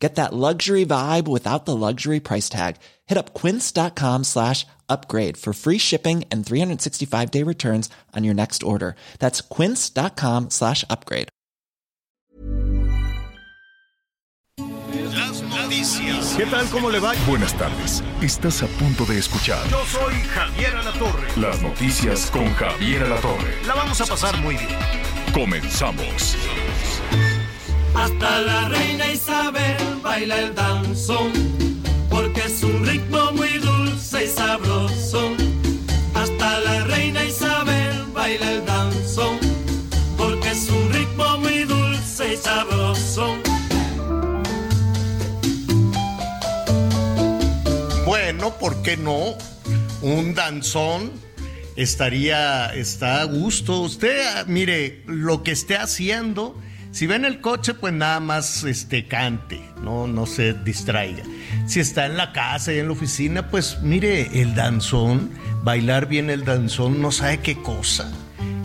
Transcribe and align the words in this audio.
Get 0.00 0.14
that 0.14 0.32
luxury 0.32 0.86
vibe 0.86 1.28
without 1.28 1.66
the 1.66 1.76
luxury 1.76 2.20
price 2.20 2.48
tag. 2.48 2.76
Hit 3.06 3.18
up 3.18 3.34
quince.com 3.34 4.24
slash 4.24 4.66
upgrade 4.88 5.36
for 5.36 5.52
free 5.52 5.76
shipping 5.78 6.24
and 6.32 6.44
365 6.44 7.30
day 7.30 7.42
returns 7.44 7.90
on 8.16 8.24
your 8.24 8.34
next 8.34 8.62
order. 8.62 8.96
That's 9.18 9.42
quince.com 9.42 10.48
slash 10.50 10.84
upgrade. 10.88 11.28
Las 14.58 15.42
noticias. 15.42 16.34
¿Qué 16.36 16.46
tal? 16.46 16.66
¿Cómo 16.70 16.90
le 16.90 16.98
va? 16.98 17.12
Buenas 17.26 17.52
tardes. 17.58 18.02
Estás 18.22 18.62
a 18.62 18.66
punto 18.78 19.04
de 19.04 19.18
escuchar 19.18 19.68
Yo 19.68 19.84
soy 19.86 20.14
Javier 20.34 20.74
Alatorre. 20.76 21.28
las 21.36 21.60
noticias 21.62 22.30
con 22.30 22.46
Javier 22.54 23.04
Alatorre. 23.04 23.54
La 23.66 23.74
vamos 23.74 24.00
a 24.00 24.06
pasar 24.06 24.36
muy 24.40 24.56
bien. 24.56 24.78
Comenzamos. 25.34 26.36
Hasta 27.94 28.40
la 28.42 28.68
reina 28.68 29.10
Isabel 29.12 30.00
baila 30.02 30.38
el 30.40 30.54
danzón, 30.54 31.32
porque 32.08 32.42
es 32.46 32.62
un 32.62 32.86
ritmo 32.86 33.32
muy 33.32 33.58
dulce 33.58 34.24
y 34.24 34.28
sabroso. 34.28 35.30
Hasta 36.14 36.60
la 36.60 36.84
reina 36.84 37.24
Isabel 37.24 38.04
baila 38.12 38.52
el 38.52 38.64
danzón, 38.64 39.38
porque 40.16 40.50
es 40.50 40.68
un 40.70 40.92
ritmo 40.92 41.38
muy 41.38 41.64
dulce 41.64 42.34
y 42.34 42.36
sabroso. 42.36 43.36
Bueno, 48.06 48.54
¿por 48.58 48.82
qué 48.82 48.96
no? 48.96 49.36
Un 50.02 50.34
danzón 50.34 51.12
estaría, 51.76 52.74
está 52.74 53.20
a 53.20 53.24
gusto. 53.24 53.80
Usted, 53.80 54.22
ah, 54.26 54.44
mire, 54.46 55.02
lo 55.06 55.42
que 55.42 55.52
esté 55.52 55.76
haciendo, 55.76 56.56
si 56.92 57.06
ve 57.06 57.14
en 57.14 57.24
el 57.24 57.40
coche, 57.40 57.74
pues 57.74 57.92
nada 57.92 58.20
más 58.20 58.64
este, 58.64 59.06
cante, 59.06 59.60
no, 59.82 60.06
no 60.06 60.26
se 60.26 60.54
distraiga. 60.54 61.22
Si 61.66 61.80
está 61.80 62.06
en 62.06 62.16
la 62.16 62.32
casa 62.32 62.72
y 62.72 62.78
en 62.78 62.86
la 62.86 62.92
oficina, 62.92 63.48
pues 63.48 63.78
mire, 63.82 64.40
el 64.40 64.54
danzón, 64.54 65.30
bailar 65.62 66.06
bien 66.06 66.30
el 66.30 66.44
danzón, 66.44 67.00
no 67.00 67.12
sabe 67.12 67.40
qué 67.40 67.56
cosa. 67.62 68.10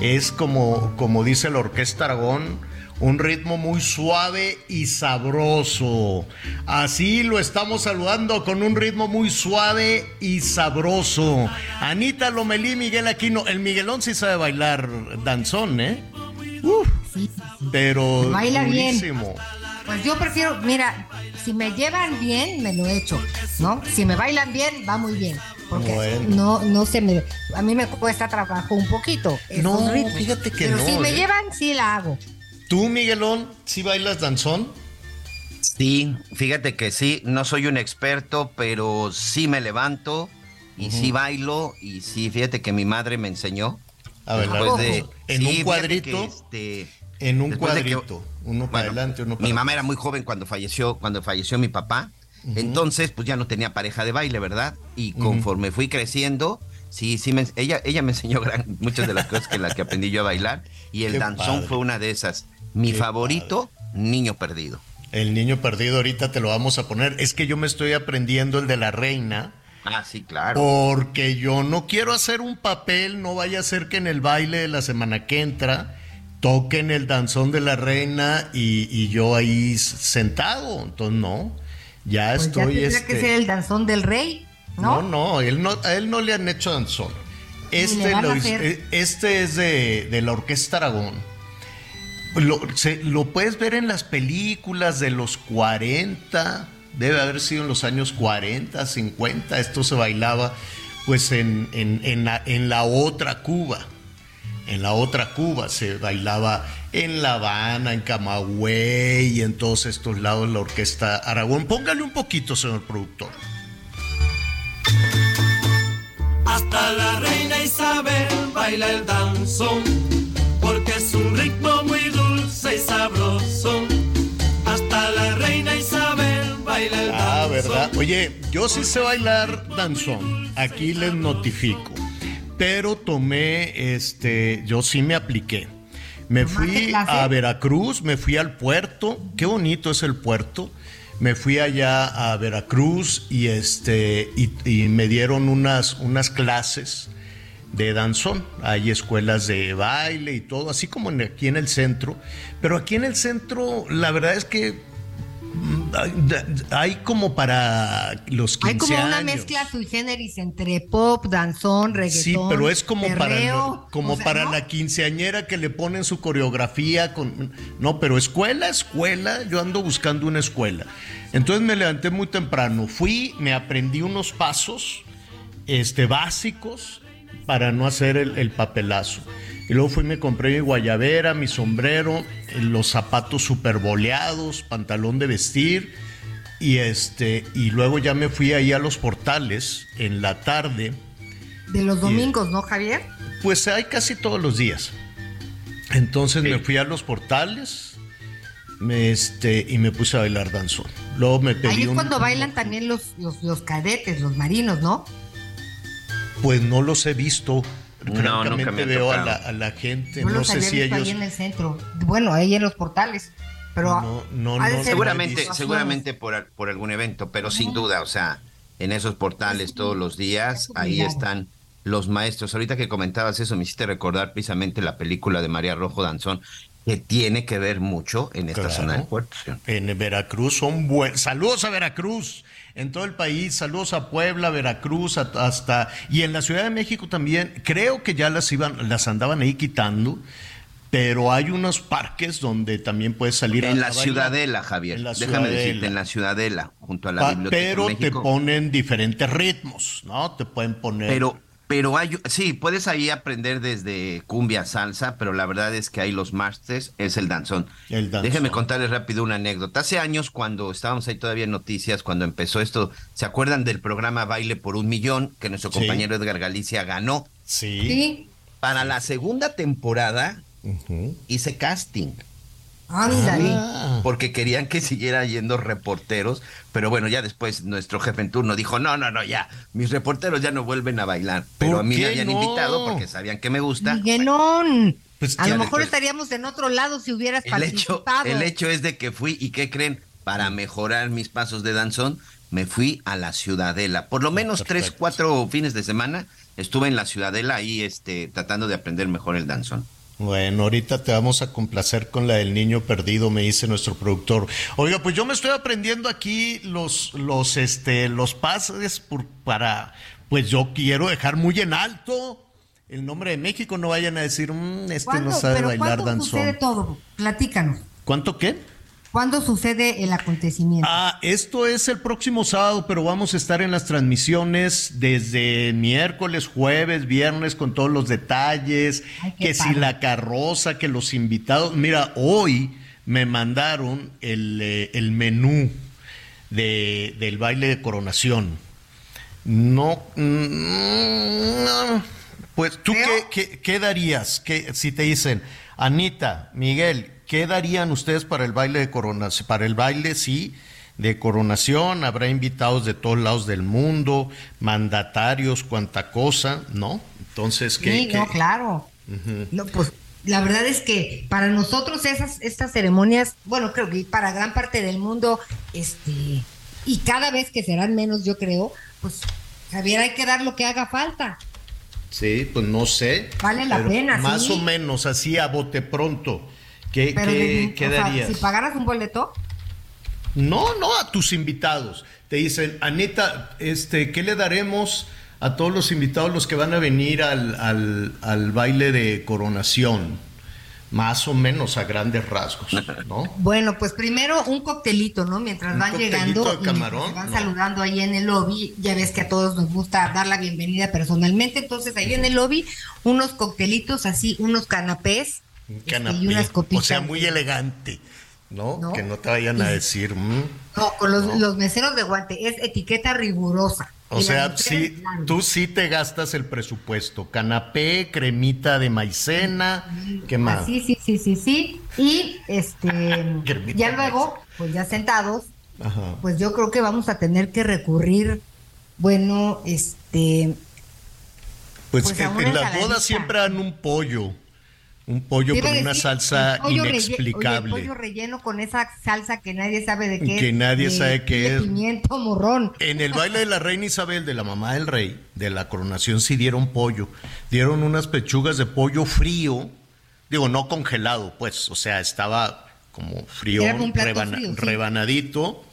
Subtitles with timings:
[0.01, 2.59] Es como, como dice la Orquesta Aragón,
[2.99, 6.25] un ritmo muy suave y sabroso.
[6.65, 11.49] Así lo estamos saludando con un ritmo muy suave y sabroso.
[11.81, 13.45] Anita Lomelí, Miguel Aquino.
[13.47, 14.89] El Miguelón sí sabe bailar
[15.23, 16.03] danzón, ¿eh?
[16.65, 16.87] Uf,
[17.71, 18.99] pero Baila bien.
[19.85, 21.07] Pues yo prefiero, mira,
[21.43, 23.21] si me llevan bien, me lo echo,
[23.59, 23.81] ¿no?
[23.85, 25.37] Si me bailan bien, va muy bien.
[25.69, 26.35] Porque Bueno.
[26.35, 27.23] no, no se me.
[27.55, 29.37] A mí me cuesta trabajo un poquito.
[29.61, 30.13] No, ritmos.
[30.13, 31.15] fíjate que Pero no, si me ¿eh?
[31.15, 32.17] llevan, sí la hago.
[32.67, 34.71] ¿Tú, Miguelón, sí bailas danzón?
[35.61, 40.29] Sí, fíjate que sí, no soy un experto, pero sí me levanto
[40.77, 43.79] y sí bailo y sí, fíjate que mi madre me enseñó.
[44.25, 46.23] A ver, después de- en sí, un cuadrito.
[46.23, 46.87] este,
[47.19, 48.23] En un que- cuadrito.
[48.43, 51.57] uno para bueno, adelante, uno para Mi mamá era muy joven cuando falleció, cuando falleció
[51.57, 52.11] mi papá.
[52.55, 54.75] Entonces, pues ya no tenía pareja de baile, ¿verdad?
[54.95, 56.59] Y conforme fui creciendo,
[56.91, 59.73] sí, sí, me, ella, ella me enseñó gran- muchas de las cosas que en las
[59.73, 60.63] que aprendí yo a bailar.
[60.91, 61.67] Y el Qué danzón padre.
[61.67, 62.45] fue una de esas.
[62.75, 64.79] Mi Qué favorito, Niño Perdido.
[65.11, 67.15] El niño perdido ahorita te lo vamos a poner.
[67.19, 69.53] Es que yo me estoy aprendiendo el de la reina.
[69.85, 70.59] Ah, sí, claro.
[70.59, 74.57] Porque yo no quiero hacer un papel, no vaya a ser que en el baile
[74.57, 75.95] de la semana que entra
[76.39, 80.83] toquen el danzón de la reina y, y yo ahí sentado.
[80.83, 81.55] Entonces, no,
[82.03, 82.63] ya Pues ya estoy.
[82.65, 84.45] tendría este, que ser el danzón del rey,
[84.77, 85.09] no, ¿no?
[85.09, 87.13] no, él no, a él no le han hecho danzón.
[87.71, 88.61] Este, lo a hizo- hacer.
[88.63, 91.13] eh, este es de, de la Orquesta Aragón.
[92.35, 97.67] Lo, se- lo puedes ver en las películas de los 40, debe haber sido en
[97.67, 99.59] los años 40, 50.
[99.59, 100.53] Esto se bailaba
[101.05, 103.85] pues en, en- en la, en la otra Cuba.
[104.67, 110.17] En la otra Cuba se bailaba en La Habana, en Camagüey y en todos estos
[110.19, 111.65] lados la Orquesta Aragón.
[111.65, 113.29] Póngale un poquito, señor productor.
[116.45, 119.83] Hasta la reina Isabel baila el danzón,
[120.61, 123.83] porque es un ritmo muy dulce y sabroso.
[127.97, 130.51] Oye, yo sí sé bailar danzón.
[130.57, 131.93] Aquí les notifico.
[132.57, 135.69] Pero tomé, este, yo sí me apliqué.
[136.27, 139.17] Me ¿Tomaste fui a Veracruz, me fui al puerto.
[139.37, 140.69] Qué bonito es el puerto.
[141.21, 147.09] Me fui allá a Veracruz y este y, y me dieron unas, unas clases
[147.71, 148.45] de danzón.
[148.61, 152.17] Hay escuelas de baile y todo, así como aquí en el centro.
[152.61, 154.81] Pero aquí en el centro, la verdad es que
[156.71, 162.23] hay, como para los 15 Hay como una mezcla sui generis entre pop, danzón, reggaetón.
[162.23, 164.51] Sí, pero es como para, como o sea, para ¿no?
[164.51, 170.27] la quinceañera que le ponen su coreografía con no, pero escuela, escuela, yo ando buscando
[170.27, 170.85] una escuela.
[171.33, 175.03] Entonces me levanté muy temprano, fui, me aprendí unos pasos
[175.67, 177.01] este básicos
[177.45, 179.21] para no hacer el, el papelazo.
[179.67, 184.61] Y luego fui y me compré mi guayabera, mi sombrero, eh, los zapatos super boleados,
[184.63, 185.93] pantalón de vestir.
[186.59, 190.93] Y este, y luego ya me fui ahí a los portales en la tarde.
[191.73, 193.01] De los domingos, ¿no, Javier?
[193.41, 194.91] Pues hay casi todos los días.
[195.91, 197.95] Entonces me fui a los portales
[198.79, 200.87] me, este, y me puse a bailar danzón.
[201.17, 204.81] Luego me pedí Ahí es un- cuando bailan también los, los, los cadetes, los marinos,
[204.81, 205.05] ¿no?
[206.41, 207.63] Pues no los he visto.
[208.11, 210.23] No, nunca me veo a la, a la gente.
[210.23, 210.99] No los sé si ellos.
[210.99, 211.77] ahí en el centro.
[212.05, 213.31] Bueno, ahí en los portales.
[213.73, 218.41] Pero No, no, no, Seguramente, seguramente por, por algún evento, pero sin duda, o sea,
[218.79, 221.47] en esos portales todos los días, ahí están
[221.83, 222.53] los maestros.
[222.53, 226.41] Ahorita que comentabas eso, me hiciste recordar precisamente la película de María Rojo Danzón,
[226.85, 228.75] que tiene que ver mucho en esta Claro.
[228.75, 229.35] zona del puerto.
[229.67, 231.19] En Veracruz son buenos.
[231.21, 232.45] Saludos a Veracruz.
[232.75, 237.07] En todo el país, saludos a Puebla, Veracruz, hasta y en la Ciudad de México
[237.07, 237.53] también.
[237.63, 240.19] Creo que ya las iban, las andaban ahí quitando,
[240.89, 244.03] pero hay unos parques donde también puedes salir En a la bailar.
[244.03, 244.97] Ciudadela, Javier.
[244.97, 245.57] En la Déjame Ciudadela.
[245.57, 248.23] decirte, en la Ciudadela, junto a la Pa- Biblioteca de pero te México.
[248.23, 250.31] ponen diferentes ritmos, ¿no?
[250.33, 251.07] Te pueden poner.
[251.09, 256.01] Pero, pero hay, sí, puedes ahí aprender desde cumbia, salsa, pero la verdad es que
[256.01, 257.65] ahí los masters es el danzón.
[257.89, 258.29] El danzón.
[258.29, 259.79] Déjeme contarles rápido una anécdota.
[259.79, 264.25] Hace años, cuando estábamos ahí todavía en noticias, cuando empezó esto, ¿se acuerdan del programa
[264.25, 265.79] Baile por un Millón que nuestro Sí.
[265.79, 267.27] compañero Edgar Galicia ganó?
[267.45, 267.81] sí.
[267.81, 268.29] Sí.
[268.59, 270.41] Para la segunda temporada
[271.27, 272.13] hice casting.
[272.87, 273.49] Ándale.
[273.53, 273.99] Ah.
[274.03, 276.41] porque querían que siguiera yendo reporteros,
[276.71, 280.41] pero bueno, ya después nuestro jefe en turno dijo, no, no, no, ya, mis reporteros
[280.41, 282.33] ya no vuelven a bailar, pero ¿Por a mí me habían no?
[282.41, 283.95] invitado porque sabían que me gusta.
[283.95, 284.97] Miguelón.
[285.19, 288.25] Pues a lo mejor después- estaríamos en otro lado si hubieras El hecho, participado.
[288.25, 290.01] el hecho es de que fui, ¿y qué creen?
[290.23, 292.19] Para mejorar mis pasos de danzón,
[292.51, 294.07] me fui a la Ciudadela.
[294.07, 296.25] Por lo menos tres, cuatro fines de semana
[296.57, 299.85] estuve en la Ciudadela ahí este, tratando de aprender mejor el danzón.
[300.17, 304.47] Bueno, ahorita te vamos a complacer con la del niño perdido, me dice nuestro productor.
[304.77, 309.93] Oiga, pues yo me estoy aprendiendo aquí los, los, este, los pases por- para,
[310.29, 312.41] pues yo quiero dejar muy en alto
[312.87, 313.77] el nombre de México.
[313.77, 316.59] No vayan a decir, "Mm, este ¿Cuándo, no sabe bailar ¿cuándo sucede danzón.
[316.59, 316.97] todo?
[317.17, 317.79] Platícanos.
[318.05, 318.55] ¿Cuánto qué?
[319.15, 320.85] ¿Cuándo sucede el acontecimiento?
[320.91, 326.47] Ah, esto es el próximo sábado, pero vamos a estar en las transmisiones desde miércoles,
[326.47, 331.77] jueves, viernes con todos los detalles, Ay, que si la carroza, que los invitados.
[331.77, 335.71] Mira, hoy me mandaron el, eh, el menú
[336.49, 338.57] de, del baile de coronación.
[339.45, 342.03] No, mm, no.
[342.53, 345.41] Pues tú qué, qué, qué darías ¿Qué- si te dicen,
[345.77, 349.47] Anita, Miguel, ¿qué darían ustedes para el baile de coronación?
[349.47, 350.55] Para el baile, sí,
[350.97, 354.29] de coronación, habrá invitados de todos lados del mundo,
[354.59, 357.01] mandatarios, cuanta cosa, ¿no?
[357.29, 357.91] Entonces, ¿qué?
[357.99, 358.89] sí, qué- no, claro.
[359.51, 359.91] No, pues
[360.23, 364.81] la verdad es que para nosotros esas estas ceremonias, bueno, creo que para gran parte
[364.81, 365.39] del mundo,
[365.73, 366.41] este,
[366.85, 369.21] y cada vez que serán menos, yo creo, pues
[369.71, 371.37] Javier hay que dar lo que haga falta.
[372.09, 373.29] Sí, pues no sé.
[373.43, 374.53] Vale la pena, Más sí.
[374.53, 376.41] o menos, así a bote pronto.
[376.95, 378.27] ¿Qué, Pero qué- de- qué o sea, darías?
[378.29, 379.33] si pagaras un boleto,
[380.33, 382.05] No, no, a tus invitados.
[382.29, 385.07] Te dicen, Anita, este, ¿qué le daremos
[385.41, 390.17] a todos los invitados los que van a venir al, al, al baile de coronación?
[390.91, 392.71] Más o menos a grandes rasgos,
[393.07, 393.23] ¿no?
[393.37, 395.39] bueno, pues primero un coctelito, ¿no?
[395.41, 397.13] Mientras ¿Un van llegando de y camarón?
[397.13, 397.37] van No.
[397.37, 400.91] saludando ahí en el lobby, ya ves que a todos nos gusta dar la bienvenida
[400.93, 402.65] personalmente, entonces ahí en el lobby
[403.03, 405.41] unos coctelitos así, unos canapés
[405.87, 406.85] canapé, y unas o copitas.
[406.85, 407.99] sea, muy elegante,
[408.49, 408.77] ¿no?
[408.79, 408.93] ¿No?
[408.93, 410.43] Que no te vayan a decir, mm.
[410.77, 413.91] No, con los, los meseros de guante, es etiqueta rigurosa.
[414.09, 417.31] o sea, sí, tú sí te gastas el presupuesto.
[417.31, 419.83] Canapé, cremita de maicena,
[420.27, 420.65] ¿qué más?
[420.65, 421.81] Sí, sí, sí, sí, sí.
[421.97, 423.25] Y este,
[423.75, 425.45] ya luego, pues ya sentados,
[425.79, 426.15] Ajá.
[426.21, 428.41] pues yo creo que vamos a tener que recurrir,
[428.97, 430.55] bueno, este,
[431.91, 434.33] Pues, Pues a en, las bodas siempre dan un pollo.
[435.07, 437.71] Un pollo con una decir, salsa pollo inexplicable.
[437.71, 440.55] oye, pollo relleno con esa salsa que nadie sabe de qué Que es.
[440.55, 441.61] nadie de- sabe qué de es.
[441.61, 442.73] Pimiento morrón.
[442.79, 446.21] En el baile de la reina Isabel, de la mamá del rey, de la coronación,
[446.21, 447.07] sí dieron pollo.
[447.51, 449.69] Dieron unas pechugas de pollo frío,
[450.31, 453.61] digo, no congelado, pues, o sea, estaba como frío,
[453.93, 454.53] rebana- sí.
[454.55, 455.63] rebanadito,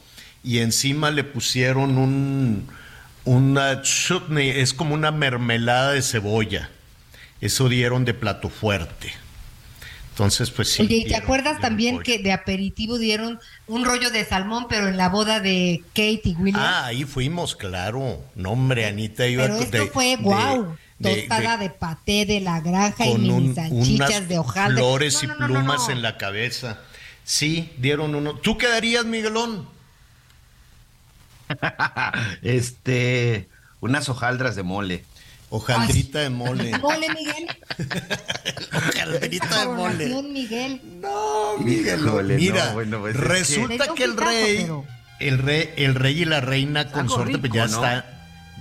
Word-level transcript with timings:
y 0.43 0.59
encima 0.59 1.09
le 1.09 1.23
pusieron 1.23 1.97
un, 1.97 2.67
una 3.25 3.81
chutney, 3.81 4.49
es 4.51 4.75
como 4.75 4.93
una 4.93 5.11
mermelada 5.11 5.93
de 5.93 6.03
cebolla. 6.03 6.69
Eso 7.41 7.67
dieron 7.67 8.05
de 8.05 8.13
plato 8.13 8.49
fuerte. 8.49 9.11
Entonces, 10.13 10.51
pues 10.51 10.69
sí. 10.69 10.83
Oye, 10.83 10.97
¿y 10.97 11.05
te 11.05 11.15
acuerdas 11.15 11.53
dieron 11.53 11.61
también 11.61 11.95
pollo. 11.95 12.03
que 12.03 12.19
de 12.19 12.31
aperitivo 12.31 12.99
dieron 12.99 13.39
un 13.65 13.83
rollo 13.83 14.11
de 14.11 14.23
salmón, 14.23 14.67
pero 14.69 14.87
en 14.87 14.95
la 14.95 15.09
boda 15.09 15.39
de 15.39 15.81
Kate 15.89 16.21
y 16.25 16.35
William? 16.37 16.61
Ah, 16.63 16.85
ahí 16.85 17.03
fuimos, 17.03 17.55
claro. 17.55 18.23
No, 18.35 18.51
hombre, 18.51 18.85
Anita 18.85 19.25
iba 19.27 19.43
pero 19.43 19.57
esto 19.59 19.77
de- 19.77 19.87
fue 19.87 20.15
de- 20.99 21.15
Tostada 21.27 21.57
de- 21.57 21.63
de, 21.63 21.69
paté 21.71 22.25
de 22.27 22.41
la 22.41 22.59
granja 22.61 23.07
y 23.07 23.15
mini 23.17 23.29
un- 23.31 23.55
salchichas 23.55 24.09
unas 24.09 24.27
de 24.29 24.37
hojaldre. 24.37 24.77
flores 24.77 25.15
No, 25.15 25.23
y 25.23 25.27
no, 25.27 25.33
no, 25.33 25.39
no, 25.39 25.47
plumas 25.47 25.87
no. 25.87 25.93
en 25.93 26.01
la 26.03 26.17
cabeza. 26.17 26.79
Sí, 27.23 27.71
dieron 27.79 28.13
uno. 28.13 28.35
¿Tú 28.35 28.57
qué 28.59 28.67
darías, 28.67 29.05
Miguelón? 29.05 29.67
Este, 32.43 33.49
unas 33.81 34.07
hojaldras 34.09 34.55
de 34.55 34.61
mole. 34.63 35.05
Hojaldrita 35.49 36.19
de 36.19 36.29
mole. 36.31 36.75
Mole, 36.79 37.07
Miguel. 37.09 37.47
De 39.11 39.67
mole. 39.67 40.21
Miguel. 40.23 40.81
No. 41.01 41.55
Híjole, 41.67 42.35
Mira, 42.35 42.65
no, 42.67 42.73
bueno, 42.73 42.99
pues 42.99 43.15
es 43.15 43.21
resulta 43.21 43.87
que- 43.89 43.93
que 43.95 44.03
el 44.03 44.17
rey, 44.17 44.57
pero- 44.61 44.85
el 45.19 45.37
rey, 45.37 45.69
el 45.77 45.95
rey 45.95 46.21
y 46.21 46.25
la 46.25 46.41
reina 46.41 46.91
consorte, 46.91 47.37
pues 47.37 47.51
ya 47.53 47.67
¿no? 47.67 47.73
está, 47.75 48.05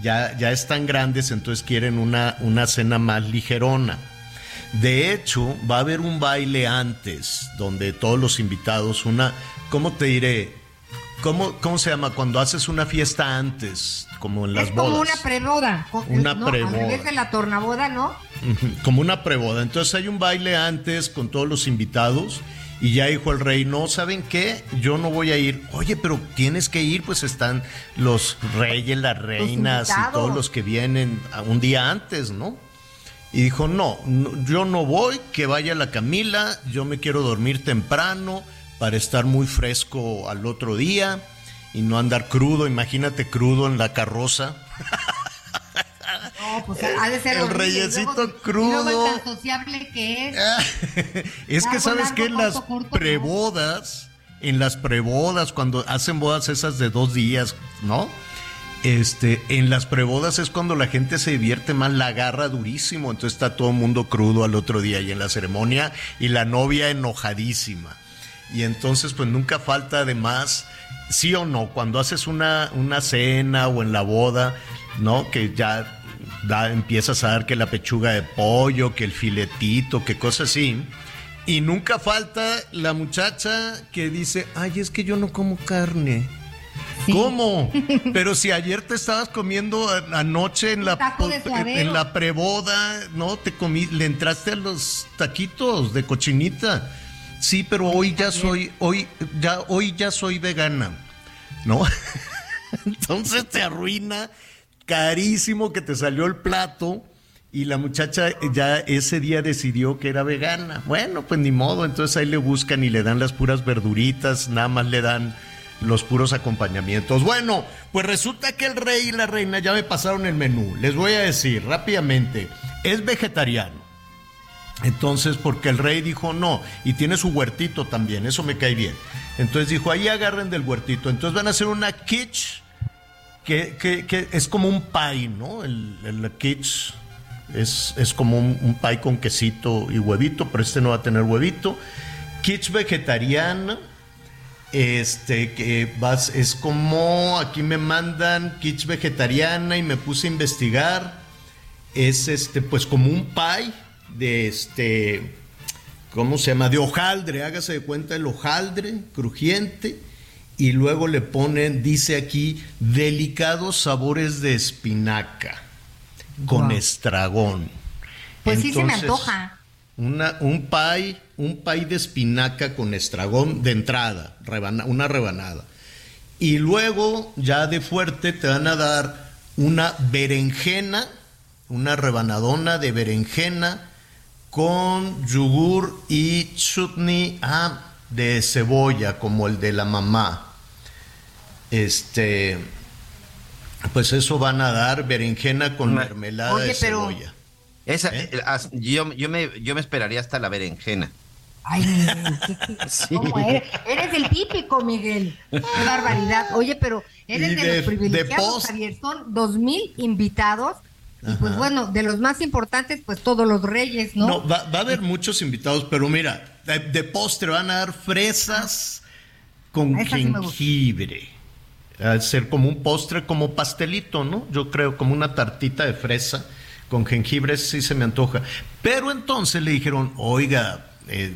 ya, 0.02 0.36
ya 0.38 0.52
están 0.52 0.86
grandes, 0.86 1.30
entonces 1.30 1.64
quieren 1.64 1.98
una, 1.98 2.36
una 2.40 2.66
cena 2.66 2.98
más 2.98 3.22
ligerona. 3.24 3.98
De 4.80 5.12
hecho, 5.12 5.56
va 5.70 5.76
a 5.76 5.80
haber 5.80 6.00
un 6.00 6.18
baile 6.20 6.66
antes, 6.66 7.48
donde 7.58 7.92
todos 7.92 8.18
los 8.18 8.40
invitados, 8.40 9.04
una, 9.06 9.32
¿cómo 9.70 9.92
te 9.92 10.06
diré? 10.06 10.54
¿Cómo, 11.22 11.52
cómo 11.60 11.78
se 11.78 11.90
llama? 11.90 12.10
Cuando 12.10 12.40
haces 12.40 12.68
una 12.68 12.84
fiesta 12.86 13.36
antes, 13.38 14.08
como 14.18 14.44
en 14.46 14.54
las 14.54 14.68
es 14.68 14.74
bodas. 14.74 14.88
como 14.90 15.00
una 15.02 15.16
preboda. 15.22 15.86
Una 16.08 16.34
¿no? 16.34 16.46
preboda. 16.46 16.78
De 16.98 17.12
la 17.12 17.30
tornaboda, 17.30 17.88
¿no? 17.88 18.12
Como 18.82 19.00
una 19.00 19.22
preboda. 19.22 19.62
Entonces 19.62 19.94
hay 19.94 20.08
un 20.08 20.18
baile 20.18 20.56
antes 20.56 21.08
con 21.08 21.28
todos 21.28 21.48
los 21.48 21.66
invitados 21.66 22.40
y 22.82 22.94
ya 22.94 23.06
dijo 23.06 23.30
el 23.30 23.38
rey, 23.38 23.64
no, 23.64 23.86
¿saben 23.86 24.24
qué? 24.24 24.64
Yo 24.80 24.98
no 24.98 25.08
voy 25.08 25.30
a 25.30 25.38
ir. 25.38 25.62
Oye, 25.70 25.96
pero 25.96 26.18
tienes 26.34 26.68
que 26.68 26.82
ir, 26.82 27.04
pues 27.04 27.22
están 27.22 27.62
los 27.96 28.36
reyes, 28.58 28.98
las 28.98 29.16
reinas 29.22 29.88
y 29.88 30.12
todos 30.12 30.34
los 30.34 30.50
que 30.50 30.62
vienen 30.62 31.20
un 31.46 31.60
día 31.60 31.90
antes, 31.92 32.32
¿no? 32.32 32.56
Y 33.32 33.42
dijo, 33.42 33.68
no, 33.68 33.98
no, 34.04 34.30
yo 34.44 34.64
no 34.64 34.84
voy, 34.84 35.20
que 35.32 35.46
vaya 35.46 35.76
la 35.76 35.92
Camila, 35.92 36.58
yo 36.72 36.84
me 36.84 36.98
quiero 36.98 37.22
dormir 37.22 37.64
temprano 37.64 38.42
para 38.80 38.96
estar 38.96 39.24
muy 39.26 39.46
fresco 39.46 40.28
al 40.28 40.44
otro 40.44 40.74
día 40.74 41.20
y 41.72 41.82
no 41.82 42.00
andar 42.00 42.28
crudo, 42.28 42.66
imagínate 42.66 43.30
crudo 43.30 43.68
en 43.68 43.78
la 43.78 43.92
carroza. 43.92 44.56
No, 46.42 46.64
pues 46.66 46.82
ha 46.82 47.08
de 47.08 47.20
ser 47.20 47.36
El 47.36 47.42
horrible. 47.44 47.66
Y 47.68 47.70
reyesito 47.80 48.12
luego- 48.14 48.36
crudo. 48.42 48.80
Y 48.80 48.84
luego 48.84 49.06
el 49.06 49.14
tan 49.20 49.24
sociable 49.24 49.88
que 49.94 50.28
es. 50.28 50.36
es 51.48 51.66
que 51.66 51.80
sabes 51.80 52.00
largo, 52.10 52.14
que 52.16 52.24
en 52.24 52.36
las 52.36 52.60
prebodas, 52.90 54.08
en 54.40 54.58
las 54.58 54.76
prebodas, 54.76 55.52
cuando 55.52 55.84
hacen 55.88 56.18
bodas 56.20 56.48
esas 56.48 56.78
de 56.78 56.90
dos 56.90 57.14
días, 57.14 57.54
¿no? 57.82 58.08
Este, 58.82 59.40
en 59.48 59.70
las 59.70 59.86
prebodas 59.86 60.40
es 60.40 60.50
cuando 60.50 60.74
la 60.74 60.88
gente 60.88 61.18
se 61.20 61.30
divierte 61.30 61.72
más, 61.72 61.92
la 61.92 62.06
agarra 62.08 62.48
durísimo, 62.48 63.12
entonces 63.12 63.34
está 63.34 63.54
todo 63.54 63.68
el 63.70 63.76
mundo 63.76 64.08
crudo 64.08 64.42
al 64.42 64.56
otro 64.56 64.80
día 64.80 65.00
y 65.00 65.12
en 65.12 65.20
la 65.20 65.28
ceremonia 65.28 65.92
y 66.18 66.28
la 66.28 66.44
novia 66.44 66.90
enojadísima. 66.90 67.96
Y 68.52 68.64
entonces 68.64 69.12
pues 69.12 69.28
nunca 69.28 69.60
falta 69.60 70.00
además, 70.00 70.66
sí 71.10 71.32
o 71.36 71.46
no, 71.46 71.68
cuando 71.68 72.00
haces 72.00 72.26
una, 72.26 72.70
una 72.74 73.00
cena 73.00 73.68
o 73.68 73.82
en 73.84 73.92
la 73.92 74.02
boda, 74.02 74.56
¿no? 74.98 75.30
Que 75.30 75.54
ya 75.54 76.01
da, 76.42 76.72
empiezas 76.72 77.24
a 77.24 77.28
dar 77.28 77.46
que 77.46 77.56
la 77.56 77.66
pechuga 77.66 78.12
de 78.12 78.22
pollo, 78.22 78.94
que 78.94 79.04
el 79.04 79.12
filetito, 79.12 80.04
que 80.04 80.18
cosas 80.18 80.50
así. 80.50 80.82
Y 81.46 81.60
nunca 81.60 81.98
falta 81.98 82.56
la 82.70 82.92
muchacha 82.92 83.74
que 83.90 84.10
dice, 84.10 84.46
ay, 84.54 84.72
es 84.76 84.90
que 84.90 85.04
yo 85.04 85.16
no 85.16 85.32
como 85.32 85.56
carne. 85.56 86.28
Sí. 87.04 87.12
¿Cómo? 87.12 87.70
Pero 88.12 88.34
si 88.36 88.52
ayer 88.52 88.80
te 88.82 88.94
estabas 88.94 89.28
comiendo 89.28 89.88
anoche 90.12 90.72
en 90.72 90.84
la, 90.84 91.16
en 91.66 91.92
la 91.92 92.12
preboda, 92.12 93.08
¿no? 93.14 93.36
Te 93.36 93.52
comí, 93.52 93.86
le 93.86 94.04
entraste 94.04 94.52
a 94.52 94.56
los 94.56 95.06
taquitos 95.16 95.92
de 95.94 96.04
cochinita. 96.04 96.90
Sí, 97.40 97.66
pero 97.68 97.88
hoy 97.88 98.14
ya 98.14 98.30
soy, 98.30 98.70
hoy 98.78 99.08
ya, 99.40 99.62
hoy 99.66 99.94
ya 99.96 100.12
soy 100.12 100.38
vegana, 100.38 100.96
¿no? 101.64 101.82
Entonces 102.86 103.48
te 103.48 103.62
arruina 103.62 104.30
carísimo 104.86 105.72
que 105.72 105.80
te 105.80 105.94
salió 105.94 106.26
el 106.26 106.36
plato 106.36 107.02
y 107.52 107.66
la 107.66 107.76
muchacha 107.76 108.30
ya 108.52 108.78
ese 108.78 109.20
día 109.20 109.42
decidió 109.42 109.98
que 109.98 110.08
era 110.08 110.22
vegana. 110.22 110.82
Bueno, 110.86 111.22
pues 111.22 111.38
ni 111.38 111.52
modo, 111.52 111.84
entonces 111.84 112.16
ahí 112.16 112.26
le 112.26 112.38
buscan 112.38 112.82
y 112.82 112.88
le 112.88 113.02
dan 113.02 113.18
las 113.18 113.32
puras 113.32 113.64
verduritas, 113.64 114.48
nada 114.48 114.68
más 114.68 114.86
le 114.86 115.02
dan 115.02 115.36
los 115.82 116.02
puros 116.02 116.32
acompañamientos. 116.32 117.22
Bueno, 117.22 117.64
pues 117.92 118.06
resulta 118.06 118.52
que 118.52 118.66
el 118.66 118.76
rey 118.76 119.08
y 119.08 119.12
la 119.12 119.26
reina 119.26 119.58
ya 119.58 119.74
me 119.74 119.82
pasaron 119.82 120.24
el 120.26 120.34
menú. 120.34 120.76
Les 120.76 120.94
voy 120.94 121.12
a 121.12 121.20
decir 121.20 121.64
rápidamente, 121.66 122.48
es 122.84 123.04
vegetariano. 123.04 123.82
Entonces, 124.82 125.36
porque 125.36 125.68
el 125.68 125.78
rey 125.78 126.00
dijo 126.00 126.32
no, 126.32 126.62
y 126.84 126.94
tiene 126.94 127.16
su 127.16 127.28
huertito 127.28 127.86
también, 127.86 128.26
eso 128.26 128.42
me 128.42 128.56
cae 128.56 128.74
bien. 128.74 128.94
Entonces 129.38 129.68
dijo, 129.68 129.90
ahí 129.90 130.08
agarren 130.08 130.50
del 130.50 130.62
huertito. 130.62 131.10
Entonces 131.10 131.34
van 131.34 131.46
a 131.46 131.50
hacer 131.50 131.66
una 131.66 131.92
quiche 131.92 132.61
que, 133.44 134.28
es 134.32 134.48
como 134.48 134.68
un 134.68 134.82
pie, 134.82 135.28
¿no? 135.28 135.64
El, 135.64 135.96
el 136.04 136.24
es, 137.54 137.94
es 137.96 138.14
como 138.14 138.38
un, 138.38 138.78
pie 138.80 139.00
con 139.00 139.16
quesito 139.18 139.88
y 139.90 139.98
huevito, 139.98 140.48
pero 140.48 140.62
este 140.62 140.80
no 140.80 140.90
va 140.90 140.96
a 140.96 141.02
tener 141.02 141.22
huevito. 141.22 141.78
Quiche 142.42 142.72
vegetariana, 142.72 143.78
este, 144.72 145.52
que 145.52 145.92
vas, 145.98 146.30
es 146.30 146.54
como, 146.54 147.38
aquí 147.38 147.62
me 147.62 147.78
mandan 147.78 148.58
quiche 148.60 148.86
vegetariana 148.86 149.76
y 149.76 149.82
me 149.82 149.96
puse 149.96 150.28
a 150.28 150.30
investigar. 150.30 151.22
Es 151.94 152.28
este, 152.28 152.62
pues 152.62 152.86
como 152.86 153.10
un 153.10 153.26
pie 153.26 153.72
de 154.16 154.48
este, 154.48 155.34
¿cómo 156.12 156.38
se 156.38 156.52
llama? 156.52 156.68
De 156.70 156.78
hojaldre, 156.78 157.44
hágase 157.44 157.74
de 157.74 157.80
cuenta 157.80 158.16
el 158.16 158.26
hojaldre 158.26 158.94
crujiente. 159.14 159.98
Y 160.56 160.72
luego 160.72 161.08
le 161.08 161.20
ponen, 161.20 161.82
dice 161.82 162.16
aquí, 162.16 162.62
delicados 162.78 163.80
sabores 163.80 164.40
de 164.40 164.54
espinaca 164.54 165.62
con 166.46 166.70
estragón. 166.70 167.70
Pues 168.44 168.60
sí 168.60 168.72
se 168.72 168.84
me 168.84 168.94
Entonces, 168.94 169.28
antoja. 169.28 169.58
Una, 169.96 170.36
un 170.40 170.66
pie, 170.66 171.16
un 171.36 171.58
pie 171.58 171.84
de 171.86 171.96
espinaca 171.96 172.74
con 172.74 172.94
estragón 172.94 173.62
de 173.62 173.72
entrada, 173.72 174.36
rebana- 174.44 174.84
una 174.84 175.08
rebanada. 175.08 175.64
Y 176.38 176.58
luego, 176.58 177.32
ya 177.36 177.66
de 177.66 177.80
fuerte, 177.80 178.32
te 178.32 178.46
van 178.48 178.66
a 178.66 178.76
dar 178.76 179.30
una 179.56 179.94
berenjena, 180.10 181.06
una 181.68 181.94
rebanadona 181.96 182.78
de 182.78 182.90
berenjena 182.92 183.88
con 184.50 185.26
yogur 185.26 186.02
y 186.08 186.54
chutney 186.56 187.38
ah, 187.42 187.91
de 188.14 188.42
cebolla, 188.42 189.18
como 189.18 189.46
el 189.48 189.60
de 189.60 189.72
la 189.72 189.84
mamá. 189.84 190.48
Este, 191.70 192.58
pues 193.92 194.12
eso 194.12 194.38
van 194.38 194.60
a 194.60 194.72
dar 194.72 195.06
berenjena 195.06 195.76
con 195.76 195.94
Ma- 195.94 196.02
mermelada 196.04 196.54
Oye, 196.54 196.66
de 196.66 196.76
pero- 196.80 197.00
cebolla. 197.08 197.34
Esa, 197.84 198.10
¿Eh? 198.14 198.30
as- 198.46 198.68
yo, 198.72 199.12
yo, 199.14 199.28
me, 199.28 199.50
yo 199.60 199.74
me 199.74 199.80
esperaría 199.80 200.20
hasta 200.20 200.38
la 200.38 200.48
berenjena. 200.48 201.10
Ay, 201.64 201.84
Miguel, 201.86 202.38
¿qué- 202.46 202.56
qué- 202.76 202.88
Sí. 202.88 203.14
¿cómo 203.16 203.38
eres? 203.38 203.62
Eres 203.86 204.14
el 204.14 204.28
típico, 204.28 204.84
Miguel. 204.84 205.36
Qué 205.50 205.60
barbaridad. 205.84 206.54
Oye, 206.54 206.76
pero 206.76 207.02
eres 207.26 207.56
de, 207.56 207.56
de- 207.56 207.76
los 207.78 207.86
privilegiados, 207.86 208.28
de 208.46 208.52
post- 208.52 208.66
Javier. 208.66 208.96
Son 209.00 209.32
dos 209.34 209.56
mil 209.56 209.94
invitados. 209.96 210.76
Y 211.24 211.34
pues 211.34 211.56
bueno, 211.56 211.86
de 211.86 212.02
los 212.02 212.18
más 212.18 212.40
importantes, 212.40 213.00
pues 213.06 213.20
todos 213.20 213.46
los 213.46 213.62
reyes, 213.62 214.16
¿no? 214.16 214.26
No, 214.26 214.48
va, 214.48 214.64
va 214.64 214.78
a 214.80 214.82
haber 214.82 215.00
muchos 215.02 215.40
invitados, 215.40 215.86
pero 215.88 216.08
mira, 216.08 216.58
de, 216.66 216.80
de 216.80 217.04
postre 217.04 217.50
van 217.50 217.70
a 217.70 217.74
dar 217.76 217.92
fresas 217.92 219.02
con 219.70 219.96
Esa 219.98 220.16
sí 220.16 220.24
gusta. 220.24 220.40
jengibre. 220.40 221.28
Va 222.02 222.12
a 222.12 222.20
ser 222.20 222.48
como 222.48 222.68
un 222.68 222.82
postre, 222.82 223.24
como 223.24 223.52
pastelito, 223.54 224.24
¿no? 224.24 224.46
Yo 224.50 224.70
creo, 224.70 224.96
como 224.96 225.12
una 225.14 225.34
tartita 225.36 225.84
de 225.86 225.94
fresa 225.94 226.44
con 226.88 227.06
jengibre, 227.06 227.56
sí 227.56 227.80
se 227.82 227.94
me 227.94 228.04
antoja. 228.04 228.42
Pero 228.82 229.10
entonces 229.12 229.62
le 229.62 229.70
dijeron, 229.70 230.12
oiga, 230.16 230.86
eh, 231.08 231.34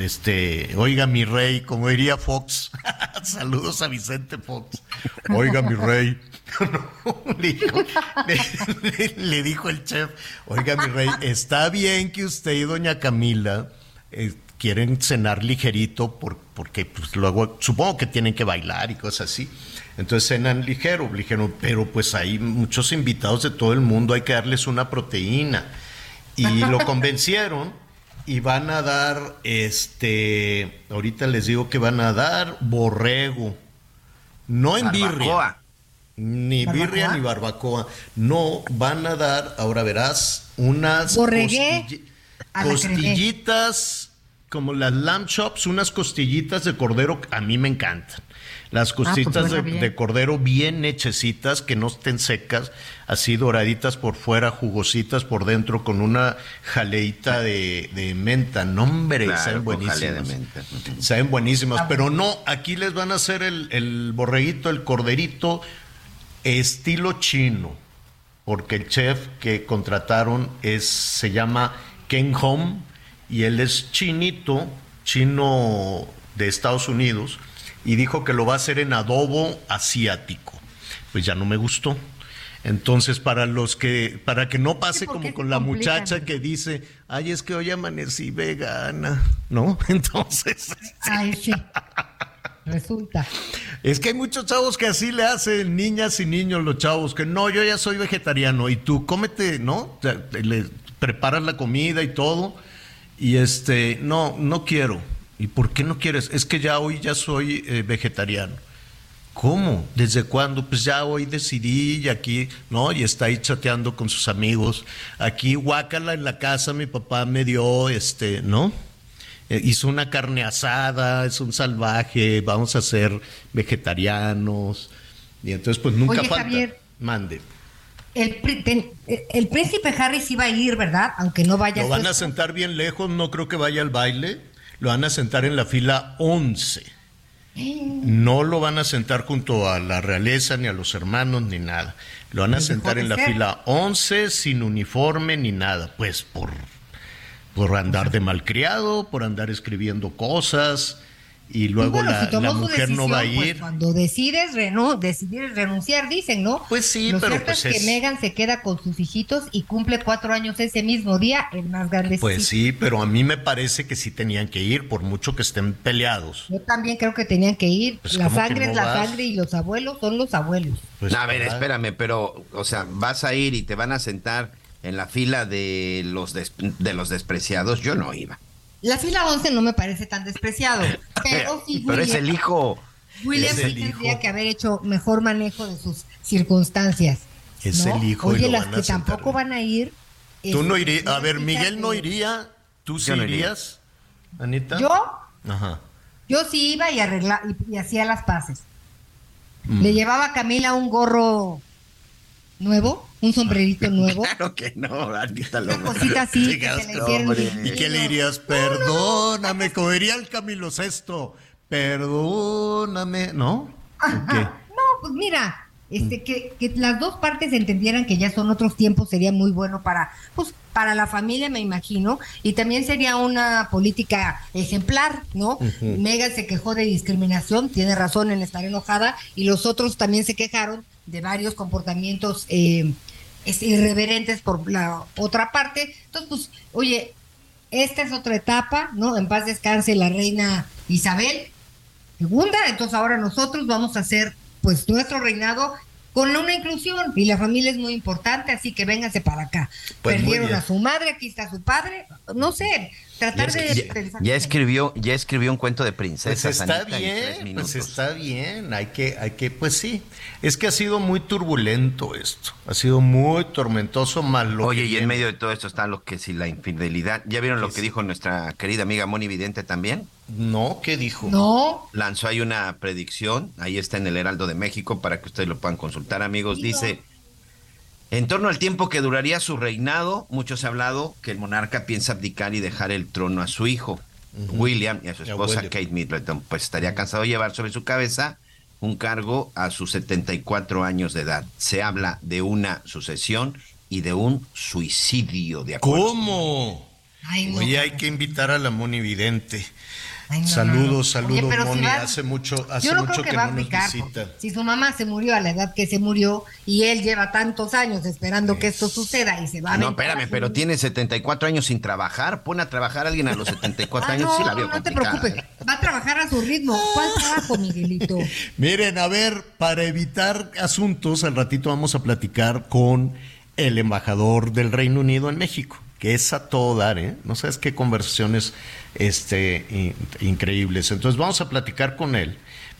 este, 0.00 0.70
oiga 0.76 1.06
mi 1.06 1.24
rey, 1.24 1.60
como 1.62 1.88
diría 1.88 2.16
Fox, 2.16 2.70
saludos 3.24 3.82
a 3.82 3.88
Vicente 3.88 4.38
Fox, 4.38 4.82
oiga 5.30 5.62
mi 5.62 5.74
rey. 5.74 6.18
No, 6.60 7.34
le, 7.38 7.52
dijo, 7.52 7.82
le- 8.26 8.90
le- 8.90 9.14
le 9.18 9.42
dijo 9.42 9.68
el 9.68 9.84
chef, 9.84 10.08
oiga 10.46 10.76
mi 10.76 10.86
rey, 10.86 11.08
está 11.20 11.68
bien 11.68 12.10
que 12.10 12.24
usted 12.24 12.52
y 12.52 12.62
doña 12.62 12.98
Camila 13.00 13.68
eh, 14.10 14.32
quieren 14.56 14.98
cenar 15.00 15.44
ligerito 15.44 16.18
por- 16.18 16.38
porque 16.54 16.86
pues, 16.86 17.14
luego 17.16 17.58
supongo 17.60 17.98
que 17.98 18.06
tienen 18.06 18.32
que 18.34 18.44
bailar 18.44 18.90
y 18.90 18.94
cosas 18.94 19.30
así. 19.30 19.48
Entonces 19.98 20.26
cenan 20.26 20.64
ligero, 20.64 21.12
ligero, 21.12 21.52
pero 21.60 21.84
pues 21.84 22.14
hay 22.14 22.38
muchos 22.38 22.92
invitados 22.92 23.42
de 23.42 23.50
todo 23.50 23.74
el 23.74 23.80
mundo, 23.82 24.14
hay 24.14 24.22
que 24.22 24.32
darles 24.32 24.66
una 24.66 24.88
proteína. 24.88 25.66
Y 26.34 26.46
lo 26.60 26.78
convencieron 26.86 27.74
y 28.28 28.40
van 28.40 28.68
a 28.70 28.82
dar, 28.82 29.36
este, 29.44 30.82
ahorita 30.90 31.26
les 31.26 31.46
digo 31.46 31.70
que 31.70 31.78
van 31.78 31.98
a 32.00 32.12
dar 32.12 32.58
borrego, 32.60 33.56
no 34.46 34.76
en 34.76 34.90
birria. 34.90 35.56
Ni 36.16 36.66
¿Barbacoa? 36.66 36.86
birria 36.86 37.12
ni 37.14 37.20
barbacoa. 37.20 37.86
No, 38.16 38.64
van 38.70 39.06
a 39.06 39.14
dar, 39.16 39.54
ahora 39.58 39.82
verás, 39.84 40.48
unas 40.56 41.14
Borregué 41.16 41.84
costilli- 41.88 42.04
a 42.52 42.64
la 42.64 42.70
costillitas, 42.72 44.10
como 44.48 44.72
las 44.74 44.92
lamb 44.92 45.26
chops, 45.26 45.66
unas 45.66 45.90
costillitas 45.90 46.64
de 46.64 46.76
cordero, 46.76 47.20
a 47.30 47.40
mí 47.40 47.56
me 47.56 47.68
encantan. 47.68 48.20
Las 48.70 48.92
pues 48.92 49.08
costillitas 49.08 49.50
de, 49.50 49.62
de 49.62 49.94
cordero 49.94 50.38
bien 50.38 50.84
hechecitas, 50.84 51.62
que 51.62 51.76
no 51.76 51.86
estén 51.86 52.18
secas, 52.18 52.72
así 53.08 53.36
doraditas 53.36 53.96
por 53.96 54.14
fuera, 54.14 54.50
jugositas 54.52 55.24
por 55.24 55.44
dentro, 55.44 55.82
con 55.82 56.00
una 56.00 56.36
jaleita 56.62 57.40
de, 57.40 57.90
de 57.94 58.14
menta. 58.14 58.64
No, 58.64 58.84
hombre, 58.84 59.24
Claro, 59.24 59.42
saben 59.42 59.64
buenísimas. 59.64 60.28
Saben 61.00 61.30
buenísimas, 61.30 61.82
pero 61.88 62.10
no, 62.10 62.38
aquí 62.46 62.76
les 62.76 62.94
van 62.94 63.10
a 63.10 63.16
hacer 63.16 63.42
el, 63.42 63.68
el 63.72 64.12
borreguito, 64.14 64.70
el 64.70 64.84
corderito, 64.84 65.62
estilo 66.44 67.14
chino. 67.14 67.76
porque 68.44 68.76
el 68.76 68.88
chef 68.88 69.18
que 69.40 69.64
contrataron 69.66 70.48
es, 70.62 70.88
se 70.88 71.30
llama 71.32 71.74
Ken 72.08 72.34
Home 72.40 72.76
y 73.28 73.42
él 73.42 73.60
es 73.60 73.90
chinito, 73.92 74.66
chino 75.04 76.06
de 76.36 76.48
Estados 76.48 76.88
Unidos, 76.88 77.38
y 77.84 77.96
dijo 77.96 78.24
que 78.24 78.32
lo 78.32 78.46
va 78.46 78.54
a 78.54 78.56
hacer 78.56 78.78
en 78.78 78.92
adobo 78.92 79.58
asiático. 79.68 80.52
Pues 81.12 81.24
ya 81.26 81.34
no 81.34 81.44
me 81.44 81.56
gustó. 81.56 81.96
Entonces, 82.64 83.20
para 83.20 83.46
los 83.46 83.76
que, 83.76 84.20
para 84.24 84.48
que 84.48 84.58
no 84.58 84.80
pase 84.80 85.00
Sí, 85.00 85.06
como 85.06 85.32
con 85.32 85.48
la 85.48 85.56
complican. 85.56 85.62
muchacha 85.62 86.24
que 86.24 86.38
dice, 86.40 86.82
ay, 87.06 87.30
es 87.30 87.42
que 87.42 87.54
hoy 87.54 87.70
amanecí 87.70 88.30
vegana, 88.30 89.22
¿no? 89.50 89.78
Entonces, 89.88 90.76
Ay, 91.02 91.34
sí. 91.34 91.52
Resulta. 92.66 93.26
es 93.82 93.98
que 93.98 94.08
hay 94.08 94.14
muchos 94.14 94.44
chavos 94.44 94.76
que 94.76 94.86
así 94.86 95.10
le 95.10 95.24
hacen, 95.24 95.74
niñas 95.74 96.20
y 96.20 96.26
niños, 96.26 96.62
los 96.64 96.76
chavos, 96.76 97.14
que 97.14 97.24
no, 97.24 97.48
yo 97.48 97.64
ya 97.64 97.78
soy 97.78 97.96
vegetariano 97.96 98.68
y 98.68 98.76
tú 98.76 99.06
cómete, 99.06 99.58
¿no? 99.58 99.98
Le 100.42 100.66
preparas 100.98 101.42
la 101.42 101.56
comida 101.56 102.02
y 102.02 102.08
todo 102.12 102.56
y 103.18 103.36
este, 103.36 103.98
no, 104.02 104.36
no 104.38 104.64
quiero. 104.66 105.00
¿Y 105.38 105.46
por 105.46 105.70
qué 105.70 105.82
no 105.84 105.98
quieres? 105.98 106.28
Es 106.32 106.44
que 106.44 106.60
ya 106.60 106.78
hoy 106.78 106.98
ya 107.00 107.14
soy 107.14 107.64
eh, 107.68 107.82
vegetariano. 107.86 108.54
¿Cómo? 109.40 109.86
¿Desde 109.94 110.24
cuándo? 110.24 110.66
Pues 110.66 110.82
ya 110.82 111.04
hoy 111.04 111.24
decidí 111.24 111.98
y 111.98 112.08
aquí, 112.08 112.48
¿no? 112.70 112.90
Y 112.90 113.04
está 113.04 113.26
ahí 113.26 113.38
chateando 113.38 113.94
con 113.94 114.08
sus 114.08 114.26
amigos. 114.26 114.84
Aquí, 115.20 115.54
guácala 115.54 116.12
en 116.12 116.24
la 116.24 116.40
casa, 116.40 116.72
mi 116.72 116.86
papá 116.86 117.24
me 117.24 117.44
dio, 117.44 117.88
este, 117.88 118.42
¿no? 118.42 118.72
Eh, 119.48 119.60
hizo 119.62 119.86
una 119.86 120.10
carne 120.10 120.42
asada, 120.42 121.24
es 121.24 121.40
un 121.40 121.52
salvaje, 121.52 122.40
vamos 122.40 122.74
a 122.74 122.82
ser 122.82 123.20
vegetarianos. 123.52 124.90
Y 125.44 125.52
entonces, 125.52 125.80
pues 125.80 125.94
nunca 125.94 126.18
Oye, 126.18 126.28
falta. 126.28 126.42
Javier. 126.42 126.80
Mande. 126.98 127.40
El, 128.16 128.40
el 129.30 129.46
príncipe 129.46 129.94
Harry 129.96 130.20
sí 130.20 130.34
va 130.34 130.44
a 130.44 130.50
ir, 130.50 130.74
¿verdad? 130.74 131.12
Aunque 131.16 131.44
no 131.44 131.58
vaya 131.58 131.84
Lo 131.84 131.88
van 131.88 132.08
a 132.08 132.12
sentar 132.12 132.52
bien 132.52 132.76
lejos, 132.76 133.08
no 133.08 133.30
creo 133.30 133.46
que 133.46 133.54
vaya 133.54 133.82
al 133.82 133.90
baile. 133.90 134.40
Lo 134.80 134.88
van 134.88 135.04
a 135.04 135.10
sentar 135.10 135.44
en 135.44 135.54
la 135.54 135.64
fila 135.64 136.16
11. 136.18 136.97
No 137.58 138.44
lo 138.44 138.60
van 138.60 138.78
a 138.78 138.84
sentar 138.84 139.24
junto 139.24 139.68
a 139.68 139.80
la 139.80 140.00
realeza, 140.00 140.56
ni 140.56 140.68
a 140.68 140.72
los 140.72 140.94
hermanos, 140.94 141.42
ni 141.42 141.58
nada. 141.58 141.96
Lo 142.30 142.42
van 142.42 142.54
a 142.54 142.60
sentar 142.60 142.98
en 142.98 143.08
la 143.08 143.16
ser. 143.16 143.32
fila 143.32 143.62
11 143.66 144.30
sin 144.30 144.62
uniforme 144.62 145.36
ni 145.36 145.50
nada. 145.50 145.94
Pues 145.96 146.22
por, 146.22 146.50
por 147.54 147.76
andar 147.76 148.10
de 148.10 148.20
malcriado, 148.20 149.08
por 149.10 149.24
andar 149.24 149.50
escribiendo 149.50 150.10
cosas. 150.10 151.00
Y 151.50 151.68
luego 151.68 151.92
Bueno, 151.92 152.10
la, 152.10 152.26
si 152.30 152.36
la 152.40 152.52
mujer 152.52 152.90
no 152.90 153.08
va 153.08 153.20
a 153.20 153.22
decisión, 153.22 153.36
pues, 153.42 153.48
ir. 153.54 153.60
cuando 153.60 153.92
decides 153.94 154.52
renu 154.54 154.98
decidir 154.98 155.52
renunciar, 155.54 156.08
dicen, 156.08 156.42
¿no? 156.42 156.62
Pues 156.68 156.84
sí, 156.86 157.10
Lo 157.12 157.20
pero 157.20 157.32
cierto 157.32 157.46
pues 157.46 157.64
es 157.64 157.72
que 157.72 157.78
es- 157.78 157.84
Megan 157.86 158.20
se 158.20 158.34
queda 158.34 158.60
con 158.62 158.82
sus 158.82 159.00
hijitos 159.00 159.44
y 159.52 159.62
cumple 159.62 159.98
cuatro 160.00 160.32
años 160.32 160.60
ese 160.60 160.82
mismo 160.82 161.18
día, 161.18 161.46
el 161.52 161.64
más 161.68 161.88
grande. 161.90 162.18
Pues 162.18 162.46
sí, 162.46 162.72
pero 162.72 163.00
a 163.00 163.06
mí 163.06 163.24
me 163.24 163.38
parece 163.38 163.86
que 163.86 163.96
sí 163.96 164.10
tenían 164.10 164.48
que 164.48 164.62
ir, 164.62 164.88
por 164.88 165.02
mucho 165.02 165.34
que 165.34 165.42
estén 165.42 165.72
peleados. 165.72 166.46
Yo 166.48 166.60
también 166.60 166.96
creo 166.96 167.14
que 167.14 167.24
tenían 167.24 167.56
que 167.56 167.66
ir. 167.66 167.98
Pues, 168.00 168.14
la 168.14 168.24
¿cómo 168.24 168.36
que 168.36 168.42
sangre 168.46 168.64
no 168.66 168.70
es 168.72 168.76
la 168.76 168.84
vas? 168.84 169.06
sangre 169.06 169.22
y 169.24 169.34
los 169.34 169.54
abuelos 169.54 169.98
son 170.00 170.18
los 170.18 170.34
abuelos. 170.34 170.78
Pues, 171.00 171.14
a 171.14 171.24
ver, 171.26 171.42
espérame, 171.42 171.92
pero, 171.96 172.44
o 172.52 172.64
sea, 172.64 172.86
vas 172.90 173.24
a 173.24 173.34
ir 173.34 173.54
y 173.54 173.62
te 173.62 173.74
van 173.74 173.92
a 173.92 173.98
sentar 173.98 174.52
en 174.82 174.96
la 174.96 175.06
fila 175.06 175.44
de 175.46 176.02
los, 176.04 176.32
des- 176.34 176.52
de 176.58 176.92
los 176.92 177.08
despreciados. 177.08 177.80
Yo 177.80 177.94
no 177.94 178.12
iba. 178.14 178.38
La 178.80 178.98
fila 178.98 179.26
11 179.26 179.50
no 179.50 179.62
me 179.62 179.72
parece 179.72 180.06
tan 180.06 180.24
despreciado, 180.24 180.82
pero 181.22 181.62
sí 181.66 181.82
Pero 181.86 182.02
es 182.02 182.14
el 182.14 182.30
hijo. 182.30 182.78
William 183.24 183.54
sí 183.54 183.62
tendría 183.62 183.88
hijo. 184.12 184.20
que 184.20 184.28
haber 184.28 184.46
hecho 184.46 184.80
mejor 184.84 185.22
manejo 185.22 185.66
de 185.66 185.76
sus 185.76 186.04
circunstancias. 186.22 187.20
Es 187.64 187.84
¿no? 187.84 187.96
el 187.96 188.04
hijo 188.04 188.32
y 188.32 188.36
Oye, 188.36 188.46
lo 188.46 188.52
las 188.52 188.66
que 188.66 188.82
tampoco 188.82 189.32
van 189.32 189.52
a 189.52 189.60
ir. 189.60 189.92
Tú 190.42 190.62
no 190.62 190.76
este, 190.76 190.92
irías. 190.92 191.06
A 191.14 191.18
ver, 191.18 191.40
Miguel 191.40 191.80
no 191.80 191.92
iría. 191.92 192.48
¿Tú 192.84 192.98
sí 193.00 193.10
iría. 193.10 193.24
irías, 193.24 193.80
Anita? 194.38 194.78
Yo, 194.78 194.88
Ajá. 195.48 195.80
yo 196.28 196.44
sí 196.44 196.74
iba 196.74 196.90
y 196.92 197.00
arregla 197.00 197.42
y, 197.68 197.74
y 197.74 197.76
hacía 197.76 198.04
las 198.04 198.22
paces. 198.22 198.60
Mm. 199.64 199.82
Le 199.82 199.92
llevaba 199.92 200.26
a 200.26 200.32
Camila 200.32 200.74
un 200.74 200.88
gorro 200.88 201.60
nuevo, 202.58 203.08
un 203.20 203.32
sombrerito 203.32 203.90
nuevo, 203.90 204.22
Claro 204.22 204.54
que 204.54 204.72
no, 204.76 205.14
Anita 205.14 205.62
una 205.62 205.80
cosita 205.80 206.22
así 206.22 206.58
que 206.58 206.68
le. 206.68 207.68
¿Y 207.68 207.72
qué 207.74 207.88
le 207.88 208.00
dirías? 208.02 208.38
Perdóname, 208.38 209.72
como 209.72 209.90
diría 209.90 210.14
el 210.14 210.28
Camilo 210.28 210.70
Sesto. 210.70 211.36
Perdóname, 211.68 213.32
¿no? 213.34 213.68
No, 214.00 214.84
pues 215.00 215.12
mira, 215.12 215.68
este, 215.90 216.22
que, 216.22 216.54
que 216.58 216.72
las 216.76 217.00
dos 217.00 217.16
partes 217.16 217.52
entendieran 217.52 218.06
que 218.06 218.16
ya 218.16 218.30
son 218.30 218.50
otros 218.50 218.76
tiempos 218.76 219.10
sería 219.10 219.32
muy 219.32 219.50
bueno 219.50 219.82
para, 219.82 220.10
pues, 220.34 220.54
para 220.72 220.94
la 220.94 221.06
familia, 221.06 221.50
me 221.50 221.60
imagino, 221.60 222.20
y 222.42 222.52
también 222.52 222.84
sería 222.84 223.16
una 223.16 223.68
política 223.70 224.40
ejemplar, 224.54 225.22
¿no? 225.34 225.58
Megan 225.80 226.32
se 226.32 226.46
quejó 226.46 226.74
de 226.74 226.84
discriminación, 226.84 227.68
tiene 227.68 227.94
razón 227.94 228.30
en 228.30 228.42
estar 228.42 228.64
enojada, 228.64 229.16
y 229.34 229.44
los 229.44 229.66
otros 229.66 229.96
también 229.96 230.24
se 230.24 230.34
quejaron 230.34 230.84
de 231.10 231.20
varios 231.20 231.54
comportamientos 231.54 232.46
eh, 232.48 232.92
irreverentes 233.44 234.40
por 234.40 234.70
la 234.70 235.04
otra 235.16 235.52
parte. 235.52 235.94
Entonces, 236.06 236.28
pues, 236.28 236.50
oye, 236.72 237.14
esta 237.70 238.02
es 238.02 238.12
otra 238.12 238.36
etapa, 238.36 238.90
¿no? 238.94 239.16
En 239.16 239.28
paz 239.28 239.46
descanse 239.46 239.94
la 239.94 240.08
reina 240.08 240.66
Isabel 240.88 241.50
segunda, 242.18 242.58
entonces 242.66 242.94
ahora 242.94 243.16
nosotros 243.16 243.66
vamos 243.66 243.96
a 243.96 244.00
hacer 244.00 244.34
pues 244.60 244.88
nuestro 244.88 245.20
reinado 245.20 245.74
con 246.12 246.34
una 246.34 246.52
inclusión 246.52 247.12
y 247.14 247.26
la 247.26 247.38
familia 247.38 247.70
es 247.70 247.76
muy 247.76 247.92
importante, 247.92 248.50
así 248.50 248.72
que 248.72 248.84
vénganse 248.84 249.20
para 249.20 249.42
acá. 249.42 249.70
Pues 250.02 250.16
Perdieron 250.16 250.52
a 250.52 250.62
su 250.62 250.74
madre, 250.78 251.10
aquí 251.10 251.28
está 251.28 251.48
su 251.48 251.62
padre, 251.62 252.06
no 252.34 252.50
sé, 252.50 252.90
tratar 253.18 253.48
es- 253.48 253.54
de 253.54 253.74
ya- 253.86 253.92
pensar 253.94 254.22
ya 254.22 254.34
escribió, 254.34 254.92
ya 254.96 255.14
escribió 255.14 255.50
un 255.50 255.56
cuento 255.56 255.84
de 255.84 255.92
Pues 255.92 255.96
princesas. 255.98 256.60
está 256.60 256.80
Anita, 256.82 256.98
bien, 256.98 257.54
pues 257.54 257.74
está 257.76 258.10
bien, 258.14 258.72
hay 258.74 258.86
que, 258.86 259.16
hay 259.18 259.32
que, 259.32 259.50
pues 259.50 259.76
sí, 259.76 260.02
es 260.42 260.56
que 260.56 260.66
ha 260.66 260.70
sido 260.70 261.00
muy 261.00 261.20
turbulento 261.20 262.14
esto, 262.14 262.52
ha 262.66 262.74
sido 262.74 263.00
muy 263.00 263.44
tormentoso, 263.46 264.22
mal 264.22 264.52
lo 264.54 264.66
Oye, 264.66 264.84
y 264.86 264.96
en 264.96 265.06
medio 265.06 265.26
de 265.26 265.32
todo 265.32 265.52
esto 265.52 265.66
está 265.66 265.86
lo 265.86 266.04
que 266.04 266.18
si 266.18 266.32
la 266.32 266.48
infidelidad. 266.48 267.22
¿Ya 267.26 267.40
vieron 267.40 267.60
lo 267.60 267.70
que 267.70 267.80
dijo 267.80 268.02
nuestra 268.02 268.52
querida 268.52 268.82
amiga 268.82 269.06
Moni 269.06 269.28
Vidente 269.28 269.62
también? 269.62 270.06
No, 270.28 270.80
¿qué 270.82 270.96
dijo? 270.96 271.28
No, 271.30 271.88
Lanzó 271.92 272.28
ahí 272.28 272.40
una 272.40 272.76
predicción, 272.78 273.50
ahí 273.58 273.78
está 273.78 273.96
en 273.96 274.06
el 274.06 274.16
Heraldo 274.16 274.46
de 274.46 274.54
México 274.54 275.00
para 275.00 275.20
que 275.20 275.26
ustedes 275.28 275.48
lo 275.48 275.58
puedan 275.58 275.76
consultar, 275.78 276.22
amigos. 276.22 276.58
Dice, 276.60 277.00
en 278.10 278.26
torno 278.26 278.48
al 278.48 278.58
tiempo 278.58 278.88
que 278.88 279.00
duraría 279.00 279.40
su 279.40 279.56
reinado, 279.56 280.26
mucho 280.30 280.56
se 280.56 280.66
ha 280.66 280.70
hablado 280.70 281.14
que 281.22 281.30
el 281.30 281.38
monarca 281.38 281.84
piensa 281.84 282.12
abdicar 282.12 282.54
y 282.54 282.60
dejar 282.60 282.90
el 282.90 283.06
trono 283.06 283.42
a 283.42 283.46
su 283.46 283.66
hijo, 283.66 284.00
William, 284.50 285.00
y 285.02 285.08
a 285.08 285.14
su 285.14 285.24
esposa. 285.24 285.62
Kate 285.62 285.88
Middleton. 285.88 286.40
Pues 286.42 286.62
estaría 286.62 286.94
cansado 286.94 287.22
de 287.22 287.28
llevar 287.28 287.54
sobre 287.54 287.72
su 287.72 287.84
cabeza 287.84 288.38
un 288.80 288.96
cargo 288.96 289.52
a 289.54 289.70
sus 289.70 289.90
74 289.92 290.84
años 290.84 291.12
de 291.12 291.22
edad. 291.22 291.44
Se 291.56 291.82
habla 291.82 292.18
de 292.22 292.42
una 292.42 292.82
sucesión 292.84 293.58
y 293.88 294.02
de 294.02 294.14
un 294.14 294.46
suicidio, 294.54 295.64
de 295.64 295.76
acuerdo. 295.76 296.06
¿Cómo? 296.08 296.88
Ay, 297.24 297.46
no. 297.46 297.58
Oye, 297.58 297.78
hay 297.78 297.90
que 297.92 298.06
invitar 298.06 298.50
a 298.50 298.58
la 298.58 298.70
Moni 298.70 299.00
Vidente. 299.00 299.66
Ay, 300.30 300.42
no, 300.42 300.46
saludos, 300.48 300.86
no, 300.86 300.92
no. 300.98 301.04
saludos, 301.04 301.38
Oye, 301.38 301.48
pero 301.48 301.62
si 301.62 301.68
Moni. 301.70 301.82
va- 301.86 301.94
hace 302.02 302.22
mucho, 302.22 302.66
hace 302.70 302.86
yo 302.86 302.94
no 302.94 303.00
mucho 303.02 303.12
creo 303.12 303.24
que, 303.24 303.30
que 303.30 303.36
va 303.36 303.42
a 303.44 303.46
no 303.46 303.52
nos 303.52 303.60
aplicar, 303.62 303.90
visita. 303.92 304.28
si 304.38 304.50
su 304.50 304.62
mamá 304.62 304.92
se 304.92 305.06
murió 305.06 305.34
a 305.34 305.40
la 305.40 305.50
edad 305.50 305.72
que 305.74 305.86
se 305.86 305.98
murió 305.98 306.44
y 306.66 306.84
él 306.84 307.02
lleva 307.02 307.32
tantos 307.32 307.72
años 307.72 308.04
esperando 308.04 308.58
que 308.58 308.66
esto 308.68 308.88
suceda 308.90 309.40
y 309.40 309.46
se 309.48 309.62
va 309.62 309.72
a 309.72 309.78
No, 309.78 309.88
espérame, 309.90 310.18
a 310.20 310.24
su- 310.24 310.30
pero 310.30 310.52
tiene 310.52 310.76
74 310.76 311.48
años 311.48 311.64
sin 311.66 311.80
trabajar. 311.80 312.42
Pon 312.42 312.60
a 312.60 312.68
trabajar 312.68 313.06
a 313.06 313.08
alguien 313.08 313.28
a 313.28 313.34
los 313.34 313.48
74 313.48 314.10
Ah, 314.10 314.12
años, 314.14 314.28
no, 314.30 314.36
sí 314.36 314.44
la 314.44 314.54
veo 314.54 314.68
no 314.68 314.82
te 314.82 314.92
preocupes, 314.92 315.34
¿eh? 315.34 315.44
va 315.66 315.72
a 315.74 315.80
trabajar 315.80 316.18
a 316.20 316.28
su 316.28 316.40
ritmo. 316.42 316.78
¿Cuál 316.94 317.08
trabajo, 317.18 317.56
Miguelito? 317.56 318.18
Miren, 318.58 318.98
a 318.98 319.06
ver, 319.08 319.42
para 319.56 319.84
evitar 319.84 320.50
asuntos, 320.60 321.24
al 321.24 321.36
ratito 321.36 321.70
vamos 321.70 321.94
a 321.94 322.02
platicar 322.02 322.68
con 322.68 323.14
el 323.56 323.78
embajador 323.78 324.52
del 324.52 324.72
Reino 324.72 325.00
Unido 325.00 325.30
en 325.30 325.38
México, 325.38 325.78
que 325.98 326.14
es 326.14 326.32
a 326.32 326.48
todo 326.48 326.76
dar, 326.76 326.98
¿eh? 326.98 327.16
No 327.24 327.34
sabes 327.34 327.58
qué 327.58 327.74
conversaciones 327.74 328.52
este, 328.94 329.66
in- 329.70 329.94
increíbles. 330.20 330.90
Entonces 330.90 331.18
vamos 331.18 331.40
a 331.40 331.48
platicar 331.48 331.96
con 331.96 332.14
él 332.14 332.36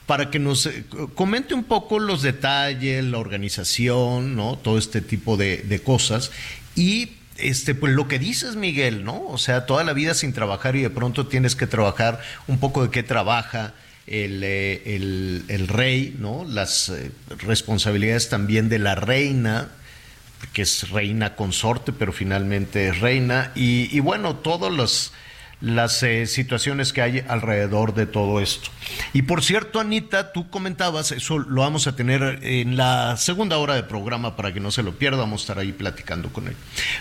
para 0.07 0.31
que 0.31 0.39
nos 0.39 0.67
eh, 0.67 0.85
comente 1.15 1.53
un 1.55 1.65
poco 1.65 1.99
los 1.99 2.23
detalles, 2.23 3.05
la 3.05 3.19
organización, 3.19 4.37
¿no? 4.37 4.57
Todo 4.57 4.79
este 4.79 5.01
tipo 5.01 5.37
de, 5.37 5.59
de 5.59 5.81
cosas. 5.81 6.31
Y 6.77 7.11
este, 7.37 7.75
pues 7.75 7.93
lo 7.93 8.09
que 8.09 8.19
dices, 8.19 8.57
Miguel, 8.57 9.05
¿no? 9.05 9.27
O 9.27 9.39
sea, 9.39 9.67
toda 9.67 9.85
la 9.85 9.93
vida 9.93 10.15
sin 10.15 10.33
trabajar 10.33 10.77
y 10.77 10.83
de 10.83 10.91
pronto 10.91 11.27
tienes 11.27 11.57
que 11.57 11.67
trabajar 11.67 12.21
un 12.47 12.59
poco 12.59 12.83
de 12.83 12.91
qué 12.91 13.03
trabaja 13.03 13.75
el, 14.07 14.43
eh, 14.43 14.83
el, 14.97 15.45
el 15.49 15.69
rey, 15.69 16.17
¿no? 16.19 16.45
Las 16.49 16.89
eh, 16.89 17.11
responsabilidades 17.41 18.29
también 18.29 18.69
de 18.69 18.79
la 18.79 18.95
reina, 18.95 19.69
que 20.53 20.63
es 20.63 20.91
reina 20.91 21.37
consorte, 21.37 21.93
pero 21.93 22.13
finalmente 22.13 22.89
es 22.89 23.01
reina. 23.01 23.53
Y, 23.55 23.95
y 23.97 24.01
bueno, 24.01 24.37
todos 24.37 24.73
los, 24.73 25.13
las 25.61 26.03
eh, 26.03 26.27
situaciones 26.27 26.93
que 26.93 27.03
hay 27.03 27.25
alrededor 27.27 27.95
de 27.95 28.07
todo 28.07 28.41
esto. 28.41 28.71
Y 29.13 29.23
por 29.23 29.43
cierto, 29.43 29.81
Anita, 29.81 30.33
tú 30.33 30.51
comentabas, 30.51 31.13
eso 31.13 31.39
lo 31.39 31.63
vamos 31.63 31.87
a 31.87 31.97
tener 31.97 32.41
en 32.43 32.77
la 32.77 33.17
segunda 33.17 33.59
hora 33.59 33.75
de 33.75 33.83
programa 33.83 34.37
para 34.37 34.53
que 34.53 34.61
no 34.61 34.71
se 34.71 34.83
lo 34.83 34.97
pierda, 34.97 35.19
vamos 35.19 35.41
a 35.41 35.45
estar 35.45 35.59
ahí 35.59 35.73
platicando 35.73 36.33
con 36.33 36.47
él. 36.49 36.57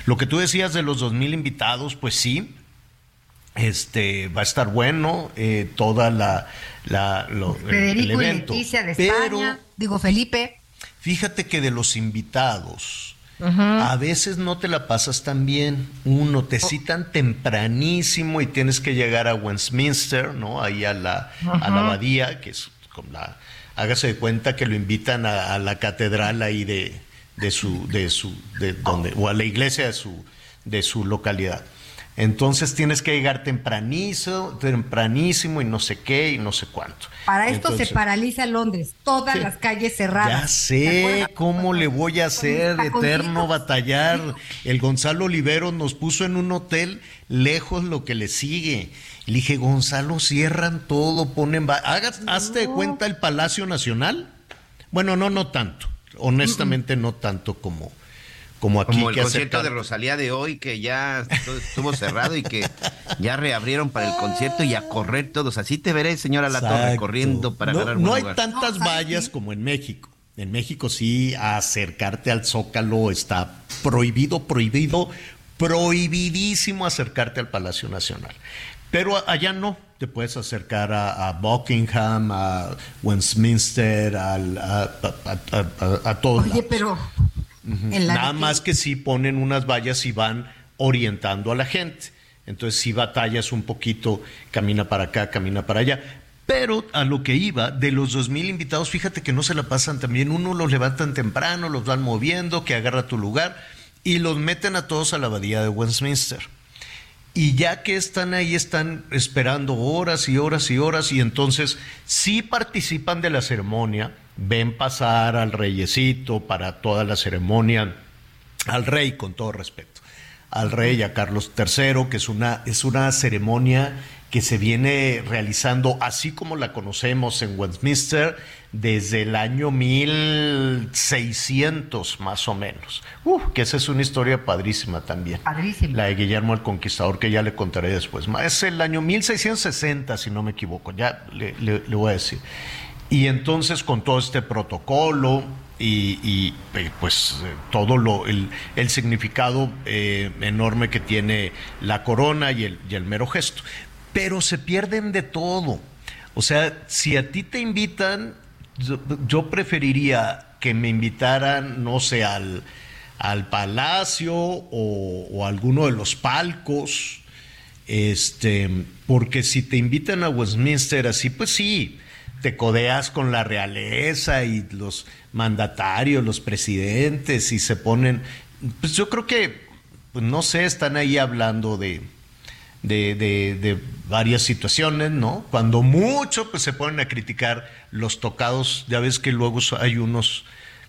Lo 0.05 0.17
que 0.17 0.25
tú 0.25 0.39
decías 0.39 0.73
de 0.73 0.81
los 0.81 1.01
2.000 1.03 1.33
invitados, 1.33 1.95
pues 1.95 2.15
sí, 2.15 2.55
este 3.55 4.27
va 4.29 4.41
a 4.41 4.43
estar 4.43 4.67
bueno 4.67 5.31
eh, 5.35 5.69
toda 5.75 6.09
la, 6.09 6.47
la 6.85 7.27
lo, 7.29 7.55
Federico 7.55 8.03
el, 8.03 8.11
evento. 8.11 8.53
y 8.53 8.57
Leticia 8.57 8.83
de 8.83 8.91
España, 8.93 9.59
digo 9.75 9.99
Felipe. 9.99 10.59
Fíjate 10.99 11.45
que 11.45 11.61
de 11.61 11.71
los 11.71 11.95
invitados, 11.95 13.06
a 13.39 13.95
veces 13.97 14.37
no 14.37 14.57
te 14.57 14.67
la 14.67 14.87
pasas 14.87 15.23
tan 15.23 15.45
bien. 15.45 15.87
Uno, 16.05 16.43
te 16.45 16.57
oh. 16.57 16.67
citan 16.67 17.11
tempranísimo 17.11 18.41
y 18.41 18.47
tienes 18.47 18.79
que 18.79 18.95
llegar 18.95 19.27
a 19.27 19.35
Westminster, 19.35 20.33
¿no? 20.33 20.61
Ahí 20.61 20.85
a 20.85 20.93
la, 20.93 21.31
a 21.45 21.69
la 21.69 21.79
abadía, 21.81 22.41
que 22.41 22.51
es 22.51 22.69
con 22.93 23.11
la. 23.11 23.37
Hágase 23.75 24.07
de 24.07 24.15
cuenta 24.15 24.55
que 24.55 24.65
lo 24.65 24.75
invitan 24.75 25.25
a, 25.27 25.59
la 25.59 25.77
catedral 25.77 26.41
ahí 26.41 26.63
de, 26.63 26.99
de 27.35 27.51
su, 27.51 27.87
de 27.89 28.09
su, 28.09 28.35
de 28.59 28.73
donde, 28.73 29.13
o 29.15 29.27
a 29.27 29.33
la 29.33 29.43
iglesia 29.43 29.85
de 29.85 29.93
su, 29.93 30.25
de 30.65 30.81
su 30.81 31.05
localidad. 31.05 31.63
Entonces 32.17 32.73
tienes 32.73 33.03
que 33.03 33.13
llegar 33.13 33.43
tempranísimo, 33.43 34.57
tempranísimo 34.59 35.61
y 35.61 35.65
no 35.65 35.79
sé 35.79 35.99
qué 35.99 36.31
y 36.31 36.39
no 36.39 36.51
sé 36.51 36.65
cuánto. 36.65 37.07
Para 37.27 37.49
esto 37.49 37.77
se 37.77 37.85
paraliza 37.85 38.47
Londres, 38.47 38.95
todas 39.03 39.35
las 39.37 39.57
calles 39.57 39.95
cerradas. 39.95 40.41
Ya 40.41 40.47
sé 40.47 41.27
cómo 41.35 41.73
le 41.73 41.85
voy 41.85 42.19
a 42.21 42.25
hacer, 42.25 42.79
eterno 42.79 43.45
batallar. 43.45 44.19
El 44.63 44.79
Gonzalo 44.79 45.25
Olivero 45.25 45.71
nos 45.71 45.93
puso 45.93 46.25
en 46.25 46.37
un 46.37 46.51
hotel 46.51 47.01
lejos 47.29 47.83
lo 47.83 48.03
que 48.03 48.15
le 48.15 48.27
sigue. 48.27 48.91
Le 49.27 49.35
dije, 49.35 49.57
Gonzalo, 49.57 50.19
cierran 50.19 50.87
todo, 50.87 51.35
ponen... 51.35 51.69
Hagas, 51.69 52.21
Hazte 52.25 52.61
de 52.61 52.67
cuenta 52.67 53.05
el 53.05 53.17
Palacio 53.17 53.67
Nacional. 53.67 54.33
Bueno, 54.89 55.17
no, 55.17 55.29
no 55.29 55.47
tanto. 55.47 55.87
Honestamente, 56.17 56.95
no 56.95 57.13
tanto 57.13 57.53
como 57.53 57.91
como 58.59 58.81
aquí 58.81 59.03
el 59.03 59.15
concierto 59.15 59.61
de 59.61 59.69
Rosalía 59.69 60.17
de 60.17 60.31
hoy 60.31 60.57
que 60.57 60.79
ya 60.79 61.25
estuvo 61.45 61.93
cerrado 61.93 62.35
y 62.35 62.43
que 62.43 62.67
ya 63.19 63.37
reabrieron 63.37 63.89
para 63.89 64.09
el 64.09 64.15
concierto 64.17 64.63
y 64.63 64.73
a 64.75 64.87
correr 64.89 65.31
todos. 65.31 65.57
Así 65.57 65.77
te 65.77 65.93
veré, 65.93 66.17
señora 66.17 66.49
La 66.49 66.61
Torre, 66.61 66.95
corriendo 66.97 67.55
para 67.55 67.73
no, 67.73 67.79
ganar 67.79 67.97
No 67.97 68.13
hay 68.13 68.23
tantas 68.35 68.79
vallas 68.79 69.29
como 69.29 69.53
en 69.53 69.63
México. 69.63 70.09
En 70.37 70.51
México 70.51 70.89
sí, 70.89 71.33
acercarte 71.35 72.31
al 72.31 72.45
Zócalo 72.45 73.09
está 73.09 73.55
prohibido, 73.81 74.43
prohibido, 74.43 75.09
prohibidísimo 75.57 76.85
acercarte 76.85 77.39
al 77.39 77.49
Palacio 77.49 77.89
Nacional. 77.89 78.35
Pero 78.91 79.27
allá 79.27 79.51
no, 79.51 79.77
te 79.97 80.07
puedes 80.07 80.37
acercar 80.37 80.93
a, 80.93 81.31
Buckingham, 81.41 82.31
a 82.31 82.77
Westminster, 83.01 84.15
al, 84.15 84.57
a, 84.59 84.83
a, 84.83 86.09
a, 86.09 86.21
todos 86.21 86.45
Oye, 86.45 86.63
pero 86.63 86.97
Nada 87.67 88.33
más 88.33 88.61
que 88.61 88.73
si 88.73 88.95
ponen 88.95 89.37
unas 89.37 89.65
vallas 89.65 90.05
y 90.05 90.11
van 90.11 90.51
orientando 90.77 91.51
a 91.51 91.55
la 91.55 91.65
gente. 91.65 92.11
Entonces 92.45 92.79
si 92.79 92.93
batallas 92.93 93.51
un 93.51 93.63
poquito, 93.63 94.23
camina 94.51 94.87
para 94.87 95.05
acá, 95.05 95.29
camina 95.29 95.65
para 95.65 95.81
allá. 95.81 96.01
Pero 96.45 96.85
a 96.93 97.03
lo 97.03 97.23
que 97.23 97.35
iba, 97.35 97.71
de 97.71 97.91
los 97.91 98.13
dos 98.13 98.29
mil 98.29 98.45
invitados, 98.49 98.89
fíjate 98.89 99.21
que 99.21 99.33
no 99.33 99.43
se 99.43 99.53
la 99.53 99.63
pasan 99.63 99.99
también. 99.99 100.31
Uno 100.31 100.53
los 100.53 100.71
levantan 100.71 101.13
temprano, 101.13 101.67
los 101.67 101.83
van 101.83 102.01
moviendo, 102.01 102.63
que 102.63 102.73
agarra 102.73 103.07
tu 103.07 103.17
lugar 103.17 103.61
y 104.05 104.19
los 104.19 104.37
meten 104.37 104.77
a 104.77 104.87
todos 104.87 105.13
a 105.13 105.17
la 105.17 105.27
abadía 105.27 105.61
de 105.61 105.67
Westminster. 105.67 106.39
Y 107.33 107.55
ya 107.55 107.83
que 107.83 107.97
están 107.97 108.33
ahí, 108.33 108.55
están 108.55 109.03
esperando 109.11 109.75
horas 109.75 110.29
y 110.29 110.37
horas 110.37 110.71
y 110.71 110.77
horas 110.77 111.11
y 111.11 111.19
entonces 111.19 111.77
sí 112.05 112.41
participan 112.41 113.19
de 113.19 113.29
la 113.29 113.41
ceremonia, 113.41 114.15
ven 114.37 114.77
pasar 114.77 115.35
al 115.35 115.51
reyesito 115.51 116.41
para 116.41 116.81
toda 116.81 117.03
la 117.03 117.15
ceremonia, 117.15 117.95
al 118.67 118.85
rey 118.85 119.13
con 119.13 119.33
todo 119.33 119.51
respeto, 119.51 120.01
al 120.51 120.71
rey, 120.71 121.01
a 121.03 121.13
Carlos 121.13 121.51
III, 121.57 122.05
que 122.09 122.17
es 122.17 122.29
una, 122.29 122.61
es 122.65 122.85
una 122.85 123.11
ceremonia 123.11 123.93
que 124.29 124.41
se 124.41 124.57
viene 124.57 125.23
realizando 125.25 125.97
así 126.01 126.33
como 126.33 126.57
la 126.57 126.73
conocemos 126.73 127.41
en 127.41 127.57
Westminster 127.57 128.35
desde 128.73 129.21
el 129.21 129.37
año 129.37 129.71
1600 129.71 132.19
más 132.19 132.49
o 132.49 132.53
menos. 132.53 133.03
Uh, 133.23 133.39
que 133.53 133.61
esa 133.61 133.77
es 133.77 133.87
una 133.87 134.01
historia 134.01 134.43
padrísima 134.43 134.99
también. 135.01 135.39
Padrísima. 135.39 135.95
La 135.95 136.03
de 136.05 136.15
Guillermo 136.15 136.53
el 136.53 136.61
Conquistador, 136.61 137.19
que 137.19 137.31
ya 137.31 137.41
le 137.41 137.55
contaré 137.55 137.87
después. 137.89 138.27
Es 138.43 138.63
el 138.63 138.81
año 138.81 139.01
1660, 139.01 140.17
si 140.17 140.29
no 140.29 140.43
me 140.43 140.51
equivoco, 140.51 140.91
ya 140.91 141.23
le, 141.31 141.55
le 141.59 141.95
voy 141.95 142.09
a 142.09 142.13
decir. 142.13 142.39
Y 143.09 143.27
entonces 143.27 143.83
con 143.83 144.03
todo 144.03 144.19
este 144.19 144.41
protocolo 144.41 145.43
y, 145.79 146.53
eh, 146.73 146.89
pues 146.99 147.35
eh, 147.43 147.53
todo 147.71 147.97
lo, 147.97 148.25
el, 148.25 148.49
significado 148.89 149.71
eh, 149.85 150.31
enorme 150.41 150.89
que 150.89 150.99
tiene 150.99 151.51
la 151.81 152.03
corona 152.03 152.51
y 152.51 152.63
el, 152.63 153.03
mero 153.05 153.27
gesto. 153.27 153.63
Pero 154.13 154.41
se 154.41 154.57
pierden 154.57 155.11
de 155.11 155.21
todo. 155.21 155.79
O 156.33 156.41
sea, 156.41 156.83
si 156.87 157.17
a 157.17 157.31
ti 157.31 157.43
te 157.43 157.59
invitan, 157.59 158.33
yo, 159.27 159.49
preferiría 159.49 160.55
que 160.59 160.73
me 160.73 160.89
invitaran, 160.89 161.83
no 161.83 161.99
sé, 161.99 162.23
al, 162.23 162.63
al 163.19 163.49
palacio 163.49 164.35
o, 164.35 165.27
o, 165.31 165.45
a 165.45 165.49
alguno 165.49 165.85
de 165.85 165.91
los 165.91 166.15
palcos, 166.15 167.21
este, 167.87 168.69
porque 169.05 169.43
si 169.43 169.61
te 169.61 169.77
invitan 169.77 170.23
a 170.23 170.29
Westminster 170.29 171.07
así, 171.07 171.29
pues 171.29 171.51
sí, 171.51 171.99
te 172.41 172.55
codeas 172.55 173.11
con 173.11 173.31
la 173.31 173.43
realeza 173.43 174.43
y 174.43 174.65
los 174.71 175.05
mandatarios, 175.33 176.23
los 176.23 176.39
presidentes 176.39 177.51
y 177.51 177.59
se 177.59 177.75
ponen, 177.75 178.21
pues 178.79 178.93
yo 178.93 179.09
creo 179.09 179.25
que, 179.25 179.67
pues 180.13 180.23
no 180.23 180.41
sé, 180.41 180.65
están 180.65 180.97
ahí 180.97 181.17
hablando 181.17 181.77
de, 181.77 182.01
de, 182.83 183.15
de, 183.15 183.79
varias 184.07 184.43
situaciones, 184.43 185.11
¿no? 185.11 185.45
Cuando 185.51 185.81
mucho, 185.81 186.49
pues 186.49 186.63
se 186.63 186.73
ponen 186.73 186.99
a 186.99 187.07
criticar 187.07 187.69
los 187.91 188.19
tocados, 188.19 188.85
ya 188.87 188.99
ves 188.99 189.19
que 189.19 189.31
luego 189.31 189.59
hay 189.79 189.97
unos 189.97 190.45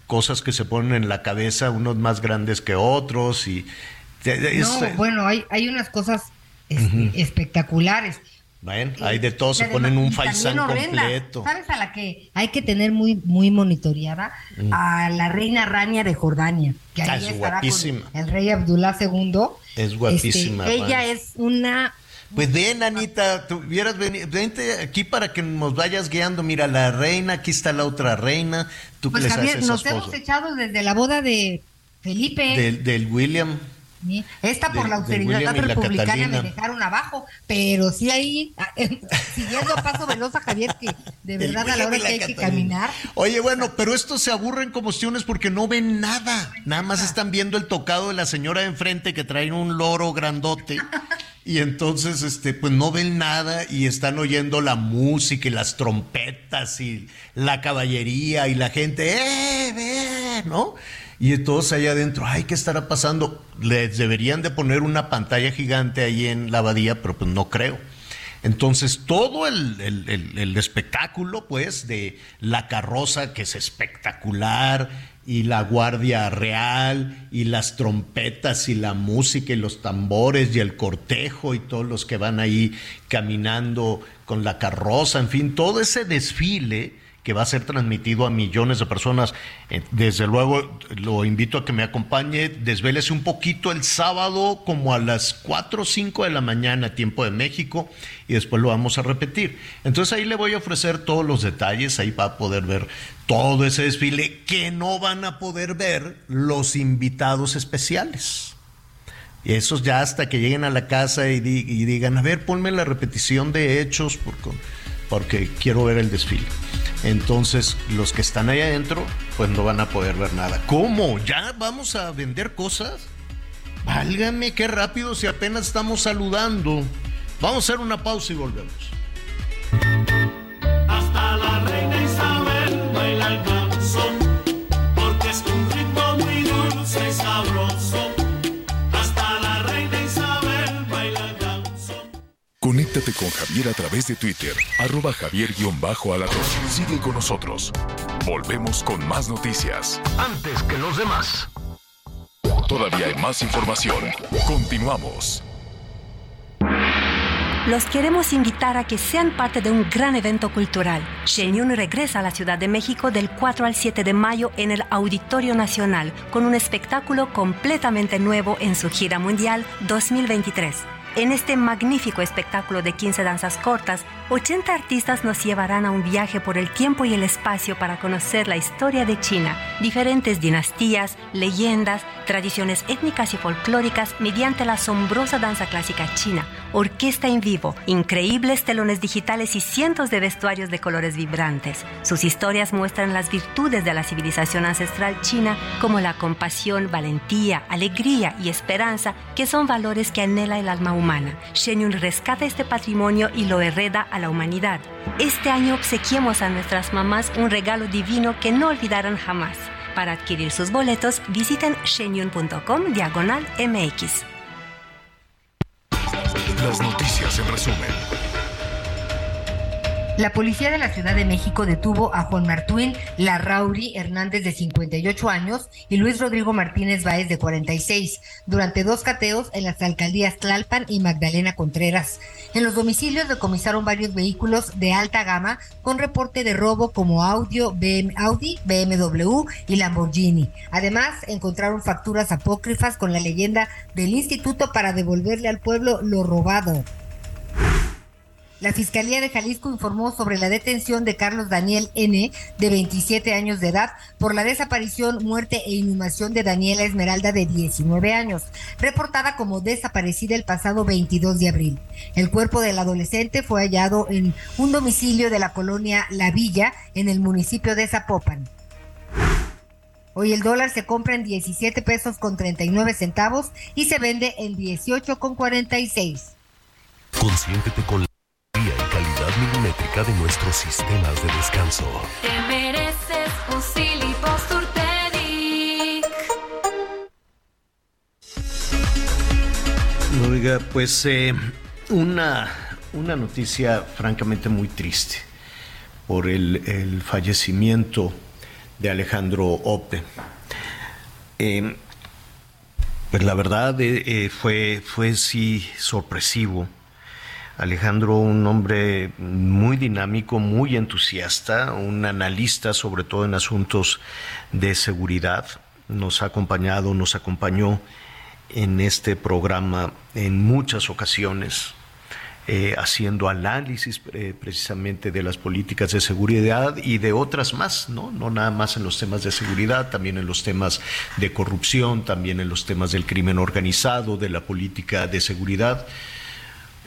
cosas 0.07 0.41
que 0.41 0.53
se 0.53 0.65
ponen 0.65 0.95
en 1.03 1.09
la 1.09 1.23
cabeza, 1.23 1.71
unos 1.71 1.97
más 1.97 2.21
grandes 2.21 2.61
que 2.61 2.75
otros 2.75 3.49
y... 3.49 3.67
no, 4.25 4.91
bueno, 4.97 5.27
hay, 5.27 5.45
hay 5.51 5.69
unas 5.69 5.91
cosas 5.91 6.25
este, 6.69 7.11
espectaculares. 7.21 8.21
Bueno, 8.61 8.92
hay 9.01 9.21
de 9.21 9.31
todo, 9.31 9.55
se 9.55 9.66
ponen 9.66 9.97
un 9.99 10.12
faisán 10.12 10.57
completo. 10.57 11.44
¿Sabes 11.44 11.71
a 11.71 11.77
la 11.77 11.92
que 11.92 12.31
hay 12.35 12.49
que 12.49 12.61
tener 12.61 12.90
muy, 12.90 13.21
muy 13.25 13.53
monitoreada? 13.53 14.33
Mm. 14.57 14.73
A 14.73 15.11
la 15.11 15.29
reina 15.29 15.64
Rania 15.64 16.03
de 16.03 16.14
Jordania, 16.14 16.75
que 16.94 17.03
ahí 17.03 17.09
ah, 17.11 17.16
es 17.16 17.38
guapísima. 17.38 18.11
el 18.14 18.29
rey 18.29 18.51
Abdullah 18.51 18.97
II. 19.01 19.33
Es 19.77 19.97
guapísima. 19.97 20.66
Este, 20.66 20.85
ella 20.85 21.05
es 21.05 21.33
una 21.37 21.94
pues 22.35 22.53
ven, 22.53 22.83
Anita, 22.83 23.47
tuvieras 23.47 23.97
venido, 23.97 24.29
vente 24.29 24.75
aquí 24.83 25.03
para 25.03 25.33
que 25.33 25.42
nos 25.42 25.75
vayas 25.75 26.11
guiando. 26.11 26.42
Mira, 26.42 26.66
la 26.66 26.90
reina, 26.90 27.35
aquí 27.35 27.51
está 27.51 27.73
la 27.73 27.87
otra 27.87 28.16
reina. 28.16 28.68
Tú 29.01 29.11
pues 29.11 29.27
Javier, 29.27 29.64
nos 29.64 29.85
hemos 29.87 30.12
echado 30.12 30.55
desde 30.55 30.83
la 30.83 30.92
boda 30.92 31.23
de 31.23 31.62
Felipe. 32.03 32.42
Del, 32.42 32.85
del 32.85 33.07
William. 33.07 33.59
Esta 34.43 34.73
por 34.73 34.89
la 34.89 34.97
autoridad 34.97 35.55
republicana 35.55 36.29
me 36.29 36.43
dejaron 36.43 36.83
abajo, 36.83 37.27
pero 37.47 37.93
sí 37.93 38.11
ahí, 38.11 38.55
ah, 38.57 38.69
siguiendo 39.35 39.77
a 39.77 39.83
paso 39.83 40.07
veloz 40.07 40.35
a 40.35 40.41
Javier, 40.41 40.77
que 40.81 40.95
de 41.23 41.39
verdad 41.39 41.69
a 41.69 41.77
la 41.77 41.87
hora 41.87 41.99
que 41.99 42.07
hay 42.07 42.19
que 42.19 42.35
caminar. 42.35 42.91
Oye, 43.15 43.41
bueno, 43.41 43.73
pero 43.77 43.95
estos 43.95 44.23
se 44.23 44.33
aburren 44.33 44.71
como 44.71 44.89
cuestiones 44.89 45.23
porque 45.25 45.51
no 45.51 45.69
ven 45.69 46.01
nada. 46.01 46.51
Nada 46.65 46.81
más 46.81 47.05
están 47.05 47.31
viendo 47.31 47.59
el 47.59 47.67
tocado 47.67 48.09
de 48.09 48.15
la 48.15 48.25
señora 48.25 48.63
de 48.63 48.69
enfrente 48.69 49.13
que 49.13 49.23
trae 49.23 49.53
un 49.53 49.77
loro 49.77 50.15
grandote. 50.15 50.79
Y 51.45 51.59
entonces, 51.59 52.23
este, 52.23 52.55
pues 52.55 52.73
no 52.73 52.91
ven 52.91 53.19
nada 53.19 53.65
y 53.69 53.87
están 53.87 54.19
oyendo 54.19 54.61
la 54.61 54.77
música 54.77 55.49
y 55.49 55.51
las 55.51 55.77
trompetas 55.77 56.81
y 56.81 57.09
la 57.35 57.61
caballería 57.61 58.49
y 58.49 58.55
la 58.55 58.71
gente, 58.71 59.13
¡eh, 59.13 59.73
ve! 59.75 60.43
¿No? 60.47 60.75
Y 61.21 61.37
todos 61.39 61.73
allá 61.73 61.93
adentro, 61.93 62.25
ay, 62.27 62.45
¿qué 62.45 62.55
estará 62.55 62.87
pasando? 62.87 63.45
Les 63.61 63.99
deberían 63.99 64.43
de 64.43 64.51
poner 64.51 64.83
una 64.83 65.11
pantalla 65.11 65.51
gigante 65.51 66.03
ahí 66.03 66.27
en 66.27 66.53
la 66.53 66.59
abadía, 66.59 67.03
pero 67.03 67.19
pues 67.19 67.31
no 67.31 67.51
creo. 67.51 67.79
Entonces, 68.45 69.01
todo 69.05 69.49
el, 69.49 69.81
el, 69.81 70.57
espectáculo, 70.57 71.49
pues, 71.49 71.89
de 71.89 72.21
la 72.41 72.69
carroza, 72.69 73.35
que 73.35 73.43
es 73.43 73.57
espectacular, 73.57 74.91
y 75.27 75.43
la 75.43 75.63
guardia 75.63 76.31
real, 76.31 77.29
y 77.33 77.45
las 77.45 77.77
trompetas, 77.77 78.69
y 78.69 78.77
la 78.77 78.95
música, 78.95 79.53
y 79.53 79.57
los 79.57 79.83
tambores, 79.83 80.55
y 80.55 80.61
el 80.61 80.77
cortejo, 80.77 81.53
y 81.53 81.59
todos 81.59 81.85
los 81.85 82.07
que 82.07 82.17
van 82.17 82.39
ahí 82.39 82.79
caminando 83.09 84.01
con 84.25 84.45
la 84.45 84.59
carroza, 84.59 85.19
en 85.19 85.29
fin, 85.29 85.55
todo 85.57 85.81
ese 85.81 86.05
desfile 86.05 86.95
que 87.29 87.35
va 87.35 87.43
a 87.43 87.45
ser 87.45 87.67
transmitido 87.67 88.25
a 88.25 88.31
millones 88.31 88.79
de 88.79 88.87
personas. 88.87 89.35
Eh, 89.69 89.83
desde 89.91 90.27
luego, 90.27 90.79
lo 90.97 91.27
invito 91.27 91.59
a 91.59 91.64
que 91.67 91.75
me 91.75 91.83
acompañe, 91.83 92.49
desvélese 92.49 93.12
un 93.12 93.23
poquito 93.23 93.71
el 93.71 93.85
sábado 93.85 94.62
como 94.64 94.95
a 94.95 94.99
las 94.99 95.35
4 95.35 95.83
o 95.83 95.85
5 95.85 96.25
de 96.25 96.31
la 96.31 96.41
mañana, 96.41 96.95
tiempo 96.95 97.25
de 97.25 97.31
México, 97.31 97.87
y 98.29 98.33
después 98.33 98.62
lo 98.62 98.69
vamos 98.69 98.97
a 98.97 99.03
repetir. 99.03 99.59
Entonces 99.85 100.14
ahí 100.14 100.25
le 100.25 100.37
voy 100.37 100.55
a 100.55 100.57
ofrecer 100.57 101.01
todos 101.01 101.23
los 101.23 101.43
detalles, 101.43 101.99
ahí 101.99 102.12
va 102.12 102.25
a 102.25 102.38
poder 102.38 102.62
ver 102.62 102.88
todo 103.27 103.67
ese 103.67 103.83
desfile 103.83 104.45
que 104.45 104.71
no 104.71 104.99
van 104.99 105.27
a 105.27 105.38
poder 105.38 105.75
ver 105.75 106.17
los 106.29 106.77
invitados 106.77 107.57
especiales. 107.57 108.55
Y 109.45 109.53
esos 109.53 109.83
ya 109.83 110.01
hasta 110.01 110.31
que 110.31 110.41
lleguen 110.41 110.64
a 110.64 110.71
la 110.71 110.87
casa 110.87 111.29
y, 111.29 111.41
digan, 111.41 112.17
a 112.17 112.23
ver, 112.23 112.47
ponme 112.47 112.71
la 112.71 112.87
repetición 112.87 113.53
de 113.53 113.83
hechos 113.83 114.17
porque, 114.17 114.57
porque 115.09 115.51
quiero 115.59 115.85
ver 115.85 115.99
el 115.99 116.11
desfile. 116.11 116.47
Entonces, 117.05 117.77
los 117.90 118.12
que 118.12 118.21
están 118.21 118.49
ahí 118.49 118.61
adentro, 118.61 119.05
pues 119.37 119.49
no 119.51 119.64
van 119.64 119.81
a 119.81 119.88
poder 119.88 120.16
ver 120.16 120.33
nada. 120.35 120.61
¿Cómo? 120.66 121.18
¿Ya 121.21 121.53
vamos 121.57 121.94
a 121.94 122.11
vender 122.11 122.55
cosas? 122.55 123.01
Válgame, 123.85 124.53
qué 124.53 124.68
rápido 124.68 125.14
si 125.14 125.27
apenas 125.27 125.66
estamos 125.66 126.03
saludando. 126.03 126.83
Vamos 127.40 127.57
a 127.57 127.73
hacer 127.73 127.79
una 127.79 128.03
pausa 128.03 128.33
y 128.33 128.37
volvemos. 128.37 128.73
Hasta 130.88 131.37
la 131.37 131.61
reina 131.61 132.03
Isabel 132.03 132.90
baila 132.92 133.35
el 133.35 133.42
porque 134.94 135.31
es 135.31 135.44
un 135.47 136.18
muy 136.18 136.42
dulce 136.42 137.09
y 137.09 137.12
sabroso. 137.12 138.28
Conéctate 142.99 143.25
con 143.25 143.31
Javier 143.31 143.69
a 143.69 143.73
través 143.75 144.09
de 144.09 144.17
Twitter, 144.17 144.55
arroba 144.79 145.13
javier-alatón. 145.13 146.43
Sigue 146.69 146.99
con 146.99 147.15
nosotros. 147.15 147.71
Volvemos 148.27 148.83
con 148.83 149.07
más 149.07 149.29
noticias. 149.29 150.01
Antes 150.19 150.65
que 150.65 150.77
los 150.79 150.97
demás. 150.97 151.49
Todavía 152.67 153.07
hay 153.07 153.15
más 153.23 153.41
información. 153.43 154.05
Continuamos. 154.49 155.45
Los 157.69 157.85
queremos 157.85 158.33
invitar 158.33 158.77
a 158.77 158.85
que 158.85 158.99
sean 158.99 159.37
parte 159.37 159.61
de 159.61 159.71
un 159.71 159.89
gran 159.91 160.17
evento 160.17 160.53
cultural. 160.53 161.07
Shenyun 161.25 161.77
regresa 161.77 162.19
a 162.19 162.23
la 162.23 162.33
Ciudad 162.33 162.59
de 162.59 162.67
México 162.67 163.13
del 163.13 163.31
4 163.31 163.67
al 163.67 163.77
7 163.77 164.03
de 164.03 164.13
mayo 164.13 164.51
en 164.57 164.73
el 164.73 164.83
Auditorio 164.91 165.55
Nacional 165.55 166.13
con 166.33 166.45
un 166.45 166.55
espectáculo 166.57 167.33
completamente 167.33 168.19
nuevo 168.19 168.57
en 168.59 168.75
su 168.75 168.91
gira 168.91 169.21
mundial 169.21 169.65
2023. 169.87 170.98
En 171.16 171.33
este 171.33 171.57
magnífico 171.57 172.23
espectáculo 172.23 172.83
de 172.83 172.92
15 172.92 173.25
danzas 173.25 173.57
cortas, 173.59 174.05
80 174.31 174.75
artistas 174.75 175.25
nos 175.25 175.43
llevarán 175.43 175.87
a 175.87 175.91
un 175.91 176.03
viaje 176.03 176.38
por 176.38 176.59
el 176.59 176.71
tiempo 176.71 177.07
y 177.07 177.14
el 177.14 177.23
espacio 177.23 177.79
para 177.79 177.99
conocer 177.99 178.47
la 178.47 178.59
historia 178.59 179.07
de 179.07 179.19
China, 179.19 179.57
diferentes 179.81 180.38
dinastías, 180.38 181.17
leyendas, 181.33 182.03
tradiciones 182.27 182.85
étnicas 182.88 183.33
y 183.33 183.38
folclóricas 183.38 184.14
mediante 184.21 184.67
la 184.67 184.75
asombrosa 184.75 185.38
danza 185.38 185.64
clásica 185.64 186.14
china, 186.14 186.47
orquesta 186.75 187.27
en 187.27 187.41
vivo, 187.41 187.75
increíbles 187.87 188.64
telones 188.64 189.01
digitales 189.01 189.57
y 189.57 189.62
cientos 189.62 190.11
de 190.11 190.21
vestuarios 190.21 190.69
de 190.69 190.79
colores 190.79 191.17
vibrantes. 191.17 191.87
Sus 192.03 192.25
historias 192.25 192.75
muestran 192.75 193.14
las 193.14 193.31
virtudes 193.31 193.83
de 193.83 193.95
la 193.95 194.05
civilización 194.05 194.67
ancestral 194.67 195.19
china 195.23 195.57
como 195.81 196.01
la 196.01 196.19
compasión, 196.19 196.91
valentía, 196.91 197.62
alegría 197.71 198.37
y 198.43 198.51
esperanza, 198.51 199.14
que 199.35 199.47
son 199.47 199.67
valores 199.67 200.12
que 200.12 200.21
anhela 200.21 200.59
el 200.59 200.69
alma 200.69 200.93
humana. 200.93 201.35
Shenyun 201.55 201.93
rescata 201.93 202.45
este 202.45 202.67
patrimonio 202.67 203.31
y 203.35 203.47
lo 203.47 203.62
hereda 203.62 204.03
a 204.03 204.18
la 204.19 204.31
humanidad. 204.31 204.81
Este 205.19 205.51
año 205.51 205.75
obsequiemos 205.75 206.43
a 206.43 206.49
nuestras 206.49 206.93
mamás 206.93 207.33
un 207.37 207.51
regalo 207.51 207.87
divino 207.87 208.39
que 208.41 208.53
no 208.53 208.69
olvidarán 208.69 209.17
jamás. 209.17 209.59
Para 209.95 210.13
adquirir 210.13 210.51
sus 210.51 210.71
boletos, 210.71 211.23
visiten 211.29 211.75
shenyun.com 211.85 212.93
diagonal 212.93 213.47
MX. 213.59 214.25
Las 216.63 216.81
noticias 216.81 217.39
en 217.39 217.49
resumen. 217.49 218.18
La 220.19 220.33
policía 220.33 220.73
de 220.73 220.79
la 220.79 220.93
Ciudad 220.93 221.15
de 221.15 221.25
México 221.25 221.65
detuvo 221.65 222.13
a 222.13 222.25
Juan 222.25 222.45
Martín 222.45 222.93
Larrauri 223.19 223.97
Hernández 223.97 224.43
de 224.43 224.51
58 224.51 225.31
años 225.31 225.69
y 225.89 225.97
Luis 225.97 226.19
Rodrigo 226.19 226.53
Martínez 226.53 227.05
Báez 227.05 227.29
de 227.29 227.39
46 227.39 228.21
durante 228.45 228.83
dos 228.83 229.05
cateos 229.05 229.49
en 229.53 229.63
las 229.63 229.81
alcaldías 229.81 230.37
Tlalpan 230.39 230.87
y 230.89 230.99
Magdalena 230.99 231.55
Contreras. 231.55 232.19
En 232.53 232.65
los 232.65 232.75
domicilios 232.75 233.29
decomisaron 233.29 233.85
varios 233.85 234.13
vehículos 234.13 234.81
de 234.81 234.93
alta 234.93 235.23
gama 235.23 235.61
con 235.83 235.99
reporte 235.99 236.43
de 236.43 236.53
robo 236.53 236.91
como 236.91 237.23
audio, 237.23 237.77
Audi, 238.17 238.59
BMW 238.65 239.45
y 239.69 239.77
Lamborghini. 239.77 240.51
Además, 240.73 241.15
encontraron 241.29 241.81
facturas 241.81 242.33
apócrifas 242.33 242.97
con 242.97 243.13
la 243.13 243.21
leyenda 243.21 243.69
del 243.95 244.09
instituto 244.09 244.73
para 244.73 244.93
devolverle 244.93 245.49
al 245.49 245.61
pueblo 245.61 246.03
lo 246.03 246.25
robado. 246.25 246.83
La 248.61 248.73
Fiscalía 248.73 249.21
de 249.21 249.29
Jalisco 249.29 249.71
informó 249.71 250.11
sobre 250.11 250.37
la 250.37 250.49
detención 250.49 251.05
de 251.05 251.14
Carlos 251.14 251.49
Daniel 251.49 251.90
N., 251.94 252.33
de 252.59 252.71
27 252.71 253.33
años 253.33 253.61
de 253.61 253.68
edad, 253.68 253.92
por 254.18 254.35
la 254.35 254.42
desaparición, 254.42 255.25
muerte 255.25 255.62
e 255.64 255.75
inhumación 255.75 256.35
de 256.35 256.42
Daniela 256.42 256.83
Esmeralda, 256.83 257.31
de 257.31 257.47
19 257.47 258.12
años, 258.12 258.42
reportada 258.81 259.37
como 259.37 259.61
desaparecida 259.61 260.35
el 260.35 260.42
pasado 260.42 260.85
22 260.85 261.38
de 261.38 261.49
abril. 261.49 261.79
El 262.16 262.31
cuerpo 262.31 262.61
del 262.61 262.81
adolescente 262.81 263.44
fue 263.44 263.62
hallado 263.62 264.09
en 264.11 264.35
un 264.57 264.73
domicilio 264.73 265.31
de 265.31 265.38
la 265.38 265.53
colonia 265.53 266.07
La 266.11 266.33
Villa, 266.33 266.73
en 266.94 267.09
el 267.09 267.21
municipio 267.21 267.77
de 267.77 267.87
Zapopan. 267.87 268.49
Hoy 270.14 270.33
el 270.33 270.40
dólar 270.40 270.71
se 270.71 270.85
compra 270.85 271.14
en 271.14 271.23
17 271.23 271.81
pesos 271.83 272.18
con 272.18 272.37
39 272.37 272.92
centavos 272.92 273.53
y 273.77 273.85
se 273.85 274.01
vende 274.01 274.35
en 274.37 274.57
18 274.57 275.21
con 275.21 275.37
46. 275.37 276.33
Consiéntete 277.21 277.83
con 277.83 278.08
milimétrica 279.99 280.05
de 280.05 280.13
nuestros 280.15 280.57
sistemas 280.57 281.23
de 281.23 281.33
descanso. 281.37 281.85
Te 282.23 282.41
mereces 282.49 283.31
un 283.49 283.63
Oiga, 290.31 290.59
pues 290.73 291.07
eh, 291.07 291.35
una, 291.91 292.49
una 292.93 293.17
noticia 293.17 293.83
francamente 293.83 294.49
muy 294.49 294.69
triste 294.69 295.17
por 296.07 296.29
el, 296.29 297.03
fallecimiento 297.05 298.13
de 298.79 298.91
Alejandro 298.91 299.47
Ope. 299.47 300.03
Eh, 301.39 301.77
pues 303.11 303.23
la 303.23 303.35
verdad 303.35 303.81
eh, 303.81 304.29
fue, 304.29 304.83
fue 304.85 305.15
sí 305.15 305.69
sorpresivo 305.79 306.69
Alejandro, 307.59 308.18
un 308.18 308.47
hombre 308.47 309.11
muy 309.18 309.77
dinámico, 309.77 310.38
muy 310.38 310.77
entusiasta, 310.77 311.73
un 311.73 312.05
analista 312.05 312.73
sobre 312.73 313.03
todo 313.03 313.25
en 313.25 313.35
asuntos 313.35 313.99
de 314.53 314.77
seguridad. 314.77 315.44
Nos 315.88 316.23
ha 316.23 316.27
acompañado, 316.27 316.94
nos 316.94 317.16
acompañó 317.16 317.81
en 318.51 318.81
este 318.81 319.16
programa 319.16 319.92
en 320.14 320.40
muchas 320.40 320.88
ocasiones, 320.88 321.75
eh, 322.47 322.77
haciendo 322.79 323.29
análisis 323.29 324.01
eh, 324.12 324.35
precisamente 324.38 325.11
de 325.11 325.25
las 325.25 325.37
políticas 325.37 325.90
de 325.90 326.01
seguridad 326.01 326.77
y 326.77 326.99
de 326.99 327.12
otras 327.12 327.55
más, 327.55 327.88
¿no? 327.88 328.12
No 328.12 328.31
nada 328.31 328.53
más 328.53 328.77
en 328.77 328.85
los 328.85 329.01
temas 329.01 329.25
de 329.25 329.33
seguridad, 329.33 329.90
también 329.90 330.16
en 330.16 330.27
los 330.27 330.44
temas 330.44 330.81
de 331.16 331.33
corrupción, 331.33 332.05
también 332.05 332.38
en 332.38 332.49
los 332.49 332.66
temas 332.66 332.92
del 332.92 333.05
crimen 333.05 333.37
organizado, 333.37 334.16
de 334.16 334.29
la 334.29 334.42
política 334.42 335.09
de 335.09 335.21
seguridad 335.21 335.88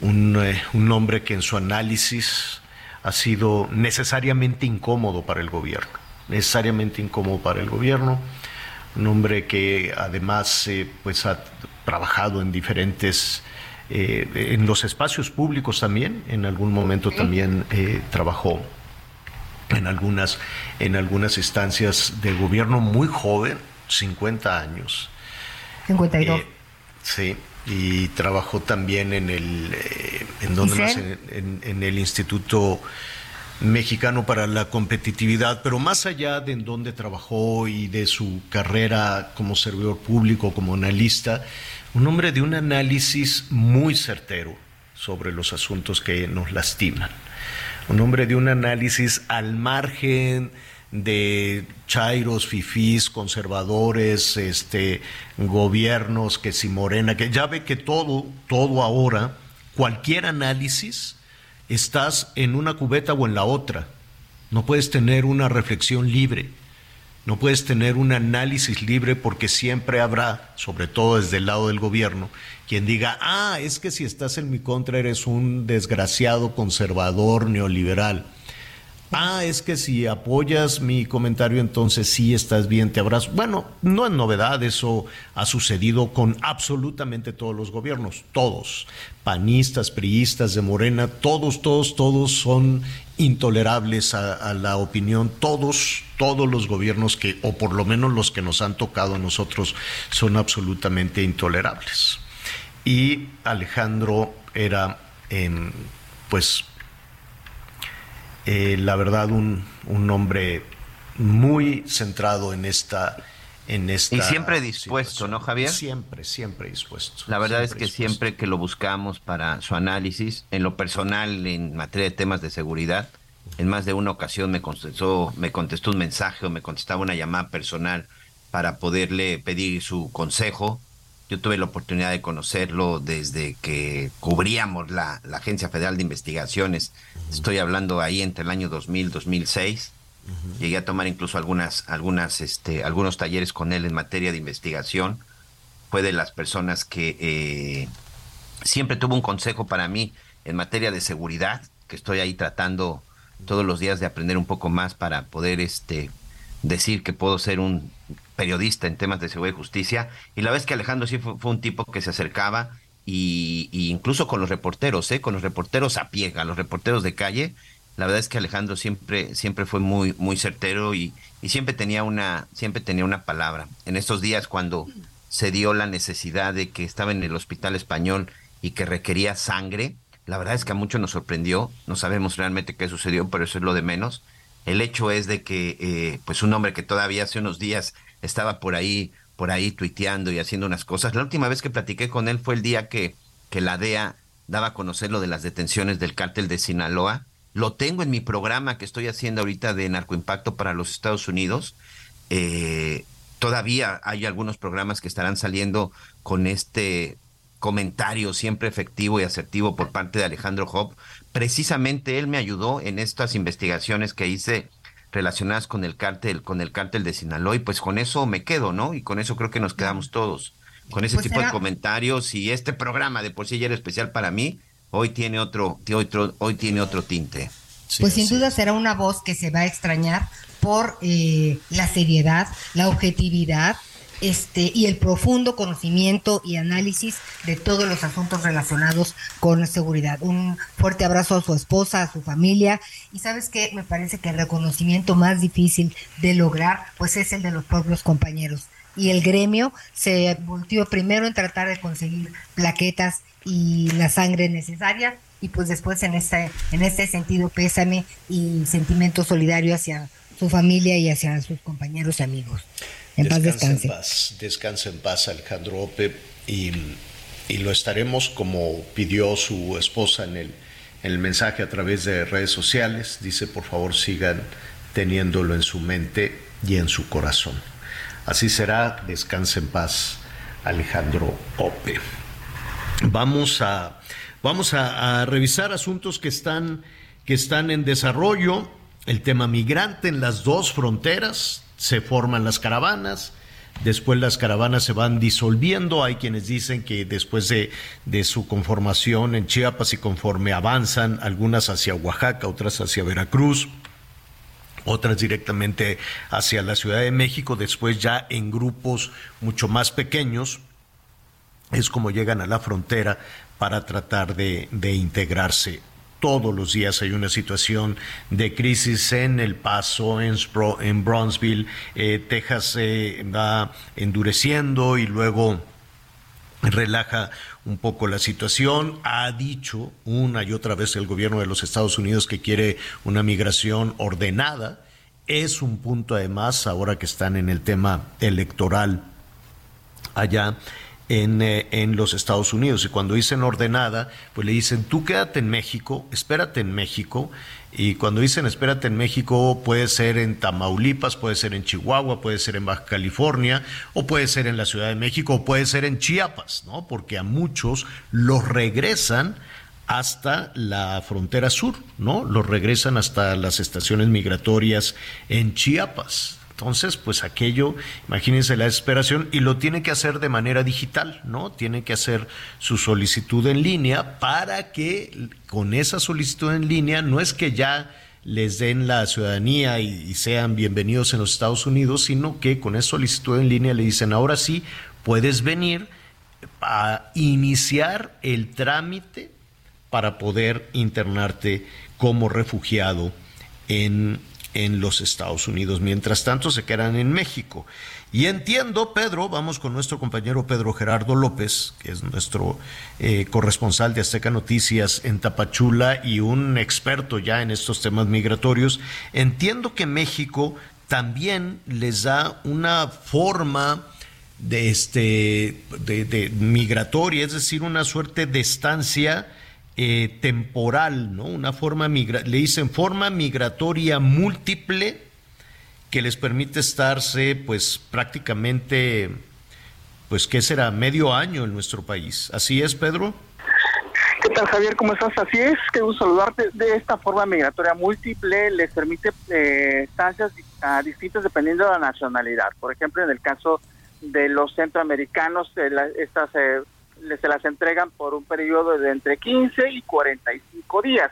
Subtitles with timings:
[0.02, 2.60] un, eh, un hombre que en su análisis
[3.02, 8.20] ha sido necesariamente incómodo para el gobierno, necesariamente incómodo para el gobierno,
[8.94, 11.42] un hombre que además eh, pues ha
[11.84, 13.42] trabajado en diferentes
[13.90, 17.64] eh, en los espacios públicos también, en algún momento también
[18.10, 18.62] trabajó
[19.68, 20.38] en algunas,
[20.78, 25.10] en algunas instancias de gobierno muy joven, 50 años.
[25.86, 26.42] 52.
[27.02, 27.36] sí,
[27.66, 32.80] y trabajó también en el eh, en donde más en, el Instituto
[33.60, 39.32] Mexicano para la Competitividad, pero más allá de en donde trabajó y de su carrera
[39.36, 41.44] como servidor público, como analista,
[41.94, 44.56] un hombre de un análisis muy certero
[44.94, 47.10] sobre los asuntos que nos lastiman.
[47.88, 50.50] Un hombre de un análisis al margen
[50.92, 55.00] de chairos, fifís, conservadores, este,
[55.38, 59.36] gobiernos, que si Morena, que ya ve que todo, todo ahora,
[59.74, 61.16] cualquier análisis,
[61.68, 63.88] estás en una cubeta o en la otra.
[64.50, 66.50] No puedes tener una reflexión libre.
[67.24, 71.78] No puedes tener un análisis libre porque siempre habrá, sobre todo desde el lado del
[71.78, 72.28] gobierno,
[72.68, 78.26] quien diga, ah, es que si estás en mi contra eres un desgraciado conservador neoliberal.
[79.14, 83.30] Ah, es que si apoyas mi comentario, entonces sí estás bien, te abrazo.
[83.34, 88.86] Bueno, no es novedad, eso ha sucedido con absolutamente todos los gobiernos, todos,
[89.22, 92.82] panistas, priistas, de Morena, todos, todos, todos son
[93.18, 98.40] intolerables a, la opinión, todos, todos los gobiernos que, o por lo menos los que
[98.40, 99.74] nos han tocado a nosotros,
[100.08, 102.18] son absolutamente intolerables.
[102.86, 104.98] Y Alejandro era,
[105.28, 105.70] eh,
[106.30, 106.64] pues,
[108.46, 110.62] eh, la verdad, un, un, hombre
[111.16, 113.16] muy centrado en esta...
[113.68, 115.30] En esta y siempre dispuesto, situación.
[115.30, 115.70] ¿no, Javier?
[115.70, 117.22] Siempre, siempre dispuesto.
[117.28, 117.96] La verdad es que dispuesto.
[117.96, 122.50] siempre que lo buscamos para su análisis, en lo personal, en materia de temas de
[122.50, 123.08] seguridad,
[123.58, 127.14] en más de una ocasión me contestó, me contestó un mensaje o me contestaba una
[127.14, 128.08] llamada personal
[128.50, 130.80] para poderle pedir su consejo.
[131.32, 136.92] Yo tuve la oportunidad de conocerlo desde que cubríamos la, la Agencia Federal de Investigaciones.
[136.92, 137.34] Uh -huh.
[137.34, 139.92] Estoy hablando ahí entre el año 2000 2006.
[140.26, 140.58] Uh -huh.
[140.58, 145.20] Llegué a tomar incluso algunas, algunas, este, algunos talleres con él en materia de investigación.
[145.90, 147.88] Fue de las personas que eh,
[148.62, 150.12] siempre tuvo un consejo para mí
[150.44, 153.02] en materia de seguridad, que estoy ahí tratando
[153.46, 156.10] todos los días de aprender un poco más para poder este,
[156.62, 157.90] decir que puedo ser un
[158.36, 160.10] periodista en temas de seguridad y justicia.
[160.34, 162.70] Y la vez que Alejandro sí fue, un tipo que se acercaba
[163.04, 165.20] y, incluso con los reporteros, ¿eh?
[165.20, 167.54] con los reporteros a pie, a los reporteros de calle.
[167.96, 172.04] La verdad es que Alejandro siempre, siempre fue muy, muy certero y, y siempre tenía
[172.04, 173.68] una, siempre tenía una palabra.
[173.84, 174.86] En estos días cuando
[175.28, 178.30] se dio la necesidad de que estaba en el hospital español
[178.62, 182.76] y que requería sangre, la verdad es que a muchos nos sorprendió, no sabemos realmente
[182.76, 184.22] qué sucedió, pero eso es lo de menos.
[184.66, 188.60] El hecho es de que, eh, pues un hombre que todavía hace unos días estaba
[188.60, 191.14] por ahí, por ahí tuiteando y haciendo unas cosas.
[191.14, 193.14] La última vez que platiqué con él fue el día que,
[193.50, 197.26] que la DEA daba a conocer lo de las detenciones del cártel de Sinaloa.
[197.54, 201.74] Lo tengo en mi programa que estoy haciendo ahorita de narcoimpacto para los Estados Unidos.
[202.30, 203.04] Eh,
[203.38, 207.18] todavía hay algunos programas que estarán saliendo con este
[207.58, 210.94] comentario siempre efectivo y asertivo por parte de Alejandro Job.
[211.30, 214.68] Precisamente él me ayudó en estas investigaciones que hice
[215.12, 218.72] relacionadas con el cártel, con el cártel de Sinaloa, y pues con eso me quedo,
[218.72, 218.94] ¿no?
[218.94, 220.54] Y con eso creo que nos quedamos todos,
[220.90, 224.10] con ese pues tipo de comentarios y este programa de por sí ya era especial
[224.10, 224.58] para mí,
[224.90, 227.50] hoy tiene otro, otro hoy tiene otro tinte.
[227.86, 228.34] Sí, pues sin sí.
[228.34, 230.28] duda será una voz que se va a extrañar
[230.60, 233.76] por eh, la seriedad, la objetividad
[234.22, 240.18] este, y el profundo conocimiento y análisis de todos los asuntos relacionados con la seguridad.
[240.22, 242.80] Un fuerte abrazo a su esposa, a su familia.
[243.12, 247.42] Y sabes qué, me parece que el reconocimiento más difícil de lograr, pues es el
[247.42, 248.66] de los propios compañeros.
[248.94, 255.18] Y el gremio se volteó primero en tratar de conseguir plaquetas y la sangre necesaria
[255.40, 260.08] y pues después en este, en este sentido pésame y sentimiento solidario hacia
[260.38, 262.62] su familia y hacia sus compañeros y amigos.
[263.16, 263.86] En paz descanse.
[263.86, 266.72] En paz, descansa en paz Alejandro Ope y,
[267.48, 270.54] y, lo estaremos como pidió su esposa en el,
[271.02, 273.18] en el mensaje a través de redes sociales.
[273.20, 274.42] Dice, por favor, sigan
[274.94, 277.54] teniéndolo en su mente y en su corazón.
[278.24, 280.18] Así será, descansa en paz
[280.64, 282.00] Alejandro Ope.
[283.02, 284.00] Vamos a,
[284.42, 286.84] vamos a, a revisar asuntos que están,
[287.24, 288.70] que están en desarrollo.
[289.06, 293.32] El tema migrante en las dos fronteras, se forman las caravanas,
[293.82, 297.72] después las caravanas se van disolviendo, hay quienes dicen que después de,
[298.04, 303.68] de, su conformación en Chiapas y conforme avanzan, algunas hacia Oaxaca, otras hacia Veracruz,
[304.84, 305.98] otras directamente
[306.30, 310.60] hacia la Ciudad de México, después ya en grupos mucho más pequeños,
[311.72, 313.18] es como llegan a la frontera
[313.58, 315.82] para tratar de, de integrarse
[316.22, 317.96] todos los días hay una situación
[318.30, 325.06] de crisis en El Paso, en, Spro, en Bronzeville, eh, Texas eh, va endureciendo y
[325.08, 325.60] luego
[326.62, 327.30] relaja
[327.64, 329.00] un poco la situación.
[329.02, 333.24] Ha dicho una y otra vez el gobierno de los Estados Unidos que quiere una
[333.24, 334.84] migración ordenada.
[335.26, 339.02] Es un punto además, ahora que están en el tema electoral
[340.14, 340.56] allá
[341.12, 342.86] en, eh, en, los Estados Unidos.
[342.86, 347.30] Y cuando dicen ordenada, pues le dicen, tú quédate en México, espérate en México.
[347.70, 352.38] Y cuando dicen espérate en México, puede ser en Tamaulipas, puede ser en Chihuahua, puede
[352.38, 355.84] ser en Baja California, o puede ser en la Ciudad de México, o puede ser
[355.84, 356.88] en Chiapas, ¿no?
[356.88, 359.36] Porque a muchos los regresan
[359.86, 362.24] hasta la frontera sur, ¿no?
[362.24, 364.94] Los regresan hasta las estaciones migratorias
[365.28, 366.38] en Chiapas.
[366.62, 367.74] Entonces, pues aquello,
[368.06, 371.50] imagínense la desesperación, y lo tiene que hacer de manera digital, ¿no?
[371.50, 372.28] Tiene que hacer
[372.60, 377.90] su solicitud en línea para que con esa solicitud en línea no es que ya
[378.22, 382.76] les den la ciudadanía y, y sean bienvenidos en los Estados Unidos, sino que con
[382.76, 384.62] esa solicitud en línea le dicen, ahora sí,
[385.02, 385.88] puedes venir
[386.60, 389.32] a iniciar el trámite
[389.90, 391.66] para poder internarte
[391.98, 393.12] como refugiado
[393.66, 394.20] en,
[394.54, 395.80] en los Estados Unidos.
[395.80, 397.66] Mientras tanto, se quedan en México.
[398.12, 402.58] Y entiendo, Pedro, vamos con nuestro compañero Pedro Gerardo López, que es nuestro
[402.98, 408.80] eh, corresponsal de Azteca Noticias en Tapachula y un experto ya en estos temas migratorios.
[409.14, 410.54] Entiendo que México
[410.88, 413.86] también les da una forma
[414.38, 419.26] de este de, de migratoria, es decir, una suerte de estancia
[419.76, 421.24] eh, temporal, ¿no?
[421.24, 425.00] Una forma migra le dicen forma migratoria múltiple
[425.90, 429.10] que les permite estarse, pues prácticamente,
[430.08, 432.30] pues qué será medio año en nuestro país.
[432.32, 433.14] Así es, Pedro.
[434.22, 434.76] ¿Qué tal, Javier?
[434.76, 435.12] ¿Cómo estás?
[435.18, 436.48] Así es, que gusto saludarte.
[436.52, 442.48] De esta forma migratoria múltiple les permite eh, estancias uh, distintas dependiendo de la nacionalidad.
[442.60, 443.60] Por ejemplo, en el caso
[444.00, 446.62] de los centroamericanos, eh, la, estas eh,
[447.20, 451.10] se las entregan por un periodo de entre 15 y 45 días.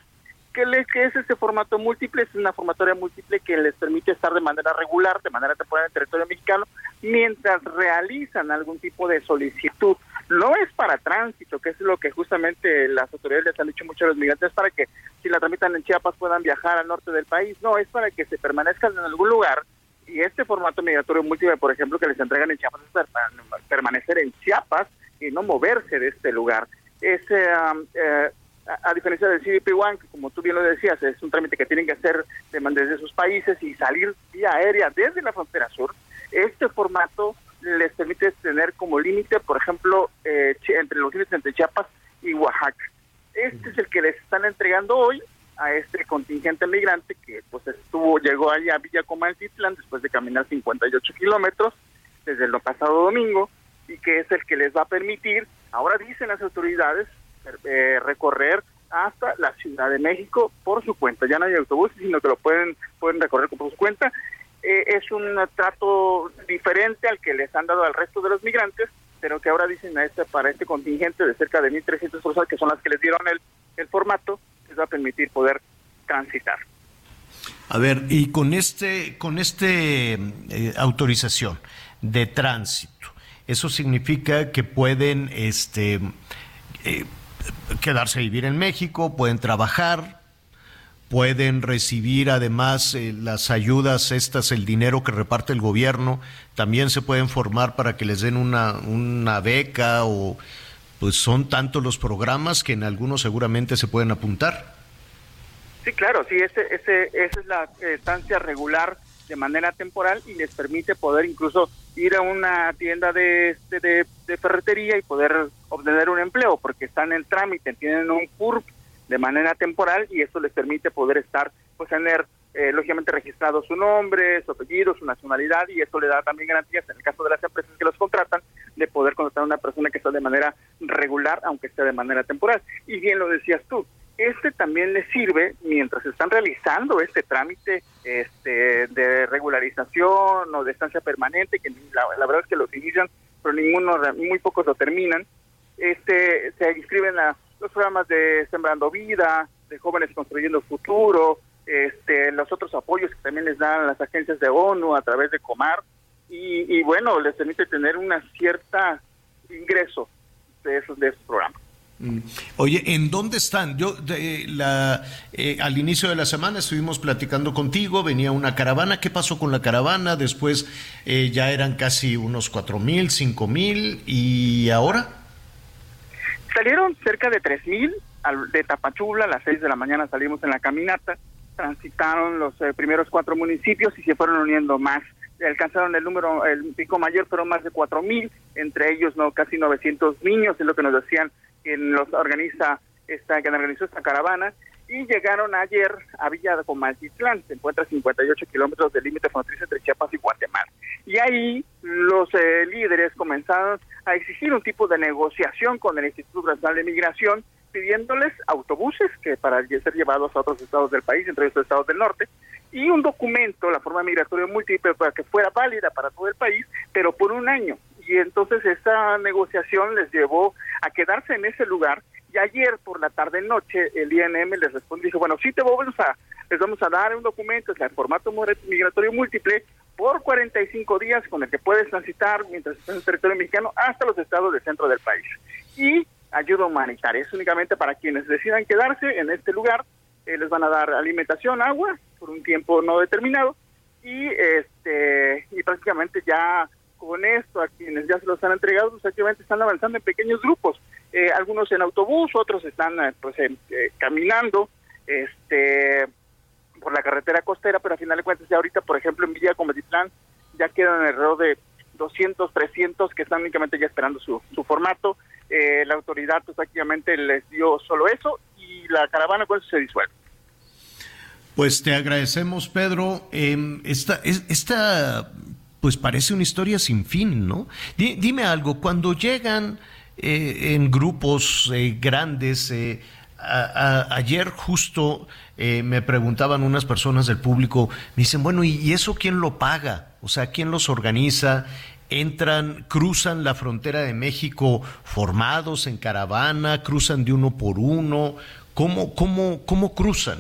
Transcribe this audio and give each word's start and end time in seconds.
¿Qué, 0.53 0.67
le, 0.67 0.85
¿Qué 0.85 1.05
es 1.05 1.15
este 1.15 1.37
formato 1.37 1.79
múltiple? 1.79 2.23
Es 2.23 2.35
una 2.35 2.53
formatoria 2.53 2.95
múltiple 2.95 3.39
que 3.39 3.57
les 3.57 3.75
permite 3.75 4.13
estar 4.13 4.33
de 4.33 4.41
manera 4.41 4.73
regular, 4.73 5.21
de 5.23 5.31
manera 5.31 5.55
temporal 5.55 5.85
en 5.85 5.91
el 5.91 5.93
territorio 5.93 6.27
mexicano, 6.27 6.65
mientras 7.03 7.63
realizan 7.63 8.51
algún 8.51 8.81
tipo 8.81 9.07
de 9.07 9.21
solicitud. 9.21 9.97
No 10.29 10.55
es 10.57 10.73
para 10.75 10.99
tránsito, 10.99 11.61
que 11.61 11.71
es 11.71 11.81
lo 11.81 11.97
que 11.99 12.11
justamente 12.11 12.89
las 12.89 13.13
autoridades 13.13 13.47
les 13.47 13.61
han 13.61 13.69
dicho 13.69 13.85
mucho 13.85 14.05
a 14.05 14.09
los 14.09 14.17
migrantes, 14.17 14.53
para 14.53 14.71
que 14.71 14.89
si 15.23 15.29
la 15.29 15.39
tramitan 15.39 15.77
en 15.77 15.85
Chiapas 15.85 16.17
puedan 16.17 16.43
viajar 16.43 16.79
al 16.79 16.89
norte 16.89 17.13
del 17.13 17.27
país. 17.27 17.57
No, 17.63 17.79
es 17.79 17.87
para 17.89 18.11
que 18.11 18.25
se 18.25 18.39
permanezcan 18.39 18.93
en 18.93 19.05
algún 19.05 19.29
lugar. 19.29 19.63
Y 20.09 20.21
este 20.21 20.45
formato 20.45 20.83
migratorio 20.83 21.23
múltiple, 21.23 21.57
por 21.59 21.71
ejemplo, 21.71 21.97
que 21.97 22.09
les 22.09 22.19
entregan 22.19 22.51
en 22.51 22.59
Chiapas, 22.59 22.81
es 22.83 22.91
para 22.91 23.29
permanecer 23.69 24.19
en 24.19 24.33
Chiapas 24.41 24.89
y 25.21 25.31
no 25.31 25.43
moverse 25.43 25.99
de 25.99 26.09
este 26.09 26.33
lugar. 26.33 26.67
Es, 27.01 27.21
eh, 27.31 27.47
eh, 27.95 28.31
a, 28.67 28.95
diferencia 28.95 29.29
del 29.29 29.41
CDP 29.41 29.73
One, 29.75 29.99
que 29.99 30.07
como 30.09 30.31
tú 30.31 30.43
bien 30.43 30.57
lo 30.57 30.63
decías, 30.63 31.03
es 31.03 31.23
un 31.23 31.31
trámite 31.31 31.57
que 31.57 31.67
tienen 31.67 31.87
que 31.87 31.93
hacer 31.93 32.25
de, 32.53 32.61
desde 32.61 32.99
sus 32.99 33.13
países 33.13 33.63
y 33.63 33.75
salir 33.75 34.15
vía 34.33 34.53
aérea 34.53 34.91
desde 34.91 35.23
la 35.23 35.33
frontera 35.33 35.69
sur, 35.71 35.95
este 36.33 36.69
formato 36.69 37.35
les 37.61 37.93
permite 37.93 38.33
tener 38.43 38.73
como 38.75 38.99
límite, 38.99 39.39
por 39.41 39.59
ejemplo, 39.59 40.11
eh, 40.25 40.57
entre 40.69 40.99
los 40.99 41.13
límites 41.13 41.33
entre 41.33 41.53
Chiapas 41.53 41.87
y 42.23 42.33
Oaxaca. 42.35 42.85
Este 43.35 43.71
es 43.71 43.79
el 43.79 43.87
que 43.89 44.03
les 44.03 44.17
están 44.17 44.45
entregando 44.45 44.97
hoy 44.97 45.23
a 45.57 45.75
este 45.75 46.05
contingente 46.07 46.67
migrante 46.67 47.15
que 47.27 47.43
pues 47.51 47.67
estuvo 47.67 48.19
llegó 48.19 48.51
allá 48.51 48.77
a 48.77 48.79
Villa 48.79 49.03
Comaltitlán 49.03 49.75
después 49.75 50.03
de 50.03 50.09
caminar 50.09 50.47
58 50.49 51.15
kilómetros 51.19 51.75
desde 52.25 52.47
el 52.47 52.53
pasado 52.61 53.05
domingo 53.05 53.51
y 53.91 53.99
que 53.99 54.21
es 54.21 54.31
el 54.31 54.45
que 54.45 54.57
les 54.57 54.75
va 54.75 54.83
a 54.83 54.89
permitir, 54.89 55.47
ahora 55.73 55.99
dicen 55.99 56.29
las 56.29 56.41
autoridades, 56.41 57.09
eh, 57.65 57.99
recorrer 58.05 58.63
hasta 58.91 59.35
la 59.39 59.53
Ciudad 59.55 59.91
de 59.91 59.99
México 59.99 60.53
por 60.65 60.85
su 60.85 60.95
cuenta. 60.95 61.27
Ya 61.29 61.39
no 61.39 61.47
hay 61.47 61.55
autobuses, 61.55 61.97
sino 61.99 62.21
que 62.21 62.29
lo 62.29 62.37
pueden, 62.37 62.77
pueden 62.99 63.21
recorrer 63.21 63.49
por 63.49 63.71
su 63.71 63.77
cuenta. 63.77 64.13
Eh, 64.63 64.85
es 64.87 65.11
un 65.11 65.39
trato 65.55 66.31
diferente 66.47 67.09
al 67.09 67.19
que 67.19 67.35
les 67.35 67.55
han 67.55 67.67
dado 67.67 67.85
al 67.85 67.95
resto 67.95 68.21
de 68.21 68.31
los 68.31 68.43
migrantes, 68.43 68.89
pero 69.21 69.41
que 69.41 69.49
ahora 69.49 69.67
dicen 69.67 69.97
a 69.97 70.05
este, 70.05 70.25
para 70.25 70.51
este 70.51 70.67
contingente 70.67 71.27
de 71.27 71.35
cerca 71.35 71.61
de 71.61 71.71
1.300 71.71 72.11
personas, 72.23 72.49
que 72.49 72.57
son 72.57 72.69
las 72.69 72.81
que 72.81 72.91
les 72.91 73.01
dieron 73.01 73.27
el, 73.29 73.41
el 73.77 73.89
formato, 73.89 74.39
les 74.69 74.79
va 74.79 74.85
a 74.85 74.89
permitir 74.89 75.31
poder 75.31 75.61
transitar. 76.07 76.59
A 77.69 77.79
ver, 77.79 78.05
y 78.09 78.31
con 78.33 78.53
este, 78.53 79.17
con 79.17 79.39
este 79.39 80.15
eh, 80.15 80.75
autorización 80.77 81.59
de 82.03 82.27
tránsito, 82.27 83.13
eso 83.51 83.69
significa 83.69 84.53
que 84.53 84.63
pueden 84.63 85.29
este, 85.33 86.01
eh, 86.85 87.05
quedarse 87.81 88.21
a 88.21 88.23
vivir 88.23 88.45
en 88.45 88.57
México, 88.59 89.17
pueden 89.17 89.41
trabajar, 89.41 90.21
pueden 91.09 91.63
recibir 91.63 92.31
además 92.31 92.95
eh, 92.95 93.13
las 93.13 93.51
ayudas, 93.51 94.13
estas, 94.13 94.53
el 94.53 94.65
dinero 94.65 95.03
que 95.03 95.11
reparte 95.11 95.53
el 95.53 95.61
gobierno, 95.61 96.21
también 96.55 96.91
se 96.91 97.03
pueden 97.03 97.29
formar 97.29 97.75
para 97.75 97.97
que 97.97 98.05
les 98.05 98.21
den 98.21 98.37
una, 98.37 98.75
una 98.87 99.41
beca 99.41 100.05
o 100.05 100.39
pues 101.01 101.17
son 101.17 101.49
tantos 101.49 101.83
los 101.83 101.99
programas 101.99 102.63
que 102.63 102.75
en 102.75 102.85
algunos 102.85 103.23
seguramente 103.23 103.77
se 103.77 103.89
pueden 103.89 104.13
apuntar. 104.13 104.75
Sí, 105.85 105.93
claro, 105.93 106.25
sí, 106.29 106.37
ese, 106.37 106.61
ese, 106.73 107.11
esa 107.15 107.41
es 107.41 107.47
la 107.47 107.69
estancia 107.81 108.39
regular 108.39 108.97
de 109.31 109.37
manera 109.37 109.71
temporal 109.71 110.21
y 110.27 110.35
les 110.35 110.53
permite 110.55 110.97
poder 110.97 111.25
incluso 111.25 111.71
ir 111.95 112.17
a 112.17 112.21
una 112.21 112.73
tienda 112.75 113.13
de, 113.13 113.57
de, 113.71 114.05
de, 114.27 114.37
ferretería 114.37 114.99
y 114.99 115.03
poder 115.03 115.49
obtener 115.69 116.11
un 116.11 116.19
empleo, 116.19 116.57
porque 116.57 116.87
están 116.87 117.13
en 117.13 117.25
trámite, 117.25 117.73
tienen 117.75 118.11
un 118.11 118.27
CURP 118.37 118.65
de 119.09 119.19
manera 119.19 119.55
temporal 119.55 120.09
y 120.11 120.21
eso 120.21 120.41
les 120.41 120.53
permite 120.53 120.91
poder 120.91 121.19
estar, 121.19 121.53
pues 121.77 121.89
tener 121.89 122.27
eh, 122.55 122.73
lógicamente 122.73 123.13
registrado 123.13 123.63
su 123.63 123.77
nombre, 123.77 124.43
su 124.43 124.51
apellido, 124.51 124.95
su 124.95 125.05
nacionalidad 125.05 125.69
y 125.69 125.81
eso 125.81 126.01
le 126.01 126.09
da 126.09 126.21
también 126.23 126.49
garantías 126.49 126.89
en 126.91 126.97
el 126.97 127.03
caso 127.03 127.23
de 127.23 127.31
las 127.31 127.43
empresas 127.45 127.71
que 127.79 127.85
los 127.85 127.97
contratan 127.97 128.43
de 128.75 128.89
poder 128.89 129.15
contratar 129.15 129.43
a 129.43 129.47
una 129.47 129.59
persona 129.59 129.91
que 129.91 129.99
está 129.99 130.11
de 130.11 130.21
manera 130.21 130.55
regular, 130.81 131.41
aunque 131.45 131.69
esté 131.69 131.85
de 131.85 131.93
manera 131.93 132.25
temporal. 132.25 132.61
Y 132.89 132.99
bien 132.99 133.21
lo 133.21 133.29
decías 133.29 133.63
tú, 133.69 133.87
este 134.21 134.53
también 134.53 134.93
les 134.93 135.09
sirve 135.11 135.55
mientras 135.63 136.05
están 136.05 136.31
realizando 136.31 137.01
este 137.01 137.23
trámite 137.23 137.83
este, 138.05 138.87
de 138.89 139.27
regularización 139.27 140.55
o 140.55 140.65
de 140.65 140.73
estancia 140.73 141.01
permanente, 141.01 141.59
que 141.59 141.71
la, 141.71 142.03
la, 142.19 142.27
verdad 142.27 142.43
es 142.43 142.49
que 142.49 142.57
los 142.57 142.75
inician, 142.75 143.09
pero 143.43 143.55
ninguno, 143.55 143.99
muy 144.15 144.39
pocos 144.39 144.67
lo 144.67 144.75
terminan. 144.75 145.27
Este, 145.79 146.53
se 146.53 146.73
inscriben 146.73 147.19
a 147.19 147.37
los 147.61 147.73
programas 147.73 148.07
de 148.09 148.47
Sembrando 148.51 148.91
Vida, 148.91 149.49
de 149.69 149.79
Jóvenes 149.79 150.11
Construyendo 150.15 150.61
Futuro, 150.61 151.39
este, 151.65 152.33
los 152.33 152.51
otros 152.53 152.75
apoyos 152.75 153.11
que 153.11 153.23
también 153.23 153.47
les 153.47 153.59
dan 153.59 153.87
las 153.87 154.01
agencias 154.01 154.39
de 154.41 154.49
ONU 154.49 154.95
a 154.95 155.03
través 155.03 155.31
de 155.31 155.39
Comar, 155.39 155.81
y, 156.29 156.79
y 156.79 156.83
bueno, 156.83 157.19
les 157.21 157.35
permite 157.35 157.67
tener 157.67 157.97
una 157.97 158.23
cierta 158.33 159.01
ingreso 159.49 160.09
de 160.63 160.79
esos, 160.79 160.99
de 160.99 161.09
esos 161.09 161.23
programas. 161.23 161.70
Oye, 162.57 162.83
¿en 162.95 163.11
dónde 163.11 163.37
están? 163.37 163.77
Yo 163.77 163.93
de, 163.93 164.47
la, 164.49 165.03
eh, 165.33 165.59
al 165.61 165.77
inicio 165.77 166.09
de 166.09 166.17
la 166.17 166.25
semana 166.25 166.61
estuvimos 166.61 166.99
platicando 166.99 167.53
contigo, 167.53 168.03
venía 168.03 168.33
una 168.33 168.55
caravana, 168.55 169.01
¿qué 169.01 169.11
pasó 169.11 169.39
con 169.39 169.53
la 169.53 169.61
caravana? 169.61 170.17
Después 170.17 170.67
eh, 171.05 171.31
ya 171.31 171.51
eran 171.51 171.77
casi 171.77 172.17
unos 172.17 172.49
cuatro 172.49 172.79
mil, 172.79 173.11
cinco 173.11 173.47
mil, 173.47 174.03
¿y 174.07 174.71
ahora? 174.71 175.09
Salieron 176.55 176.97
cerca 177.05 177.29
de 177.29 177.41
tres 177.41 177.67
mil 177.67 177.95
de 178.53 178.65
Tapachula, 178.65 179.27
a 179.27 179.29
las 179.29 179.43
seis 179.45 179.61
de 179.61 179.69
la 179.69 179.77
mañana 179.77 180.07
salimos 180.07 180.43
en 180.43 180.51
la 180.51 180.59
caminata, 180.59 181.19
transitaron 181.55 182.39
los 182.39 182.59
eh, 182.63 182.73
primeros 182.75 183.11
cuatro 183.11 183.37
municipios 183.37 183.99
y 183.99 184.03
se 184.03 184.15
fueron 184.15 184.37
uniendo 184.37 184.79
más. 184.79 185.03
alcanzaron 185.47 185.95
el 185.95 186.05
número, 186.05 186.47
el 186.47 186.73
pico 186.75 186.99
mayor, 186.99 187.27
fueron 187.27 187.49
más 187.49 187.63
de 187.63 187.71
cuatro 187.71 188.03
mil, 188.03 188.31
entre 188.55 188.95
ellos 188.95 189.15
no 189.17 189.33
casi 189.33 189.59
900 189.59 190.23
niños, 190.23 190.57
es 190.59 190.65
lo 190.65 190.75
que 190.75 190.83
nos 190.83 190.95
decían 190.95 191.31
quien 191.63 191.93
los 191.93 192.13
organiza 192.13 192.81
esta, 193.07 193.41
quien 193.43 193.55
organizó 193.55 193.85
esta 193.85 194.03
caravana, 194.03 194.53
y 194.91 195.07
llegaron 195.07 195.55
ayer 195.55 195.95
a 196.19 196.29
Villa 196.29 196.57
de 196.57 196.65
Comaltitlán, 196.65 197.45
se 197.47 197.55
encuentra 197.55 197.85
a 197.85 197.89
58 197.89 198.47
kilómetros 198.51 198.93
del 198.93 199.05
límite 199.05 199.29
fronterizo 199.29 199.65
entre 199.65 199.81
Chiapas 199.81 200.13
y 200.13 200.17
Guatemala. 200.17 200.67
Y 201.07 201.17
ahí 201.19 201.65
los 201.83 202.29
eh, 202.35 202.67
líderes 202.67 203.15
comenzaron 203.15 203.79
a 204.05 204.17
exigir 204.17 204.53
un 204.53 204.63
tipo 204.63 204.89
de 204.89 204.99
negociación 204.99 205.79
con 205.79 205.97
el 205.97 206.07
Instituto 206.07 206.49
Nacional 206.49 206.75
de 206.77 206.85
Migración, 206.85 207.45
pidiéndoles 207.71 208.33
autobuses 208.49 209.13
que 209.23 209.37
para 209.37 209.65
ser 209.65 209.95
llevados 209.95 210.35
a 210.35 210.41
otros 210.41 210.61
estados 210.61 210.91
del 210.91 211.03
país, 211.03 211.27
entre 211.29 211.45
los 211.45 211.57
estados 211.57 211.87
del 211.87 211.99
norte, 211.99 212.27
y 212.73 212.89
un 212.89 213.03
documento, 213.03 213.71
la 213.71 213.79
forma 213.81 214.03
migratoria 214.03 214.47
múltiple, 214.47 214.95
para 214.95 215.13
que 215.13 215.23
fuera 215.23 215.51
válida 215.51 215.91
para 215.91 216.11
todo 216.11 216.27
el 216.27 216.35
país, 216.35 216.67
pero 216.93 217.13
por 217.13 217.31
un 217.31 217.49
año. 217.49 217.79
Y 218.11 218.19
entonces 218.19 218.65
esta 218.65 219.19
negociación 219.19 219.95
les 219.95 220.13
llevó 220.13 220.53
a 220.83 220.91
quedarse 220.91 221.33
en 221.35 221.45
ese 221.45 221.65
lugar 221.65 222.03
y 222.33 222.39
ayer 222.39 222.77
por 222.83 222.99
la 222.99 223.09
tarde 223.09 223.41
noche 223.41 223.87
el 223.95 224.13
INM 224.13 224.51
les 224.51 224.73
respondió 224.73 225.07
dijo, 225.07 225.21
bueno, 225.21 225.37
sí 225.41 225.53
te 225.53 225.63
vamos 225.63 225.95
a, 226.01 226.17
les 226.51 226.59
vamos 226.59 226.83
a 226.83 226.89
dar 226.89 227.15
un 227.15 227.23
documento, 227.23 227.71
es 227.71 227.81
el 227.81 227.91
formato 227.91 228.33
migratorio 228.67 229.13
múltiple, 229.13 229.65
por 229.97 230.23
45 230.23 230.99
días 230.99 231.23
con 231.29 231.45
el 231.45 231.51
que 231.51 231.61
puedes 231.61 231.89
transitar 231.89 232.45
mientras 232.51 232.77
estás 232.79 232.89
en 232.89 232.97
el 232.97 233.05
territorio 233.05 233.37
mexicano 233.37 233.73
hasta 233.77 234.05
los 234.05 234.19
estados 234.19 234.53
del 234.55 234.63
centro 234.63 234.89
del 234.89 234.99
país. 234.99 235.27
Y 235.77 236.05
ayuda 236.33 236.67
humanitaria, 236.67 237.23
es 237.23 237.33
únicamente 237.33 237.77
para 237.77 237.95
quienes 237.95 238.27
decidan 238.27 238.65
quedarse 238.65 239.07
en 239.21 239.31
este 239.31 239.53
lugar, 239.53 239.85
eh, 240.27 240.37
les 240.37 240.49
van 240.49 240.65
a 240.65 240.69
dar 240.69 240.91
alimentación, 240.91 241.63
agua, 241.63 241.97
por 242.19 242.31
un 242.31 242.43
tiempo 242.43 242.83
no 242.83 242.99
determinado, 242.99 243.55
y 244.03 244.27
este 244.27 245.47
y 245.53 245.63
prácticamente 245.63 246.25
ya 246.27 246.69
con 247.01 247.25
esto 247.25 247.61
a 247.61 247.69
quienes 247.69 248.07
ya 248.07 248.21
se 248.21 248.27
los 248.27 248.43
han 248.45 248.53
entregado, 248.53 248.91
pues 248.91 249.03
prácticamente 249.03 249.43
están 249.43 249.63
avanzando 249.63 249.99
en 249.99 250.05
pequeños 250.05 250.41
grupos 250.41 250.79
eh, 251.13 251.31
algunos 251.37 251.71
en 251.73 251.83
autobús, 251.83 252.31
otros 252.35 252.65
están 252.65 253.01
eh, 253.01 253.13
pues 253.21 253.35
eh, 253.39 253.57
caminando 253.99 254.69
este 255.07 256.07
por 256.81 256.95
la 256.95 257.03
carretera 257.03 257.43
costera, 257.43 257.79
pero 257.79 257.95
a 257.95 257.99
final 257.99 258.17
de 258.17 258.23
cuentas 258.23 258.49
ya 258.49 258.57
ahorita, 258.57 258.81
por 258.81 258.97
ejemplo, 258.97 259.27
en 259.27 259.35
Villa 259.35 259.55
Cometitlán 259.55 260.11
ya 260.59 260.69
quedan 260.69 261.05
alrededor 261.05 261.37
de 261.39 261.59
200, 261.95 262.55
300 262.55 263.13
que 263.13 263.23
están 263.23 263.43
únicamente 263.43 263.79
ya 263.79 263.87
esperando 263.87 264.19
su, 264.21 264.41
su 264.55 264.65
formato. 264.65 265.17
la 265.51 265.95
autoridad 265.95 266.43
pues 266.45 266.57
prácticamente 266.57 267.17
les 267.17 267.49
dio 267.51 267.79
solo 267.81 268.07
eso 268.07 268.39
y 268.57 268.89
la 268.89 269.09
caravana 269.09 269.45
con 269.45 269.59
eso 269.59 269.69
se 269.69 269.81
disuelve. 269.81 270.13
Pues 271.55 271.83
te 271.83 271.95
agradecemos, 271.95 272.69
Pedro. 272.69 273.29
Em, 273.33 273.83
esta, 273.85 274.21
esta, 274.25 275.31
pues 275.81 275.97
parece 275.97 276.35
una 276.35 276.43
historia 276.43 276.79
sin 276.79 277.05
fin, 277.05 277.49
¿no? 277.49 277.67
dime 277.97 278.45
algo, 278.45 278.81
cuando 278.81 279.15
llegan 279.15 279.79
eh, 280.17 280.75
en 280.75 280.91
grupos 280.91 281.71
eh, 281.73 281.97
grandes. 282.01 282.71
Eh, 282.71 283.01
ayer 283.39 284.51
justo 284.51 285.27
me 285.57 286.03
preguntaban 286.03 286.63
unas 286.63 286.85
personas 286.85 287.27
del 287.27 287.39
público, 287.39 287.89
me 288.15 288.23
dicen, 288.23 288.43
bueno, 288.43 288.65
¿y 288.65 288.93
eso 288.93 289.15
quién 289.15 289.41
lo 289.41 289.59
paga? 289.59 290.09
O 290.21 290.29
sea, 290.29 290.51
¿quién 290.51 290.71
los 290.71 290.89
organiza? 290.89 291.67
entran, 292.11 292.85
cruzan 292.89 293.45
la 293.45 293.55
frontera 293.55 294.01
de 294.01 294.13
México 294.13 294.83
formados 295.05 295.87
en 295.87 295.97
caravana, 295.97 296.83
cruzan 296.83 297.25
de 297.25 297.33
uno 297.33 297.57
por 297.57 297.79
uno. 297.79 298.35
¿Cómo, 298.75 299.15
cómo, 299.15 299.61
cómo 299.65 299.95
cruzan? 299.95 300.39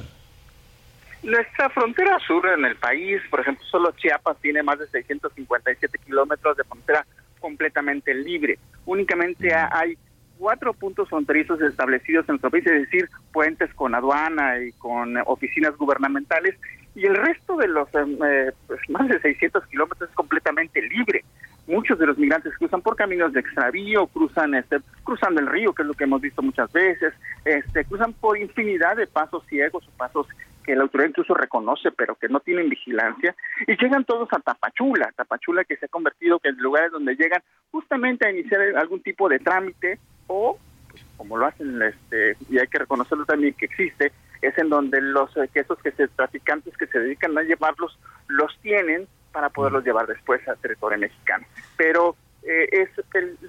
Nuestra 1.23 1.68
frontera 1.68 2.18
sur 2.27 2.47
en 2.49 2.64
el 2.64 2.77
país, 2.77 3.21
por 3.31 3.41
ejemplo, 3.41 3.64
solo 3.66 3.93
Chiapas 3.93 4.39
tiene 4.41 4.62
más 4.62 4.79
de 4.79 4.87
657 4.87 5.99
kilómetros 5.99 6.57
de 6.57 6.64
frontera 6.64 7.07
completamente 7.41 8.14
libre. 8.14 8.59
Únicamente 8.87 9.55
hay 9.55 9.99
cuatro 10.39 10.73
puntos 10.73 11.09
fronterizos 11.11 11.61
establecidos 11.61 12.27
en 12.29 12.33
nuestro 12.35 12.51
país, 12.51 12.66
es 12.66 12.83
decir, 12.83 13.09
puentes 13.33 13.73
con 13.75 13.95
aduana 13.95 14.59
y 14.61 14.73
con 14.73 15.18
oficinas 15.27 15.77
gubernamentales, 15.77 16.57
y 16.95 17.05
el 17.05 17.14
resto 17.14 17.57
de 17.57 17.68
los 17.68 17.95
em, 17.95 18.18
eh, 18.25 18.53
pues, 18.66 18.81
más 18.89 19.07
de 19.07 19.21
600 19.21 19.64
kilómetros 19.66 20.09
es 20.09 20.16
completamente 20.16 20.81
libre. 20.83 21.25
Muchos 21.66 21.99
de 21.99 22.07
los 22.07 22.18
migrantes 22.18 22.57
cruzan 22.59 22.81
por 22.81 22.97
caminos 22.97 23.33
de 23.33 23.41
extravío, 23.41 24.07
cruzan 24.09 24.55
este, 24.55 24.79
cruzando 25.05 25.41
el 25.41 25.47
río, 25.47 25.73
que 25.73 25.83
es 25.83 25.89
lo 25.89 25.95
que 25.95 26.05
hemos 26.05 26.21
visto 26.21 26.43
muchas 26.43 26.73
veces, 26.73 27.12
este, 27.45 27.85
cruzan 27.85 28.12
por 28.14 28.39
infinidad 28.39 28.97
de 28.97 29.07
pasos 29.07 29.45
ciegos 29.47 29.87
o 29.87 29.97
pasos 29.99 30.27
que 30.64 30.74
la 30.74 30.82
autoridad 30.82 31.11
incluso 31.11 31.34
reconoce, 31.34 31.90
pero 31.90 32.14
que 32.16 32.28
no 32.28 32.40
tienen 32.40 32.68
vigilancia, 32.68 33.34
y 33.66 33.76
llegan 33.76 34.04
todos 34.04 34.28
a 34.32 34.40
Tapachula, 34.40 35.12
Tapachula 35.16 35.64
que 35.64 35.76
se 35.76 35.86
ha 35.86 35.88
convertido 35.88 36.38
que 36.38 36.48
en 36.48 36.58
lugares 36.58 36.92
donde 36.92 37.16
llegan 37.16 37.42
justamente 37.70 38.26
a 38.26 38.30
iniciar 38.30 38.61
algún 38.76 39.02
tipo 39.02 39.28
de 39.28 39.38
trámite 39.38 39.98
o, 40.26 40.58
pues, 40.90 41.04
como 41.16 41.36
lo 41.36 41.46
hacen, 41.46 41.80
este, 41.82 42.36
y 42.48 42.58
hay 42.58 42.66
que 42.66 42.78
reconocerlo 42.78 43.24
también 43.24 43.54
que 43.54 43.66
existe, 43.66 44.12
es 44.42 44.56
en 44.58 44.68
donde 44.68 45.00
los 45.00 45.34
eh, 45.36 45.48
quesos 45.52 45.78
que 45.82 45.92
se 45.92 46.08
traficantes 46.08 46.76
que 46.76 46.86
se 46.86 46.98
dedican 46.98 47.36
a 47.36 47.42
llevarlos 47.42 47.98
los 48.28 48.56
tienen 48.61 49.06
para 49.32 49.50
poderlos 49.50 49.84
llevar 49.84 50.06
después 50.06 50.46
al 50.48 50.58
territorio 50.58 50.98
mexicano. 50.98 51.46
Pero 51.76 52.16
eh, 52.42 52.68
es 52.72 52.88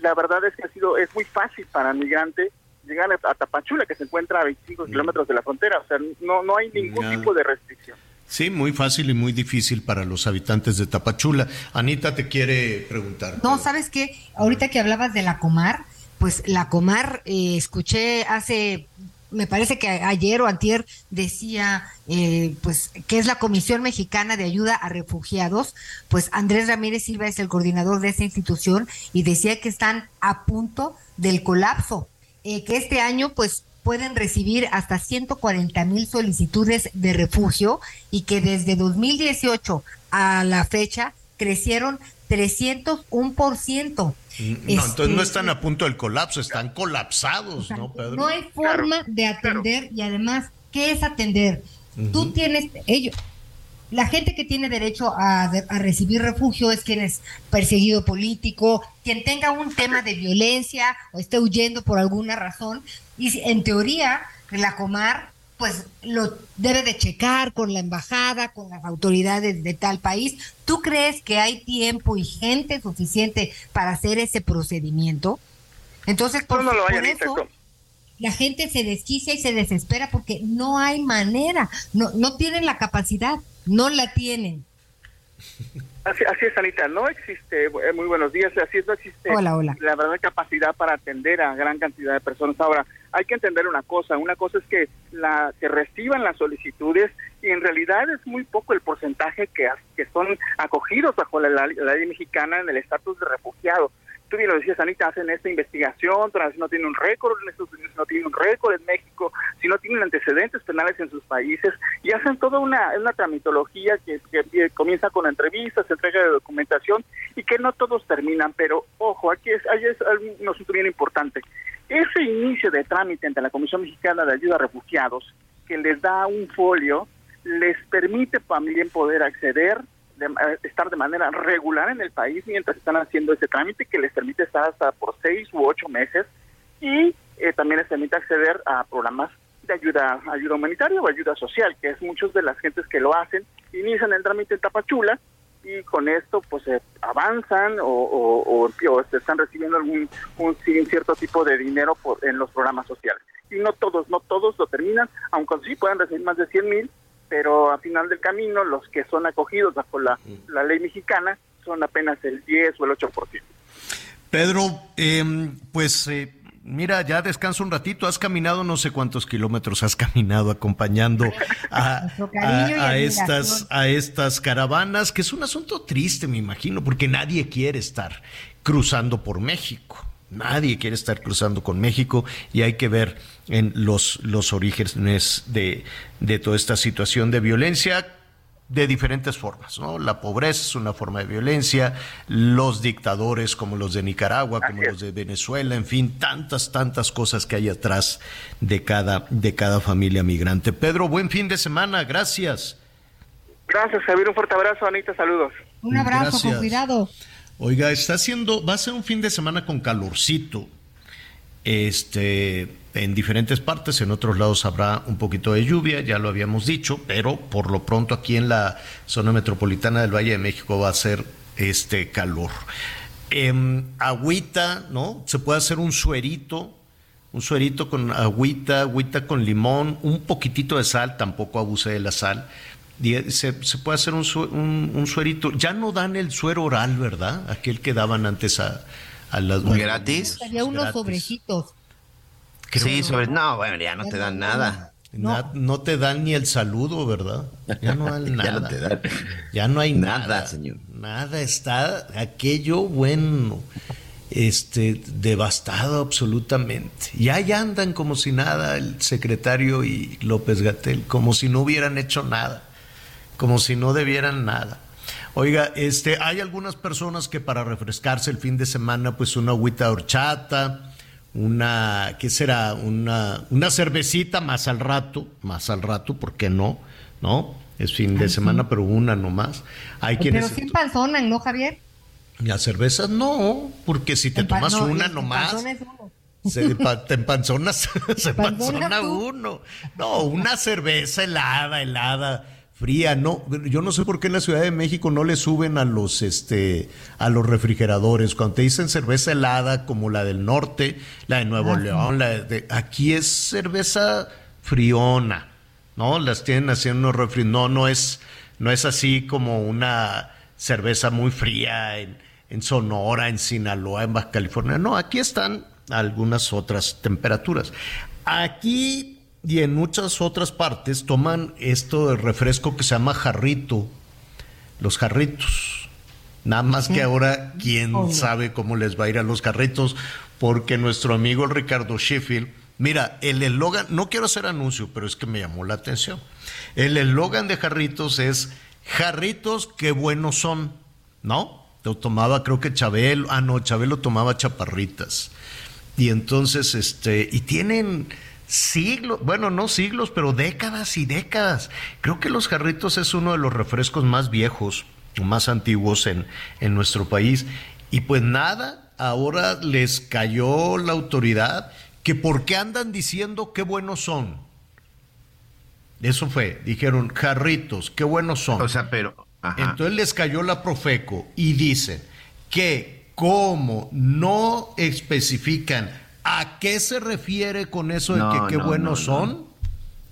la 0.02 0.14
verdad 0.14 0.44
es 0.46 0.56
que 0.56 0.64
ha 0.64 0.68
sido 0.70 0.98
es 0.98 1.14
muy 1.16 1.24
fácil 1.24 1.66
para 1.72 1.92
el 1.92 1.98
migrante 1.98 2.52
llegar 2.86 3.10
a 3.24 3.34
Tapachula, 3.34 3.86
que 3.86 3.96
se 3.96 4.04
encuentra 4.04 4.42
a 4.42 4.46
25 4.46 4.86
kilómetros 4.86 5.28
de 5.28 5.34
la 5.34 5.42
frontera. 5.42 5.80
O 5.80 5.88
sea, 5.88 5.98
no, 6.22 6.44
no 6.44 6.58
hay 6.58 6.70
ningún 6.70 7.10
tipo 7.10 7.34
de 7.34 7.44
restricción. 7.44 7.98
Sí, 8.32 8.50
muy 8.50 8.72
fácil 8.72 9.10
y 9.10 9.14
muy 9.14 9.34
difícil 9.34 9.82
para 9.82 10.06
los 10.06 10.26
habitantes 10.26 10.78
de 10.78 10.88
Tapachula. 10.88 11.50
Anita 11.74 12.16
te 12.16 12.30
quiere 12.30 12.86
preguntar. 12.88 13.40
No, 13.44 13.58
¿sabes 13.58 13.90
qué? 13.90 14.18
Ahorita 14.38 14.70
que 14.70 14.80
hablabas 14.80 15.14
de 15.14 15.22
la 15.22 15.38
Comar, 15.38 15.84
pues 16.18 16.42
la 16.46 16.70
Comar, 16.70 17.24
eh, 17.26 17.58
escuché 17.58 18.24
hace, 18.24 18.88
me 19.32 19.48
parece 19.48 19.78
que 19.78 19.90
ayer 19.90 20.42
o 20.42 20.48
antier 20.48 20.86
decía, 21.10 21.84
eh, 22.08 22.56
pues, 22.62 22.94
que 23.06 23.20
es 23.20 23.26
la 23.26 23.36
Comisión 23.36 23.82
Mexicana 23.82 24.38
de 24.38 24.46
Ayuda 24.46 24.76
a 24.76 24.88
Refugiados, 24.88 25.76
pues 26.08 26.30
Andrés 26.32 26.70
Ramírez 26.70 27.04
Silva 27.04 27.28
es 27.28 27.38
el 27.38 27.50
coordinador 27.50 28.00
de 28.00 28.10
esa 28.10 28.24
institución 28.24 28.88
y 29.12 29.24
decía 29.24 29.60
que 29.60 29.68
están 29.68 30.08
a 30.22 30.46
punto 30.46 30.96
del 31.18 31.44
colapso 31.44 32.08
eh, 32.44 32.64
que 32.64 32.78
este 32.78 33.02
año 33.02 33.30
pues 33.30 33.64
pueden 33.84 34.16
recibir 34.16 34.68
hasta 34.72 35.00
140 35.00 35.86
mil 35.86 36.08
solicitudes 36.08 36.90
de 36.94 37.14
refugio 37.14 37.80
y 38.12 38.22
que 38.22 38.42
desde 38.42 38.76
2018 38.76 39.84
a 40.12 40.44
la 40.44 40.66
fecha 40.66 41.14
crecieron 41.38 42.00
301%. 42.30 44.14
Mm, 44.40 44.52
no, 44.52 44.86
entonces 44.86 44.98
no 44.98 45.14
este, 45.14 45.24
están 45.24 45.50
a 45.50 45.60
punto 45.60 45.86
del 45.86 45.98
colapso, 45.98 46.40
están 46.40 46.70
colapsados, 46.70 47.70
¿no, 47.72 47.92
Pedro? 47.92 48.16
No 48.16 48.28
hay 48.28 48.44
forma 48.54 49.04
de 49.08 49.26
atender 49.26 49.90
y 49.94 50.02
además, 50.02 50.50
¿qué 50.72 50.92
es 50.92 51.04
atender? 51.04 51.64
Tú 52.14 52.32
tienes, 52.32 52.72
ellos, 52.88 53.16
la 53.92 54.08
gente 54.08 54.34
que 54.34 54.46
tiene 54.46 54.70
derecho 54.70 55.14
a, 55.16 55.52
recibir 55.70 56.22
refugio 56.22 56.72
es 56.72 56.82
quien 56.82 57.02
es 57.02 57.22
perseguido 57.50 58.06
político, 58.06 58.82
quien 59.04 59.24
tenga 59.24 59.52
un 59.52 59.76
tema 59.76 60.02
de 60.02 60.14
violencia 60.14 60.98
o 61.12 61.20
esté 61.20 61.40
huyendo 61.40 61.84
por 61.84 62.00
alguna 62.00 62.38
razón. 62.38 62.84
Y 63.18 63.42
en 63.42 63.64
teoría, 63.64 64.22
la 64.50 64.76
Comar 64.76 65.32
pues 65.58 65.86
lo 66.02 66.36
debe 66.58 66.82
de 66.82 66.98
checar 66.98 67.54
con 67.54 67.72
la 67.72 67.82
embajada, 67.82 68.48
con 68.48 68.72
las 68.72 68.84
autoridades 68.84 69.64
de 69.64 69.74
tal 69.76 70.00
país. 70.00 70.56
¿Tú 70.66 70.82
crees 70.82 71.22
que 71.22 71.38
hay 71.38 71.64
tiempo 71.64 72.18
y 72.18 72.24
gente 72.24 72.82
suficiente 72.82 73.54
para 73.72 73.92
hacer 73.92 74.18
ese 74.18 74.42
procedimiento? 74.42 75.40
Entonces, 76.08 76.44
por, 76.46 76.64
no 76.64 76.74
lo 76.74 76.88
por 76.88 77.06
eso, 77.06 77.36
la 78.18 78.32
gente 78.32 78.70
se 78.70 78.84
desquicia 78.84 79.36
y 79.36 79.42
se 79.42 79.54
desespera 79.54 80.10
porque 80.10 80.40
no 80.44 80.80
hay 80.80 81.04
manera, 81.04 81.70
no, 81.94 82.10
no 82.16 82.38
tienen 82.38 82.66
la 82.66 82.80
capacidad 82.80 83.36
no 83.66 83.90
la 83.90 84.14
tienen. 84.14 84.66
Así, 86.04 86.24
así 86.24 86.46
es, 86.46 86.58
Anita, 86.58 86.88
no 86.88 87.08
existe, 87.08 87.66
eh, 87.66 87.94
muy 87.94 88.08
buenos 88.08 88.34
días, 88.34 88.52
así 88.58 88.80
es, 88.80 88.88
no 88.88 88.94
existe 88.94 89.30
hola, 89.30 89.56
hola. 89.56 89.76
la 89.80 89.96
verdad 89.96 90.18
capacidad 90.20 90.76
para 90.76 90.96
atender 90.96 91.42
a 91.42 91.54
gran 91.56 91.78
cantidad 91.78 92.14
de 92.14 92.20
personas. 92.20 92.60
Ahora, 92.60 92.86
hay 93.12 93.26
que 93.26 93.36
entender 93.36 93.68
una 93.68 93.84
cosa, 93.84 94.18
una 94.18 94.36
cosa 94.36 94.58
es 94.58 94.64
que 94.66 94.90
la 95.12 95.54
que 95.60 95.68
reciban 95.68 96.24
las 96.24 96.38
solicitudes 96.38 97.12
y 97.42 97.50
en 97.50 97.62
realidad 97.62 98.10
es 98.10 98.26
muy 98.26 98.44
poco 98.44 98.74
el 98.74 98.82
porcentaje 98.82 99.48
que, 99.48 99.68
que 99.96 100.06
son 100.08 100.28
acogidos 100.58 101.16
bajo 101.16 101.40
la, 101.40 101.50
la 101.50 101.96
ley 101.96 102.08
mexicana 102.08 102.60
en 102.60 102.70
el 102.70 102.78
estatus 102.78 103.20
de 103.20 103.26
refugiado 103.28 103.92
tú 104.32 104.38
bien 104.38 104.50
lo 104.50 104.56
decías, 104.56 104.80
Anita, 104.80 105.10
hacen 105.10 105.30
esta 105.30 105.50
investigación, 105.50 106.32
si 106.54 106.58
no 106.58 106.70
tienen 106.70 106.88
un 106.88 106.96
récord 106.96 107.34
en 107.44 107.50
Estados 107.50 107.74
Unidos, 107.74 107.92
no 107.98 108.06
tienen 108.06 108.28
un 108.28 108.34
récord 108.34 108.74
en 108.74 108.86
México, 108.86 109.34
si 109.62 109.68
no 109.68 109.78
tienen 109.78 110.02
antecedentes 110.02 110.64
penales 110.64 110.98
en 111.00 111.10
sus 111.12 111.22
países, 111.26 111.74
y 112.02 112.14
hacen 112.14 112.38
toda 112.38 112.58
una, 112.60 112.94
una 112.98 113.12
tramitología 113.12 114.00
que, 114.06 114.22
comienza 114.74 115.10
con 115.10 115.28
entrevistas, 115.28 115.86
entrega 115.92 116.24
de 116.24 116.30
documentación, 116.30 117.04
y 117.36 117.44
que 117.44 117.60
no 117.60 117.74
todos 117.74 118.08
terminan, 118.08 118.54
pero 118.54 118.86
ojo, 118.98 119.32
aquí 119.32 119.52
es, 119.52 119.62
hay 119.68 119.84
es 119.84 119.98
un 120.40 120.48
asunto 120.48 120.72
bien 120.72 120.88
importante. 120.88 121.42
Ese 121.90 122.24
inicio 122.24 122.72
de 122.72 122.86
trámite 122.86 123.28
ante 123.28 123.42
la 123.42 123.50
Comisión 123.50 123.82
Mexicana 123.82 124.24
de 124.24 124.34
Ayuda 124.34 124.56
a 124.56 124.60
Refugiados, 124.60 125.36
que 125.68 125.78
les 125.78 126.02
da 126.02 126.26
un 126.26 126.48
folio, 126.56 127.06
les 127.44 127.78
permite 127.88 128.40
también 128.40 128.90
poder 128.90 129.24
acceder 129.24 129.82
de, 130.22 130.28
eh, 130.28 130.58
estar 130.64 130.90
de 130.90 130.96
manera 130.96 131.30
regular 131.32 131.90
en 131.90 132.02
el 132.02 132.12
país 132.12 132.46
mientras 132.48 132.78
están 132.78 132.96
haciendo 132.96 133.34
ese 133.34 133.48
trámite 133.48 133.86
que 133.86 134.00
les 134.00 134.14
permite 134.14 134.44
estar 134.44 134.70
hasta 134.70 134.92
por 134.94 135.16
seis 135.22 135.50
u 135.52 135.66
ocho 135.66 135.90
meses 135.90 136.26
y 136.80 137.16
eh, 137.38 137.54
también 137.56 137.80
les 137.80 137.88
permite 137.88 138.16
acceder 138.16 138.62
a 138.66 138.84
programas 138.86 139.32
de 139.64 139.74
ayuda 139.74 140.22
ayuda 140.32 140.56
humanitaria 140.56 141.02
o 141.02 141.08
ayuda 141.08 141.36
social, 141.36 141.76
que 141.82 141.90
es 141.90 142.02
muchos 142.02 142.34
de 142.34 142.42
las 142.42 142.58
gentes 142.60 142.88
que 142.88 143.00
lo 143.00 143.16
hacen, 143.16 143.46
inician 143.74 144.14
el 144.14 144.24
trámite 144.24 144.56
en 144.56 144.60
Tapachula 144.60 145.20
y 145.64 145.84
con 145.84 146.08
esto 146.08 146.42
pues 146.50 146.68
eh, 146.68 146.82
avanzan 147.02 147.80
o, 147.80 147.86
o, 147.86 148.70
o, 148.70 149.02
están 149.02 149.38
recibiendo 149.38 149.78
algún 149.78 150.10
un, 150.38 150.56
cierto 150.56 151.16
tipo 151.16 151.44
de 151.44 151.58
dinero 151.58 151.96
por, 151.96 152.24
en 152.26 152.38
los 152.38 152.50
programas 152.52 152.88
sociales. 152.88 153.22
Y 153.50 153.56
no 153.56 153.74
todos, 153.74 154.10
no 154.10 154.22
todos 154.22 154.58
lo 154.58 154.66
terminan, 154.68 155.10
aunque 155.32 155.56
sí 155.66 155.76
puedan 155.76 156.00
recibir 156.00 156.24
más 156.24 156.38
de 156.38 156.48
100 156.48 156.70
mil, 156.70 156.90
pero 157.32 157.72
al 157.72 157.80
final 157.80 158.10
del 158.10 158.20
camino 158.20 158.66
los 158.66 158.86
que 158.90 159.06
son 159.06 159.26
acogidos 159.26 159.74
bajo 159.74 159.98
la, 160.00 160.20
la 160.50 160.66
ley 160.66 160.82
mexicana 160.82 161.40
son 161.64 161.82
apenas 161.82 162.22
el 162.26 162.44
10 162.44 162.78
o 162.78 162.86
el 162.86 162.92
8%. 162.92 163.42
Pedro, 164.30 164.82
eh, 164.98 165.24
pues 165.72 166.10
eh, 166.10 166.34
mira, 166.66 167.02
ya 167.04 167.22
descansa 167.22 167.64
un 167.64 167.72
ratito, 167.72 168.06
has 168.06 168.20
caminado 168.20 168.66
no 168.66 168.76
sé 168.76 168.92
cuántos 168.92 169.26
kilómetros 169.26 169.82
has 169.84 169.96
caminado 169.96 170.52
acompañando 170.52 171.24
a, 171.72 172.10
a, 172.42 172.98
estas, 172.98 173.66
a 173.70 173.88
estas 173.88 174.42
caravanas, 174.42 175.14
que 175.14 175.22
es 175.22 175.32
un 175.32 175.44
asunto 175.44 175.84
triste, 175.84 176.28
me 176.28 176.38
imagino, 176.38 176.84
porque 176.84 177.08
nadie 177.08 177.48
quiere 177.48 177.80
estar 177.80 178.24
cruzando 178.62 179.24
por 179.24 179.40
México. 179.40 180.06
Nadie 180.32 180.78
quiere 180.78 180.96
estar 180.96 181.22
cruzando 181.22 181.62
con 181.62 181.82
México 181.82 182.24
y 182.54 182.62
hay 182.62 182.78
que 182.78 182.88
ver 182.88 183.18
en 183.52 183.74
los, 183.76 184.20
los 184.24 184.54
orígenes 184.54 185.44
de, 185.48 185.84
de 186.22 186.40
toda 186.40 186.56
esta 186.56 186.76
situación 186.76 187.30
de 187.30 187.42
violencia 187.42 188.08
de 188.70 188.88
diferentes 188.88 189.38
formas, 189.38 189.78
¿no? 189.80 190.00
La 190.00 190.22
pobreza 190.22 190.62
es 190.62 190.76
una 190.76 190.94
forma 190.94 191.20
de 191.20 191.26
violencia, 191.26 191.94
los 192.30 192.82
dictadores 192.82 193.58
como 193.58 193.76
los 193.76 193.94
de 193.94 194.02
Nicaragua, 194.02 194.62
como 194.66 194.82
los 194.82 195.02
de 195.02 195.12
Venezuela, 195.12 195.76
en 195.76 195.86
fin, 195.86 196.18
tantas, 196.18 196.72
tantas 196.72 197.12
cosas 197.12 197.46
que 197.46 197.58
hay 197.58 197.68
atrás 197.68 198.22
de 198.62 198.86
cada, 198.86 199.26
de 199.30 199.54
cada 199.56 199.82
familia 199.82 200.24
migrante. 200.24 200.72
Pedro, 200.72 201.10
buen 201.10 201.30
fin 201.30 201.50
de 201.50 201.58
semana, 201.58 202.06
gracias. 202.06 202.78
Gracias, 203.68 204.02
Javier, 204.04 204.30
un 204.30 204.36
fuerte 204.36 204.56
abrazo, 204.56 204.86
Anita, 204.86 205.14
saludos. 205.16 205.52
Un 205.82 205.98
abrazo, 205.98 206.42
con 206.42 206.58
cuidado. 206.58 207.10
Oiga, 207.58 207.92
está 207.92 208.14
haciendo, 208.14 208.66
va 208.66 208.76
a 208.76 208.78
ser 208.78 208.94
un 208.94 209.04
fin 209.04 209.20
de 209.20 209.30
semana 209.30 209.66
con 209.66 209.82
calorcito. 209.82 210.70
Este, 211.66 212.70
en 212.94 213.16
diferentes 213.16 213.60
partes, 213.62 214.02
en 214.02 214.12
otros 214.12 214.38
lados 214.38 214.66
habrá 214.66 215.04
un 215.08 215.18
poquito 215.18 215.54
de 215.54 215.64
lluvia, 215.64 216.02
ya 216.02 216.20
lo 216.20 216.30
habíamos 216.30 216.66
dicho, 216.66 217.00
pero 217.08 217.38
por 217.38 217.72
lo 217.72 217.86
pronto 217.86 218.14
aquí 218.14 218.36
en 218.36 218.50
la 218.50 218.78
zona 219.06 219.32
metropolitana 219.32 220.02
del 220.02 220.14
Valle 220.14 220.32
de 220.32 220.38
México 220.38 220.78
va 220.78 220.90
a 220.90 220.94
ser 220.94 221.26
este 221.56 222.12
calor. 222.12 222.52
Eh, 223.30 223.84
agüita, 223.98 224.88
¿no? 224.92 225.24
Se 225.26 225.40
puede 225.40 225.58
hacer 225.60 225.80
un 225.80 225.94
suerito, 225.94 226.76
un 227.32 227.42
suerito 227.42 227.90
con 227.90 228.12
agüita, 228.12 228.82
agüita 228.82 229.26
con 229.26 229.46
limón, 229.46 229.98
un 230.02 230.22
poquitito 230.22 230.78
de 230.78 230.84
sal, 230.84 231.16
tampoco 231.16 231.60
abuse 231.60 231.90
de 231.90 232.00
la 232.02 232.12
sal. 232.12 232.50
Se, 233.30 233.64
se 233.64 233.78
puede 233.80 233.96
hacer 233.96 234.14
un, 234.14 234.26
un, 234.52 234.92
un, 234.94 235.08
suerito. 235.08 235.52
Ya 235.54 235.74
no 235.74 235.92
dan 235.92 236.16
el 236.16 236.30
suero 236.30 236.64
oral, 236.64 236.98
¿verdad? 236.98 237.50
Aquel 237.50 237.80
que 237.80 237.94
daban 237.94 238.26
antes 238.28 238.60
a, 238.60 238.82
a 239.32 239.40
las 239.40 239.64
gratis. 239.64 240.38
Había 240.46 240.66
unos 240.66 240.84
gratis. 240.84 240.94
sobrecitos. 240.94 241.74
Creo 242.72 242.86
sí, 242.86 243.04
sobre 243.04 243.28
no, 243.28 243.58
bueno, 243.58 243.76
ya 243.78 243.96
no 243.96 244.06
te 244.06 244.18
dan 244.18 244.40
nada. 244.40 244.94
No. 245.12 245.52
no. 245.54 245.82
te 245.82 245.98
dan 245.98 246.24
ni 246.24 246.34
el 246.34 246.46
saludo, 246.46 247.06
¿verdad? 247.06 247.44
Ya 247.82 247.96
no 247.96 248.06
dan 248.06 248.34
nada. 248.34 248.46
ya 248.46 248.60
no 248.60 248.68
te 248.68 248.80
dan. 248.80 249.02
Ya 249.52 249.68
no 249.68 249.80
hay 249.82 249.94
nada, 249.94 250.20
nada, 250.20 250.48
señor. 250.48 250.78
Nada 250.94 251.42
está 251.42 252.08
aquello 252.16 252.84
bueno, 252.84 253.62
este 254.30 255.02
devastado 255.06 256.00
absolutamente. 256.02 257.10
Y 257.14 257.28
ahí 257.28 257.52
andan 257.52 257.92
como 257.92 258.16
si 258.16 258.32
nada 258.32 258.78
el 258.78 259.02
secretario 259.02 259.84
y 259.84 260.18
López 260.22 260.62
Gatel, 260.62 261.04
como 261.04 261.34
si 261.34 261.50
no 261.50 261.60
hubieran 261.60 261.98
hecho 261.98 262.24
nada, 262.24 262.64
como 263.36 263.60
si 263.60 263.76
no 263.76 263.92
debieran 263.92 264.46
nada. 264.46 264.80
Oiga, 265.34 265.74
este, 265.76 266.18
hay 266.22 266.40
algunas 266.40 266.78
personas 266.78 267.28
que 267.28 267.42
para 267.42 267.66
refrescarse 267.66 268.32
el 268.32 268.38
fin 268.38 268.56
de 268.56 268.66
semana, 268.66 269.18
pues 269.18 269.36
una 269.36 269.52
agüita 269.52 269.86
de 269.86 269.92
horchata, 269.92 270.91
una, 271.34 272.18
¿qué 272.20 272.30
será? 272.30 272.74
Una, 272.74 273.46
una 273.50 273.72
cervecita 273.72 274.42
más 274.42 274.68
al 274.68 274.80
rato, 274.80 275.28
más 275.42 275.70
al 275.70 275.82
rato, 275.82 276.16
¿por 276.16 276.34
qué 276.34 276.50
no? 276.50 276.80
¿No? 277.22 277.56
Es 277.80 277.94
fin 277.94 278.18
de 278.18 278.30
semana, 278.30 278.70
pero 278.70 278.84
una 278.84 279.16
nomás. 279.16 279.64
Hay 280.02 280.18
Pero 280.18 280.32
quienes... 280.32 280.52
sin 280.52 280.70
panzonan, 280.70 281.30
¿no, 281.30 281.40
Javier? 281.40 281.80
Las 282.38 282.62
cervezas 282.62 283.10
no, 283.10 283.72
porque 283.86 284.16
si 284.16 284.30
te 284.30 284.44
tomas 284.44 284.74
no, 284.74 284.86
una 284.86 285.08
nomás, 285.08 285.56
se, 286.46 286.76
te 287.08 287.14
empanzonas, 287.14 287.90
se 288.18 288.30
Empanzona 288.30 289.02
uno. 289.02 289.62
No, 289.98 290.22
una 290.24 290.58
cerveza 290.58 291.24
helada, 291.24 291.82
helada, 291.82 292.61
fría, 292.82 293.16
no. 293.16 293.46
Yo 293.66 293.82
no 293.84 293.92
sé 293.92 294.04
por 294.04 294.20
qué 294.20 294.28
en 294.28 294.34
la 294.34 294.42
Ciudad 294.42 294.62
de 294.62 294.72
México 294.72 295.12
no 295.12 295.24
le 295.24 295.36
suben 295.36 295.78
a 295.78 295.86
los, 295.86 296.24
este, 296.24 296.90
a 297.20 297.30
los 297.30 297.46
refrigeradores. 297.46 298.34
Cuando 298.34 298.56
te 298.56 298.64
dicen 298.64 298.90
cerveza 298.90 299.32
helada, 299.32 299.86
como 299.86 300.10
la 300.10 300.24
del 300.24 300.44
norte, 300.44 301.00
la 301.28 301.38
de 301.38 301.46
Nuevo 301.46 301.74
Ah. 301.74 301.80
León, 301.80 302.18
la 302.20 302.30
de, 302.40 302.66
aquí 302.72 303.14
es 303.14 303.28
cerveza 303.28 304.28
friona, 304.64 305.50
¿no? 305.96 306.20
Las 306.20 306.44
tienen 306.44 306.76
en 306.84 306.98
unos 306.98 307.16
refri. 307.16 307.44
No, 307.44 307.70
no 307.70 307.88
es, 307.88 308.20
no 308.58 308.72
es 308.72 308.84
así 308.86 309.28
como 309.28 309.62
una 309.62 310.32
cerveza 310.58 311.12
muy 311.12 311.30
fría 311.30 312.00
en, 312.00 312.18
en 312.50 312.64
Sonora, 312.64 313.30
en 313.30 313.38
Sinaloa, 313.38 314.04
en 314.04 314.14
Baja 314.14 314.32
California. 314.32 314.80
No, 314.80 314.98
aquí 314.98 315.20
están 315.20 315.66
algunas 315.92 316.52
otras 316.52 317.00
temperaturas. 317.02 317.74
Aquí 318.26 319.21
y 319.48 319.60
en 319.60 319.74
muchas 319.74 320.22
otras 320.22 320.52
partes 320.52 321.06
toman 321.06 321.54
esto 321.58 322.10
de 322.10 322.18
refresco 322.18 322.78
que 322.78 322.84
se 322.84 322.96
llama 322.96 323.14
jarrito, 323.14 323.88
los 324.80 324.98
jarritos. 324.98 325.90
Nada 326.44 326.64
más 326.64 326.88
que 326.88 327.04
ahora, 327.04 327.54
quién 327.60 328.12
sabe 328.12 328.52
cómo 328.52 328.76
les 328.76 329.00
va 329.00 329.06
a 329.06 329.10
ir 329.10 329.20
a 329.20 329.24
los 329.24 329.42
jarritos, 329.42 329.96
porque 330.40 330.78
nuestro 330.78 331.14
amigo 331.14 331.46
Ricardo 331.46 331.98
Sheffield, 331.98 332.48
mira, 332.80 333.20
el 333.22 333.44
eslogan, 333.44 333.86
no 333.90 334.10
quiero 334.10 334.26
hacer 334.26 334.48
anuncio, 334.48 334.90
pero 334.92 335.06
es 335.06 335.16
que 335.16 335.28
me 335.28 335.40
llamó 335.40 335.66
la 335.66 335.76
atención. 335.76 336.20
El 336.76 336.98
eslogan 336.98 337.48
de 337.48 337.58
jarritos 337.58 338.18
es 338.18 338.54
jarritos 338.86 339.70
qué 339.78 339.92
buenos 339.92 340.40
son, 340.40 340.74
¿no? 341.22 341.64
Lo 341.84 341.98
tomaba, 341.98 342.44
creo 342.44 342.60
que 342.60 342.74
Chabelo, 342.74 343.28
ah, 343.30 343.42
no, 343.42 343.60
Chabelo 343.60 343.98
tomaba 343.98 344.38
chaparritas. 344.38 345.32
Y 345.98 346.10
entonces, 346.10 346.74
este, 346.74 347.30
y 347.32 347.42
tienen 347.42 348.08
siglos, 348.52 349.20
bueno, 349.24 349.50
no 349.50 349.70
siglos, 349.70 350.12
pero 350.12 350.34
décadas 350.34 350.98
y 350.98 351.06
décadas. 351.06 351.70
Creo 352.02 352.20
que 352.20 352.30
los 352.30 352.50
jarritos 352.50 352.98
es 352.98 353.14
uno 353.14 353.32
de 353.32 353.38
los 353.38 353.54
refrescos 353.54 354.04
más 354.04 354.30
viejos, 354.30 354.86
o 355.20 355.24
más 355.24 355.48
antiguos 355.48 356.06
en, 356.06 356.28
en 356.60 356.76
nuestro 356.76 357.08
país. 357.08 357.46
Y 357.92 358.02
pues 358.02 358.22
nada, 358.22 358.92
ahora 358.98 359.56
les 359.62 360.02
cayó 360.02 360.78
la 360.78 360.92
autoridad 360.92 361.72
que 362.04 362.14
por 362.14 362.44
qué 362.44 362.58
andan 362.58 362.92
diciendo 362.92 363.54
qué 363.54 363.62
buenos 363.62 364.04
son. 364.04 364.36
Eso 366.02 366.30
fue, 366.30 366.62
dijeron, 366.66 367.10
jarritos, 367.10 367.90
qué 367.90 368.04
buenos 368.04 368.44
son. 368.44 368.62
O 368.62 368.68
sea, 368.68 368.90
pero. 368.90 369.16
Ajá. 369.42 369.72
Entonces 369.72 369.96
les 369.96 370.14
cayó 370.14 370.44
la 370.44 370.62
Profeco 370.62 371.28
y 371.36 371.54
dicen 371.54 372.02
que 372.50 373.12
como 373.16 373.90
no 373.92 374.74
especifican 374.78 375.90
a 376.24 376.60
qué 376.60 376.80
se 376.80 377.00
refiere 377.00 377.66
con 377.68 377.92
eso 377.92 378.14
de 378.14 378.20
No, 378.20 378.48
que 378.48 378.54
qué 378.54 378.58
no, 378.58 378.66
buenos 378.68 379.08
no, 379.08 379.20
no. 379.20 379.26
son, 379.28 379.46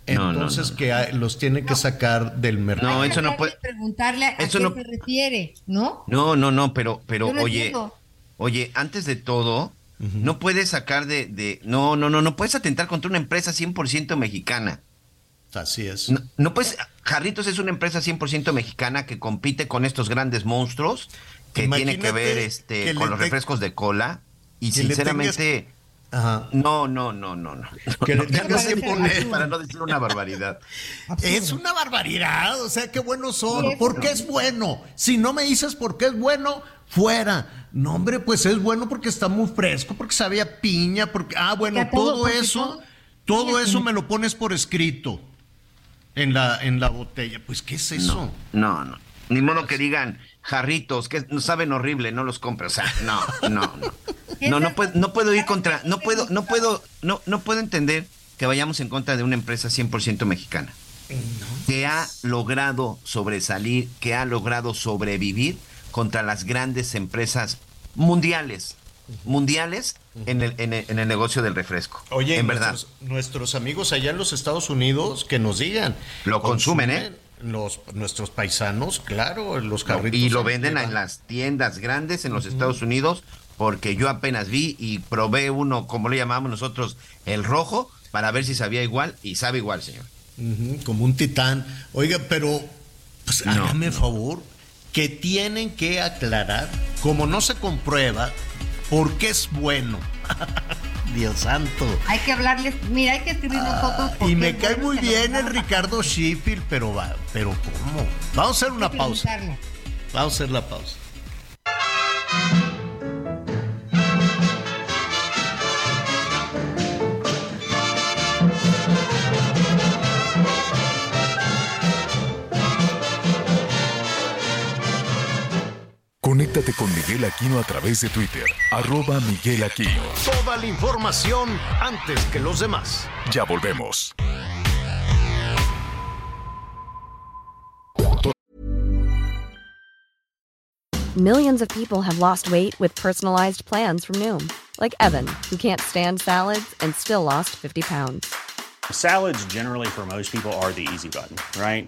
No, 0.08 0.16
no, 0.24 0.32
entonces 0.32 0.72
no. 0.72 0.78
que 0.78 1.10
los 1.14 1.38
tienen 1.38 1.66
que 1.66 1.76
sacar 1.76 2.38
del 2.38 2.58
mercado. 2.58 2.96
No, 2.96 3.04
eso 3.04 3.22
no 3.22 3.38
puede- 3.38 3.58
preguntarle 3.62 4.26
a 4.26 4.30
eso 4.38 4.58
qué 4.58 4.64
no- 4.64 4.74
se 4.74 4.84
refiere, 4.84 5.54
¿no? 5.68 6.04
No, 6.08 6.36
no, 6.36 6.52
no, 6.52 6.74
pero, 6.74 7.02
pero, 7.06 7.28
oye, 7.28 7.68
entiendo. 7.68 7.96
oye, 8.38 8.72
antes 8.74 9.06
de 9.06 9.16
todo, 9.16 9.72
no 10.00 10.40
puedes 10.40 10.70
sacar 10.70 11.06
de, 11.06 11.26
de, 11.28 11.60
no, 11.64 11.96
no, 11.96 12.10
no, 12.10 12.22
no 12.22 12.36
puedes 12.36 12.56
atentar 12.56 12.88
contra 12.88 13.10
una 13.10 13.18
empresa 13.18 13.52
100% 13.52 14.16
mexicana. 14.16 14.80
Así 15.54 15.88
es. 15.88 16.10
No, 16.10 16.22
no 16.38 16.54
puedes, 16.54 16.78
Jarritos 17.04 17.48
es 17.48 17.60
una 17.60 17.72
empresa 17.72 18.00
100% 18.02 18.54
mexicana 18.54 19.06
que 19.06 19.20
compite 19.20 19.68
con 19.68 19.84
estos 19.84 20.08
grandes 20.08 20.46
monstruos 20.46 21.10
que 21.54 21.64
tiene 21.68 21.98
que 21.98 22.08
Imagínate 22.08 22.12
ver 22.14 22.38
este 22.38 22.86
que 22.86 22.96
con 22.96 23.10
los 23.10 23.18
refrescos 23.20 23.60
de 23.60 23.74
cola 23.74 24.22
y 24.60 24.72
sinceramente 24.74 25.68
Ajá. 26.12 26.50
no, 26.54 26.88
no, 26.88 27.14
no, 27.14 27.36
no, 27.36 27.56
no. 27.56 27.68
Que 28.06 28.16
le 28.16 28.26
tengas 28.26 28.66
que 28.66 28.78
poner- 28.78 29.28
para 29.30 29.46
no 29.48 29.60
decir 29.60 29.82
una 29.82 30.00
barbaridad. 30.00 30.60
Absurdo. 31.08 31.36
Es 31.36 31.52
una 31.52 31.74
barbaridad, 31.74 32.62
o 32.62 32.70
sea, 32.70 32.92
qué 32.92 33.00
buenos 33.00 33.38
son. 33.38 33.64
Sí, 33.72 33.76
¿Por 33.78 34.00
qué 34.00 34.12
es 34.12 34.26
bueno? 34.28 34.82
Si 34.96 35.18
no 35.18 35.34
me 35.34 35.44
dices 35.44 35.76
por 35.76 35.98
qué 35.98 36.06
es 36.08 36.18
bueno, 36.18 36.62
fuera. 36.88 37.68
No, 37.72 37.94
hombre, 37.94 38.20
pues 38.20 38.46
es 38.48 38.60
bueno 38.62 38.90
porque 38.90 39.10
está 39.10 39.28
muy 39.28 39.48
fresco, 39.48 39.94
porque 39.94 40.16
sabía 40.16 40.60
piña, 40.62 41.08
porque 41.12 41.36
ah, 41.38 41.54
bueno, 41.54 41.88
todo- 41.94 42.28
eso, 42.28 42.80
todo- 43.26 43.46
todo 43.46 43.58
Sí, 43.60 43.64
eso 43.70 43.78
sí. 43.78 43.84
me 43.84 43.94
lo 43.94 44.08
pones 44.08 44.34
por 44.34 44.54
escrito 44.54 45.22
en 46.16 46.34
la 46.34 46.58
en 46.64 46.80
la 46.80 46.90
botella. 46.90 47.40
Pues 47.46 47.62
qué 47.62 47.76
es 47.76 47.92
eso? 47.92 48.34
No, 48.54 48.84
no. 48.84 48.98
Ni 49.30 49.42
modo 49.44 49.68
que 49.68 49.78
digan 49.78 50.18
jarritos, 50.50 51.10
que 51.10 51.24
saben 51.40 51.72
horrible, 51.72 52.12
no 52.12 52.24
los 52.24 52.40
compre. 52.40 52.68
O 52.68 52.72
sea, 52.72 52.92
no, 53.04 53.22
no, 53.50 53.78
no. 53.78 53.94
No, 54.42 54.62
no 54.62 54.74
puedo, 54.74 54.94
no 54.96 55.12
puedo 55.12 55.34
ir 55.34 55.44
contra, 55.44 55.82
no 55.84 56.00
puedo, 56.00 56.26
no 56.30 56.46
puedo, 56.46 56.82
no, 57.02 57.22
no 57.26 57.42
puedo 57.42 57.60
entender 57.60 58.08
que 58.38 58.46
vayamos 58.46 58.80
en 58.80 58.88
contra 58.88 59.18
de 59.18 59.24
una 59.24 59.36
empresa 59.36 59.68
100% 59.68 60.24
mexicana. 60.24 60.72
Que 61.68 61.86
ha 61.86 62.08
logrado 62.24 63.00
sobresalir, 63.04 63.90
que 64.00 64.16
ha 64.16 64.24
logrado 64.24 64.74
sobrevivir 64.74 65.58
contra 65.92 66.24
las 66.24 66.46
grandes 66.46 66.96
empresas 66.96 67.58
mundiales, 67.96 68.78
mundiales 69.26 69.98
en 70.26 70.42
el, 70.42 70.54
en 70.58 70.72
el, 70.72 70.86
en 70.88 71.00
el 71.00 71.08
negocio 71.10 71.42
del 71.42 71.54
refresco. 71.54 72.02
Oye, 72.10 72.38
en 72.38 72.48
verdad. 72.48 72.70
nuestros, 72.70 72.94
nuestros 73.02 73.56
amigos 73.56 73.92
allá 73.92 74.12
en 74.12 74.18
los 74.18 74.32
Estados 74.32 74.70
Unidos 74.70 75.26
que 75.26 75.38
nos 75.38 75.60
digan. 75.60 75.98
Lo 76.24 76.42
consumen, 76.42 76.92
¿eh? 76.92 77.12
Los, 77.42 77.80
nuestros 77.94 78.32
paisanos, 78.32 79.00
claro, 79.00 79.60
los 79.60 79.84
carritos. 79.84 80.20
Y 80.20 80.30
lo 80.30 80.42
en 80.42 80.46
venden 80.48 80.78
en 80.78 80.94
las 80.94 81.20
tiendas 81.20 81.78
grandes 81.78 82.26
en 82.26 82.34
los 82.34 82.46
Estados 82.46 82.82
Unidos, 82.82 83.24
porque 83.58 83.96
yo 83.96 84.10
apenas 84.10 84.50
vi 84.50 84.76
y 84.78 85.00
probé 85.00 85.50
uno, 85.50 85.88
como 85.88 86.10
le 86.10 86.18
llamamos 86.18 86.52
nosotros, 86.52 86.98
el 87.26 87.44
rojo, 87.44 87.90
para 88.12 88.32
ver 88.32 88.44
si 88.46 88.56
sabía 88.56 88.84
igual, 88.84 89.16
y 89.24 89.36
sabe 89.36 89.60
igual, 89.60 89.82
señor. 89.82 90.06
Como 90.86 91.04
un 91.06 91.16
titán. 91.16 91.66
Oiga, 91.94 92.20
pero 92.30 92.62
pues, 93.26 93.46
No, 93.46 93.52
hágame 93.52 93.92
favor 93.92 94.42
que 94.92 95.10
tienen 95.10 95.72
que 95.72 96.02
aclarar, 96.02 96.70
como 97.02 97.28
no 97.28 97.42
se 97.42 97.56
comprueba, 97.56 98.32
por 98.90 99.18
qué 99.18 99.30
es 99.30 99.50
bueno. 99.52 100.00
Dios 101.16 101.40
santo. 101.40 101.88
Hay 102.08 102.20
que 102.20 102.32
hablarles, 102.34 102.76
mira, 102.90 103.14
hay 103.14 103.22
que 103.22 103.32
escribir 103.32 103.60
nosotros. 103.60 104.12
Y 104.12 104.18
porque 104.20 104.36
me 104.36 104.56
cae 104.56 104.76
muy 104.78 104.98
bien 104.98 105.36
el 105.36 105.48
Ricardo 105.48 106.02
Sheffield, 106.02 106.64
pero 106.70 106.94
va, 106.94 107.16
pero 107.34 107.50
¿cómo? 107.50 108.06
Vamos 108.36 108.62
a 108.62 108.66
hacer 108.66 108.72
una 108.72 108.92
pausa. 108.92 109.40
Vamos 110.14 110.34
a 110.34 110.36
hacer 110.36 110.52
la 110.52 110.68
pausa. 110.68 110.96
Conéctate 126.50 126.74
con 126.74 126.90
Miguel 126.96 127.26
Aquino 127.26 127.60
a 127.60 127.64
través 127.64 128.02
de 128.02 128.10
Twitter, 128.10 128.44
arroba 128.72 129.20
Miguel 129.20 129.62
Aquino. 129.64 130.02
Toda 130.26 130.58
la 130.58 130.66
información 130.66 131.48
antes 131.80 132.26
que 132.32 132.40
los 132.40 132.60
demás. 132.60 133.08
Ya 133.32 133.44
volvemos. 133.44 134.16
Millions 141.16 141.62
of 141.62 141.68
people 141.70 142.02
have 142.02 142.18
lost 142.18 142.50
weight 142.50 142.74
with 142.80 142.96
personalized 142.96 143.66
plans 143.66 144.04
from 144.04 144.16
Noom, 144.16 144.52
like 144.80 144.96
Evan, 145.00 145.28
who 145.52 145.56
can't 145.56 145.80
stand 145.80 146.20
salads 146.20 146.76
and 146.82 146.96
still 146.96 147.22
lost 147.24 147.50
50 147.50 147.84
pounds. 147.84 148.34
Salads, 148.90 149.46
generally, 149.46 149.88
for 149.88 150.04
most 150.08 150.32
people, 150.32 150.52
are 150.54 150.72
the 150.72 150.88
easy 150.92 151.10
button, 151.10 151.38
right? 151.62 151.88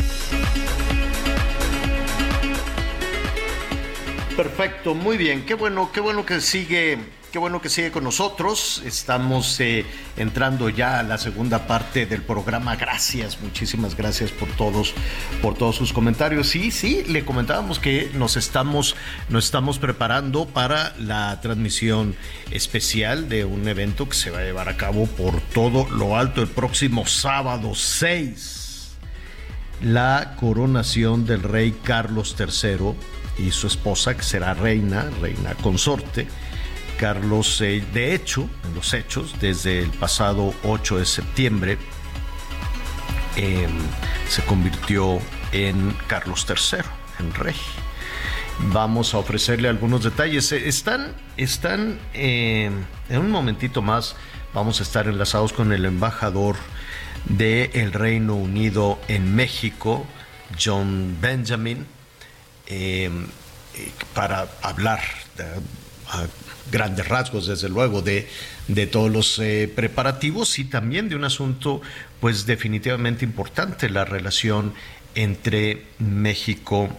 Perfecto, 4.35 4.95
muy 4.95 5.17
bien. 5.17 5.45
Qué 5.45 5.55
bueno, 5.55 5.91
qué 5.91 5.99
bueno 5.99 6.25
que 6.25 6.39
sigue, 6.39 6.97
qué 7.31 7.37
bueno 7.37 7.61
que 7.61 7.67
sigue 7.67 7.91
con 7.91 8.05
nosotros. 8.05 8.81
Estamos 8.85 9.59
eh, 9.59 9.85
entrando 10.15 10.69
ya 10.69 10.99
a 10.99 11.03
la 11.03 11.17
segunda 11.17 11.67
parte 11.67 12.05
del 12.05 12.21
programa. 12.21 12.77
Gracias, 12.77 13.39
muchísimas 13.41 13.95
gracias 13.95 14.31
por 14.31 14.47
todos, 14.49 14.93
por 15.41 15.55
todos 15.55 15.75
sus 15.75 15.91
comentarios. 15.91 16.47
Sí, 16.47 16.71
sí, 16.71 17.03
le 17.07 17.25
comentábamos 17.25 17.77
que 17.77 18.09
nos 18.13 18.37
estamos, 18.37 18.95
nos 19.27 19.45
estamos 19.45 19.79
preparando 19.79 20.45
para 20.45 20.95
la 20.97 21.39
transmisión 21.41 22.15
especial 22.51 23.27
de 23.27 23.43
un 23.43 23.67
evento 23.67 24.07
que 24.07 24.15
se 24.15 24.31
va 24.31 24.39
a 24.39 24.43
llevar 24.43 24.69
a 24.69 24.77
cabo 24.77 25.07
por 25.07 25.41
todo 25.53 25.89
lo 25.89 26.17
alto 26.17 26.41
el 26.41 26.47
próximo 26.47 27.05
sábado 27.05 27.75
6 27.75 28.59
la 29.81 30.35
coronación 30.39 31.25
del 31.25 31.41
rey 31.41 31.75
Carlos 31.83 32.35
III 32.37 32.93
y 33.47 33.51
su 33.51 33.67
esposa, 33.67 34.15
que 34.15 34.23
será 34.23 34.53
reina, 34.53 35.09
reina 35.21 35.53
consorte. 35.55 36.27
Carlos, 36.97 37.61
eh, 37.61 37.83
de 37.93 38.13
hecho, 38.13 38.47
en 38.63 38.75
los 38.75 38.93
hechos, 38.93 39.35
desde 39.39 39.79
el 39.79 39.89
pasado 39.89 40.53
8 40.63 40.97
de 40.99 41.05
septiembre, 41.05 41.77
eh, 43.37 43.67
se 44.27 44.43
convirtió 44.43 45.19
en 45.51 45.95
Carlos 46.07 46.45
III, 46.47 46.79
en 47.19 47.33
rey. 47.33 47.55
Vamos 48.67 49.13
a 49.13 49.17
ofrecerle 49.17 49.69
algunos 49.69 50.03
detalles. 50.03 50.51
Eh, 50.51 50.67
Están, 50.67 51.13
están 51.37 51.99
eh, 52.13 52.69
en 53.09 53.19
un 53.19 53.31
momentito 53.31 53.81
más, 53.81 54.15
vamos 54.53 54.79
a 54.79 54.83
estar 54.83 55.07
enlazados 55.07 55.53
con 55.53 55.73
el 55.73 55.85
embajador 55.85 56.55
del 57.25 57.93
Reino 57.93 58.35
Unido 58.35 58.99
en 59.07 59.35
México, 59.35 60.05
John 60.63 61.17
Benjamin, 61.21 61.85
eh, 62.71 63.09
eh, 63.75 63.91
para 64.15 64.47
hablar 64.61 65.01
de- 65.37 65.43
a 66.07 66.25
grandes 66.71 67.07
rasgos, 67.07 67.47
desde 67.47 67.69
luego, 67.69 68.01
de, 68.01 68.27
de 68.67 68.87
todos 68.87 69.11
los 69.11 69.39
eh, 69.39 69.71
preparativos 69.73 70.57
y 70.59 70.65
también 70.65 71.09
de 71.09 71.15
un 71.15 71.23
asunto, 71.25 71.81
pues 72.19 72.45
definitivamente 72.45 73.23
importante, 73.25 73.89
la 73.89 74.03
relación 74.05 74.73
entre 75.15 75.83
México 75.99 76.89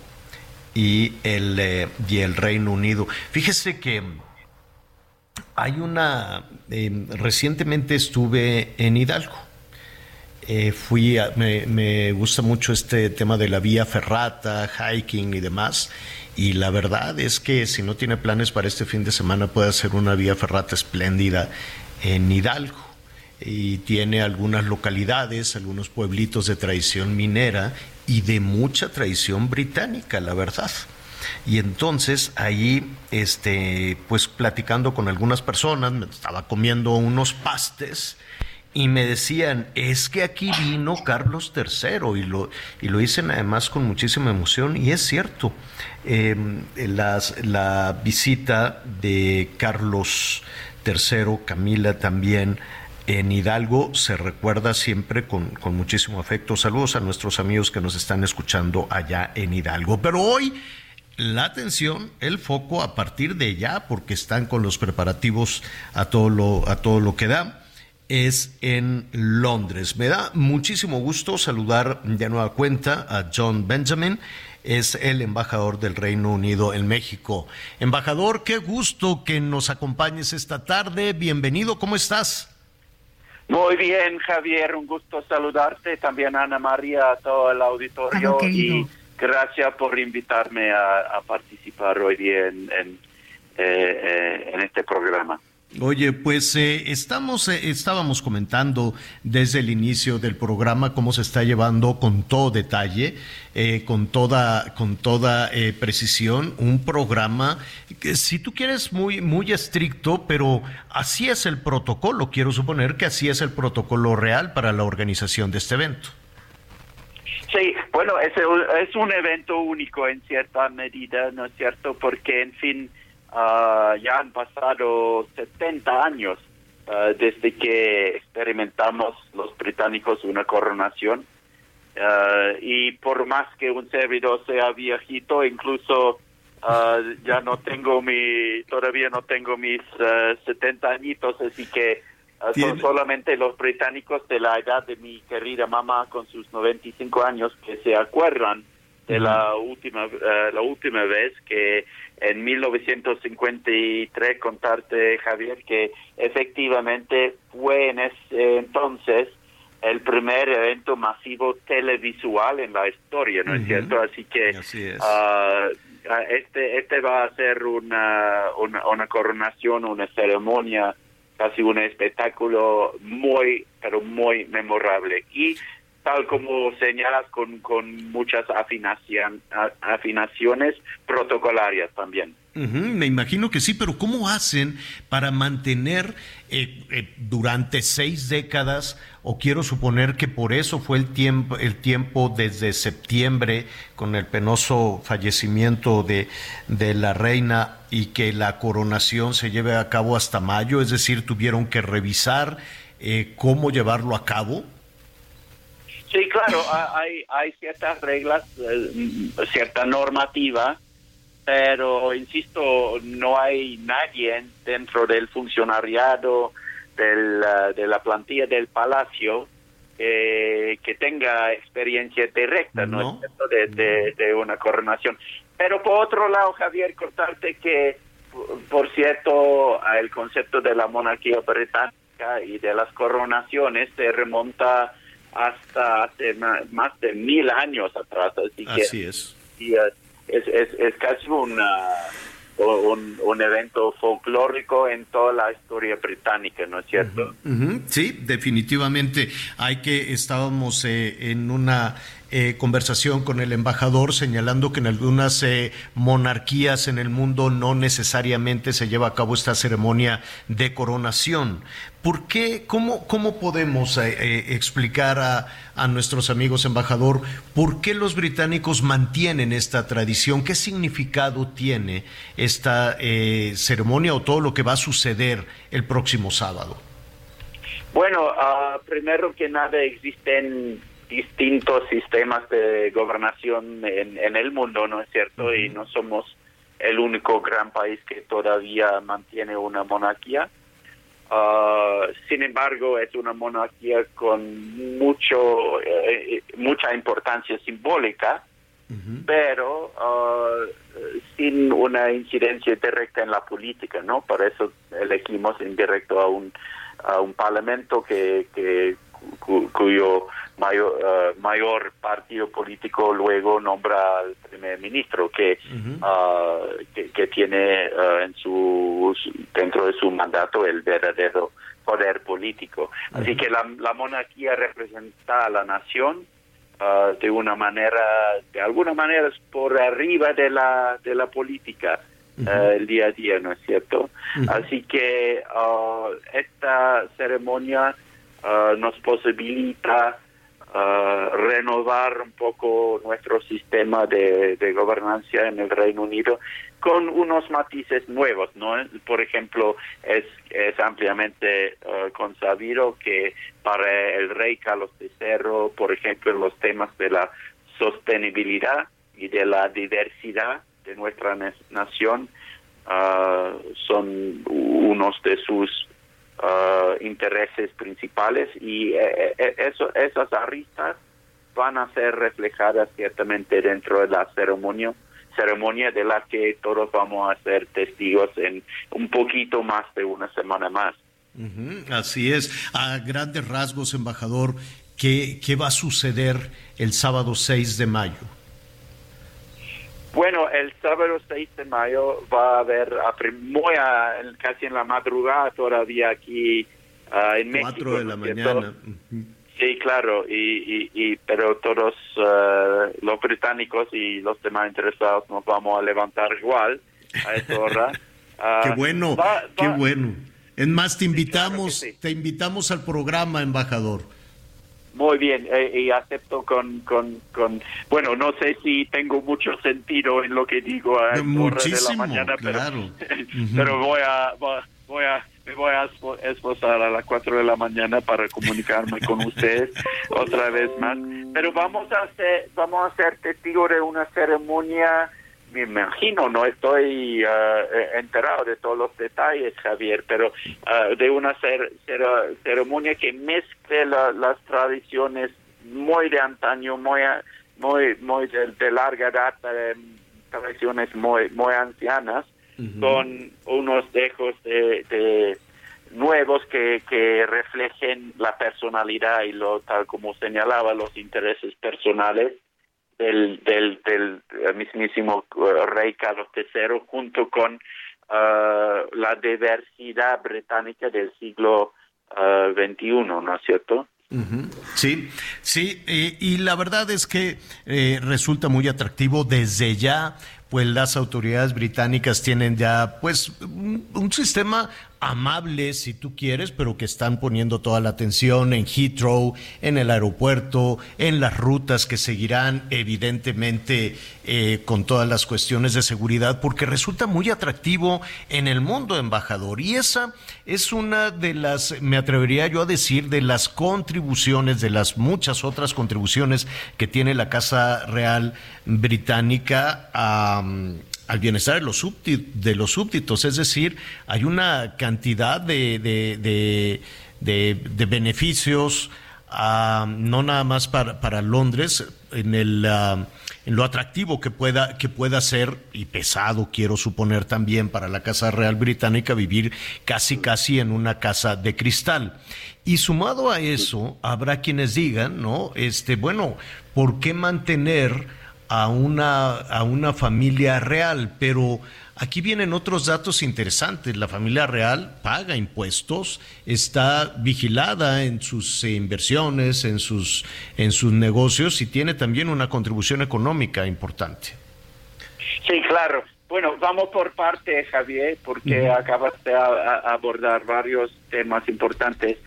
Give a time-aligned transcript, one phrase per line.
[0.74, 3.06] y el, eh, y el Reino Unido.
[3.32, 4.02] Fíjese que
[5.56, 9.36] hay una, eh, recientemente estuve en Hidalgo.
[10.48, 15.40] Eh, fui a- me, me gusta mucho este tema de la vía ferrata, hiking y
[15.40, 15.90] demás.
[16.34, 19.68] Y la verdad es que si no tiene planes para este fin de semana puede
[19.68, 21.48] hacer una vía ferrata espléndida
[22.02, 22.78] en Hidalgo.
[23.40, 27.72] Y tiene algunas localidades, algunos pueblitos de tradición minera
[28.06, 30.70] y de mucha tradición británica, la verdad.
[31.46, 38.16] Y entonces ahí, este, pues platicando con algunas personas, me estaba comiendo unos pastes
[38.74, 42.48] y me decían, es que aquí vino Carlos III y lo,
[42.80, 45.52] y lo dicen además con muchísima emoción y es cierto,
[46.04, 46.34] eh,
[46.76, 50.42] las- la visita de Carlos
[50.86, 52.58] III, Camila también,
[53.06, 56.56] en Hidalgo se recuerda siempre con, con muchísimo afecto.
[56.56, 60.00] Saludos a nuestros amigos que nos están escuchando allá en Hidalgo.
[60.00, 60.54] Pero hoy
[61.16, 65.62] la atención, el foco a partir de ya, porque están con los preparativos
[65.94, 67.61] a todo lo, a todo lo que da,
[68.12, 69.96] es en Londres.
[69.96, 74.20] Me da muchísimo gusto saludar de nueva cuenta a John Benjamin,
[74.64, 77.46] es el embajador del Reino Unido en México.
[77.80, 81.14] Embajador, qué gusto que nos acompañes esta tarde.
[81.14, 82.54] Bienvenido, ¿cómo estás?
[83.48, 88.86] Muy bien, Javier, un gusto saludarte, también Ana María, a todo el auditorio y
[89.16, 92.98] gracias por invitarme a, a participar hoy día en, en,
[93.56, 95.40] eh, eh, en este programa.
[95.80, 98.92] Oye, pues eh, estamos, eh, estábamos comentando
[99.22, 103.14] desde el inicio del programa cómo se está llevando con todo detalle,
[103.54, 105.50] eh, con toda, con toda
[105.80, 107.58] precisión, un programa
[108.00, 112.30] que si tú quieres muy, muy estricto, pero así es el protocolo.
[112.30, 116.10] Quiero suponer que así es el protocolo real para la organización de este evento.
[117.50, 121.94] Sí, bueno, es, es un evento único en cierta medida, ¿no es cierto?
[121.94, 122.90] Porque, en fin,
[123.34, 126.38] Ah, ya han pasado 70 años
[126.86, 131.24] ah, desde que experimentamos los británicos una coronación.
[131.98, 136.18] Ah, y por más que un servidor sea viejito, incluso
[137.24, 139.80] ya no tengo mi, todavía no tengo mis
[140.44, 142.04] 70 añitos, así que
[142.54, 147.52] son solamente los británicos de la edad de mi querida mamá con sus 95 años
[147.66, 148.62] que se acuerdan
[149.08, 150.06] de la última
[150.52, 151.84] la última vez que
[152.22, 159.28] en 1953 contarte, Javier, que efectivamente fue en ese entonces
[159.82, 164.00] el primer evento masivo televisual en la historia, ¿no es cierto?
[164.00, 164.52] Así que
[165.00, 165.68] ah,
[166.30, 170.94] este este va a ser una, una, una coronación, una ceremonia,
[171.36, 175.24] casi un espectáculo muy, pero muy memorable.
[175.32, 175.56] Y
[176.02, 178.44] tal como señalas, con, con muchas
[179.80, 180.74] afinaciones
[181.06, 182.34] protocolarias también.
[182.54, 184.78] me imagino que sí, pero ¿cómo hacen
[185.08, 186.14] para mantener
[186.50, 191.76] eh, eh, durante seis décadas, o quiero suponer que por eso fue el tiempo, el
[191.76, 196.28] tiempo desde septiembre, con el penoso fallecimiento de,
[196.68, 201.24] de la reina, y que la coronación se lleve a cabo hasta mayo, es decir,
[201.26, 202.56] tuvieron que revisar
[203.04, 204.64] eh, cómo llevarlo a cabo?
[206.12, 206.60] Sí, claro,
[206.94, 210.78] hay, hay ciertas reglas, eh, cierta normativa,
[211.46, 216.52] pero insisto, no hay nadie dentro del funcionariado
[216.96, 219.48] del, eh, de la plantilla del palacio
[219.96, 223.20] que tenga experiencia directa, ¿no?
[223.48, 225.16] De, de, una coronación.
[225.56, 227.98] Pero por otro lado, Javier, contarte que,
[228.68, 234.92] por cierto, el concepto de la monarquía británica y de las coronaciones se remonta
[235.32, 238.32] hasta hace más de mil años atrás.
[238.38, 239.34] Así, que, es.
[240.28, 241.88] es, es, casi una,
[242.58, 247.34] un, un, evento folclórico en toda la historia británica, ¿no es cierto?
[247.86, 249.30] Sí, definitivamente.
[249.58, 251.96] Hay que, estábamos eh, en una
[252.34, 257.74] eh, conversación con el embajador señalando que en algunas eh, monarquías en el mundo no
[257.74, 261.62] necesariamente se lleva a cabo esta ceremonia de coronación.
[262.00, 262.64] ¿Por qué?
[262.66, 267.20] ¿Cómo, cómo podemos eh, explicar a, a, nuestros amigos embajador
[267.54, 270.42] por qué los británicos mantienen esta tradición?
[270.42, 272.04] ¿Qué significado tiene
[272.38, 272.96] esta
[273.54, 276.78] ceremonia o todo lo que va a suceder el próximo sábado?
[277.92, 280.80] Bueno, ah, primero que nada existen
[281.12, 285.54] distintos sistemas de gobernación en, en el mundo, ¿no es cierto?
[285.54, 286.36] Y no somos
[286.78, 290.48] el único gran país que todavía mantiene una monarquía.
[291.30, 298.44] Ah, sin embargo, es una monarquía con mucho eh, mucha importancia simbólica,
[299.24, 304.20] pero uh, sin una incidencia directa en la política, ¿no?
[304.20, 306.52] Por eso elegimos en directo a un
[307.02, 308.96] a un parlamento que, que
[309.72, 315.58] cuyo mayor, uh, mayor partido político luego nombra al primer ministro que,
[316.00, 319.14] uh, que, tiene uh, en su
[319.54, 321.52] dentro de su mandato el verdadero
[321.84, 322.90] poder político.
[323.12, 326.26] Así que la, la monarquía representa a la nación
[327.20, 328.04] de una manera,
[328.52, 332.00] de alguna manera es por arriba de la, de la política.
[332.36, 334.10] el día a día, ¿no es cierto?
[334.48, 335.44] Así que
[336.32, 337.94] esta ceremonia
[338.78, 340.18] nos posibilita
[340.72, 346.40] renovar un poco nuestro sistema de, de gobernanza en el Reino Unido
[346.82, 348.74] con unos matices nuevos, ¿no?
[349.06, 356.32] Por ejemplo, es, es ampliamente uh, consabido que para el rey Carlos III, por ejemplo,
[356.32, 357.30] los temas de la
[357.78, 361.36] sostenibilidad y de la diversidad de nuestra
[361.70, 362.28] nación
[362.86, 365.88] uh, son unos de sus
[366.38, 370.96] Uh, intereses principales y eh, eh, eso, esas aristas
[371.54, 374.92] van a ser reflejadas ciertamente dentro de la ceremonia
[375.36, 380.32] ceremonia de la que todos vamos a ser testigos en un poquito más de una
[380.34, 380.94] semana más.
[381.90, 382.50] así es.
[382.74, 384.54] A grandes rasgos, embajador,
[384.96, 388.41] ¿qué, ¿qué va a suceder el sábado 6 de mayo?
[390.14, 394.84] Bueno, el sábado 6 de mayo va a haber, a muy a- casi en la
[394.84, 396.66] madrugada todavía aquí
[397.10, 397.70] ah, en México.
[397.72, 398.74] Cuatro de la mañana.
[399.58, 405.44] Sí, claro, y, y, y- pero todos eh, los británicos y los demás interesados nos
[405.44, 406.80] vamos a levantar igual
[407.26, 407.92] a esa hora.
[408.44, 410.14] Ah, Qué bueno, va- qué bueno.
[410.56, 414.00] Es más, te invitamos, te invitamos al programa, embajador.
[414.94, 420.22] Muy bien, eh, y acepto con, con, con, bueno, no sé si tengo mucho sentido
[420.22, 422.90] en lo que digo a de la mañana, pero, claro.
[423.56, 425.88] pero voy a, voy, a, me voy a
[426.28, 429.70] esforzar a las 4 de la mañana para comunicarme con ustedes
[430.10, 430.98] otra vez más.
[431.32, 435.10] Pero vamos a ser, vamos a ser testigos de una ceremonia,
[435.52, 441.34] me imagino, no estoy eh, enterado de todos los detalles, Javier, pero eh, de una
[441.40, 445.30] cer- cer- ceremonia que mezcle la- las tradiciones
[445.64, 447.00] muy de antaño, muy,
[447.58, 449.50] muy, muy de, de larga data,
[450.30, 452.24] tradiciones muy, muy ancianas,
[452.80, 455.36] con unos dejos de, de
[455.92, 462.34] nuevos que, que reflejen la personalidad y lo tal como señalaba los intereses personales
[462.98, 464.22] del, del, del
[464.54, 467.58] mismísimo eh, rey Carlos III junto con
[468.14, 471.72] eh, la diversidad británica del siglo
[472.14, 473.88] eh, XXI, ¿no es cierto?
[474.74, 475.08] Sí,
[475.40, 477.38] sí, eh, y la verdad es que
[478.02, 480.18] resulta muy atractivo desde ya,
[480.50, 484.68] pues las autoridades británicas tienen ya, pues, un, un sistema
[485.02, 489.90] amable, si tú quieres, pero que están poniendo toda la atención en Heathrow, en el
[489.90, 496.66] aeropuerto, en las rutas que seguirán, evidentemente, eh, con todas las cuestiones de seguridad, porque
[496.66, 499.60] resulta muy atractivo en el mundo, embajador.
[499.60, 500.14] Y esa
[500.46, 505.42] es una de las, me atrevería yo a decir, de las contribuciones, de las muchas
[505.42, 506.46] otras contribuciones
[506.76, 508.34] que tiene la Casa Real
[508.66, 510.44] Británica a
[511.08, 513.76] al bienestar de los, súbdi- de los súbditos, es decir,
[514.06, 515.78] hay una cantidad de-
[517.20, 518.90] de- de beneficios,
[519.28, 523.06] ah, no nada más para, para Londres, en, el, ah,
[523.46, 528.02] en lo atractivo que pueda, que pueda ser, y pesado quiero suponer también para la
[528.02, 529.52] Casa Real Británica, vivir
[529.84, 532.18] casi casi en una casa de cristal.
[532.64, 535.50] Y sumado a eso, habrá quienes digan, ¿no?
[535.56, 536.36] Este, bueno,
[536.74, 538.06] ¿por qué mantener
[538.54, 541.58] a una, a una familia real, pero
[541.96, 543.96] aquí vienen otros datos interesantes.
[543.96, 550.26] La familia real paga impuestos, está vigilada en sus inversiones, en sus,
[550.58, 554.34] en sus negocios y tiene también una contribución económica importante.
[555.48, 556.04] Sí, claro.
[556.28, 562.18] Bueno, vamos por parte, Javier, porque acabas de abordar varios temas importantes.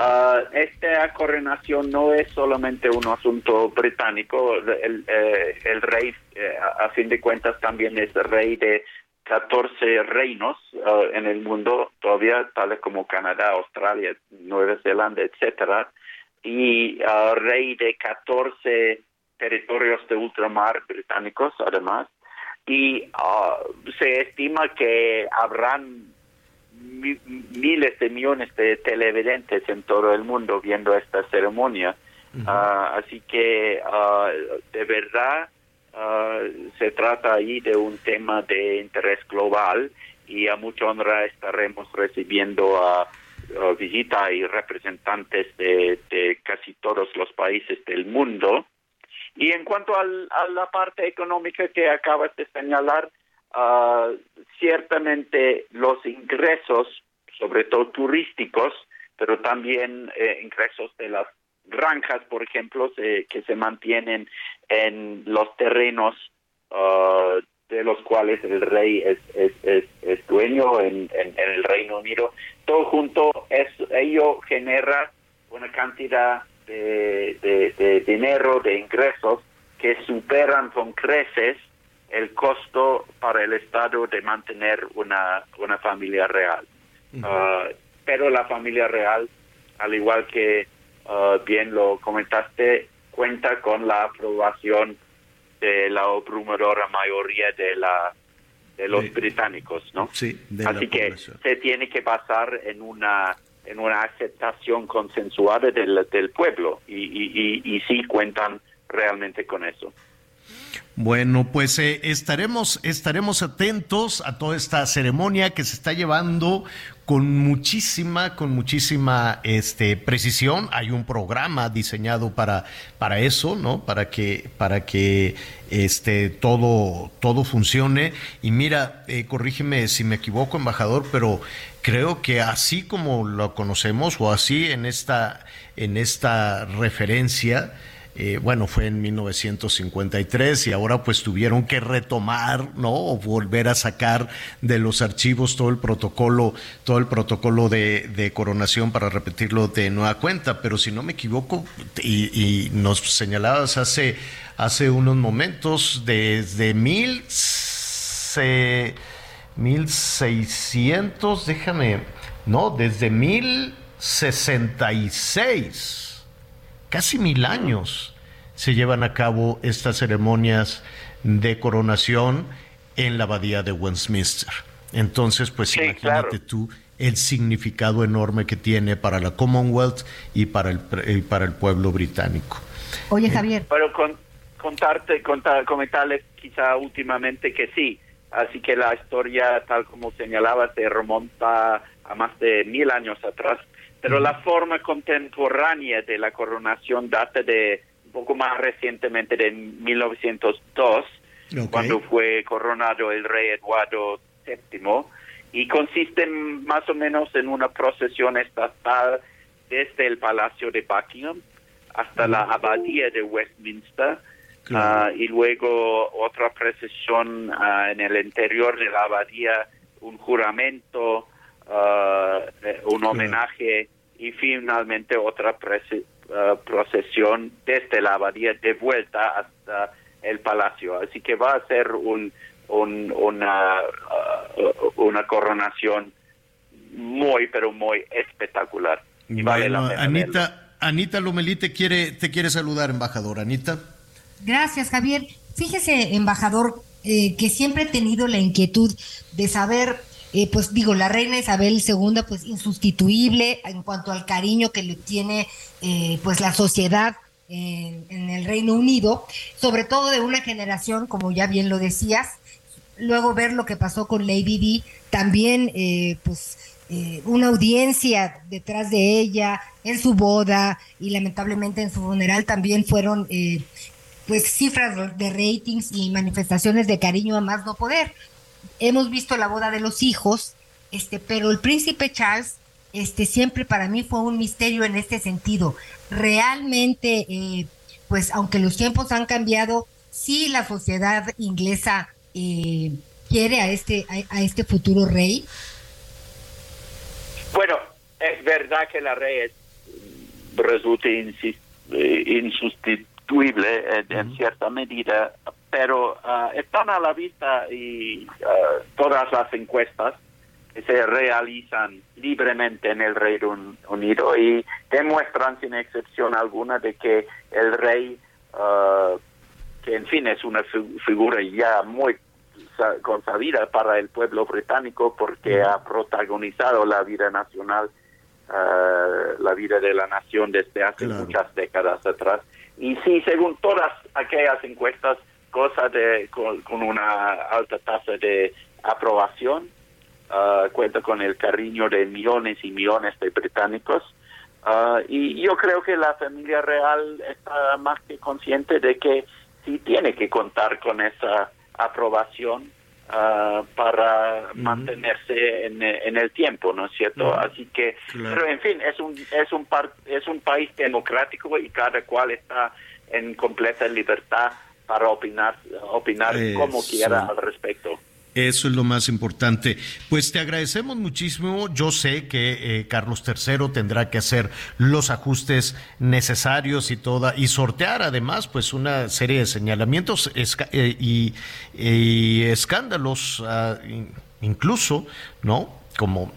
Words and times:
Ah, 0.00 0.44
esta 0.52 1.12
coronación 1.12 1.90
no 1.90 2.14
es 2.14 2.30
solamente 2.30 2.88
un 2.88 3.04
asunto 3.08 3.68
británico. 3.70 4.54
El, 4.54 5.04
eh, 5.08 5.58
el 5.64 5.82
rey, 5.82 6.14
eh, 6.36 6.56
a 6.78 6.88
fin 6.90 7.08
de 7.08 7.20
cuentas, 7.20 7.58
también 7.60 7.98
es 7.98 8.14
rey 8.14 8.54
de 8.54 8.84
14 9.24 10.04
reinos 10.04 10.56
ah, 10.86 11.02
en 11.12 11.26
el 11.26 11.40
mundo, 11.40 11.90
todavía 12.00 12.48
tales 12.54 12.78
como 12.78 13.08
Canadá, 13.08 13.50
Australia, 13.50 14.16
Nueva 14.30 14.76
Zelanda, 14.84 15.20
etcétera, 15.22 15.90
y 16.44 17.02
ah, 17.02 17.34
rey 17.34 17.74
de 17.74 17.96
14 17.96 19.02
territorios 19.36 20.06
de 20.06 20.14
ultramar 20.14 20.84
británicos, 20.86 21.54
además 21.58 22.06
y 22.68 23.10
ah, 23.14 23.58
se 23.98 24.20
estima 24.20 24.68
que 24.76 25.26
habrán 25.32 26.14
mi- 26.88 27.20
miles 27.56 27.98
de 27.98 28.10
millones 28.10 28.54
de 28.56 28.76
televidentes 28.76 29.68
en 29.68 29.82
todo 29.82 30.14
el 30.14 30.24
mundo 30.24 30.60
viendo 30.60 30.94
esta 30.96 31.22
ceremonia. 31.30 31.94
Ah, 32.46 32.94
así 32.96 33.20
que 33.20 33.80
ah, 33.84 34.30
de 34.72 34.84
verdad 34.84 35.48
ah, 35.94 36.40
se 36.78 36.90
trata 36.90 37.34
ahí 37.34 37.60
de 37.60 37.74
un 37.76 37.96
tema 37.98 38.42
de 38.42 38.76
interés 38.76 39.18
global 39.28 39.90
y 40.26 40.46
a 40.48 40.56
mucha 40.56 40.84
honra 40.84 41.24
estaremos 41.24 41.90
recibiendo 41.92 42.76
a, 42.76 43.02
a 43.02 43.72
visita 43.78 44.30
y 44.30 44.44
representantes 44.44 45.56
de, 45.56 45.98
de 46.10 46.38
casi 46.44 46.74
todos 46.74 47.08
los 47.16 47.32
países 47.32 47.82
del 47.86 48.04
mundo. 48.06 48.66
Y 49.34 49.52
en 49.52 49.64
cuanto 49.64 49.96
al- 49.98 50.28
a 50.30 50.48
la 50.48 50.70
parte 50.70 51.06
económica 51.06 51.66
que 51.68 51.88
acabas 51.88 52.34
de 52.36 52.46
señalar, 52.52 53.08
ah, 53.54 54.10
ciertamente 54.58 55.66
los 55.70 56.04
ingresos, 56.06 56.86
sobre 57.38 57.64
todo 57.64 57.88
turísticos, 57.88 58.72
pero 59.16 59.38
también 59.40 60.10
eh, 60.16 60.40
ingresos 60.42 60.96
de 60.96 61.08
las 61.08 61.26
granjas, 61.64 62.22
por 62.28 62.42
ejemplo, 62.42 62.90
se- 62.96 63.26
que 63.28 63.42
se 63.42 63.54
mantienen 63.54 64.28
en 64.68 65.22
los 65.26 65.54
terrenos 65.56 66.14
ah, 66.70 67.38
de 67.68 67.84
los 67.84 67.98
cuales 68.02 68.42
el 68.44 68.60
rey 68.62 69.02
es, 69.04 69.18
es, 69.34 70.26
dueño 70.26 70.80
en, 70.80 71.08
el 71.12 71.64
Reino 71.64 71.98
Unido. 71.98 72.32
Todo 72.64 72.84
junto, 72.86 73.30
es, 73.50 73.68
ello 73.90 74.40
genera 74.40 75.12
una 75.50 75.70
cantidad 75.72 76.42
de- 76.66 77.36
de 77.78 78.00
dinero, 78.06 78.60
de 78.60 78.78
ingresos, 78.78 79.42
que 79.78 79.96
superan 80.06 80.70
con 80.70 80.92
creces 80.92 81.56
el 82.10 82.32
costo 82.34 83.04
para 83.20 83.44
el 83.44 83.52
Estado 83.52 84.06
de 84.06 84.22
mantener 84.22 84.86
una, 84.94 85.42
una 85.58 85.78
familia 85.78 86.26
real. 86.26 86.66
Ah, 87.22 87.64
pero 88.04 88.30
la 88.30 88.44
familia 88.46 88.88
real, 88.88 89.28
al 89.78 89.94
igual 89.94 90.26
que 90.26 90.66
ah, 91.06 91.38
bien 91.44 91.74
lo 91.74 91.98
comentaste, 92.00 92.88
cuenta 93.10 93.60
con 93.60 93.86
la 93.86 94.04
aprobación 94.04 94.96
de 95.60 95.90
la 95.90 96.02
abrumadora 96.02 96.86
mayoría 96.88 97.52
de 97.52 97.76
la 97.76 98.12
de 98.76 98.86
los 98.86 99.02
Sí. 99.06 99.10
británicos, 99.10 99.82
¿no? 99.92 100.08
Sí, 100.12 100.40
de 100.50 100.62
la 100.62 100.70
Así 100.70 100.86
que 100.86 101.06
población. 101.06 101.40
se 101.42 101.56
tiene 101.56 101.88
que 101.88 102.00
basar 102.00 102.60
en 102.64 102.80
una 102.80 103.36
en 103.66 103.80
una 103.80 104.02
aceptación 104.02 104.86
consensuada 104.86 105.70
del, 105.72 106.06
del 106.10 106.30
pueblo 106.30 106.80
y, 106.86 106.94
y, 106.94 107.60
y, 107.64 107.76
y 107.76 107.80
sí 107.82 108.04
cuentan 108.04 108.60
realmente 108.88 109.44
con 109.44 109.64
eso. 109.64 109.92
Bueno, 111.00 111.52
pues 111.52 111.78
eh, 111.78 112.00
estaremos, 112.02 112.80
estaremos 112.82 113.42
atentos 113.42 114.20
a 114.26 114.36
toda 114.36 114.56
esta 114.56 114.84
ceremonia 114.84 115.50
que 115.50 115.62
se 115.62 115.76
está 115.76 115.92
llevando 115.92 116.64
con 117.04 117.38
muchísima, 117.38 118.34
con 118.34 118.50
muchísima 118.50 119.38
este, 119.44 119.96
precisión. 119.96 120.68
Hay 120.72 120.90
un 120.90 121.04
programa 121.04 121.68
diseñado 121.68 122.34
para, 122.34 122.64
para 122.98 123.20
eso, 123.20 123.54
¿no? 123.54 123.84
Para 123.86 124.10
que, 124.10 124.50
para 124.58 124.86
que 124.86 125.36
este, 125.70 126.30
todo, 126.30 127.12
todo 127.20 127.44
funcione. 127.44 128.12
Y 128.42 128.50
mira, 128.50 129.04
eh, 129.06 129.26
corrígeme 129.26 129.86
si 129.86 130.02
me 130.02 130.16
equivoco, 130.16 130.56
embajador, 130.56 131.06
pero 131.12 131.40
creo 131.80 132.22
que 132.22 132.40
así 132.40 132.82
como 132.82 133.24
lo 133.24 133.54
conocemos, 133.54 134.16
o 134.20 134.32
así 134.32 134.72
en 134.72 134.84
esta, 134.84 135.46
en 135.76 135.96
esta 135.96 136.64
referencia, 136.64 137.72
eh, 138.20 138.40
bueno, 138.42 138.66
fue 138.66 138.88
en 138.88 139.00
1953 139.00 140.66
y 140.66 140.72
ahora 140.72 141.04
pues 141.04 141.22
tuvieron 141.22 141.66
que 141.66 141.78
retomar, 141.78 142.76
¿no? 142.76 142.92
O 142.92 143.16
volver 143.16 143.68
a 143.68 143.76
sacar 143.76 144.28
de 144.60 144.80
los 144.80 145.02
archivos 145.02 145.54
todo 145.54 145.68
el 145.68 145.78
protocolo, 145.78 146.52
todo 146.82 146.98
el 146.98 147.06
protocolo 147.06 147.68
de, 147.68 148.32
coronación 148.34 148.90
para 148.90 149.08
repetirlo 149.08 149.68
de 149.68 149.90
nueva 149.90 150.16
cuenta. 150.16 150.60
Pero 150.60 150.78
si 150.78 150.90
no 150.90 151.04
me 151.04 151.12
equivoco, 151.12 151.64
y, 152.02 152.70
nos 152.72 152.98
señalabas 152.98 153.76
hace, 153.76 154.16
hace 154.56 154.90
unos 154.90 155.14
momentos, 155.14 156.02
desde 156.04 156.74
mil, 156.74 157.22
1600, 159.56 161.46
déjame, 161.46 162.00
no, 162.46 162.70
desde 162.70 163.10
1066 163.10 166.07
casi 166.88 167.18
mil 167.18 167.44
años 167.44 168.14
se 168.54 168.74
llevan 168.74 169.02
a 169.02 169.14
cabo 169.14 169.60
estas 169.62 169.98
ceremonias 169.98 170.82
de 171.22 171.58
coronación 171.60 172.46
en 172.96 173.18
la 173.18 173.24
abadía 173.24 173.62
de 173.62 173.72
Westminster. 173.72 174.52
Entonces, 174.92 175.50
pues 175.50 175.76
imagínate 175.76 176.38
tú 176.38 176.68
el 176.98 177.16
significado 177.16 178.02
enorme 178.02 178.46
que 178.46 178.56
tiene 178.56 178.96
para 178.96 179.20
la 179.20 179.32
Commonwealth 179.32 180.00
y 180.34 180.46
para 180.46 180.70
el, 180.70 180.80
para 180.80 181.44
el 181.44 181.52
pueblo 181.52 181.92
británico. 181.92 182.58
Oye, 183.10 183.30
Javier. 183.30 183.64
Pero 183.68 183.92
con, 183.92 184.16
contarte, 184.60 185.22
contar, 185.22 185.64
comentarles 185.64 186.24
quizá 186.40 186.76
últimamente 186.76 187.54
que 187.54 187.68
sí. 187.74 188.00
Así 188.30 188.60
que 188.60 188.76
la 188.76 188.94
historia, 188.94 189.62
tal 189.66 189.84
como 189.86 190.10
señalaba, 190.12 190.72
se 190.74 190.88
remonta 190.88 191.82
a 192.04 192.14
más 192.14 192.38
de 192.40 192.64
mil 192.64 192.90
años 192.90 193.18
atrás 193.24 193.58
pero 194.00 194.20
la 194.20 194.34
forma 194.40 194.80
contemporánea 194.80 196.02
de 196.02 196.18
la 196.18 196.30
coronación 196.30 197.10
data 197.10 197.42
de 197.42 197.82
un 198.06 198.12
poco 198.12 198.34
más 198.34 198.56
recientemente 198.58 199.36
de 199.36 199.50
1902, 199.50 201.04
cuando 201.70 202.00
fue 202.00 202.44
coronado 202.44 203.10
el 203.10 203.24
rey 203.24 203.48
Eduardo 203.48 204.20
VII, 204.46 205.04
y 205.52 205.66
consiste 205.66 206.26
más 206.26 206.88
o 206.88 206.94
menos 206.94 207.34
en 207.34 207.48
una 207.48 207.68
procesión 207.68 208.36
estatal 208.36 209.20
desde 209.68 210.06
el 210.06 210.18
Palacio 210.18 210.70
de 210.70 210.82
Buckingham 210.82 211.40
hasta 211.94 212.28
la 212.28 212.42
abadía 212.42 213.10
de 213.10 213.22
Westminster, 213.22 214.18
ah, 214.72 215.10
y 215.14 215.26
luego 215.26 216.10
otra 216.12 216.50
procesión 216.50 217.50
ah, 217.52 217.90
en 217.90 218.00
el 218.00 218.16
interior 218.24 218.78
de 218.78 218.90
la 218.90 219.02
abadía, 219.04 219.68
un 220.00 220.16
juramento, 220.16 221.26
uh, 221.68 222.94
un 222.94 223.04
homenaje 223.04 223.88
y 224.18 224.32
finalmente 224.32 225.16
otra 225.16 225.50
uh, 225.50 226.58
procesión 226.64 227.52
desde 227.64 228.00
la 228.00 228.14
abadía 228.14 228.54
de 228.54 228.74
vuelta 228.74 229.38
hasta 229.38 229.92
el 230.22 230.40
palacio. 230.40 231.00
Así 231.00 231.20
que 231.20 231.36
va 231.36 231.52
a 231.52 231.66
ser 231.66 231.92
un, 231.92 232.32
una, 232.68 233.80
uh, 234.56 235.02
una 235.02 235.26
coronación 235.26 236.12
muy, 236.94 237.46
pero 237.48 237.72
muy 237.72 238.04
espectacular. 238.10 239.02
Y 239.28 239.42
vale 239.42 239.68
la 239.68 239.88
pena 239.88 240.02
Anita, 240.02 240.74
Anita 240.80 241.20
Lomelí 241.20 241.56
te 241.56 241.72
quiere, 241.72 242.12
te 242.12 242.30
quiere 242.30 242.50
saludar, 242.50 242.90
embajador. 242.90 243.40
Anita. 243.40 243.78
Gracias, 244.44 244.90
Javier. 244.90 245.26
Fíjese, 245.56 246.14
embajador, 246.14 246.82
eh, 247.04 247.36
que 247.36 247.48
siempre 247.50 247.82
he 247.84 247.86
tenido 247.86 248.26
la 248.28 248.38
inquietud 248.38 248.94
de 249.32 249.48
saber 249.48 249.96
eh, 250.32 250.48
pues 250.52 250.74
digo, 250.74 250.94
la 250.94 251.08
reina 251.08 251.38
Isabel 251.38 251.82
II, 251.86 252.22
pues 252.28 252.44
insustituible 252.44 253.60
en 253.64 253.82
cuanto 253.82 254.12
al 254.12 254.26
cariño 254.26 254.70
que 254.70 254.82
le 254.82 254.94
tiene 254.94 255.48
eh, 255.80 256.18
pues 256.22 256.40
la 256.40 256.52
sociedad 256.52 257.16
en, 257.48 258.04
el 258.10 258.44
Reino 258.44 258.74
Unido, 258.74 259.26
sobre 259.58 259.84
todo 259.84 260.10
de 260.10 260.20
una 260.20 260.42
generación, 260.42 261.06
como 261.06 261.30
ya 261.30 261.46
bien 261.46 261.70
lo 261.70 261.78
decías, 261.78 262.34
luego 262.98 263.32
ver 263.32 263.54
lo 263.54 263.64
que 263.64 263.76
pasó 263.76 264.06
con 264.06 264.26
Lady 264.26 264.58
Di, 264.58 264.84
también 265.08 265.70
eh, 265.74 266.18
pues 266.24 266.58
una 267.26 267.48
audiencia 267.48 268.40
detrás 268.48 268.90
de 268.90 269.20
ella 269.20 269.60
en 269.84 269.98
su 269.98 270.14
boda 270.14 270.78
y 270.98 271.10
lamentablemente 271.10 271.82
en 271.82 271.92
su 271.92 272.00
funeral 272.00 272.46
también 272.46 272.86
fueron 272.86 273.28
pues 274.26 274.50
cifras 274.50 275.18
de 275.18 275.28
ratings 275.28 275.90
y 275.92 276.08
manifestaciones 276.08 276.86
de 276.86 276.98
cariño 276.98 277.36
a 277.36 277.42
más 277.42 277.66
no 277.66 277.74
poder 277.74 278.14
hemos 278.80 279.10
visto 279.10 279.36
la 279.36 279.48
boda 279.48 279.70
de 279.70 279.80
los 279.80 280.02
hijos, 280.02 280.54
este, 280.92 281.18
pero 281.18 281.50
el 281.50 281.60
príncipe 281.60 282.10
Charles, 282.10 282.56
este, 282.92 283.26
siempre 283.26 283.64
para 283.64 283.88
mí 283.88 284.02
fue 284.02 284.20
un 284.20 284.38
misterio 284.38 284.84
en 284.84 284.96
este 284.96 285.18
sentido. 285.18 285.76
Realmente, 286.10 287.26
eh, 287.28 287.66
pues 288.08 288.32
aunque 288.32 288.58
los 288.58 288.76
tiempos 288.76 289.12
han 289.12 289.26
cambiado, 289.26 289.86
sí 290.10 290.48
la 290.48 290.66
sociedad 290.66 291.26
inglesa 291.36 292.08
eh, 292.34 292.92
quiere 293.28 293.60
a 293.60 293.70
este, 293.70 294.06
a, 294.30 294.42
este 294.42 294.64
futuro 294.64 295.06
rey. 295.06 295.44
Bueno, 297.52 297.76
es 298.20 298.42
verdad 298.44 298.88
que 298.90 299.00
la 299.00 299.14
rey 299.14 299.50
resulta 300.56 301.08
eh, 301.08 302.24
insustituible 302.26 303.84
en 304.08 304.36
cierta 304.36 304.70
medida, 304.70 305.34
pero 305.70 306.16
ah, 306.24 306.50
están 306.54 306.88
a 306.90 306.98
la 306.98 307.12
vista 307.12 307.70
y 307.70 308.26
ah, 308.44 308.82
todas 308.96 309.30
las 309.32 309.52
encuestas 309.52 310.14
que 310.72 310.82
se 310.82 311.06
realizan 311.06 312.02
libremente 312.16 312.90
en 312.90 313.02
el 313.02 313.14
Reino 313.14 313.74
Unido 313.88 314.36
y 314.36 314.64
demuestran 314.90 315.60
sin 315.60 315.74
excepción 315.74 316.34
alguna 316.34 316.78
de 316.78 316.94
que 316.94 317.26
el 317.50 317.72
rey, 317.72 318.18
ah, 318.54 319.14
que 319.84 319.96
en 319.96 320.06
fin 320.06 320.26
es 320.26 320.42
una 320.44 320.62
figura 321.06 321.42
ya 321.42 321.82
muy 321.82 322.16
consabida 323.02 323.66
para 323.66 323.98
el 323.98 324.08
pueblo 324.08 324.46
británico 324.46 325.14
porque 325.18 325.62
ha 325.62 325.82
protagonizado 325.82 326.86
la 326.86 327.02
vida 327.02 327.28
nacional, 327.28 327.90
la 328.48 329.54
vida 329.54 329.80
de 329.80 329.94
la 329.94 330.06
nación 330.06 330.52
desde 330.52 330.84
hace 330.84 331.08
muchas 331.08 331.52
décadas 331.56 332.04
atrás. 332.06 332.40
Y 332.76 332.94
sí, 333.04 333.20
según 333.22 333.56
todas 333.56 333.92
aquellas 334.14 334.62
encuestas, 334.62 335.18
cosa 335.50 335.88
de 335.88 336.28
con, 336.30 336.82
una 336.82 337.32
alta 337.50 337.78
tasa 337.78 338.12
de 338.16 338.54
aprobación, 338.82 339.68
uh, 340.30 340.70
cuenta 340.72 341.00
con 341.00 341.20
el 341.20 341.36
cariño 341.36 341.88
de 341.88 342.06
millones 342.06 342.58
y 342.62 342.70
millones 342.70 343.18
de 343.20 343.30
británicos. 343.30 344.02
Uh, 344.66 345.00
y 345.08 345.40
yo 345.40 345.56
creo 345.56 345.82
que 345.82 345.96
la 345.96 346.14
familia 346.14 346.60
real 346.62 347.22
está 347.28 347.76
más 347.78 348.00
que 348.02 348.18
consciente 348.18 348.80
de 348.80 348.98
que 348.98 349.24
sí 349.64 349.78
tiene 349.78 350.14
que 350.14 350.28
contar 350.28 350.78
con 350.80 351.00
esa 351.00 351.50
aprobación 351.74 352.70
uh, 353.08 353.64
para 353.74 354.50
mantenerse 354.54 355.66
en, 355.66 355.82
en, 355.82 356.16
el 356.16 356.30
tiempo, 356.32 356.72
¿no 356.72 356.86
es 356.86 356.92
cierto? 356.92 357.32
Así 357.38 357.66
que, 357.66 357.96
pero 358.12 358.46
en 358.46 358.60
fin, 358.60 358.80
es 358.80 358.98
un 358.98 359.12
es 359.12 359.52
un 359.52 359.66
es 360.06 360.26
un 360.26 360.40
país 360.40 360.74
democrático 360.76 361.56
y 361.56 361.70
cada 361.70 362.02
cual 362.02 362.32
está 362.32 362.72
en 363.10 363.34
completa 363.34 363.86
libertad 363.88 364.52
para 364.88 365.08
opinar, 365.10 365.56
opinar 365.92 366.34
como 366.56 366.82
quiera 366.82 367.26
al 367.26 367.36
respecto. 367.36 367.90
Eso 368.34 368.68
es 368.68 368.74
lo 368.74 368.84
más 368.84 369.08
importante. 369.08 369.76
Pues 370.08 370.32
te 370.32 370.38
agradecemos 370.38 370.96
muchísimo. 370.96 371.72
Yo 371.74 371.90
sé 371.90 372.28
que 372.28 372.80
eh, 372.80 372.88
Carlos 372.88 373.22
III 373.26 373.68
tendrá 373.72 374.10
que 374.10 374.18
hacer 374.18 374.50
los 374.78 375.10
ajustes 375.10 375.76
necesarios 375.98 376.90
y 376.90 376.96
toda 376.96 377.34
y 377.36 377.48
sortear 377.48 378.02
además 378.02 378.46
pues 378.46 378.72
una 378.72 379.08
serie 379.08 379.40
de 379.40 379.46
señalamientos 379.46 380.30
eh, 380.34 380.96
y, 380.98 382.42
escándalos 382.44 383.42
ah, 383.46 383.78
incluso, 384.40 385.06
¿no? 385.42 385.68
Como 385.98 386.32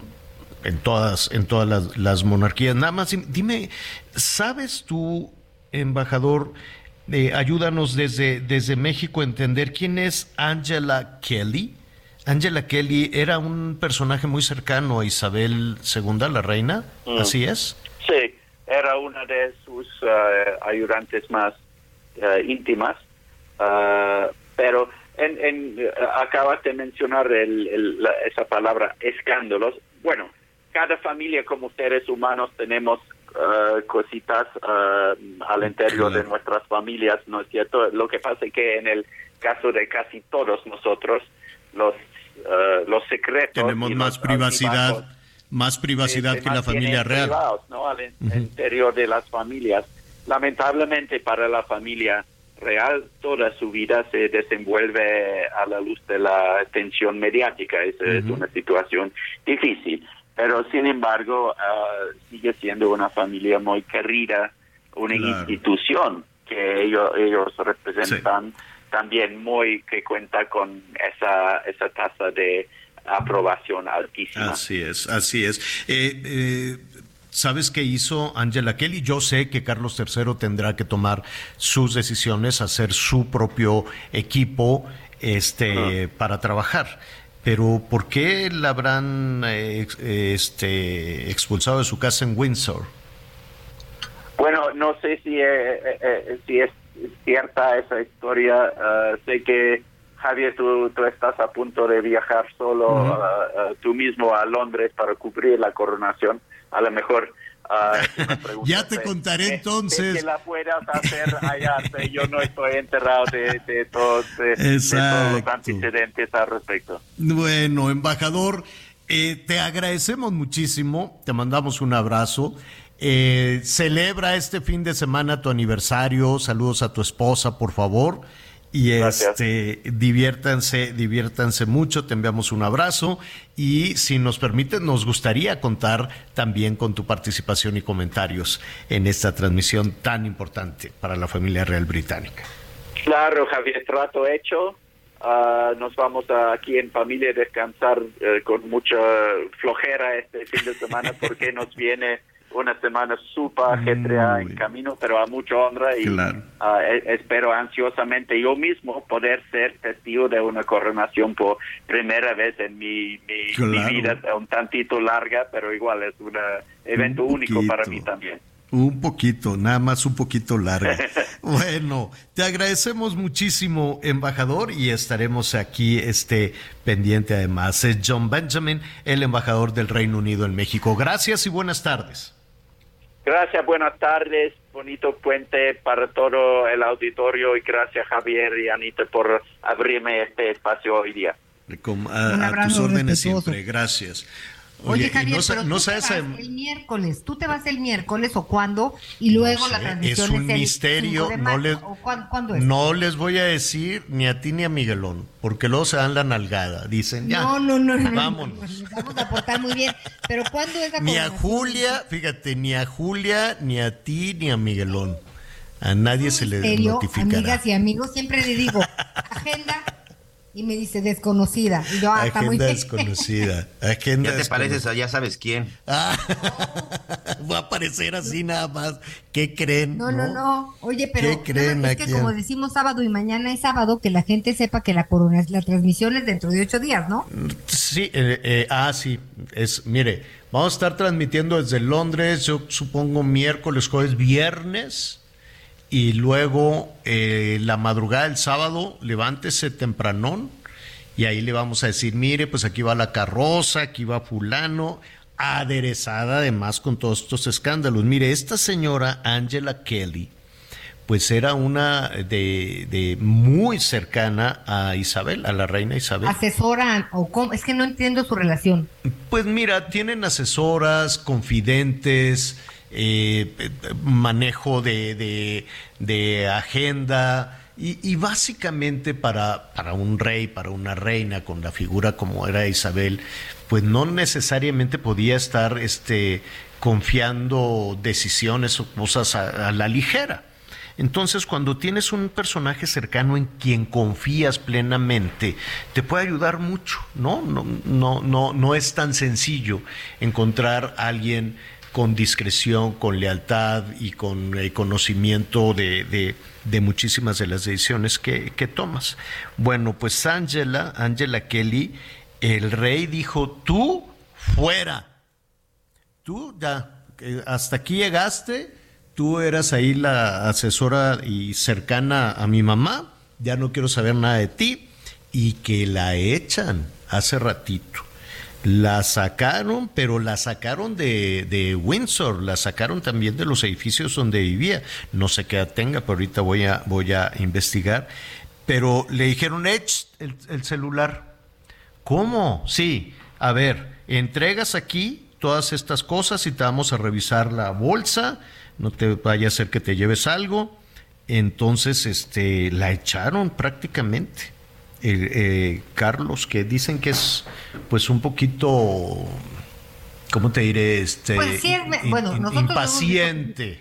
en 0.64 0.78
todas 0.78 1.30
en 1.32 1.46
todas 1.46 1.68
las, 1.68 1.96
las 1.96 2.24
monarquías. 2.24 2.74
Nada 2.74 2.92
más 2.92 3.16
dime, 3.28 3.70
¿sabes 4.14 4.84
tú, 4.86 5.32
embajador? 5.70 6.52
Eh, 7.10 7.32
ayúdanos 7.34 7.96
desde, 7.96 8.40
desde 8.40 8.76
México 8.76 9.20
a 9.20 9.24
entender 9.24 9.72
quién 9.72 9.98
es 9.98 10.32
Angela 10.36 11.18
Kelly. 11.20 11.74
Angela 12.26 12.66
Kelly 12.66 13.10
era 13.12 13.38
un 13.38 13.76
personaje 13.80 14.26
muy 14.28 14.42
cercano 14.42 15.00
a 15.00 15.04
Isabel 15.04 15.76
II, 15.82 16.28
la 16.32 16.42
reina, 16.42 16.84
mm. 17.06 17.18
¿así 17.18 17.44
es? 17.44 17.76
Sí, 18.06 18.34
era 18.66 18.96
una 18.96 19.24
de 19.26 19.52
sus 19.64 19.86
eh, 20.02 20.44
ayudantes 20.62 21.28
más 21.30 21.52
eh, 22.16 22.44
íntimas. 22.46 22.96
pero 24.56 24.88
en, 25.16 25.38
en, 25.44 25.78
eh, 25.78 25.90
acabas 26.16 26.62
de 26.62 26.72
mencionar 26.72 27.30
el, 27.32 27.66
el- 27.68 28.02
la- 28.02 28.14
esa 28.26 28.44
palabra 28.44 28.94
escándalos. 29.00 29.74
Bueno, 30.02 30.28
cada 30.72 30.96
familia 30.98 31.44
como 31.44 31.70
seres 31.72 32.08
humanos 32.08 32.50
tenemos 32.56 33.00
eh, 33.34 33.86
cositas 33.86 34.46
eh, 34.56 35.36
al 35.48 35.64
interior 35.64 36.12
de 36.12 36.24
nuestras 36.24 36.66
familias, 36.66 37.20
¿no 37.26 37.40
es 37.40 37.48
cierto? 37.48 37.88
Lo 37.90 38.08
que 38.08 38.18
pasa 38.18 38.44
es 38.44 38.52
que 38.52 38.78
en 38.78 38.86
el 38.86 39.06
caso 39.38 39.72
de 39.72 39.88
casi 39.88 40.20
todos 40.30 40.64
nosotros, 40.66 41.22
los, 41.74 41.94
eh, 42.36 42.84
los 42.86 43.02
secretos... 43.08 43.62
Tenemos 43.64 43.90
y 43.90 43.94
más 43.94 44.16
los 44.16 44.18
privacidad, 44.18 45.06
más 45.50 45.78
privacidad 45.78 46.38
que 46.38 46.50
la 46.50 46.62
familia 46.62 47.02
real. 47.02 47.28
privados, 47.28 47.60
¿no? 47.70 47.88
Al 47.88 47.98
interior 48.34 48.94
de 48.94 49.06
las 49.06 49.28
familias. 49.28 49.86
Lamentablemente 50.26 51.20
para 51.20 51.48
la 51.48 51.62
familia 51.62 52.24
real 52.60 53.04
toda 53.20 53.52
su 53.58 53.70
vida 53.70 54.04
se 54.10 54.28
desenvuelve 54.28 55.46
a 55.48 55.66
la 55.66 55.80
luz 55.80 56.00
de 56.06 56.18
la 56.18 56.60
atención 56.60 57.18
mediática. 57.18 57.82
Es, 57.82 58.00
es 58.00 58.24
una 58.24 58.46
situación 58.48 59.12
difícil, 59.44 60.06
pero 60.34 60.64
sin 60.70 60.86
embargo 60.86 61.54
ah, 61.58 62.06
sigue 62.30 62.52
siendo 62.54 62.90
una 62.90 63.08
familia 63.10 63.58
muy 63.58 63.82
querida, 63.82 64.52
una 64.94 65.16
Claro. 65.16 65.38
institución 65.50 66.24
que 66.46 66.82
ellos, 66.84 67.10
ellos 67.16 67.52
representan 67.56 68.52
también 68.90 69.42
muy 69.42 69.82
que 69.82 70.02
cuenta 70.04 70.48
con 70.48 70.82
esa 70.94 71.58
esa 71.58 71.88
tasa 71.88 72.30
de 72.30 72.68
aprobación 73.04 73.88
altísima. 73.88 74.50
Así 74.50 74.80
es, 74.80 75.08
así 75.08 75.44
es. 75.44 75.58
Eh, 75.88 76.22
eh, 76.24 76.76
¿Sabes 77.30 77.70
qué 77.70 77.82
hizo 77.82 78.36
Angela 78.36 78.76
Kelly? 78.76 79.00
Yo 79.00 79.22
sé 79.22 79.48
que 79.48 79.64
Carlos 79.64 79.98
III 79.98 80.34
tendrá 80.38 80.76
que 80.76 80.84
tomar 80.84 81.22
sus 81.56 81.94
decisiones, 81.94 82.60
hacer 82.60 82.92
su 82.92 83.30
propio 83.30 83.86
equipo 84.12 84.84
este, 85.20 86.08
para 86.08 86.40
trabajar. 86.40 87.00
Pero 87.44 87.82
¿por 87.90 88.08
qué 88.08 88.48
la 88.52 88.68
habrán 88.70 89.42
eh, 89.44 89.80
ex- 89.80 89.98
este, 89.98 91.30
expulsado 91.30 91.78
de 91.78 91.84
su 91.84 91.98
casa 91.98 92.24
en 92.24 92.34
Windsor? 92.38 92.82
Bueno, 94.38 94.72
no 94.74 94.94
sé 95.00 95.18
si, 95.22 95.40
eh, 95.40 95.74
eh, 95.74 95.98
eh, 96.00 96.38
si 96.46 96.60
es 96.60 96.70
cierta 97.24 97.78
esa 97.78 98.00
historia. 98.00 98.72
eh, 98.76 99.16
sé 99.24 99.42
que, 99.42 99.82
Javier, 100.16 100.54
tú, 100.56 100.90
tú 100.90 101.04
estás 101.04 101.38
a 101.40 101.50
punto 101.50 101.86
de 101.88 102.00
viajar 102.00 102.46
solo 102.56 102.94
Ujú. 102.94 103.12
eh, 103.12 103.16
eh, 103.72 103.74
tú 103.80 103.92
mismo 103.94 104.34
a 104.34 104.44
Londres 104.46 104.92
para 104.96 105.14
cubrir 105.16 105.58
la 105.58 105.72
coronación. 105.72 106.40
A 106.70 106.80
lo 106.80 106.90
mejor... 106.90 107.32
Ya 108.64 108.86
te 108.86 109.02
contaré 109.02 109.44
de- 109.44 109.50
de 109.50 109.56
entonces. 109.56 110.16
que 110.16 110.22
la 110.22 110.38
puedas 110.38 110.76
hacer 110.92 111.34
allá. 111.42 111.76
Yo 112.10 112.26
no 112.26 112.40
estoy 112.40 112.76
enterado 112.76 113.24
de, 113.32 113.60
de 113.66 113.84
todos, 113.86 114.26
todos 114.36 115.32
los 115.32 115.46
antecedentes 115.46 116.34
al 116.34 116.46
respecto. 116.48 117.00
Bueno, 117.18 117.90
embajador, 117.90 118.64
eh, 119.08 119.42
te 119.46 119.60
agradecemos 119.60 120.32
muchísimo, 120.32 121.20
te 121.24 121.32
mandamos 121.32 121.80
un 121.80 121.94
abrazo. 121.94 122.54
Eh, 122.98 123.60
celebra 123.64 124.36
este 124.36 124.60
fin 124.60 124.84
de 124.84 124.94
semana 124.94 125.40
tu 125.42 125.50
aniversario, 125.50 126.38
saludos 126.38 126.82
a 126.82 126.92
tu 126.92 127.00
esposa, 127.00 127.58
por 127.58 127.72
favor. 127.72 128.20
Y 128.72 128.92
este, 128.92 129.80
diviértanse, 129.84 130.92
diviértanse 130.94 131.66
mucho, 131.66 132.06
te 132.06 132.14
enviamos 132.14 132.52
un 132.52 132.62
abrazo 132.62 133.18
y 133.54 133.96
si 133.96 134.18
nos 134.18 134.38
permite, 134.38 134.80
nos 134.80 135.04
gustaría 135.04 135.60
contar 135.60 136.08
también 136.32 136.76
con 136.76 136.94
tu 136.94 137.04
participación 137.06 137.76
y 137.76 137.82
comentarios 137.82 138.62
en 138.88 139.06
esta 139.06 139.34
transmisión 139.34 139.92
tan 140.00 140.24
importante 140.24 140.90
para 141.00 141.16
la 141.16 141.28
familia 141.28 141.66
real 141.66 141.84
británica. 141.84 142.44
Claro, 143.04 143.46
Javier, 143.46 143.84
trato 143.86 144.26
hecho. 144.26 144.78
Ah, 145.20 145.72
nos 145.78 145.94
vamos 145.94 146.28
a- 146.30 146.52
aquí 146.52 146.78
en 146.78 146.90
familia 146.90 147.30
a 147.30 147.32
descansar 147.34 148.00
eh, 148.20 148.40
con 148.42 148.68
mucha 148.70 148.96
flojera 149.60 150.16
este 150.16 150.46
fin 150.46 150.64
de 150.64 150.74
semana 150.74 151.12
porque 151.20 151.52
nos 151.52 151.74
viene 151.76 152.20
una 152.54 152.78
semana 152.80 153.16
súper 153.34 153.64
ajetreada 153.72 154.42
en 154.42 154.54
camino, 154.54 154.96
pero 155.00 155.18
a 155.18 155.26
mucha 155.26 155.56
honra 155.56 155.96
y 155.96 156.04
Claro. 156.04 156.42
ah, 156.60 156.80
e- 156.84 157.14
espero 157.14 157.52
ansiosamente 157.52 158.40
yo 158.40 158.56
mismo 158.56 159.04
poder 159.06 159.42
ser 159.50 159.76
testigo 159.78 160.28
de 160.28 160.40
una 160.40 160.62
coronación 160.64 161.34
por 161.34 161.58
primera 161.86 162.34
vez 162.34 162.58
en 162.60 162.78
mi, 162.78 163.18
mi, 163.28 163.46
mi 163.46 163.52
Claro. 163.54 163.88
vida, 163.90 164.18
un 164.36 164.46
tantito 164.46 165.00
larga, 165.00 165.46
pero 165.50 165.72
igual 165.72 166.02
es 166.02 166.14
un 166.20 166.32
evento 166.84 167.24
único 167.24 167.60
para 167.66 167.84
mí 167.86 168.00
también. 168.00 168.40
Un 168.70 169.02
poquito, 169.02 169.58
nada 169.58 169.78
más 169.78 170.06
un 170.06 170.16
poquito 170.16 170.56
larga. 170.56 170.96
bueno, 171.42 172.10
te 172.32 172.42
agradecemos 172.42 173.16
muchísimo, 173.16 174.00
embajador, 174.02 174.72
y 174.72 174.88
estaremos 174.88 175.54
aquí 175.54 175.98
este 175.98 176.54
pendiente 176.82 177.34
además. 177.34 177.84
Es 177.84 177.98
John 178.02 178.30
Benjamin, 178.30 178.80
el 179.04 179.22
embajador 179.22 179.74
del 179.74 179.88
Reino 179.88 180.16
Unido 180.16 180.46
en 180.46 180.54
México. 180.54 180.96
Gracias 180.96 181.44
y 181.46 181.50
buenas 181.50 181.82
tardes. 181.82 182.34
Gracias, 183.24 183.64
buenas 183.64 183.96
tardes, 183.98 184.52
bonito 184.72 185.16
puente 185.16 185.74
para 185.74 186.08
todo 186.08 186.66
el 186.66 186.82
auditorio 186.82 187.56
y 187.56 187.60
gracias 187.60 188.06
Javier 188.08 188.58
y 188.58 188.68
Anita 188.68 189.04
por 189.04 189.42
abrirme 189.62 190.22
este 190.22 190.50
espacio 190.50 190.96
hoy 190.96 191.12
día. 191.12 191.36
Un 191.86 192.06
A, 192.10 192.44
a 192.44 192.48
abrazo 192.48 192.68
tus 192.68 192.78
órdenes 192.80 193.06
respetuoso. 193.22 193.42
siempre, 193.42 193.62
gracias. 193.62 194.26
Oye, 194.84 195.10
Javier, 195.10 195.38
no, 195.38 195.44
pero 195.46 195.64
no 195.64 195.76
tú 195.78 195.84
te 195.84 195.90
vas 195.92 196.10
el 196.10 196.50
miércoles. 196.50 197.24
¿Tú 197.24 197.36
te 197.36 197.46
vas 197.46 197.66
el 197.66 197.80
miércoles 197.80 198.32
o 198.34 198.46
cuándo? 198.46 198.94
Y 199.20 199.30
luego 199.30 199.68
la 199.68 199.76
sé, 199.78 199.82
transmisión 199.82 200.24
es 200.26 200.40
un 200.40 200.50
el 200.50 200.58
misterio, 200.58 201.20
5 201.26 201.28
de 201.30 201.36
no 201.38 201.42
marzo, 201.44 201.58
le- 201.60 201.74
¿o 201.74 201.98
cuándo, 202.02 202.26
cuándo 202.30 202.54
es? 202.56 202.64
no 202.64 202.92
les 202.92 203.16
voy 203.16 203.38
a 203.38 203.44
decir 203.44 204.04
ni 204.08 204.26
a 204.26 204.40
ti 204.40 204.52
ni 204.52 204.64
a 204.64 204.68
Miguelón, 204.68 205.26
porque 205.40 205.68
luego 205.68 205.84
se 205.84 205.96
dan 205.96 206.14
la 206.14 206.24
nalgada. 206.24 206.86
Dicen, 206.88 207.28
ya, 207.28 207.42
no, 207.42 207.60
no, 207.60 207.78
no, 207.78 207.96
no, 207.96 208.10
no, 208.10 208.16
vámonos. 208.16 208.58
no, 208.58 208.62
nos 208.82 208.90
vamos 208.90 209.16
a 209.18 209.28
portar 209.30 209.60
muy 209.60 209.74
bien. 209.74 209.94
Pero 210.28 210.42
¿cuándo 210.50 210.78
es 210.78 210.92
la 210.92 211.00
Ni 211.00 211.16
a? 211.16 211.28
Julia, 211.28 212.04
fíjate, 212.08 212.56
ni 212.56 212.74
a 212.74 212.84
Julia, 212.86 213.56
ni 213.60 213.80
a 213.80 214.02
ti, 214.02 214.34
ni 214.34 214.50
a 214.50 214.56
Miguelón. 214.56 215.16
A 215.80 215.94
nadie 215.96 216.30
se 216.30 216.46
le 216.46 216.60
serio, 216.60 216.92
notificará. 216.92 217.38
amigas 217.38 217.66
y 217.66 217.72
amigos, 217.72 218.12
siempre 218.12 218.40
le 218.46 218.54
digo, 218.54 218.80
agenda, 219.30 219.82
y 220.54 220.62
me 220.64 220.76
dice 220.76 221.00
desconocida. 221.00 221.82
Y 221.94 222.00
yo, 222.00 222.12
ah, 222.12 222.26
está 222.26 222.42
muy 222.42 222.58
desconocida. 222.58 223.68
Agenda 223.80 224.30
Ya 224.36 224.42
te 224.42 224.48
pareces 224.48 224.84
desconocida. 224.84 224.90
a 224.90 225.06
ya 225.06 225.08
sabes 225.08 225.38
quién. 225.38 225.72
Ah, 225.86 226.16
va 227.50 227.56
a 227.56 227.60
aparecer 227.60 228.14
así 228.14 228.44
nada 228.44 228.68
más. 228.68 229.00
¿Qué 229.32 229.54
creen? 229.54 229.96
No, 229.96 230.12
no, 230.12 230.32
no. 230.32 230.74
Oye, 230.80 231.10
pero 231.12 231.42
¿Qué 231.42 231.52
creen 231.52 231.80
no, 231.80 231.88
es 231.88 231.96
que 231.96 232.10
como 232.10 232.32
decimos 232.32 232.74
sábado 232.74 233.02
y 233.02 233.08
mañana 233.08 233.52
es 233.52 233.60
sábado, 233.60 233.98
que 233.98 234.10
la 234.10 234.22
gente 234.22 234.54
sepa 234.54 234.82
que 234.82 234.92
la 234.92 235.06
corona, 235.06 235.42
la 235.48 235.62
transmisión 235.62 236.16
es 236.16 236.26
dentro 236.26 236.50
de 236.50 236.60
ocho 236.60 236.78
días, 236.78 237.08
¿no? 237.08 237.26
Sí, 237.66 238.10
eh, 238.12 238.40
eh, 238.42 238.66
ah, 238.68 238.92
sí. 238.92 239.18
Es, 239.52 239.86
mire, 239.86 240.22
vamos 240.50 240.74
a 240.74 240.76
estar 240.76 240.96
transmitiendo 240.96 241.62
desde 241.62 241.80
Londres, 241.80 242.44
yo 242.44 242.62
supongo 242.68 243.22
miércoles, 243.22 243.88
jueves, 243.88 244.16
viernes. 244.16 245.21
Y 245.92 246.14
luego 246.14 246.90
eh, 247.04 247.58
la 247.60 247.76
madrugada 247.76 248.24
del 248.24 248.38
sábado, 248.38 248.96
levántese 249.02 249.70
tempranón 249.70 250.48
y 251.18 251.26
ahí 251.26 251.42
le 251.42 251.52
vamos 251.52 251.84
a 251.84 251.88
decir, 251.88 252.14
mire, 252.14 252.46
pues 252.46 252.64
aquí 252.64 252.80
va 252.80 252.94
la 252.94 253.12
carroza, 253.12 253.82
aquí 253.82 254.04
va 254.04 254.22
fulano, 254.22 255.02
aderezada 255.36 256.38
además 256.38 256.80
con 256.80 256.96
todos 256.96 257.20
estos 257.20 257.46
escándalos. 257.46 258.04
Mire, 258.04 258.32
esta 258.32 258.56
señora 258.56 259.20
Angela 259.22 259.82
Kelly, 259.84 260.30
pues 261.04 261.30
era 261.30 261.52
una 261.52 262.08
de, 262.08 262.88
de 262.90 263.18
muy 263.20 263.78
cercana 263.78 264.62
a 264.66 264.96
Isabel, 264.96 265.44
a 265.44 265.52
la 265.52 265.66
reina 265.66 265.94
Isabel. 265.94 266.30
Asesoran 266.30 267.08
o 267.12 267.28
cómo, 267.28 267.52
es 267.52 267.64
que 267.64 267.74
no 267.74 267.84
entiendo 267.84 268.24
su 268.24 268.34
relación. 268.34 268.88
Pues 269.28 269.44
mira, 269.44 269.88
tienen 269.90 270.24
asesoras, 270.24 271.18
confidentes, 271.18 272.56
eh, 272.92 273.70
manejo 274.02 274.82
de, 274.82 275.66
de- 275.98 276.48
agenda 276.48 277.58
y, 277.76 278.16
básicamente 278.16 279.14
para, 279.14 279.72
para 279.72 279.94
un 279.94 280.18
rey, 280.18 280.46
para 280.46 280.70
una 280.70 280.94
reina 280.94 281.40
con 281.42 281.62
la 281.62 281.72
figura 281.72 282.12
como 282.16 282.46
era 282.46 282.66
Isabel, 282.68 283.20
pues 283.68 283.82
no 283.82 284.04
necesariamente 284.04 284.98
podía 284.98 285.36
estar 285.36 285.78
este, 285.78 286.42
confiando 286.80 287.98
decisiones 288.02 288.78
o 288.78 288.86
cosas 288.94 289.34
a- 289.34 289.68
a 289.68 289.72
la 289.72 289.88
ligera. 289.88 290.44
Entonces, 290.98 291.46
cuando 291.46 291.78
tienes 291.78 292.12
un 292.12 292.28
personaje 292.28 292.86
cercano 292.86 293.38
en 293.38 293.46
quien 293.58 293.86
confías 293.86 294.58
plenamente, 294.58 295.56
te 295.94 296.02
puede 296.02 296.24
ayudar 296.26 296.58
mucho, 296.58 296.98
¿no? 297.14 297.40
No, 297.40 297.64
no, 297.86 298.20
no, 298.20 298.52
no 298.52 298.74
es 298.74 298.92
tan 298.94 299.14
sencillo 299.14 299.80
encontrar 300.20 300.94
a 300.98 301.06
alguien 301.08 301.56
con 301.92 302.14
discreción, 302.14 302.92
con 302.94 303.20
lealtad 303.20 303.84
y 304.00 304.12
con 304.12 304.56
eh, 304.58 304.72
conocimiento 304.72 305.74
de, 305.74 306.04
de- 306.04 306.34
de 306.64 306.80
muchísimas 306.80 307.38
de 307.38 307.46
las 307.48 307.64
decisiones 307.64 308.18
que, 308.18 308.52
que 308.56 308.66
tomas. 308.68 309.16
Bueno, 309.56 309.98
pues 309.98 310.24
Angela, 310.26 310.92
Angela 310.96 311.48
Kelly, 311.48 311.94
el 312.40 312.70
rey 312.70 313.06
dijo, 313.06 313.50
tú 313.64 314.04
fuera 314.34 315.08
tú 316.22 316.56
ya 316.60 317.04
eh, 317.20 317.42
hasta 317.46 317.76
aquí 317.76 317.96
llegaste, 317.96 318.72
tú 319.14 319.40
eras 319.40 319.72
ahí 319.72 319.92
la 319.94 320.48
asesora 320.48 321.18
y 321.24 321.54
cercana 321.54 322.32
a 322.32 322.46
mi 322.46 322.62
mamá, 322.62 323.12
ya 323.38 323.56
no 323.56 323.72
quiero 323.72 323.88
saber 323.88 324.14
nada 324.14 324.36
de 324.36 324.48
ti, 324.48 324.88
y 325.32 325.54
que 325.54 325.86
la 325.86 326.14
echan 326.14 326.86
hace 327.08 327.38
ratito. 327.38 328.04
La 328.64 329.02
sacaron, 329.02 329.88
pero 329.88 330.18
la 330.18 330.36
sacaron 330.36 330.96
de, 330.96 331.46
de, 331.48 331.74
Windsor, 331.74 332.42
la 332.42 332.56
sacaron 332.56 333.00
también 333.00 333.36
de 333.36 333.44
los 333.44 333.64
edificios 333.64 334.14
donde 334.14 334.40
vivía. 334.40 334.82
No 335.12 335.28
sé 335.28 335.46
qué 335.46 335.64
tenga, 335.66 336.00
pero 336.02 336.12
ahorita 336.12 336.40
voy 336.42 336.64
a, 336.64 336.82
voy 336.86 337.12
a 337.12 337.32
investigar. 337.38 338.08
Pero 338.66 339.06
le 339.10 339.24
dijeron, 339.24 339.66
echa 339.66 340.06
el, 340.20 340.36
el 340.48 340.62
celular. 340.64 341.34
¿Cómo? 342.04 342.64
Sí, 342.68 343.14
a 343.38 343.52
ver, 343.52 343.88
entregas 344.06 344.74
aquí 344.74 345.26
todas 345.40 345.72
estas 345.72 346.04
cosas 346.04 346.46
y 346.46 346.52
te 346.52 346.62
vamos 346.62 346.92
a 346.92 346.96
revisar 346.96 347.52
la 347.52 347.70
bolsa, 347.70 348.38
no 348.78 348.92
te 348.92 349.16
vaya 349.16 349.48
a 349.48 349.50
ser 349.50 349.70
que 349.70 349.80
te 349.80 349.96
lleves 349.96 350.28
algo. 350.28 350.78
Entonces, 351.26 352.06
este, 352.06 352.70
la 352.70 352.92
echaron 352.92 353.50
prácticamente. 353.50 354.51
Eh, 355.04 355.82
Carlos, 355.94 356.46
que 356.46 356.62
dicen 356.62 357.00
que 357.00 357.10
es 357.10 357.44
pues 357.90 358.08
un 358.08 358.20
poquito, 358.20 359.26
¿cómo 360.30 360.52
te 360.52 360.60
diré? 360.60 361.00
Este, 361.00 361.34
pues 361.34 361.60
sí, 361.60 361.76
bueno, 362.04 362.34
impaciente. 362.52 363.80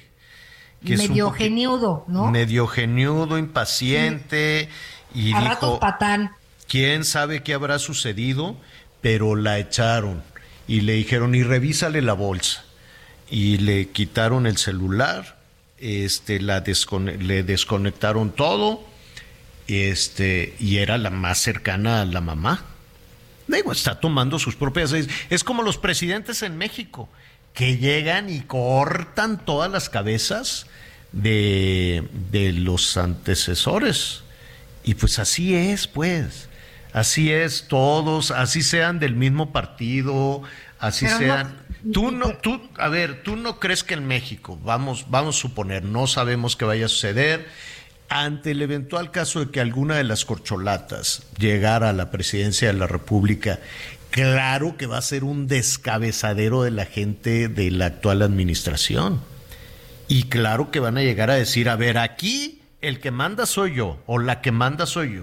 Que 0.83 0.97
medio 0.97 1.27
es 1.27 1.35
geniudo, 1.35 2.05
¿no? 2.07 2.31
Medio 2.31 2.65
geniudo, 2.65 3.37
impaciente. 3.37 4.69
Y 5.13 5.33
A 5.33 5.39
dijo, 5.39 5.49
ratos 5.49 5.79
patán. 5.79 6.31
¿quién 6.67 7.05
sabe 7.05 7.43
qué 7.43 7.53
habrá 7.53 7.77
sucedido? 7.77 8.55
Pero 9.01 9.35
la 9.35 9.59
echaron 9.59 10.23
y 10.67 10.81
le 10.81 10.93
dijeron, 10.93 11.35
y 11.35 11.43
revísale 11.43 12.01
la 12.01 12.13
bolsa. 12.13 12.63
Y 13.29 13.57
le 13.57 13.89
quitaron 13.89 14.47
el 14.47 14.57
celular, 14.57 15.37
este, 15.77 16.39
la 16.39 16.63
le 16.63 17.43
desconectaron 17.43 18.31
todo 18.31 18.90
este, 19.67 20.55
y 20.59 20.77
era 20.77 20.97
la 20.97 21.09
más 21.09 21.39
cercana 21.39 22.01
a 22.01 22.05
la 22.05 22.21
mamá. 22.21 22.65
Digo, 23.47 23.71
está 23.71 23.99
tomando 23.99 24.39
sus 24.39 24.55
propias 24.55 24.93
Es 25.29 25.43
como 25.43 25.61
los 25.63 25.77
presidentes 25.77 26.41
en 26.41 26.57
México, 26.57 27.09
que 27.53 27.77
llegan 27.77 28.29
y 28.29 28.41
cortan 28.41 29.43
todas 29.45 29.69
las 29.69 29.89
cabezas 29.89 30.67
de, 31.11 32.07
de 32.31 32.53
los 32.53 32.95
antecesores. 32.97 34.23
Y 34.83 34.95
pues 34.95 35.19
así 35.19 35.55
es, 35.55 35.87
pues. 35.87 36.49
Así 36.93 37.31
es, 37.31 37.67
todos, 37.69 38.31
así 38.31 38.61
sean 38.61 38.99
del 38.99 39.15
mismo 39.15 39.53
partido, 39.53 40.43
así 40.77 41.07
sean. 41.07 41.57
tú 41.93 42.11
no, 42.11 42.33
tú, 42.35 42.61
a 42.77 42.89
ver, 42.89 43.23
tú 43.23 43.37
no 43.37 43.59
crees 43.59 43.85
que 43.85 43.93
en 43.93 44.07
México, 44.07 44.59
vamos, 44.63 45.05
vamos 45.09 45.37
a 45.37 45.39
suponer, 45.39 45.85
no 45.85 46.07
sabemos 46.07 46.57
qué 46.57 46.65
vaya 46.65 46.87
a 46.87 46.89
suceder 46.89 47.47
ante 48.11 48.51
el 48.51 48.61
eventual 48.61 49.09
caso 49.09 49.39
de 49.39 49.51
que 49.51 49.61
alguna 49.61 49.95
de 49.95 50.03
las 50.03 50.25
corcholatas 50.25 51.23
llegara 51.39 51.89
a 51.89 51.93
la 51.93 52.11
presidencia 52.11 52.67
de 52.67 52.77
la 52.77 52.85
República, 52.85 53.59
claro 54.09 54.75
que 54.75 54.85
va 54.85 54.97
a 54.97 55.01
ser 55.01 55.23
un 55.23 55.47
descabezadero 55.47 56.63
de 56.63 56.71
la 56.71 56.85
gente 56.85 57.47
de 57.47 57.71
la 57.71 57.85
actual 57.85 58.21
administración. 58.21 59.21
Y 60.09 60.23
claro 60.23 60.71
que 60.71 60.81
van 60.81 60.97
a 60.97 61.03
llegar 61.03 61.31
a 61.31 61.35
decir, 61.35 61.69
a 61.69 61.77
ver, 61.77 61.97
aquí 61.97 62.59
el 62.81 62.99
que 62.99 63.11
manda 63.11 63.45
soy 63.45 63.75
yo, 63.75 64.03
o 64.07 64.19
la 64.19 64.41
que 64.41 64.51
manda 64.51 64.85
soy 64.85 65.15
yo. 65.15 65.21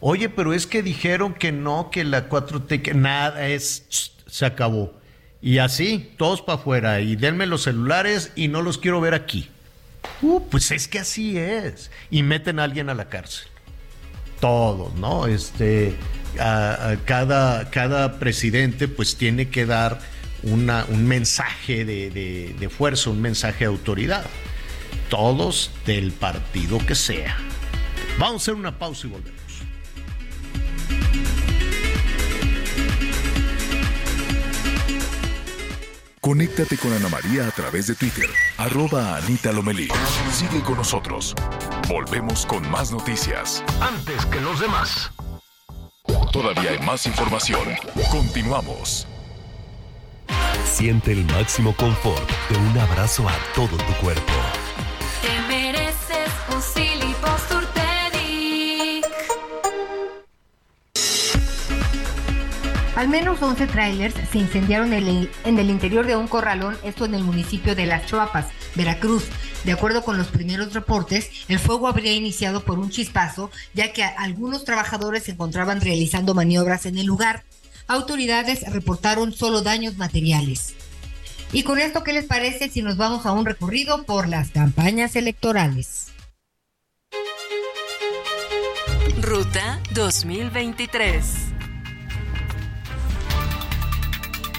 Oye, 0.00 0.28
pero 0.28 0.52
es 0.52 0.66
que 0.66 0.82
dijeron 0.82 1.32
que 1.32 1.52
no, 1.52 1.88
que 1.90 2.04
la 2.04 2.28
4T, 2.28 2.82
que 2.82 2.92
nada 2.92 3.48
es, 3.48 4.12
se 4.26 4.44
acabó. 4.44 4.92
Y 5.40 5.56
así, 5.56 6.12
todos 6.18 6.42
para 6.42 6.58
afuera, 6.58 7.00
y 7.00 7.16
denme 7.16 7.46
los 7.46 7.62
celulares 7.62 8.30
y 8.36 8.48
no 8.48 8.60
los 8.60 8.76
quiero 8.76 9.00
ver 9.00 9.14
aquí. 9.14 9.48
Uh, 10.22 10.40
pues 10.48 10.70
es 10.70 10.88
que 10.88 10.98
así 10.98 11.38
es. 11.38 11.90
Y 12.10 12.22
meten 12.22 12.58
a 12.58 12.64
alguien 12.64 12.88
a 12.88 12.94
la 12.94 13.08
cárcel. 13.08 13.48
Todos, 14.40 14.94
¿no? 14.94 15.26
Este, 15.26 15.94
a, 16.38 16.96
cada, 17.04 17.70
cada 17.70 18.18
presidente 18.18 18.88
pues 18.88 19.16
tiene 19.16 19.48
que 19.48 19.66
dar 19.66 19.98
una, 20.42 20.84
un 20.88 21.06
mensaje 21.06 21.84
de, 21.84 22.10
de, 22.10 22.54
de 22.58 22.68
fuerza, 22.68 23.10
un 23.10 23.20
mensaje 23.20 23.60
de 23.60 23.66
autoridad. 23.66 24.26
Todos 25.08 25.70
del 25.86 26.12
partido 26.12 26.78
que 26.84 26.94
sea. 26.94 27.36
Vamos 28.18 28.42
a 28.42 28.44
hacer 28.44 28.54
una 28.54 28.78
pausa 28.78 29.06
y 29.06 29.10
volvemos. 29.10 29.40
Conéctate 36.26 36.76
con 36.76 36.92
Ana 36.92 37.08
María 37.08 37.46
a 37.46 37.52
través 37.52 37.86
de 37.86 37.94
Twitter, 37.94 38.28
arroba 38.58 39.16
Anita 39.16 39.52
Lomelí. 39.52 39.86
Sigue 40.32 40.60
con 40.60 40.76
nosotros. 40.76 41.36
Volvemos 41.88 42.44
con 42.46 42.68
más 42.68 42.90
noticias. 42.90 43.62
Antes 43.80 44.26
que 44.26 44.40
los 44.40 44.58
demás. 44.58 45.12
Todavía 46.32 46.72
hay 46.72 46.80
más 46.80 47.06
información. 47.06 47.68
Continuamos. 48.10 49.06
Siente 50.64 51.12
el 51.12 51.24
máximo 51.26 51.72
confort 51.76 52.28
de 52.50 52.58
un 52.58 52.76
abrazo 52.76 53.28
a 53.28 53.38
todo 53.54 53.76
tu 53.76 53.92
cuerpo. 54.04 54.32
Al 62.96 63.08
menos 63.08 63.42
11 63.42 63.66
trailers 63.66 64.14
se 64.32 64.38
incendiaron 64.38 64.94
en 64.94 65.58
el 65.58 65.70
interior 65.70 66.06
de 66.06 66.16
un 66.16 66.28
corralón, 66.28 66.78
esto 66.82 67.04
en 67.04 67.14
el 67.14 67.24
municipio 67.24 67.74
de 67.74 67.84
Las 67.84 68.06
Chuapas, 68.06 68.46
Veracruz. 68.74 69.24
De 69.64 69.72
acuerdo 69.72 70.02
con 70.02 70.16
los 70.16 70.28
primeros 70.28 70.72
reportes, 70.72 71.30
el 71.48 71.58
fuego 71.58 71.88
habría 71.88 72.14
iniciado 72.14 72.64
por 72.64 72.78
un 72.78 72.88
chispazo, 72.88 73.50
ya 73.74 73.92
que 73.92 74.02
algunos 74.02 74.64
trabajadores 74.64 75.24
se 75.24 75.32
encontraban 75.32 75.82
realizando 75.82 76.32
maniobras 76.32 76.86
en 76.86 76.96
el 76.96 77.04
lugar. 77.04 77.44
Autoridades 77.86 78.62
reportaron 78.72 79.34
solo 79.34 79.60
daños 79.60 79.98
materiales. 79.98 80.74
Y 81.52 81.64
con 81.64 81.78
esto, 81.78 82.02
¿qué 82.02 82.14
les 82.14 82.24
parece 82.24 82.70
si 82.70 82.80
nos 82.80 82.96
vamos 82.96 83.26
a 83.26 83.32
un 83.32 83.44
recorrido 83.44 84.04
por 84.04 84.26
las 84.26 84.52
campañas 84.52 85.16
electorales? 85.16 86.06
Ruta 89.20 89.80
2023. 89.92 91.55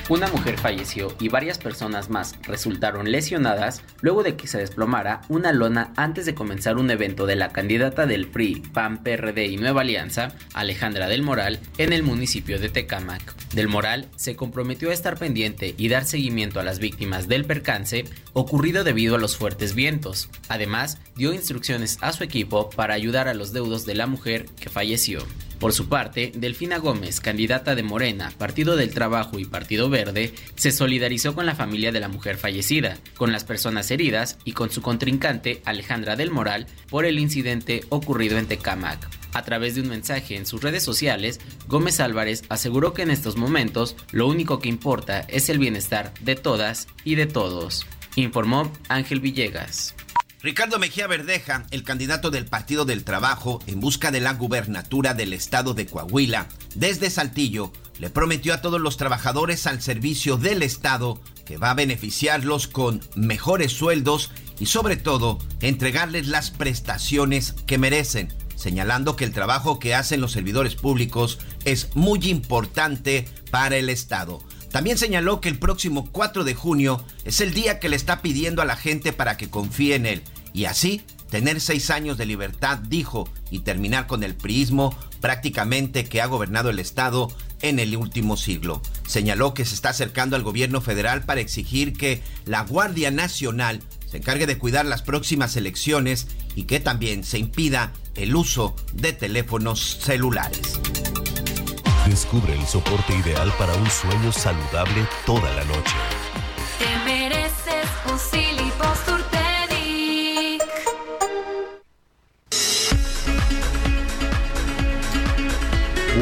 Una 0.09 0.29
mujer 0.29 0.57
falleció 0.57 1.13
y 1.19 1.27
varias 1.27 1.57
personas 1.57 2.09
más 2.09 2.35
resultaron 2.43 3.11
lesionadas 3.11 3.81
luego 3.99 4.23
de 4.23 4.37
que 4.37 4.47
se 4.47 4.57
desplomara 4.57 5.19
una 5.27 5.51
lona 5.51 5.91
antes 5.97 6.25
de 6.25 6.33
comenzar 6.33 6.77
un 6.77 6.89
evento 6.89 7.25
de 7.25 7.35
la 7.35 7.49
candidata 7.49 8.05
del 8.05 8.27
PRI, 8.27 8.63
PAN, 8.71 9.03
PRD 9.03 9.47
y 9.47 9.57
Nueva 9.57 9.81
Alianza, 9.81 10.29
Alejandra 10.53 11.09
del 11.09 11.23
Moral, 11.23 11.59
en 11.77 11.91
el 11.91 12.03
municipio 12.03 12.57
de 12.57 12.69
Tecámac. 12.69 13.35
Del 13.53 13.67
Moral 13.67 14.07
se 14.15 14.37
comprometió 14.37 14.91
a 14.91 14.93
estar 14.93 15.17
pendiente 15.17 15.75
y 15.77 15.89
dar 15.89 16.05
seguimiento 16.05 16.61
a 16.61 16.63
las 16.63 16.79
víctimas 16.79 17.27
del 17.27 17.43
percance 17.43 18.05
ocurrido 18.31 18.85
debido 18.85 19.15
a 19.15 19.19
los 19.19 19.35
fuertes 19.35 19.75
vientos. 19.75 20.29
Además, 20.47 20.99
dio 21.17 21.33
instrucciones 21.33 21.97
a 21.99 22.13
su 22.13 22.23
equipo 22.23 22.69
para 22.69 22.93
ayudar 22.93 23.27
a 23.27 23.33
los 23.33 23.51
deudos 23.51 23.85
de 23.85 23.95
la 23.95 24.07
mujer 24.07 24.45
que 24.57 24.69
falleció. 24.69 25.19
Por 25.59 25.73
su 25.73 25.89
parte, 25.89 26.31
Delfina 26.35 26.77
Gómez, 26.77 27.19
candidata 27.19 27.73
de 27.73 27.81
Morena, 27.81 28.31
Partido 28.37 28.75
del 28.75 28.93
Trabajo 28.93 29.39
y 29.39 29.45
Partido 29.45 29.89
Verde, 29.89 30.33
se 30.55 30.71
solidarizó 30.71 31.33
con 31.33 31.47
la 31.47 31.55
familia 31.55 31.91
de 31.91 31.99
la 31.99 32.09
mujer 32.09 32.37
fallecida, 32.37 32.97
con 33.15 33.31
las 33.31 33.43
personas 33.43 33.89
heridas 33.89 34.37
y 34.45 34.51
con 34.51 34.69
su 34.69 34.83
contrincante 34.83 35.61
Alejandra 35.65 36.15
del 36.15 36.29
Moral 36.29 36.67
por 36.89 37.05
el 37.05 37.17
incidente 37.17 37.81
ocurrido 37.89 38.37
en 38.37 38.45
Tecamac. 38.45 39.09
A 39.33 39.43
través 39.43 39.75
de 39.75 39.81
un 39.81 39.89
mensaje 39.89 40.35
en 40.35 40.45
sus 40.45 40.61
redes 40.61 40.83
sociales, 40.83 41.39
Gómez 41.67 41.99
Álvarez 41.99 42.43
aseguró 42.49 42.93
que 42.93 43.01
en 43.01 43.11
estos 43.11 43.35
momentos 43.35 43.95
lo 44.11 44.27
único 44.27 44.59
que 44.59 44.69
importa 44.69 45.21
es 45.21 45.49
el 45.49 45.57
bienestar 45.57 46.13
de 46.21 46.35
todas 46.35 46.87
y 47.03 47.15
de 47.15 47.25
todos, 47.25 47.85
informó 48.15 48.71
Ángel 48.89 49.19
Villegas. 49.19 49.96
Ricardo 50.39 50.77
Mejía 50.77 51.07
Verdeja, 51.07 51.65
el 51.71 51.83
candidato 51.83 52.29
del 52.29 52.45
Partido 52.45 52.85
del 52.85 53.03
Trabajo 53.03 53.59
en 53.65 53.79
busca 53.79 54.11
de 54.11 54.19
la 54.19 54.33
gubernatura 54.33 55.15
del 55.15 55.33
estado 55.33 55.73
de 55.73 55.87
Coahuila, 55.87 56.47
desde 56.75 57.09
Saltillo, 57.09 57.73
le 57.97 58.11
prometió 58.11 58.53
a 58.53 58.61
todos 58.61 58.79
los 58.79 58.97
trabajadores 58.97 59.65
al 59.65 59.81
servicio 59.81 60.37
del 60.37 60.61
estado 60.61 61.19
que 61.43 61.57
va 61.57 61.71
a 61.71 61.73
beneficiarlos 61.73 62.67
con 62.67 63.01
mejores 63.15 63.71
sueldos 63.71 64.29
y 64.59 64.67
sobre 64.67 64.95
todo 64.95 65.39
entregarles 65.61 66.27
las 66.27 66.51
prestaciones 66.51 67.53
que 67.65 67.79
merecen, 67.79 68.31
señalando 68.55 69.15
que 69.15 69.25
el 69.25 69.33
trabajo 69.33 69.79
que 69.79 69.95
hacen 69.95 70.21
los 70.21 70.33
servidores 70.33 70.75
públicos 70.75 71.39
es 71.65 71.95
muy 71.95 72.19
importante 72.29 73.27
para 73.49 73.77
el 73.77 73.89
estado. 73.89 74.43
También 74.71 74.97
señaló 74.97 75.41
que 75.41 75.49
el 75.49 75.59
próximo 75.59 76.09
4 76.11 76.43
de 76.43 76.53
junio 76.53 77.03
es 77.23 77.41
el 77.41 77.53
día 77.53 77.79
que 77.79 77.89
le 77.89 77.95
está 77.95 78.21
pidiendo 78.21 78.61
a 78.61 78.65
la 78.65 78.75
gente 78.75 79.13
para 79.13 79.37
que 79.37 79.49
confíe 79.49 79.95
en 79.95 80.05
él 80.05 80.23
y 80.53 80.65
así 80.65 81.03
tener 81.29 81.59
seis 81.61 81.89
años 81.89 82.17
de 82.17 82.25
libertad, 82.25 82.79
dijo, 82.79 83.29
y 83.51 83.59
terminar 83.59 84.07
con 84.07 84.23
el 84.23 84.35
priismo 84.35 84.97
prácticamente 85.21 86.05
que 86.05 86.21
ha 86.21 86.25
gobernado 86.25 86.69
el 86.69 86.79
Estado 86.79 87.29
en 87.61 87.79
el 87.79 87.95
último 87.95 88.37
siglo. 88.37 88.81
Señaló 89.05 89.53
que 89.53 89.65
se 89.65 89.75
está 89.75 89.89
acercando 89.89 90.35
al 90.35 90.43
gobierno 90.43 90.81
federal 90.81 91.23
para 91.25 91.41
exigir 91.41 91.93
que 91.93 92.21
la 92.45 92.61
Guardia 92.61 93.11
Nacional 93.11 93.81
se 94.09 94.17
encargue 94.17 94.47
de 94.47 94.57
cuidar 94.57 94.85
las 94.85 95.01
próximas 95.01 95.55
elecciones 95.57 96.27
y 96.55 96.63
que 96.63 96.79
también 96.79 97.23
se 97.23 97.39
impida 97.39 97.91
el 98.15 98.35
uso 98.35 98.75
de 98.93 99.13
teléfonos 99.13 99.99
celulares. 100.01 100.79
Descubre 102.09 102.53
el 102.53 102.65
soporte 102.65 103.15
ideal 103.15 103.51
para 103.57 103.73
un 103.73 103.89
sueño 103.89 104.31
saludable 104.31 105.05
toda 105.25 105.53
la 105.53 105.63
noche. 105.65 105.95
Te 106.79 106.97
mereces 107.05 107.87
un. 108.05 108.37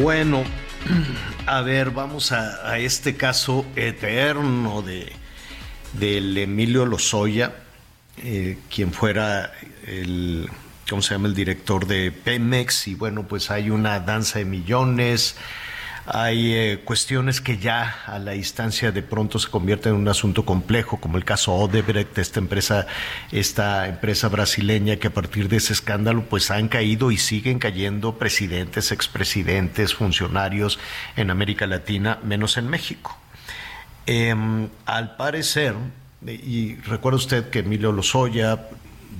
Bueno, 0.02 0.44
a 1.46 1.62
ver, 1.62 1.90
vamos 1.90 2.30
a, 2.30 2.70
a 2.70 2.78
este 2.78 3.16
caso 3.16 3.64
eterno 3.74 4.82
de 4.82 5.10
del 5.98 6.36
Emilio 6.36 6.84
Lozoya, 6.84 7.54
eh, 8.18 8.58
quien 8.74 8.92
fuera 8.92 9.52
el, 9.86 10.48
¿cómo 10.88 11.02
se 11.02 11.14
llama? 11.14 11.28
El 11.28 11.34
director 11.34 11.86
de 11.86 12.12
Pemex 12.12 12.88
y 12.88 12.94
bueno, 12.94 13.26
pues 13.26 13.50
hay 13.50 13.70
una 13.70 14.00
danza 14.00 14.38
de 14.38 14.44
millones. 14.44 15.36
Hay 16.08 16.54
eh, 16.54 16.80
cuestiones 16.84 17.40
que 17.40 17.58
ya 17.58 18.04
a 18.06 18.20
la 18.20 18.32
distancia 18.32 18.92
de 18.92 19.02
pronto 19.02 19.40
se 19.40 19.50
convierten 19.50 19.94
en 19.94 20.00
un 20.00 20.08
asunto 20.08 20.44
complejo, 20.44 20.98
como 20.98 21.18
el 21.18 21.24
caso 21.24 21.52
Odebrecht, 21.52 22.16
esta 22.18 22.38
empresa, 22.38 22.86
esta 23.32 23.88
empresa 23.88 24.28
brasileña 24.28 24.96
que 24.96 25.08
a 25.08 25.12
partir 25.12 25.48
de 25.48 25.56
ese 25.56 25.72
escándalo 25.72 26.22
pues 26.22 26.52
han 26.52 26.68
caído 26.68 27.10
y 27.10 27.16
siguen 27.18 27.58
cayendo 27.58 28.18
presidentes, 28.18 28.92
expresidentes, 28.92 29.94
funcionarios 29.94 30.78
en 31.16 31.30
América 31.30 31.66
Latina, 31.66 32.20
menos 32.22 32.56
en 32.56 32.68
México. 32.68 33.18
Em, 34.06 34.68
al 34.84 35.16
parecer, 35.16 35.74
y 36.24 36.76
recuerda 36.76 37.16
usted 37.16 37.50
que 37.50 37.60
Emilio 37.60 37.90
Lozoya 37.90 38.68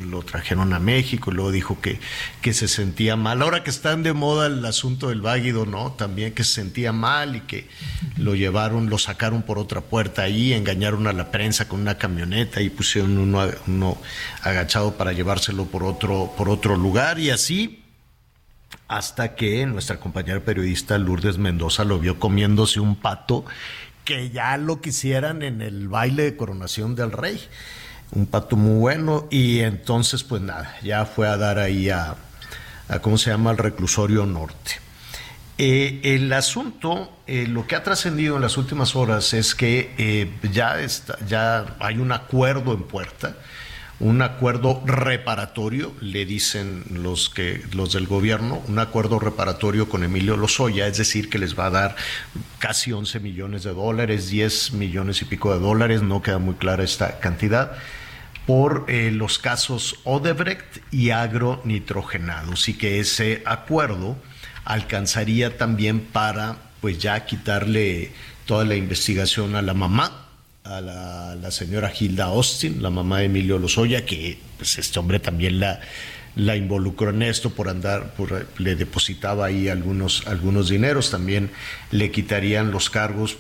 lo 0.01 0.23
trajeron 0.23 0.73
a 0.73 0.79
México 0.79 1.31
y 1.31 1.35
luego 1.35 1.51
dijo 1.51 1.81
que, 1.81 1.99
que 2.41 2.53
se 2.53 2.69
sentía 2.69 3.17
mal. 3.17 3.43
Ahora 3.43 3.65
que 3.65 3.71
están 3.71 4.03
de 4.03 4.13
moda 4.13 4.47
el 4.47 4.65
asunto 4.65 5.09
del 5.09 5.21
váguido, 5.21 5.67
¿no? 5.67 5.93
También 5.93 6.33
que 6.33 6.45
se 6.45 6.55
sentía 6.55 6.93
mal 6.93 7.37
y 7.37 7.41
que 7.41 7.69
lo 8.17 8.35
llevaron, 8.35 8.91
lo 8.91 8.99
sacaron 8.99 9.43
por 9.43 9.59
otra 9.59 9.81
puerta 9.81 10.23
ahí, 10.23 10.53
engañaron 10.53 11.07
a 11.07 11.13
la 11.13 11.31
prensa 11.31 11.69
con 11.69 11.81
una 11.81 11.99
camioneta 11.99 12.61
y 12.61 12.71
pusieron 12.71 13.19
uno, 13.19 13.49
uno 13.67 13.99
agachado 14.43 14.97
para 14.97 15.13
llevárselo 15.13 15.67
por 15.67 15.85
otro, 15.85 16.33
por 16.37 16.49
otro 16.49 16.77
lugar 16.77 17.19
y 17.19 17.31
así 17.31 17.83
hasta 18.89 19.35
que 19.35 19.67
nuestra 19.67 19.99
compañera 19.99 20.41
periodista 20.41 20.99
Lourdes 20.99 21.39
Mendoza 21.39 21.85
lo 21.85 21.99
vio 21.99 22.19
comiéndose 22.19 22.81
un 22.81 22.97
pato 22.97 23.45
que 24.05 24.31
ya 24.31 24.57
lo 24.57 24.81
quisieran 24.81 25.43
en 25.43 25.61
el 25.61 25.89
baile 25.89 26.23
de 26.23 26.37
coronación 26.37 26.95
del 26.95 27.11
rey. 27.11 27.41
Un 28.13 28.27
pato 28.27 28.57
muy 28.57 28.79
bueno 28.79 29.27
y 29.31 29.61
entonces 29.61 30.23
pues 30.23 30.41
nada, 30.43 30.77
ya 30.83 31.05
fue 31.05 31.29
a 31.29 31.37
dar 31.37 31.59
ahí 31.59 31.91
a, 31.91 32.17
¿cómo 33.03 33.19
se 33.19 33.31
llama?, 33.31 33.51
al 33.51 33.59
reclusorio 33.59 34.27
norte. 34.27 34.81
Eh, 35.59 36.01
el 36.03 36.33
asunto, 36.33 37.11
eh, 37.27 37.47
lo 37.49 37.67
que 37.67 37.77
ha 37.77 37.83
trascendido 37.83 38.37
en 38.37 38.43
las 38.43 38.59
últimas 38.59 38.95
horas 38.95 39.33
es 39.33 39.55
que 39.55 39.95
eh, 39.97 40.31
ya, 40.53 40.81
está, 40.81 41.19
ya 41.27 41.77
hay 41.81 41.99
un 41.99 42.13
acuerdo 42.13 42.75
en 42.75 42.83
puerta, 42.83 43.37
un 43.99 44.21
acuerdo 44.21 44.83
reparatorio, 44.85 45.95
le 46.01 46.27
dicen 46.27 46.85
los 46.91 47.31
que 47.31 47.63
los 47.73 47.93
del 47.93 48.07
gobierno, 48.07 48.63
un 48.69 48.79
acuerdo 48.79 49.19
reparatorio 49.19 49.89
con 49.89 50.05
Emilio 50.05 50.37
Lozoya, 50.37 50.87
es 50.87 50.99
decir, 50.99 51.31
que 51.31 51.39
les 51.39 51.59
va 51.59 51.67
a 51.67 51.71
dar 51.71 51.97
casi 52.59 52.93
11 52.93 53.21
millones 53.21 53.63
de 53.63 53.73
dólares, 53.73 54.29
10 54.29 54.73
millones 54.73 55.23
y 55.23 55.25
pico 55.25 55.53
de 55.55 55.61
dólares, 55.61 56.03
no 56.03 56.21
queda 56.21 56.39
muy 56.39 56.57
clara 56.57 56.85
esta 56.85 57.21
cantidad, 57.21 57.73
por 58.47 58.85
eh, 58.89 59.11
los 59.11 59.39
casos 59.39 59.97
Odebrecht 60.05 60.79
y 60.93 61.11
agronitrogenados, 61.11 62.69
y 62.69 62.75
que 62.75 63.01
ese 63.01 63.43
acuerdo 63.47 64.19
alcanzaría 64.65 65.57
también 65.57 66.01
para 66.01 66.57
pues 66.83 66.99
ya 66.99 67.25
quitarle 67.25 68.13
toda 68.45 68.65
la 68.67 68.77
investigación 68.77 69.57
a 69.57 69.63
la 69.63 69.73
mamá 69.73 70.26
a 70.69 70.81
la, 70.81 71.51
señora 71.51 71.93
Hilda 71.99 72.25
Austin, 72.27 72.83
la 72.83 72.91
mamá 72.91 73.21
de 73.21 73.27
Emilio 73.27 73.59
Lozoya, 73.59 74.05
que 74.05 74.39
pues, 74.57 74.79
este 74.79 74.99
hombre 74.99 75.21
también 75.21 75.61
la, 75.61 75.81
la 76.35 76.57
involucró 76.57 77.11
en 77.11 77.23
esto 77.23 77.51
por 77.51 77.69
andar, 77.69 78.15
por, 78.15 78.47
le 78.59 78.77
depositaba 78.77 79.47
ahí 79.47 79.69
algunos, 79.69 80.27
algunos 80.27 80.69
dineros, 80.69 81.11
también 81.11 81.51
le 81.91 82.11
quitarían 82.11 82.71
los 82.71 82.91
cargos, 82.91 83.39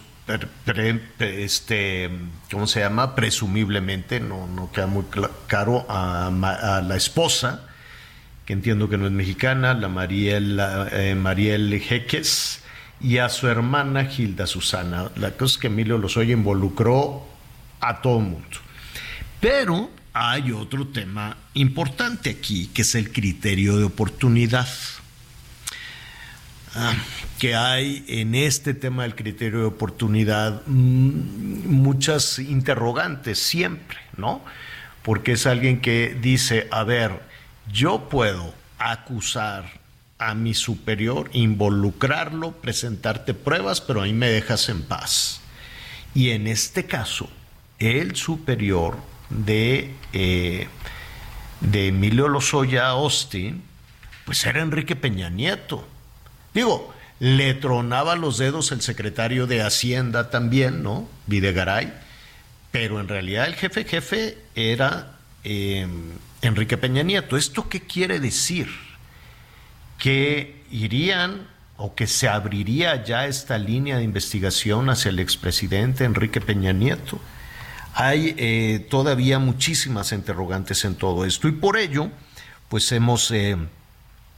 este, 1.18 2.10
¿cómo 2.50 2.66
se 2.66 2.80
llama? 2.80 3.14
Presumiblemente, 3.14 4.20
no, 4.20 4.46
no 4.46 4.72
queda 4.72 4.86
muy 4.86 5.04
claro, 5.46 5.86
a, 5.88 6.26
a, 6.28 6.82
la 6.82 6.96
esposa, 6.96 7.68
que 8.44 8.52
entiendo 8.52 8.88
que 8.88 8.98
no 8.98 9.06
es 9.06 9.12
mexicana, 9.12 9.74
la 9.74 9.88
Mariel, 9.88 10.60
eh, 10.92 11.14
Mariel 11.16 11.80
Jeques, 11.80 12.62
y 13.00 13.18
a 13.18 13.28
su 13.28 13.48
hermana 13.48 14.04
Gilda 14.06 14.46
Susana. 14.46 15.10
La 15.16 15.32
cosa 15.32 15.54
es 15.54 15.58
que 15.58 15.66
Emilio 15.66 15.98
Lozoya 15.98 16.32
involucró 16.32 17.26
a 17.80 18.00
todo 18.00 18.20
mundo. 18.20 18.58
Pero 19.40 19.90
hay 20.12 20.52
otro 20.52 20.88
tema 20.88 21.36
importante 21.54 22.30
aquí, 22.30 22.68
que 22.68 22.82
es 22.82 22.94
el 22.94 23.12
criterio 23.12 23.76
de 23.76 23.84
oportunidad. 23.84 24.68
Ah, 26.74 26.94
que 27.38 27.54
hay 27.54 28.04
en 28.08 28.34
este 28.34 28.74
tema 28.74 29.04
del 29.04 29.14
criterio 29.14 29.60
de 29.60 29.64
oportunidad 29.64 30.62
mmm, 30.66 31.66
muchas 31.66 32.38
interrogantes 32.38 33.38
siempre, 33.38 33.98
¿no? 34.16 34.42
Porque 35.02 35.32
es 35.32 35.46
alguien 35.46 35.80
que 35.80 36.16
dice, 36.20 36.68
a 36.70 36.82
ver, 36.82 37.22
yo 37.72 38.08
puedo 38.10 38.54
acusar 38.78 39.80
a 40.18 40.34
mi 40.34 40.54
superior, 40.54 41.30
involucrarlo, 41.32 42.52
presentarte 42.52 43.34
pruebas, 43.34 43.80
pero 43.80 44.02
ahí 44.02 44.12
me 44.12 44.28
dejas 44.28 44.68
en 44.68 44.82
paz. 44.82 45.40
Y 46.14 46.30
en 46.30 46.46
este 46.46 46.86
caso, 46.86 47.28
el 47.78 48.16
superior 48.16 48.96
de, 49.28 49.94
eh, 50.12 50.68
de 51.60 51.88
Emilio 51.88 52.28
Lozoya 52.28 52.88
Austin, 52.88 53.62
pues 54.24 54.44
era 54.46 54.62
Enrique 54.62 54.96
Peña 54.96 55.28
Nieto. 55.28 55.86
Digo, 56.54 56.94
le 57.20 57.54
tronaba 57.54 58.16
los 58.16 58.38
dedos 58.38 58.72
el 58.72 58.80
secretario 58.80 59.46
de 59.46 59.62
Hacienda 59.62 60.30
también, 60.30 60.82
¿no? 60.82 61.08
Videgaray, 61.26 61.92
pero 62.70 63.00
en 63.00 63.08
realidad 63.08 63.46
el 63.46 63.54
jefe 63.54 63.84
jefe 63.84 64.38
era 64.54 65.16
eh, 65.44 65.86
Enrique 66.42 66.76
Peña 66.76 67.02
Nieto. 67.02 67.36
¿Esto 67.36 67.68
qué 67.68 67.80
quiere 67.80 68.20
decir? 68.20 68.85
Que 69.98 70.64
irían 70.70 71.48
o 71.76 71.94
que 71.94 72.06
se 72.06 72.28
abriría 72.28 73.04
ya 73.04 73.26
esta 73.26 73.58
línea 73.58 73.98
de 73.98 74.04
investigación 74.04 74.88
hacia 74.88 75.10
el 75.10 75.18
expresidente 75.18 76.04
Enrique 76.04 76.40
Peña 76.40 76.72
Nieto. 76.72 77.20
Hay 77.94 78.34
eh, 78.36 78.86
todavía 78.90 79.38
muchísimas 79.38 80.12
interrogantes 80.12 80.84
en 80.84 80.94
todo 80.96 81.24
esto 81.24 81.48
y 81.48 81.52
por 81.52 81.76
ello, 81.76 82.10
pues 82.68 82.90
hemos 82.92 83.30
eh, 83.30 83.56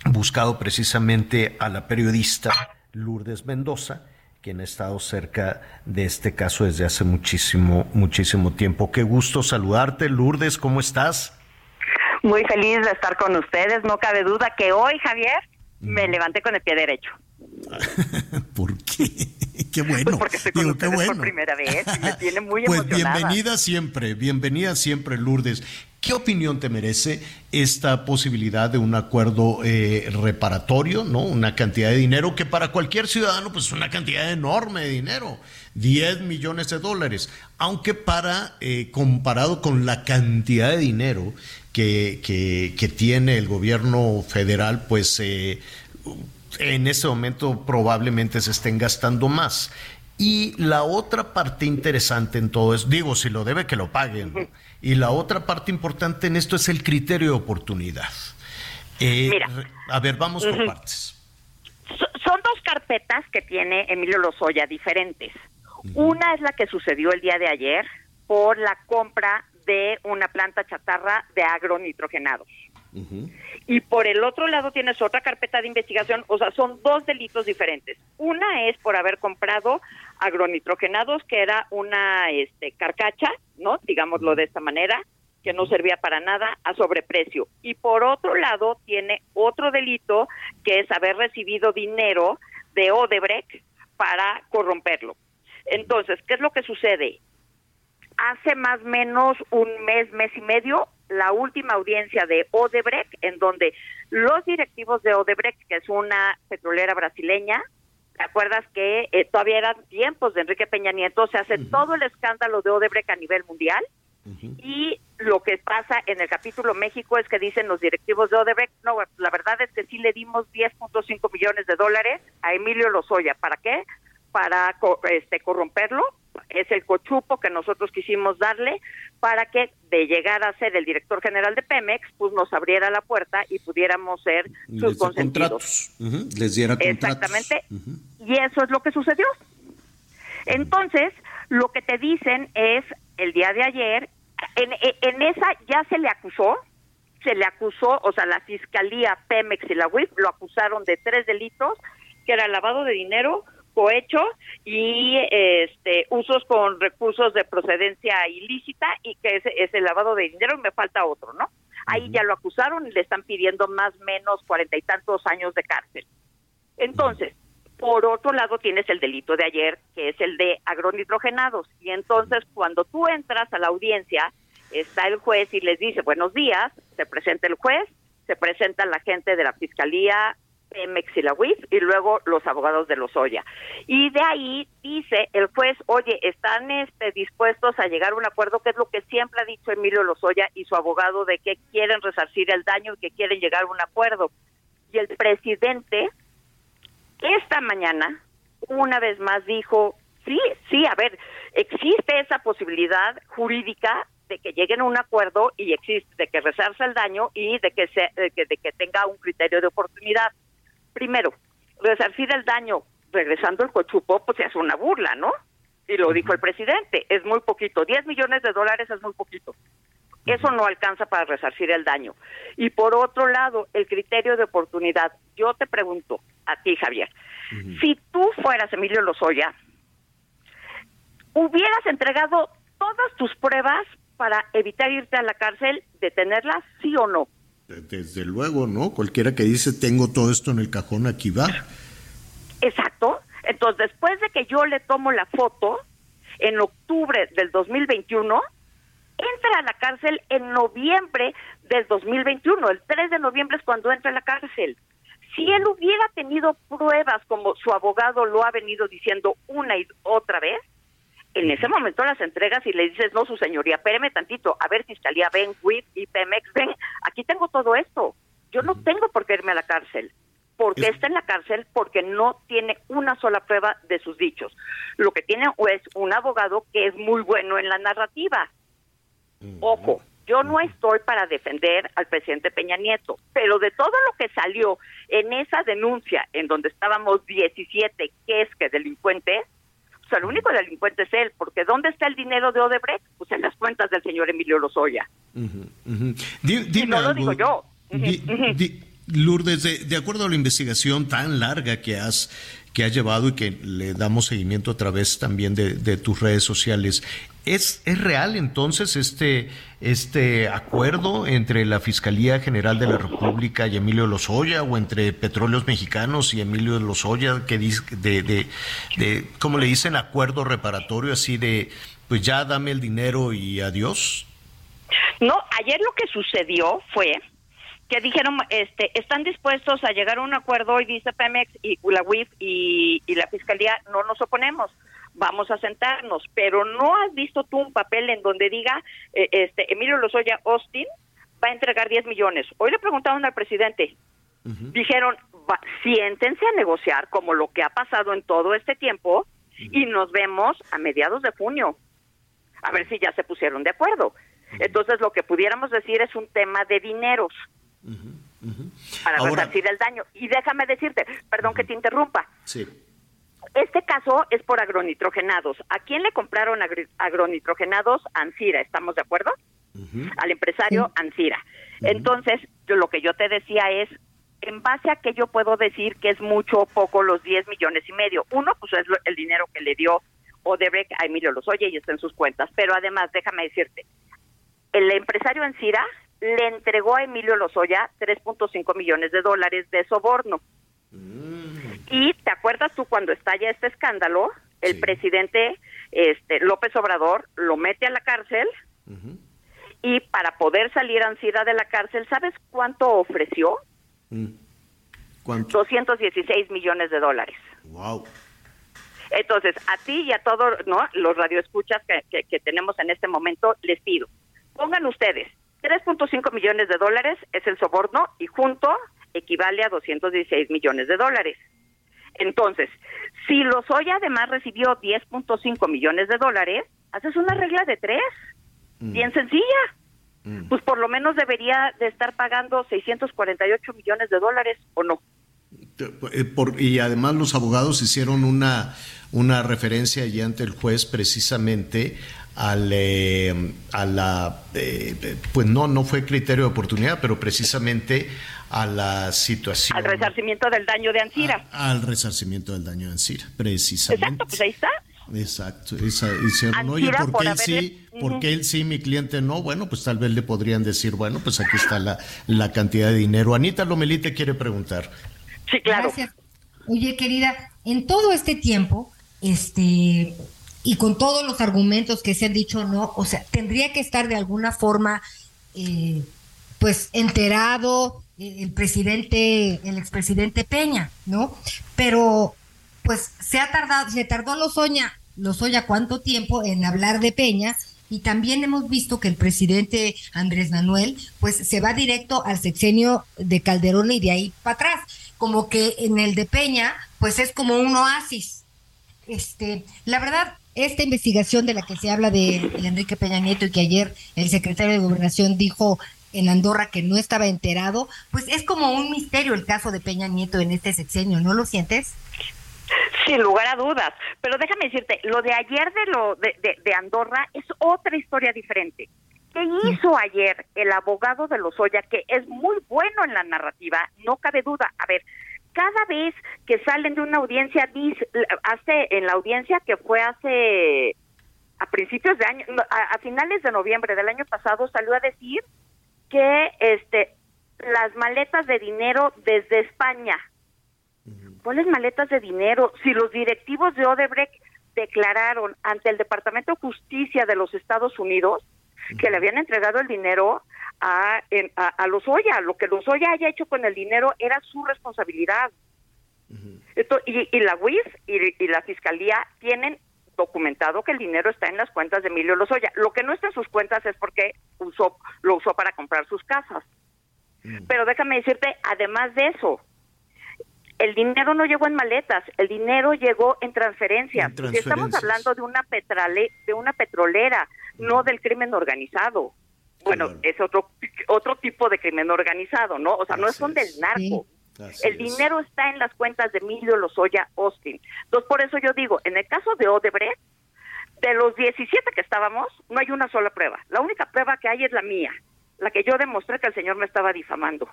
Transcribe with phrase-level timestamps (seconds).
[0.05, 2.53] buscado precisamente a la periodista
[2.93, 4.03] Lourdes Mendoza,
[4.43, 8.93] quien ha estado cerca de este caso desde hace muchísimo, muchísimo tiempo.
[8.93, 11.38] Qué gusto saludarte, Lourdes, ¿cómo estás?
[12.23, 13.83] Muy feliz de estar con ustedes.
[13.85, 15.39] No cabe duda que hoy, Javier,
[15.81, 17.11] me levanté con el pie derecho.
[18.55, 19.11] ¿Por qué?
[19.73, 20.05] Qué bueno.
[20.05, 21.13] Pues porque estoy con Digo, qué ustedes bueno.
[21.13, 23.17] por primera vez y me tiene muy Pues emocionada.
[23.17, 25.63] bienvenida siempre, bienvenida siempre, Lourdes.
[26.01, 31.21] ¿Qué opinión te merece esta posibilidad de un acuerdo eh, reparatorio, no?
[31.23, 35.41] Una cantidad de dinero que para cualquier ciudadano, pues es una cantidad enorme de dinero,
[35.75, 41.35] 10 millones de dólares, aunque para, eh, comparado con la cantidad de dinero
[41.73, 45.61] que, que, que tiene el gobierno federal, pues eh,
[46.59, 49.73] en este momento probablemente se estén gastando más.
[50.17, 54.49] Y la otra parte interesante en todo es, digo, si lo debe que lo paguen.
[54.83, 58.09] Y la otra parte importante en esto es el criterio de oportunidad.
[58.99, 59.49] Eh, Mira.
[59.91, 61.15] a ver, vamos por partes.
[61.89, 65.33] So- son dos carpetas que tiene Emilio Lozoya diferentes.
[65.95, 67.87] Una es la que sucedió el día de ayer
[68.27, 72.49] por la compra de una planta chatarra de agronitrogenados.
[73.67, 77.45] y por el otro lado tienes otra carpeta de investigación, o sea, son dos delitos
[77.45, 77.99] diferentes.
[78.17, 79.83] Una es por haber comprado
[80.19, 83.79] agronitrogenados, que era una este, carcacha, ¿no?
[83.83, 85.03] Digámoslo de esta manera,
[85.45, 87.47] que no servía para nada a sobreprecio.
[87.61, 90.27] Y por otro lado tiene otro delito,
[90.65, 92.41] que es haber recibido dinero
[92.73, 93.63] de Odebrecht
[93.99, 95.15] para corromperlo.
[95.67, 97.21] Entonces, ¿qué es lo que sucede?
[98.19, 103.39] Hace más o menos un mes, mes y medio, la última audiencia de Odebrecht, en
[103.39, 103.73] donde
[104.11, 107.63] los directivos de Odebrecht, que es una petrolera brasileña,
[108.17, 111.27] ¿te acuerdas que eh, todavía eran tiempos de Enrique Peña Nieto?
[111.29, 113.85] Se hace todo el escándalo de Odebrecht a nivel mundial.
[114.59, 118.73] Y lo que pasa en el capítulo México es que dicen los directivos de Odebrecht,
[118.85, 123.35] no, la verdad es que sí le dimos 10.5 millones de dólares a Emilio Lozoya.
[123.41, 123.85] ¿Para qué?
[124.31, 124.77] Para
[125.11, 126.05] este, corromperlo.
[126.49, 128.81] Es el cochupo que nosotros quisimos darle
[129.21, 133.01] para que de llegar a ser el director general de Pemex, pues nos abriera la
[133.01, 135.91] puerta y pudiéramos ser Les sus dio consentidos.
[135.99, 136.39] contratos.
[136.39, 137.17] Les diera contratos.
[137.17, 137.65] Exactamente.
[138.25, 139.27] Y eso es lo que sucedió.
[140.47, 141.13] Entonces,
[141.49, 142.85] lo que te dicen es,
[143.17, 144.09] el día de ayer,
[144.57, 144.71] en,
[145.03, 146.57] en esa ya se le acusó,
[147.25, 151.27] se le acusó, o sea, la Fiscalía, Pemex y la UIF lo acusaron de tres
[151.27, 151.77] delitos,
[152.25, 153.45] que era lavado de dinero,
[153.79, 154.19] cohecho
[154.65, 160.31] y este usos con recursos de procedencia ilícita y que es, es el lavado de
[160.31, 161.49] dinero y me falta otro, ¿no?
[161.87, 165.55] Ahí ya lo acusaron y le están pidiendo más o menos cuarenta y tantos años
[165.55, 166.05] de cárcel.
[166.77, 167.37] Entonces,
[167.79, 171.69] por otro lado tienes el delito de ayer, que es el de agronitrogenados.
[171.79, 174.33] Y entonces, cuando tú entras a la audiencia,
[174.73, 177.89] está el juez y les dice, buenos días, se presenta el juez,
[178.27, 180.37] se presenta la gente de la Fiscalía,
[180.71, 183.45] Pemex y la UIF, y luego los abogados de Lozoya.
[183.87, 188.61] Y de ahí dice el juez, oye, ¿están este, dispuestos a llegar a un acuerdo?
[188.61, 192.01] Que es lo que siempre ha dicho Emilio Lozoya y su abogado, de que quieren
[192.03, 194.31] resarcir el daño y que quieren llegar a un acuerdo.
[194.93, 196.09] Y el presidente
[197.21, 198.23] esta mañana,
[198.69, 200.39] una vez más dijo, sí,
[200.71, 201.19] sí, a ver,
[201.55, 206.85] existe esa posibilidad jurídica de que lleguen a un acuerdo y existe de que resarza
[206.85, 210.33] el daño y de que, se, de que, de que tenga un criterio de oportunidad.
[210.99, 211.33] Primero,
[211.81, 215.31] resarcir el daño regresando el cochupo, pues se hace una burla, ¿no?
[215.87, 219.55] Y lo dijo el presidente, es muy poquito, 10 millones de dólares es muy poquito.
[220.27, 222.17] Eso no alcanza para resarcir el daño.
[222.57, 225.13] Y por otro lado, el criterio de oportunidad.
[225.37, 227.09] Yo te pregunto a ti, Javier,
[227.81, 229.55] si tú fueras Emilio Lozoya,
[231.33, 237.29] ¿hubieras entregado todas tus pruebas para evitar irte a la cárcel, detenerlas, sí o no?
[237.69, 238.91] Desde luego, ¿no?
[238.91, 241.49] Cualquiera que dice tengo todo esto en el cajón, aquí va.
[242.63, 243.21] Exacto.
[243.45, 245.79] Entonces, después de que yo le tomo la foto,
[246.39, 248.41] en octubre del 2021,
[249.19, 251.35] entra a la cárcel en noviembre
[251.69, 252.71] del 2021.
[252.71, 254.77] El 3 de noviembre es cuando entra a la cárcel.
[255.37, 260.41] Si él hubiera tenido pruebas, como su abogado lo ha venido diciendo una y otra
[260.41, 260.59] vez,
[261.39, 264.85] en ese momento las entregas y le dices, no, su señoría, espéreme tantito, a ver,
[264.85, 266.71] Fiscalía, ven, WIP y Pemex, ven,
[267.03, 268.15] aquí tengo todo esto.
[268.51, 270.13] Yo no tengo por qué irme a la cárcel.
[270.57, 271.67] porque está en la cárcel?
[271.73, 274.57] Porque no tiene una sola prueba de sus dichos.
[274.97, 278.51] Lo que tiene es un abogado que es muy bueno en la narrativa.
[279.61, 284.29] Ojo, yo no estoy para defender al presidente Peña Nieto, pero de todo lo que
[284.35, 289.47] salió en esa denuncia, en donde estábamos 17 que es que delincuentes,
[290.09, 293.05] o sea, el único delincuente es él, porque ¿dónde está el dinero de Odebrecht?
[293.19, 295.07] Pues en las cuentas del señor Emilio Lozoya.
[295.35, 297.65] Di- dime no lo digo yo.
[297.91, 298.23] Di-
[298.55, 298.81] di-
[299.11, 302.31] Lourdes, de, de acuerdo a la investigación tan larga que has,
[302.73, 307.03] que has llevado y que le damos seguimiento a través también de, tus redes sociales,
[307.45, 309.49] ¿es, ¿es real entonces este,
[309.81, 315.67] este acuerdo entre la Fiscalía General de la República y Emilio Lozoya o entre Petróleos
[315.67, 318.47] Mexicanos y Emilio Lozoya que dice de, de,
[318.97, 319.97] de ¿cómo le dicen?
[319.97, 321.71] Acuerdo reparatorio así de,
[322.09, 324.27] pues ya dame el dinero y adiós.
[325.21, 327.13] No, ayer lo que sucedió fue
[327.89, 332.03] que dijeron, este, están dispuestos a llegar a un acuerdo y dice Pemex y la
[332.03, 334.71] UIF y, y la Fiscalía, no nos oponemos,
[335.15, 338.83] vamos a sentarnos, pero no has visto tú un papel en donde diga,
[339.15, 340.87] eh, este, Emilio Lozoya Austin
[341.43, 342.47] va a entregar 10 millones.
[342.59, 343.97] Hoy le preguntaron al presidente,
[344.73, 345.17] dijeron,
[345.51, 349.27] "Va- siéntense a negociar como lo que ha pasado en todo este tiempo
[349.59, 351.77] y nos vemos a mediados de junio.
[352.63, 354.15] A ver si ya se pusieron de acuerdo.
[354.59, 357.33] Entonces lo que pudiéramos decir es un tema de dineros
[359.05, 360.05] para Ahora- resarcir el daño.
[360.15, 362.67] Y déjame decirte, perdón que te interrumpa, Sí.
[363.55, 365.57] este caso es por agronitrogenados.
[365.69, 368.03] ¿A quién le compraron agri- agronitrogenados?
[368.15, 369.31] Ansira, ¿estamos de acuerdo?
[370.17, 371.39] Al empresario Ansira.
[371.83, 373.89] Entonces, yo- lo que yo te decía es,
[374.41, 377.85] en base a que yo puedo decir que es mucho o poco los 10 millones
[377.89, 378.25] y medio.
[378.31, 380.01] Uno, pues es lo- el dinero que le dio
[380.45, 382.49] Odebrecht a Emilio Lozoya y está en sus cuentas.
[382.57, 383.85] Pero además, déjame decirte,
[384.73, 385.85] el empresario Encira
[386.21, 390.41] le entregó a Emilio Lozoya 3.5 millones de dólares de soborno.
[391.91, 394.31] Y te acuerdas tú cuando estalla este escándalo,
[394.61, 395.59] el presidente
[395.91, 398.47] este López Obrador lo mete a la cárcel
[399.83, 403.59] y para poder salir Ancira de la cárcel, ¿sabes cuánto ofreció?
[405.23, 405.59] ¿Cuánto?
[405.59, 407.37] 216 millones de dólares.
[407.65, 408.05] Wow.
[409.11, 410.81] Entonces, a ti y a todos ¿no?
[410.95, 414.09] los radioescuchas que, que, que tenemos en este momento, les pido,
[414.55, 415.29] pongan ustedes,
[415.63, 418.69] 3.5 millones de dólares es el soborno y junto
[419.15, 421.37] equivale a 216 millones de dólares.
[422.15, 422.69] Entonces,
[423.27, 428.01] si Lozoya además recibió 10.5 millones de dólares, haces una regla de tres,
[428.81, 429.43] bien sencilla.
[430.51, 435.01] Pues por lo menos debería de estar pagando 648 millones de dólares, ¿o no?
[436.13, 438.75] Eh, por- y además los abogados hicieron una,
[439.11, 441.97] una referencia allí ante el juez precisamente
[442.41, 448.09] al, eh, a la, eh, eh, pues no, no fue criterio de oportunidad, pero precisamente
[448.51, 451.47] a la situación, Al resarcimiento del daño de Ancira.
[451.51, 454.05] al resarcimiento del daño de Ancira, precisamente.
[454.07, 454.69] Exacto, pues ahí está.
[455.15, 458.79] Exacto, esa, hicieron, oye, ¿por por qué él haberle- sí, por qué él sí, mi
[458.79, 459.43] cliente no?
[459.43, 461.99] Bueno, pues tal vez le podrían decir, bueno, pues aquí está la,
[462.29, 463.35] la cantidad de dinero.
[463.35, 464.91] Anita Lomelí te quiere preguntar.
[465.51, 465.85] Sí, claro.
[465.89, 466.11] Gracias.
[466.69, 467.35] Oye, querida,
[467.65, 468.93] en todo este tiempo,
[469.23, 470.15] este,
[470.63, 474.09] y con todos los argumentos que se han dicho, no, o sea, tendría que estar
[474.09, 475.03] de alguna forma,
[475.55, 476.03] eh,
[476.59, 481.37] pues, enterado eh, el presidente, el expresidente Peña, ¿no?
[481.77, 482.35] Pero,
[482.83, 487.57] pues, se ha tardado, se tardó Lozoya, Lozoya cuánto tiempo en hablar de Peña,
[487.91, 493.05] y también hemos visto que el presidente Andrés Manuel, pues, se va directo al sexenio
[493.17, 494.81] de Calderón y de ahí para atrás
[495.19, 498.45] como que en el de Peña, pues es como un oasis.
[499.07, 503.45] Este, la verdad, esta investigación de la que se habla de, de Enrique Peña Nieto
[503.47, 505.79] y que ayer el secretario de Gobernación dijo
[506.13, 510.09] en Andorra que no estaba enterado, pues es como un misterio el caso de Peña
[510.09, 511.95] Nieto en este sexenio, ¿no lo sientes?
[513.07, 513.93] Sin lugar a dudas.
[514.21, 518.33] Pero déjame decirte, lo de ayer de lo de, de- de Andorra es otra historia
[518.33, 518.89] diferente.
[519.33, 523.79] ¿Qué hizo ayer el abogado de Lozoya, que es muy bueno en la narrativa?
[524.05, 524.73] No cabe duda.
[524.79, 525.03] A ver,
[525.59, 526.15] cada vez
[526.47, 528.09] que salen de una audiencia, dice,
[528.45, 530.95] hace en la audiencia que fue hace
[531.59, 535.41] a principios de año, a, a finales de noviembre del año pasado, salió a decir
[536.09, 537.15] que este
[537.59, 540.17] las maletas de dinero desde España
[541.43, 542.73] ¿Cuáles maletas de dinero?
[542.83, 544.35] Si los directivos de Odebrecht
[544.75, 548.45] declararon ante el Departamento de Justicia de los Estados Unidos
[548.97, 550.43] que le habían entregado el dinero
[550.81, 554.65] a, en- a, a Lozoya, lo que Lozoya haya hecho con el dinero era su
[554.65, 555.51] responsabilidad.
[556.77, 559.79] Esto, y, y la UIS y, y la Fiscalía tienen
[560.17, 562.71] documentado que el dinero está en las cuentas de Emilio Lozoya.
[562.77, 566.23] Lo que no está en sus cuentas es porque usó, lo usó para comprar sus
[566.25, 566.63] casas.
[567.67, 569.61] Pero déjame decirte, además de eso,
[570.79, 574.29] el dinero no llegó en maletas, el dinero llegó en transferencias.
[574.29, 575.03] En Porque Estamos transferencias.
[575.03, 577.49] hablando de una petrale, de una petrolera,
[577.79, 579.33] no del crimen organizado.
[579.85, 580.71] Bueno, es otro
[581.09, 582.95] otro tipo de crimen organizado, ¿no?
[582.95, 584.27] O sea, no son del narco.
[584.85, 587.81] el dinero está en las cuentas de Emilio Lozoya Austin.
[588.05, 590.21] Entonces, por eso yo digo, en el caso de Odebrecht,
[591.01, 593.59] de los 17 que estábamos, no hay una sola prueba.
[593.69, 595.13] La única prueba que hay es la mía,
[595.59, 597.69] la que yo demostré que el señor me estaba difamando.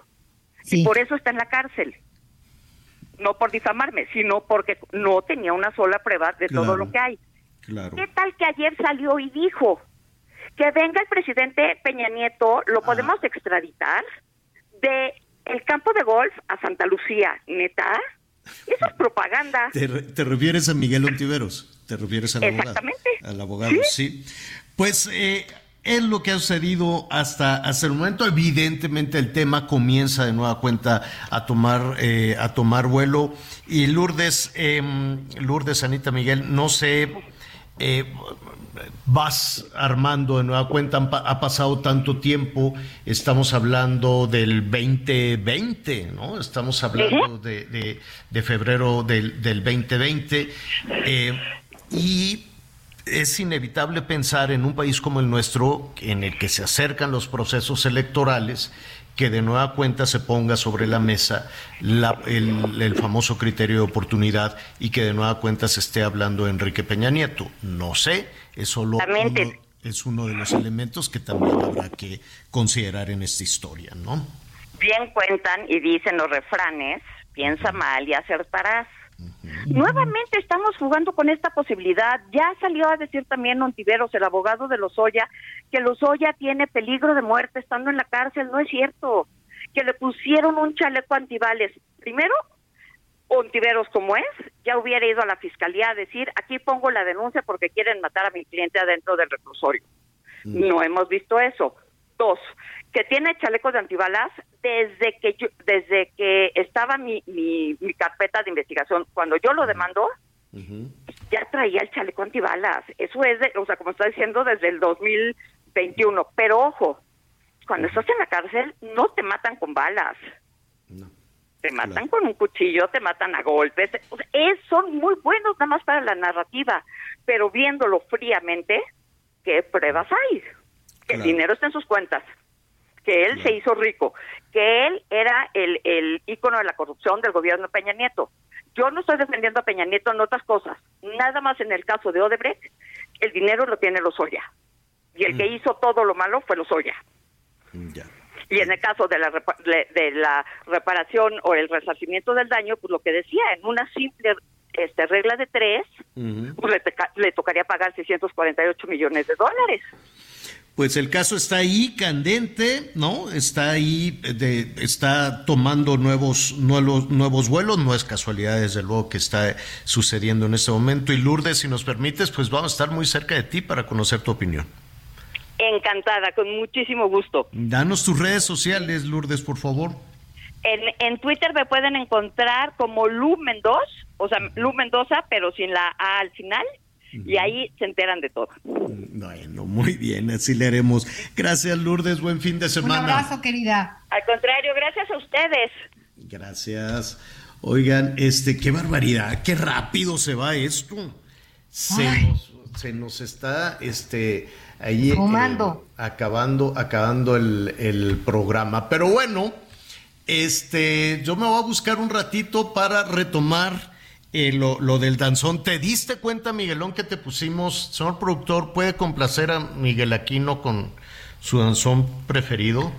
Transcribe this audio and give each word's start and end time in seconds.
Y 0.66 0.84
por 0.84 0.98
eso 0.98 1.16
está 1.16 1.30
en 1.32 1.38
la 1.38 1.48
cárcel. 1.48 1.96
No 3.20 3.38
por 3.38 3.52
difamarme, 3.52 4.08
sino 4.14 4.42
porque 4.46 4.78
no 4.92 5.22
tenía 5.22 5.54
una 5.54 5.74
sola 5.76 6.00
prueba 6.00 6.34
de 6.40 6.48
todo 6.48 6.76
lo 6.78 6.92
que 6.92 7.00
hay. 7.00 7.20
Claro. 7.62 7.96
¿Qué 7.96 8.08
tal 8.08 8.36
que 8.36 8.46
ayer 8.46 8.76
salió 8.78 9.20
y 9.20 9.30
dijo 9.30 9.82
que 10.56 10.70
venga 10.72 11.02
el 11.02 11.08
presidente 11.08 11.80
Peña 11.84 12.10
Nieto, 12.10 12.62
lo 12.68 12.82
podemos 12.82 13.24
extraditar 13.24 14.04
de 14.82 15.14
el 15.46 15.64
campo 15.64 15.92
de 15.94 16.04
golf 16.04 16.34
a 16.48 16.60
Santa 16.60 16.86
Lucía, 16.86 17.42
neta? 17.48 18.00
Eso 18.68 18.86
es 18.88 18.94
propaganda. 18.98 19.70
¿Te, 19.74 19.88
re- 19.88 20.02
te 20.04 20.24
refieres 20.24 20.70
a 20.70 20.74
Miguel 20.74 21.06
Ontiveros? 21.06 21.82
¿Te 21.88 21.98
refieres 21.98 22.36
al 22.36 22.44
abogado? 22.44 22.62
Exactamente. 22.70 23.10
Al 23.24 23.42
abogado, 23.42 23.74
sí. 23.90 24.24
Pues 24.76 25.08
eh, 25.12 25.46
es 25.86 26.04
lo 26.04 26.22
que 26.24 26.32
ha 26.32 26.40
sucedido 26.40 27.08
hasta, 27.12 27.56
hasta 27.58 27.86
el 27.86 27.94
momento. 27.94 28.26
Evidentemente 28.26 29.18
el 29.20 29.32
tema 29.32 29.68
comienza 29.68 30.26
de 30.26 30.34
nueva 30.34 30.60
cuenta 30.60 31.02
a 31.30 31.46
tomar, 31.46 31.96
eh, 32.00 32.36
a 32.40 32.54
tomar 32.54 32.88
vuelo. 32.88 33.34
Y 33.68 33.88
Lourdes, 33.88 34.52
em, 34.56 35.20
Lourdes, 35.40 35.84
Anita 35.84 36.12
Miguel, 36.12 36.54
no 36.54 36.70
sé, 36.70 37.14
eh, 37.80 38.06
vas 39.06 39.66
armando 39.76 40.38
de 40.40 40.44
nueva 40.44 40.68
cuenta, 40.68 40.98
ha 40.98 41.40
pasado 41.40 41.80
tanto 41.80 42.18
tiempo, 42.18 42.74
estamos 43.06 43.54
hablando 43.54 44.28
del 44.28 44.70
2020, 44.70 46.12
¿no? 46.14 46.40
Estamos 46.40 46.84
hablando 46.84 47.38
de, 47.38 47.66
de- 47.66 48.02
de 48.30 48.42
febrero 48.42 49.04
del, 49.04 49.42
del 49.42 49.64
2020. 49.64 50.50
eh, 51.06 51.40
y 51.92 52.44
es 53.06 53.40
inevitable 53.40 54.02
pensar 54.02 54.52
en 54.52 54.66
un 54.66 54.76
país 54.76 55.00
como 55.02 55.20
el 55.20 55.30
nuestro, 55.30 55.94
en 56.02 56.24
el 56.24 56.38
que 56.38 56.50
se 56.50 56.64
acercan 56.64 57.12
los 57.12 57.28
procesos 57.28 57.86
electorales, 57.86 58.74
que 59.16 59.30
de 59.30 59.42
nueva 59.42 59.74
cuenta 59.76 60.06
se 60.06 60.20
ponga 60.20 60.58
sobre 60.58 60.88
la 60.88 61.00
mesa 61.00 61.50
la- 61.80 62.20
el, 62.26 62.82
el 62.82 62.96
famoso 62.96 63.38
criterio 63.38 63.78
de 63.78 63.82
oportunidad 63.84 64.58
y 64.80 64.90
que 64.90 65.04
de 65.04 65.14
nueva 65.14 65.40
cuenta 65.40 65.68
se 65.68 65.80
esté 65.80 66.04
hablando 66.04 66.46
de 66.46 66.52
Enrique 66.52 66.84
Peña 66.84 67.10
Nieto. 67.12 67.50
No 67.62 67.96
sé, 67.96 68.28
es 68.56 68.70
solo 68.70 68.98
uno, 68.98 69.52
es 69.84 70.06
uno 70.06 70.26
de 70.28 70.34
los 70.34 70.52
elementos 70.52 71.08
que 71.10 71.20
también 71.20 71.56
habrá 71.64 71.90
que 71.90 72.20
considerar 72.52 73.10
en 73.10 73.24
esta 73.24 73.44
historia, 73.44 73.92
¿no? 73.96 74.26
bien 74.78 75.10
cuentan 75.14 75.62
y 75.70 75.80
dicen 75.80 76.18
los 76.18 76.30
refranes, 76.30 77.02
piensa 77.32 77.72
mal 77.72 78.08
y 78.08 78.14
acertarás. 78.14 78.88
Nuevamente 79.68 80.40
estamos 80.40 80.76
jugando 80.78 81.14
con 81.14 81.30
esta 81.30 81.50
posibilidad. 81.50 82.22
Ya 82.32 82.54
salió 82.60 82.90
a 82.90 82.98
decir 82.98 83.26
también 83.26 83.62
Ontiveros, 83.62 84.14
el 84.14 84.24
abogado 84.24 84.68
de 84.68 84.78
Lozoya, 84.78 85.30
que 85.72 85.80
Lozoya 85.80 86.34
tiene 86.34 86.68
peligro 86.68 87.16
de 87.16 87.22
muerte 87.22 87.60
estando 87.60 87.90
en 87.90 87.98
la 87.98 88.04
cárcel. 88.04 88.50
No 88.52 88.60
es 88.60 88.70
cierto. 88.70 89.28
Que 89.74 89.84
le 89.84 89.94
pusieron 89.94 90.58
un 90.58 90.76
chaleco 90.76 91.16
antibales. 91.16 91.72
Primero, 92.00 92.34
Ontiveros 93.28 93.88
como 93.90 94.16
es, 94.16 94.26
ya 94.64 94.78
hubiera 94.78 95.06
ido 95.06 95.22
a 95.22 95.26
la 95.26 95.38
fiscalía 95.38 95.90
a 95.90 95.96
decir, 95.96 96.30
aquí 96.36 96.60
pongo 96.60 96.92
la 96.92 97.04
denuncia 97.04 97.42
porque 97.42 97.70
quieren 97.70 98.00
matar 98.02 98.28
a 98.28 98.32
mi 98.32 98.46
cliente 98.46 98.80
adentro 98.80 99.16
del 99.16 99.30
reclusorio. 99.30 99.84
No 100.44 100.84
hemos 100.84 101.10
visto 101.10 101.40
eso. 101.40 101.76
Dos, 102.18 102.40
que 102.96 103.04
tiene 103.04 103.38
chalecos 103.40 103.74
de 103.74 103.80
antibalas 103.80 104.32
desde 104.64 105.20
que 105.20 105.34
yo, 105.34 105.48
desde 105.66 106.14
que 106.16 106.54
estaba 106.56 106.98
mi, 106.98 107.22
mi, 107.26 107.76
mi 107.82 107.94
carpeta 107.94 108.42
de 108.42 108.52
investigación. 108.52 109.06
Cuando 109.14 109.36
yo 109.36 109.52
lo 109.52 109.68
demandó, 109.68 110.08
ya 111.30 111.46
traía 111.52 111.82
el 111.82 111.92
chaleco 111.92 112.22
antibalas. 112.22 112.86
Eso 112.98 113.22
es, 113.26 113.38
de, 113.42 113.52
o 113.58 113.66
sea, 113.66 113.76
como 113.76 113.92
está 113.92 114.08
diciendo, 114.08 114.46
desde 114.46 114.70
el 114.70 114.80
2021. 114.80 116.26
Pero 116.38 116.58
ojo, 116.58 117.02
cuando 117.68 117.90
estás 117.90 118.06
en 118.08 118.18
la 118.18 118.28
cárcel, 118.28 118.74
no 118.96 119.10
te 119.10 119.24
matan 119.24 119.58
con 119.58 119.74
balas. 119.74 120.16
Te 121.60 121.72
matan 121.74 122.08
con 122.08 122.26
un 122.26 122.34
cuchillo, 122.36 122.88
te 122.94 123.02
matan 123.02 123.36
a 123.36 123.44
golpes. 123.44 123.92
O 124.08 124.16
sea, 124.16 124.26
es, 124.32 124.58
son 124.70 124.96
muy 124.96 125.16
buenos 125.16 125.60
nada 125.60 125.68
más 125.68 125.84
para 125.84 126.00
la 126.00 126.16
narrativa, 126.16 126.82
pero 127.26 127.50
viéndolo 127.52 128.00
fríamente, 128.10 128.82
¿qué 129.44 129.64
pruebas 129.64 130.08
hay? 130.32 130.42
Que 131.06 131.16
el 131.16 131.24
dinero 131.24 131.54
está 131.54 131.66
en 131.66 131.74
sus 131.74 131.86
cuentas, 131.86 132.24
que 133.06 133.24
él 133.24 133.42
se 133.44 133.54
hizo 133.54 133.74
rico, 133.76 134.14
que 134.52 134.88
él 134.88 135.04
era 135.10 135.50
el, 135.54 135.80
el 135.84 136.22
ícono 136.26 136.58
de 136.58 136.64
la 136.64 136.74
corrupción 136.74 137.22
del 137.22 137.32
gobierno 137.32 137.68
de 137.68 137.72
Peña 137.72 137.94
Nieto. 137.94 138.32
Yo 138.76 138.92
no 138.92 139.00
estoy 139.00 139.18
defendiendo 139.18 139.60
a 139.60 139.64
Peña 139.64 139.86
Nieto 139.86 140.12
en 140.12 140.20
otras 140.20 140.44
cosas. 140.44 140.78
Nada 141.02 141.40
más 141.40 141.60
en 141.62 141.72
el 141.72 141.86
caso 141.86 142.12
de 142.12 142.22
Odebrecht, 142.22 142.62
el 143.22 143.32
dinero 143.32 143.66
lo 143.66 143.78
tiene 143.78 144.02
Lozoya. 144.02 144.44
Y 145.16 145.26
el 145.26 145.38
que 145.38 145.48
hizo 145.48 145.76
todo 145.82 146.04
lo 146.04 146.14
malo 146.14 146.42
fue 146.42 146.58
Lozoya. 146.58 146.96
Y 148.50 148.60
en 148.60 148.72
el 148.72 148.80
caso 148.80 149.08
de 149.08 149.18
la, 149.18 149.32
de, 149.32 150.12
la 150.12 150.46
reparación 150.66 151.34
o 151.44 151.56
el 151.56 151.70
resarcimiento 151.70 152.34
del 152.34 152.50
daño, 152.50 152.76
pues 152.78 152.92
lo 152.92 153.00
que 153.00 153.12
decía, 153.12 153.42
en 153.56 153.66
una 153.66 153.90
simple 153.94 154.36
este, 154.74 155.08
regla 155.08 155.36
de 155.38 155.48
tres, 155.48 155.88
pues 156.14 156.74
le, 156.74 156.82
le 157.16 157.32
tocaría 157.32 157.64
pagar 157.64 157.96
648 157.96 158.88
millones 158.88 159.26
de 159.26 159.36
dólares. 159.36 159.82
Pues 160.76 160.98
el 160.98 161.10
caso 161.10 161.38
está 161.38 161.58
ahí 161.58 161.96
candente, 161.96 162.92
¿no? 162.96 163.32
Está 163.32 163.72
ahí, 163.72 164.20
eh, 164.26 164.34
de, 164.34 164.74
está 164.84 165.46
tomando 165.46 165.96
nuevos, 165.96 166.54
nuevos, 166.58 167.10
nuevos 167.10 167.48
vuelos. 167.48 167.78
No 167.78 167.96
es 167.96 168.04
casualidad, 168.04 168.60
desde 168.60 168.84
luego, 168.84 169.08
que 169.08 169.16
está 169.18 169.56
sucediendo 169.86 170.48
en 170.48 170.54
este 170.54 170.72
momento. 170.72 171.14
Y 171.14 171.18
Lourdes, 171.18 171.60
si 171.60 171.70
nos 171.70 171.86
permites, 171.86 172.30
pues 172.30 172.50
vamos 172.50 172.74
a 172.74 172.76
estar 172.76 172.92
muy 172.94 173.06
cerca 173.06 173.36
de 173.36 173.44
ti 173.44 173.62
para 173.62 173.86
conocer 173.86 174.20
tu 174.20 174.32
opinión. 174.32 174.68
Encantada, 175.58 176.34
con 176.34 176.58
muchísimo 176.58 177.08
gusto. 177.08 177.48
Danos 177.54 178.04
tus 178.04 178.20
redes 178.20 178.44
sociales, 178.44 179.06
Lourdes, 179.06 179.42
por 179.42 179.58
favor. 179.58 179.92
En, 180.64 180.82
en 181.00 181.18
Twitter 181.20 181.54
me 181.54 181.66
pueden 181.66 181.96
encontrar 181.96 182.74
como 182.76 183.08
Lu 183.08 183.38
Mendoza, 183.38 183.80
o 184.18 184.28
sea, 184.28 184.40
Lu 184.56 184.74
Mendoza, 184.74 185.24
pero 185.30 185.54
sin 185.54 185.72
la 185.72 185.96
A 185.98 186.20
al 186.20 186.32
final, 186.32 186.66
y 187.26 187.38
ahí 187.38 187.72
se 187.78 187.86
enteran 187.86 188.20
de 188.22 188.30
todo. 188.30 188.50
Bueno, 188.64 189.66
muy 189.66 189.98
bien, 189.98 190.30
así 190.32 190.54
le 190.54 190.68
haremos. 190.68 191.08
Gracias, 191.36 191.78
Lourdes. 191.78 192.20
Buen 192.22 192.42
fin 192.42 192.60
de 192.60 192.66
Un 192.66 192.72
semana. 192.72 193.18
abrazo, 193.18 193.42
querida. 193.42 194.00
Al 194.10 194.22
contrario, 194.26 194.72
gracias 194.76 195.10
a 195.12 195.18
ustedes. 195.18 195.72
Gracias. 196.18 197.20
Oigan, 197.62 198.14
este, 198.18 198.58
qué 198.58 198.72
barbaridad, 198.72 199.42
qué 199.42 199.56
rápido 199.56 200.18
se 200.18 200.36
va 200.36 200.56
esto. 200.56 200.96
Se, 201.70 202.22
nos, 202.22 202.54
se 202.76 202.94
nos 202.94 203.22
está, 203.22 203.78
este, 203.82 204.50
ahí 204.80 205.12
eh, 205.12 205.14
acabando, 205.98 206.74
acabando 206.76 207.36
el, 207.36 207.74
el 207.80 208.18
programa. 208.24 208.88
Pero 208.90 209.10
bueno, 209.10 209.54
este, 210.28 211.22
yo 211.24 211.36
me 211.36 211.46
voy 211.48 211.60
a 211.60 211.66
buscar 211.66 211.98
un 211.98 212.10
ratito 212.10 212.74
para 212.74 213.04
retomar 213.04 213.95
eh, 214.36 214.52
lo, 214.52 214.82
lo 214.82 215.00
del 215.00 215.16
danzón. 215.16 215.64
¿Te 215.64 215.80
diste 215.80 216.18
cuenta, 216.18 216.52
Miguelón, 216.52 216.92
que 216.92 217.06
te 217.06 217.16
pusimos, 217.16 217.90
señor 217.94 218.20
productor, 218.20 218.74
puede 218.74 218.94
complacer 218.94 219.50
a 219.50 219.62
Miguel 219.62 220.12
Aquino 220.12 220.62
con 220.62 220.92
su 221.40 221.60
danzón 221.60 222.06
preferido? 222.28 222.92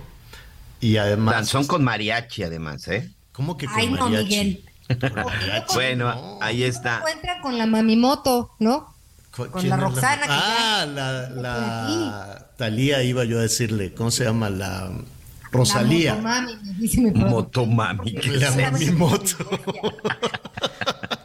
Y 0.81 0.97
además. 0.97 1.35
Danzón 1.35 1.67
con 1.67 1.83
mariachi, 1.83 2.41
además, 2.41 2.87
¿eh? 2.87 3.11
¿Cómo 3.33 3.55
que 3.55 3.67
con 3.67 3.75
Ay, 3.77 3.87
no, 3.91 4.09
mariachi? 4.09 4.25
Miguel. 4.25 4.63
Bueno, 5.75 6.39
ahí 6.41 6.63
está. 6.63 6.97
Encuentra 6.97 7.39
con 7.41 7.55
la 7.59 7.67
mamimoto, 7.67 8.55
¿no? 8.57 8.95
Con 9.29 9.51
¿Quién 9.51 9.69
la 9.69 9.77
Roxana. 9.77 10.23
que 10.23 10.27
Ah, 10.31 10.87
la, 10.91 11.29
la 11.29 12.47
Talía 12.57 13.03
iba 13.03 13.23
yo 13.25 13.37
a 13.37 13.43
decirle, 13.43 13.93
¿cómo 13.93 14.09
se 14.09 14.23
llama? 14.23 14.49
La 14.49 14.89
Rosalía. 15.51 16.15
La 16.15 16.21
motomami, 16.21 16.55
me 16.63 16.73
dice 16.79 17.01
mi 17.01 17.11
productor. 17.11 17.31
Motomami. 17.31 18.13
¿qué 18.15 18.31
La 18.31 18.51
mamimoto. 18.51 19.35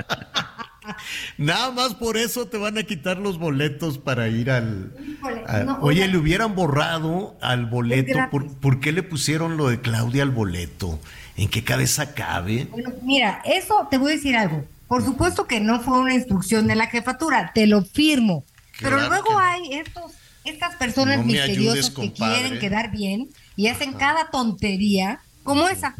Nada 1.38 1.70
más 1.70 1.94
por 1.94 2.16
eso 2.16 2.46
te 2.46 2.58
van 2.58 2.78
a 2.78 2.82
quitar 2.82 3.18
los 3.18 3.38
boletos 3.38 3.98
para 3.98 4.28
ir 4.28 4.50
al... 4.50 4.92
Híjole, 5.06 5.42
a- 5.46 5.60
no, 5.60 5.78
oye, 5.80 6.06
le 6.08 6.16
hubieran 6.18 6.54
borrado 6.54 7.36
al 7.40 7.66
boleto. 7.66 8.18
¿Por, 8.30 8.54
por 8.56 8.80
qué 8.80 8.92
le 8.92 9.02
pusieron 9.02 9.56
lo 9.56 9.68
de 9.68 9.80
Claudia 9.80 10.22
al 10.22 10.30
boleto? 10.30 10.98
¿En 11.36 11.48
qué 11.48 11.64
cabeza 11.64 12.14
cabe? 12.14 12.66
Bueno, 12.70 12.90
mira, 13.02 13.40
eso 13.44 13.88
te 13.90 13.98
voy 13.98 14.12
a 14.12 14.14
decir 14.16 14.36
algo. 14.36 14.64
Por 14.88 15.02
supuesto 15.04 15.46
que 15.46 15.60
no 15.60 15.80
fue 15.80 15.98
una 15.98 16.14
instrucción 16.14 16.66
de 16.66 16.74
la 16.76 16.86
jefatura, 16.88 17.52
te 17.54 17.66
lo 17.66 17.82
firmo. 17.82 18.44
Pero 18.80 18.98
luego 19.00 19.24
que 19.24 19.42
hay 19.42 19.72
estos, 19.78 20.12
estas 20.44 20.76
personas 20.76 21.18
No 21.18 21.24
me 21.24 21.40
ayudes, 21.40 21.56
misteriosas 21.58 21.90
que 21.94 22.12
quieren 22.12 22.58
quedar 22.58 22.90
bien 22.90 23.28
y 23.56 23.68
hacen 23.68 23.92
cada 23.94 24.30
tontería 24.30 25.20
como 25.44 25.66
esa. 25.68 25.94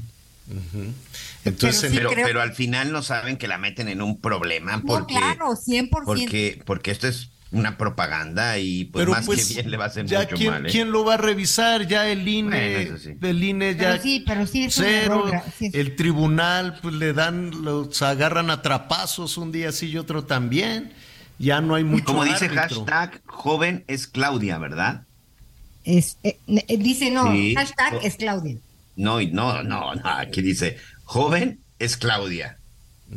Entonces, 1.44 1.90
sí 1.90 1.97
pero, 1.97 2.10
creo 2.10 2.27
pero 2.27 2.39
que- 2.40 2.44
al 2.48 2.52
final 2.55 2.93
no 2.93 3.02
saben 3.02 3.36
que 3.36 3.48
la 3.48 3.59
meten 3.59 3.89
en 3.89 4.01
un 4.02 4.20
problema 4.20 4.77
No, 4.77 4.85
porque, 4.85 5.14
claro, 5.14 5.56
100%. 5.56 5.89
porque, 6.05 6.62
porque 6.64 6.90
esto 6.93 7.09
es 7.09 7.31
una 7.51 7.77
propaganda 7.77 8.56
y 8.59 8.85
pues 8.86 9.02
Pero 9.02 9.12
más 9.12 9.27
pues, 9.27 9.47
que 9.47 9.55
bien 9.55 9.70
le 9.70 9.77
va 9.77 9.85
a 9.85 9.86
hacer 9.89 10.06
ya 10.06 10.20
mucho 10.20 10.36
quién, 10.36 10.51
mal. 10.52 10.66
¿eh? 10.66 10.70
quién 10.70 10.90
lo 10.90 11.05
va 11.05 11.14
a 11.14 11.16
revisar? 11.19 11.86
Ya 11.86 12.09
el 12.09 12.27
INE, 12.27 12.48
Bueno, 12.48 12.97
eso 12.97 12.98
sí. 12.98 13.14
el 13.20 13.44
INE 13.44 13.74
ya 13.74 13.90
Pero 13.90 14.02
sí, 14.02 14.24
pero 14.27 14.47
sí 14.47 14.64
es 14.64 14.74
cero, 14.74 15.31
sí 15.59 15.66
es- 15.66 15.74
el 15.74 15.94
tribunal 15.97 16.78
pues 16.81 16.94
le 16.94 17.12
dan, 17.12 17.62
los 17.62 18.01
agarran 18.01 18.51
a 18.51 18.62
trapazos 18.62 19.36
un 19.36 19.52
día 19.52 19.70
sí 19.73 19.89
y 19.90 19.98
otro 19.98 20.24
también, 20.24 20.93
ya 21.39 21.60
no 21.60 21.74
hay 21.74 21.85
mucho 21.85 22.05
Como 22.06 22.24
dice 22.24 22.47
árbitro. 22.47 22.86
hashtag 22.86 23.20
joven 23.27 23.85
es 23.86 24.06
Claudia, 24.06 24.56
¿verdad? 24.59 25.02
Es, 25.85 26.16
eh, 26.23 26.39
eh, 26.47 26.77
dice 26.78 27.10
no, 27.10 27.31
Sí. 27.32 27.55
hashtag 27.55 27.98
es 28.02 28.16
Claudia. 28.16 28.56
No, 28.97 29.20
y 29.20 29.27
no, 29.31 29.62
no, 29.62 29.94
no, 29.94 30.09
aquí 30.09 30.40
dice 30.43 30.78
joven 31.13 31.61
es 31.79 31.97
Claudia. 31.97 32.59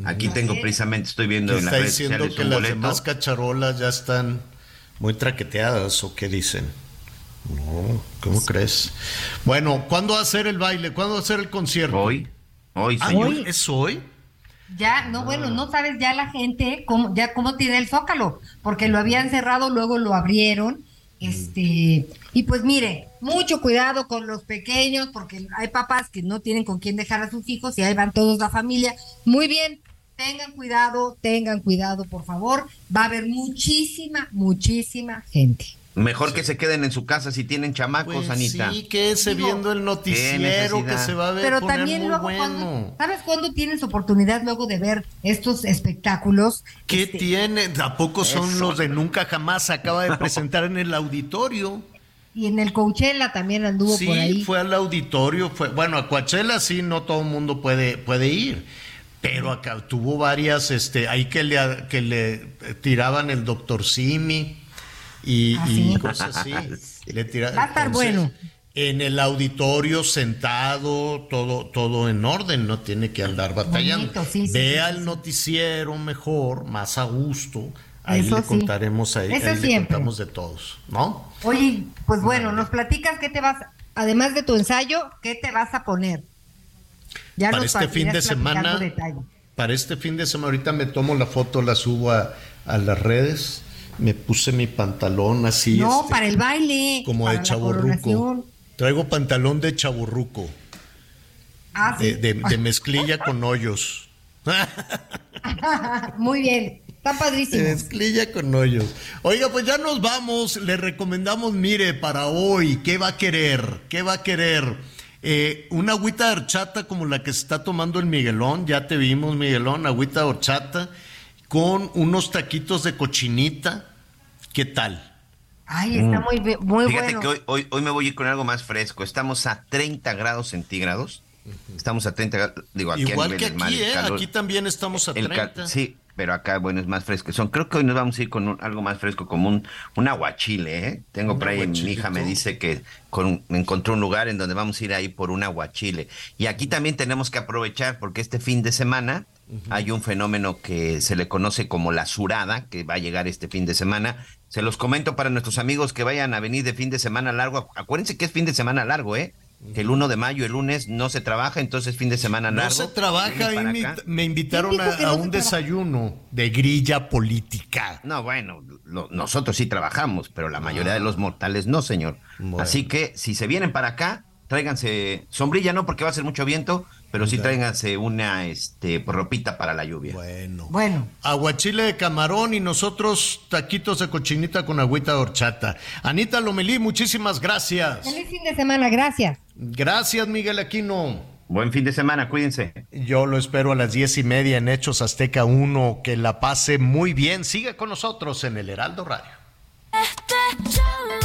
Aquí 0.03 0.27
tengo 0.27 0.59
precisamente, 0.59 1.07
estoy 1.09 1.27
viendo 1.27 1.53
en 1.53 1.63
las 1.63 1.65
está 1.65 1.77
redes 1.77 1.97
diciendo 1.97 2.17
sociales 2.25 2.35
que 2.35 2.41
un 2.43 2.49
las 2.49 2.57
boleto. 2.57 2.75
demás 2.75 3.01
cacharolas 3.01 3.79
ya 3.79 3.87
están 3.87 4.41
muy 4.99 5.13
traqueteadas 5.13 6.03
o 6.03 6.13
qué 6.13 6.27
dicen. 6.27 6.65
No, 7.49 8.03
¿cómo 8.19 8.43
crees? 8.43 8.91
Bueno, 9.45 9.85
¿cuándo 9.87 10.15
va 10.15 10.21
a 10.21 10.25
ser 10.25 10.47
el 10.47 10.57
baile? 10.57 10.91
¿Cuándo 10.91 11.13
va 11.13 11.21
a 11.21 11.23
ser 11.23 11.39
el 11.39 11.49
concierto? 11.49 11.97
Hoy, 11.97 12.27
hoy, 12.73 12.97
Ah, 12.99 13.07
señor. 13.07 13.27
Hoy. 13.27 13.43
¿Es 13.47 13.69
hoy? 13.69 14.01
Ya, 14.77 15.05
no, 15.07 15.23
bueno, 15.23 15.49
no 15.51 15.71
sabes 15.71 15.97
ya 15.99 16.13
la 16.13 16.31
gente 16.31 16.83
cómo, 16.85 17.13
ya 17.15 17.33
cómo 17.33 17.55
tiene 17.55 17.77
el 17.77 17.87
zócalo, 17.87 18.41
porque 18.63 18.89
lo 18.89 18.97
habían 18.97 19.29
cerrado, 19.29 19.69
luego 19.69 19.97
lo 19.99 20.13
abrieron, 20.13 20.83
este, 21.21 22.07
y 22.35 22.43
pues 22.43 22.63
mire, 22.63 23.07
mucho 23.21 23.61
cuidado 23.61 24.07
con 24.07 24.27
los 24.27 24.43
pequeños, 24.43 25.07
porque 25.11 25.47
hay 25.57 25.69
papás 25.69 26.09
que 26.11 26.21
no 26.21 26.41
tienen 26.41 26.63
con 26.65 26.77
quién 26.79 26.95
dejar 26.97 27.23
a 27.23 27.31
sus 27.31 27.49
hijos 27.49 27.77
y 27.79 27.81
ahí 27.81 27.93
van 27.95 28.11
todos 28.11 28.37
la 28.37 28.49
familia. 28.49 28.93
Muy 29.25 29.47
bien, 29.47 29.79
tengan 30.15 30.51
cuidado, 30.51 31.17
tengan 31.21 31.61
cuidado, 31.61 32.03
por 32.05 32.23
favor, 32.25 32.67
va 32.95 33.01
a 33.01 33.05
haber 33.05 33.25
muchísima, 33.27 34.27
muchísima 34.31 35.21
gente. 35.31 35.65
Mejor 35.95 36.33
que 36.33 36.43
se 36.43 36.57
queden 36.57 36.83
en 36.83 36.91
su 36.91 37.05
casa 37.05 37.31
si 37.31 37.45
tienen 37.45 37.73
chamacos, 37.73 38.13
Pues 38.15 38.29
Anita. 38.29 38.69
sí, 38.73 38.83
que 38.89 39.15
se 39.15 39.33
Digo, 39.33 39.47
viendo 39.47 39.71
el 39.71 39.85
noticiero 39.85 40.85
que 40.85 40.97
se 40.97 41.13
va 41.13 41.29
a 41.29 41.31
ver 41.31 41.41
Pero 41.45 41.61
poner 41.61 41.77
también 41.77 41.99
muy 42.01 42.07
luego, 42.09 42.23
bueno. 42.23 42.37
cuando, 42.37 42.95
¿sabes 42.97 43.21
cuándo 43.21 43.53
tienes 43.53 43.81
oportunidad 43.81 44.43
luego 44.43 44.67
de 44.67 44.77
ver 44.77 45.05
estos 45.23 45.63
espectáculos? 45.63 46.65
¿Qué 46.85 47.03
Este, 47.03 47.17
tiene? 47.17 47.69
¿A 47.81 47.95
poco 47.95 48.25
son 48.25 48.49
Eso. 48.49 48.59
los 48.59 48.77
de 48.77 48.89
Nunca 48.89 49.23
Jamás? 49.23 49.63
Se 49.63 49.71
acaba 49.73 50.03
de 50.03 50.17
presentar 50.17 50.65
en 50.65 50.77
el 50.77 50.93
auditorio. 50.93 51.81
Y 52.35 52.47
en 52.47 52.59
el 52.59 52.73
Coachella 52.73 53.31
también 53.31 53.65
anduvo 53.65 53.95
sí, 53.97 54.07
por 54.07 54.17
ahí. 54.19 54.43
fue 54.43 54.59
al 54.59 54.73
auditorio. 54.73 55.49
Fue, 55.49 55.69
bueno, 55.69 55.97
a 55.97 56.09
Coachella 56.09 56.59
sí, 56.59 56.81
no 56.81 57.03
todo 57.03 57.21
el 57.21 57.27
mundo 57.27 57.61
puede, 57.61 57.97
puede 57.97 58.27
ir. 58.27 58.65
Pero 59.21 59.51
acá 59.51 59.87
tuvo 59.87 60.17
varias, 60.17 60.69
este, 60.69 61.07
ahí 61.07 61.25
que 61.25 61.43
le, 61.43 61.85
que 61.89 62.01
le 62.01 62.37
tiraban 62.81 63.29
el 63.31 63.45
doctor 63.45 63.83
Simi 63.85 64.57
y, 65.23 65.55
¿Ah, 65.55 65.65
y 65.69 65.75
sí? 65.93 65.97
cosas 65.99 66.35
así. 66.37 66.51
Le 67.07 67.23
tira- 67.23 67.51
Va 67.55 67.63
a 67.63 67.67
estar 67.67 67.89
bueno. 67.91 68.31
en 68.75 69.01
el 69.01 69.17
auditorio 69.19 70.03
sentado, 70.03 71.27
todo, 71.29 71.67
todo 71.67 72.09
en 72.09 72.25
orden, 72.25 72.67
no 72.67 72.79
tiene 72.79 73.11
que 73.11 73.23
andar 73.23 73.55
batallando. 73.55 74.07
Bonito, 74.07 74.25
sí, 74.25 74.47
sí, 74.47 74.53
Vea 74.53 74.89
sí, 74.91 74.97
el 74.97 75.05
noticiero 75.05 75.97
mejor, 75.97 76.65
más 76.65 76.97
a 76.97 77.03
gusto. 77.03 77.71
Ahí 78.05 78.19
Eso 78.21 78.35
le 78.35 78.41
sí. 78.43 78.47
contaremos, 78.47 79.17
ahí, 79.17 79.33
Eso 79.33 79.49
ahí 79.49 79.55
le 79.59 79.75
contamos 79.77 80.17
de 80.17 80.25
todos, 80.27 80.77
¿no? 80.89 81.31
Oye, 81.43 81.83
pues 82.05 82.21
bueno, 82.21 82.51
nos 82.51 82.69
platicas 82.69 83.17
qué 83.19 83.29
te 83.29 83.41
vas, 83.41 83.57
además 83.95 84.35
de 84.35 84.43
tu 84.43 84.55
ensayo, 84.55 85.09
qué 85.23 85.35
te 85.35 85.51
vas 85.51 85.73
a 85.73 85.83
poner. 85.83 86.23
Ya 87.35 87.49
Para 87.51 87.63
nos 87.63 87.73
este 87.75 87.87
fin 87.87 88.11
de 88.11 88.21
semana, 88.21 88.77
detalle. 88.77 89.15
para 89.55 89.73
este 89.73 89.97
fin 89.97 90.17
de 90.17 90.25
semana, 90.25 90.47
ahorita 90.47 90.71
me 90.71 90.85
tomo 90.85 91.15
la 91.15 91.25
foto, 91.25 91.61
la 91.61 91.75
subo 91.75 92.11
a, 92.11 92.33
a 92.65 92.77
las 92.77 92.99
redes, 92.99 93.61
me 93.97 94.13
puse 94.13 94.51
mi 94.51 94.67
pantalón 94.67 95.45
así. 95.45 95.77
no, 95.79 96.01
este, 96.01 96.11
para 96.11 96.27
el 96.27 96.37
baile. 96.37 97.01
como 97.05 97.29
de 97.29 97.41
chaburruco. 97.41 98.45
Traigo 98.75 99.07
pantalón 99.07 99.61
de 99.61 99.75
chaburruco, 99.75 100.47
Ah, 101.73 101.95
sí. 101.97 102.11
de, 102.11 102.33
de- 102.33 102.33
de 102.49 102.57
mezclilla 102.59 103.17
con 103.17 103.43
hoyos. 103.43 104.09
Muy 106.17 106.41
bien, 106.41 106.81
está 107.05 107.17
padrísimo. 107.17 107.63
De 107.63 107.73
mezclilla 107.73 108.31
con 108.31 108.53
hoyos. 108.55 108.85
Oiga, 109.21 109.49
pues 109.49 109.65
ya 109.65 109.77
nos 109.77 110.01
vamos. 110.01 110.57
Le 110.57 110.75
recomendamos, 110.77 111.53
mire, 111.53 111.93
para 111.93 112.25
hoy, 112.27 112.77
¿qué 112.77 112.97
va 112.97 113.09
a 113.09 113.17
querer? 113.17 113.81
¿Qué 113.89 114.01
va 114.01 114.13
a 114.13 114.23
querer? 114.23 114.77
Eh, 115.21 115.67
una 115.71 115.93
agüita 115.93 116.27
de 116.27 116.31
horchata 116.41 116.85
como 116.85 117.05
la 117.05 117.23
que 117.23 117.31
se 117.33 117.39
está 117.39 117.63
tomando 117.63 117.99
el 117.99 118.05
Miguelón. 118.07 118.65
Ya 118.65 118.87
te 118.87 118.97
vimos, 118.97 119.35
Miguelón, 119.35 119.85
agüita 119.85 120.21
de 120.21 120.25
horchata 120.27 120.89
con 121.47 121.91
unos 121.93 122.31
taquitos 122.31 122.83
de 122.83 122.95
cochinita. 122.97 123.85
¿Qué 124.53 124.65
tal? 124.65 125.11
Ay, 125.67 125.97
está 125.97 126.19
muy, 126.21 126.39
bi- 126.39 126.57
muy 126.57 126.85
Fíjate 126.87 127.05
bueno. 127.15 127.19
que 127.21 127.27
hoy, 127.27 127.41
hoy, 127.47 127.67
hoy 127.71 127.81
me 127.81 127.89
voy 127.89 128.05
a 128.05 128.07
ir 128.09 128.15
con 128.15 128.27
algo 128.27 128.43
más 128.43 128.63
fresco. 128.63 129.03
Estamos 129.03 129.45
a 129.47 129.65
30 129.69 130.13
grados 130.13 130.49
centígrados. 130.49 131.21
Estamos 131.75 132.05
a 132.07 132.15
30 132.15 132.37
grados, 132.37 132.65
digo, 132.73 132.91
aquí 132.91 133.03
a 133.03 133.09
Igual 133.09 133.29
nivel 133.29 133.39
que 133.39 133.49
del 133.51 133.59
mar, 133.59 133.67
aquí, 133.69 133.81
¿eh? 133.83 133.91
calor- 133.93 134.15
Aquí 134.15 134.27
también 134.27 134.65
estamos 134.65 135.07
a 135.07 135.11
el 135.11 135.27
ca- 135.29 135.53
30. 135.53 135.67
sí, 135.67 135.95
pero 136.15 136.33
acá, 136.33 136.57
bueno, 136.59 136.79
es 136.79 136.87
más 136.87 137.03
fresco. 137.03 137.31
Son, 137.33 137.49
creo 137.49 137.67
que 137.69 137.77
hoy 137.77 137.83
nos 137.83 137.95
vamos 137.95 138.17
a 138.17 138.21
ir 138.23 138.29
con 138.29 138.47
un- 138.47 138.57
algo 138.61 138.81
más 138.81 138.97
fresco, 138.99 139.27
como 139.27 139.49
un, 139.49 139.67
un 139.95 140.07
aguachile, 140.07 140.87
¿eh? 140.87 141.03
Tengo 141.11 141.33
Un 141.33 141.39
por 141.39 141.47
ahí, 141.49 141.67
mi 141.67 141.91
hija 141.91 142.09
me 142.09 142.23
dice 142.23 142.57
que 142.57 142.81
con, 143.09 143.43
encontró 143.49 143.93
un 143.93 143.99
lugar 143.99 144.27
en 144.27 144.37
donde 144.37 144.55
vamos 144.55 144.79
a 144.79 144.83
ir 144.85 144.93
ahí 144.93 145.07
por 145.09 145.31
un 145.31 145.43
aguachile. 145.43 146.07
Y 146.37 146.47
aquí 146.47 146.67
también 146.67 146.95
tenemos 146.95 147.29
que 147.31 147.37
aprovechar, 147.39 147.99
porque 147.99 148.21
este 148.21 148.39
fin 148.39 148.61
de 148.63 148.71
semana 148.71 149.25
hay 149.69 149.91
un 149.91 150.01
fenómeno 150.01 150.59
que 150.59 151.01
se 151.01 151.15
le 151.15 151.27
conoce 151.27 151.67
como 151.67 151.91
la 151.91 152.05
surada, 152.07 152.65
que 152.65 152.83
va 152.83 152.95
a 152.95 152.97
llegar 152.97 153.27
este 153.27 153.47
fin 153.47 153.65
de 153.67 153.75
semana. 153.75 154.25
Se 154.47 154.61
los 154.63 154.75
comento 154.77 155.15
para 155.15 155.29
nuestros 155.29 155.59
amigos 155.59 155.93
que 155.93 156.03
vayan 156.03 156.33
a 156.33 156.39
venir 156.39 156.63
de 156.63 156.73
fin 156.73 156.89
de 156.89 156.97
semana 156.97 157.31
largo. 157.31 157.69
Acuérdense 157.75 158.17
que 158.17 158.25
es 158.25 158.31
fin 158.31 158.45
de 158.45 158.53
semana 158.55 158.85
largo, 158.85 159.15
¿eh? 159.15 159.33
Que 159.73 159.81
el 159.81 159.89
1 159.89 160.07
de 160.07 160.15
mayo, 160.15 160.45
el 160.45 160.51
lunes, 160.51 160.87
no 160.87 161.09
se 161.09 161.21
trabaja, 161.21 161.59
entonces 161.59 161.97
fin 161.97 162.09
de 162.09 162.17
semana 162.17 162.51
No 162.51 162.57
largo. 162.57 162.75
se 162.75 162.87
trabaja, 162.87 163.49
me, 164.05 164.23
invitaron 164.23 164.79
a, 164.79 164.93
a 165.07 165.13
un 165.13 165.31
desayuno 165.31 166.15
de 166.31 166.49
grilla 166.49 167.09
política. 167.09 167.99
No, 168.03 168.23
bueno, 168.23 168.61
lo- 168.85 169.07
nosotros 169.11 169.57
sí 169.57 169.65
trabajamos, 169.65 170.29
pero 170.29 170.49
la 170.49 170.59
mayoría 170.59 170.93
de 170.93 170.99
los 170.99 171.17
mortales 171.17 171.67
no, 171.67 171.81
señor. 171.81 172.17
Bueno. 172.39 172.59
Así 172.59 172.83
que 172.87 173.13
si 173.15 173.35
se 173.35 173.47
vienen 173.47 173.71
para 173.71 173.89
acá, 173.89 174.25
tráiganse 174.47 175.25
sombrilla, 175.29 175.73
no 175.73 175.85
porque 175.85 176.03
va 176.03 176.09
a 176.09 176.13
ser 176.13 176.23
mucho 176.23 176.45
viento, 176.45 176.85
pero 177.15 177.27
sí 177.27 177.37
tráiganse 177.37 177.95
una 177.95 178.45
este 178.45 179.01
ropita 179.07 179.57
para 179.57 179.73
la 179.73 179.85
lluvia. 179.85 180.13
Bueno. 180.13 180.67
Bueno. 180.69 181.07
Aguachile 181.23 181.83
de 181.83 181.95
camarón 181.95 182.53
y 182.53 182.59
nosotros 182.59 183.39
taquitos 183.47 183.99
de 183.99 184.09
cochinita 184.09 184.65
con 184.65 184.81
agüita 184.81 185.13
de 185.13 185.19
horchata. 185.19 185.77
Anita 186.03 186.41
Lomelí, 186.41 186.77
muchísimas 186.77 187.39
gracias. 187.39 188.01
Feliz 188.03 188.27
fin 188.27 188.43
de 188.43 188.53
semana, 188.53 188.89
gracias. 188.89 189.39
Gracias, 189.55 190.27
Miguel 190.27 190.59
Aquino. 190.59 191.21
Buen 191.47 191.71
fin 191.71 191.85
de 191.85 191.93
semana, 191.93 192.27
cuídense. 192.27 192.85
Yo 192.91 193.25
lo 193.25 193.37
espero 193.37 193.71
a 193.71 193.75
las 193.75 193.93
diez 193.93 194.17
y 194.17 194.23
media 194.23 194.57
en 194.57 194.67
Hechos 194.67 195.01
Azteca 195.01 195.45
1. 195.45 196.01
Que 196.03 196.17
la 196.17 196.41
pase 196.41 196.79
muy 196.79 197.13
bien. 197.13 197.45
Siga 197.45 197.77
con 197.77 197.87
nosotros 197.87 198.43
en 198.43 198.57
el 198.57 198.69
Heraldo 198.69 199.05
Radio. 199.05 199.31
Este 199.93 201.24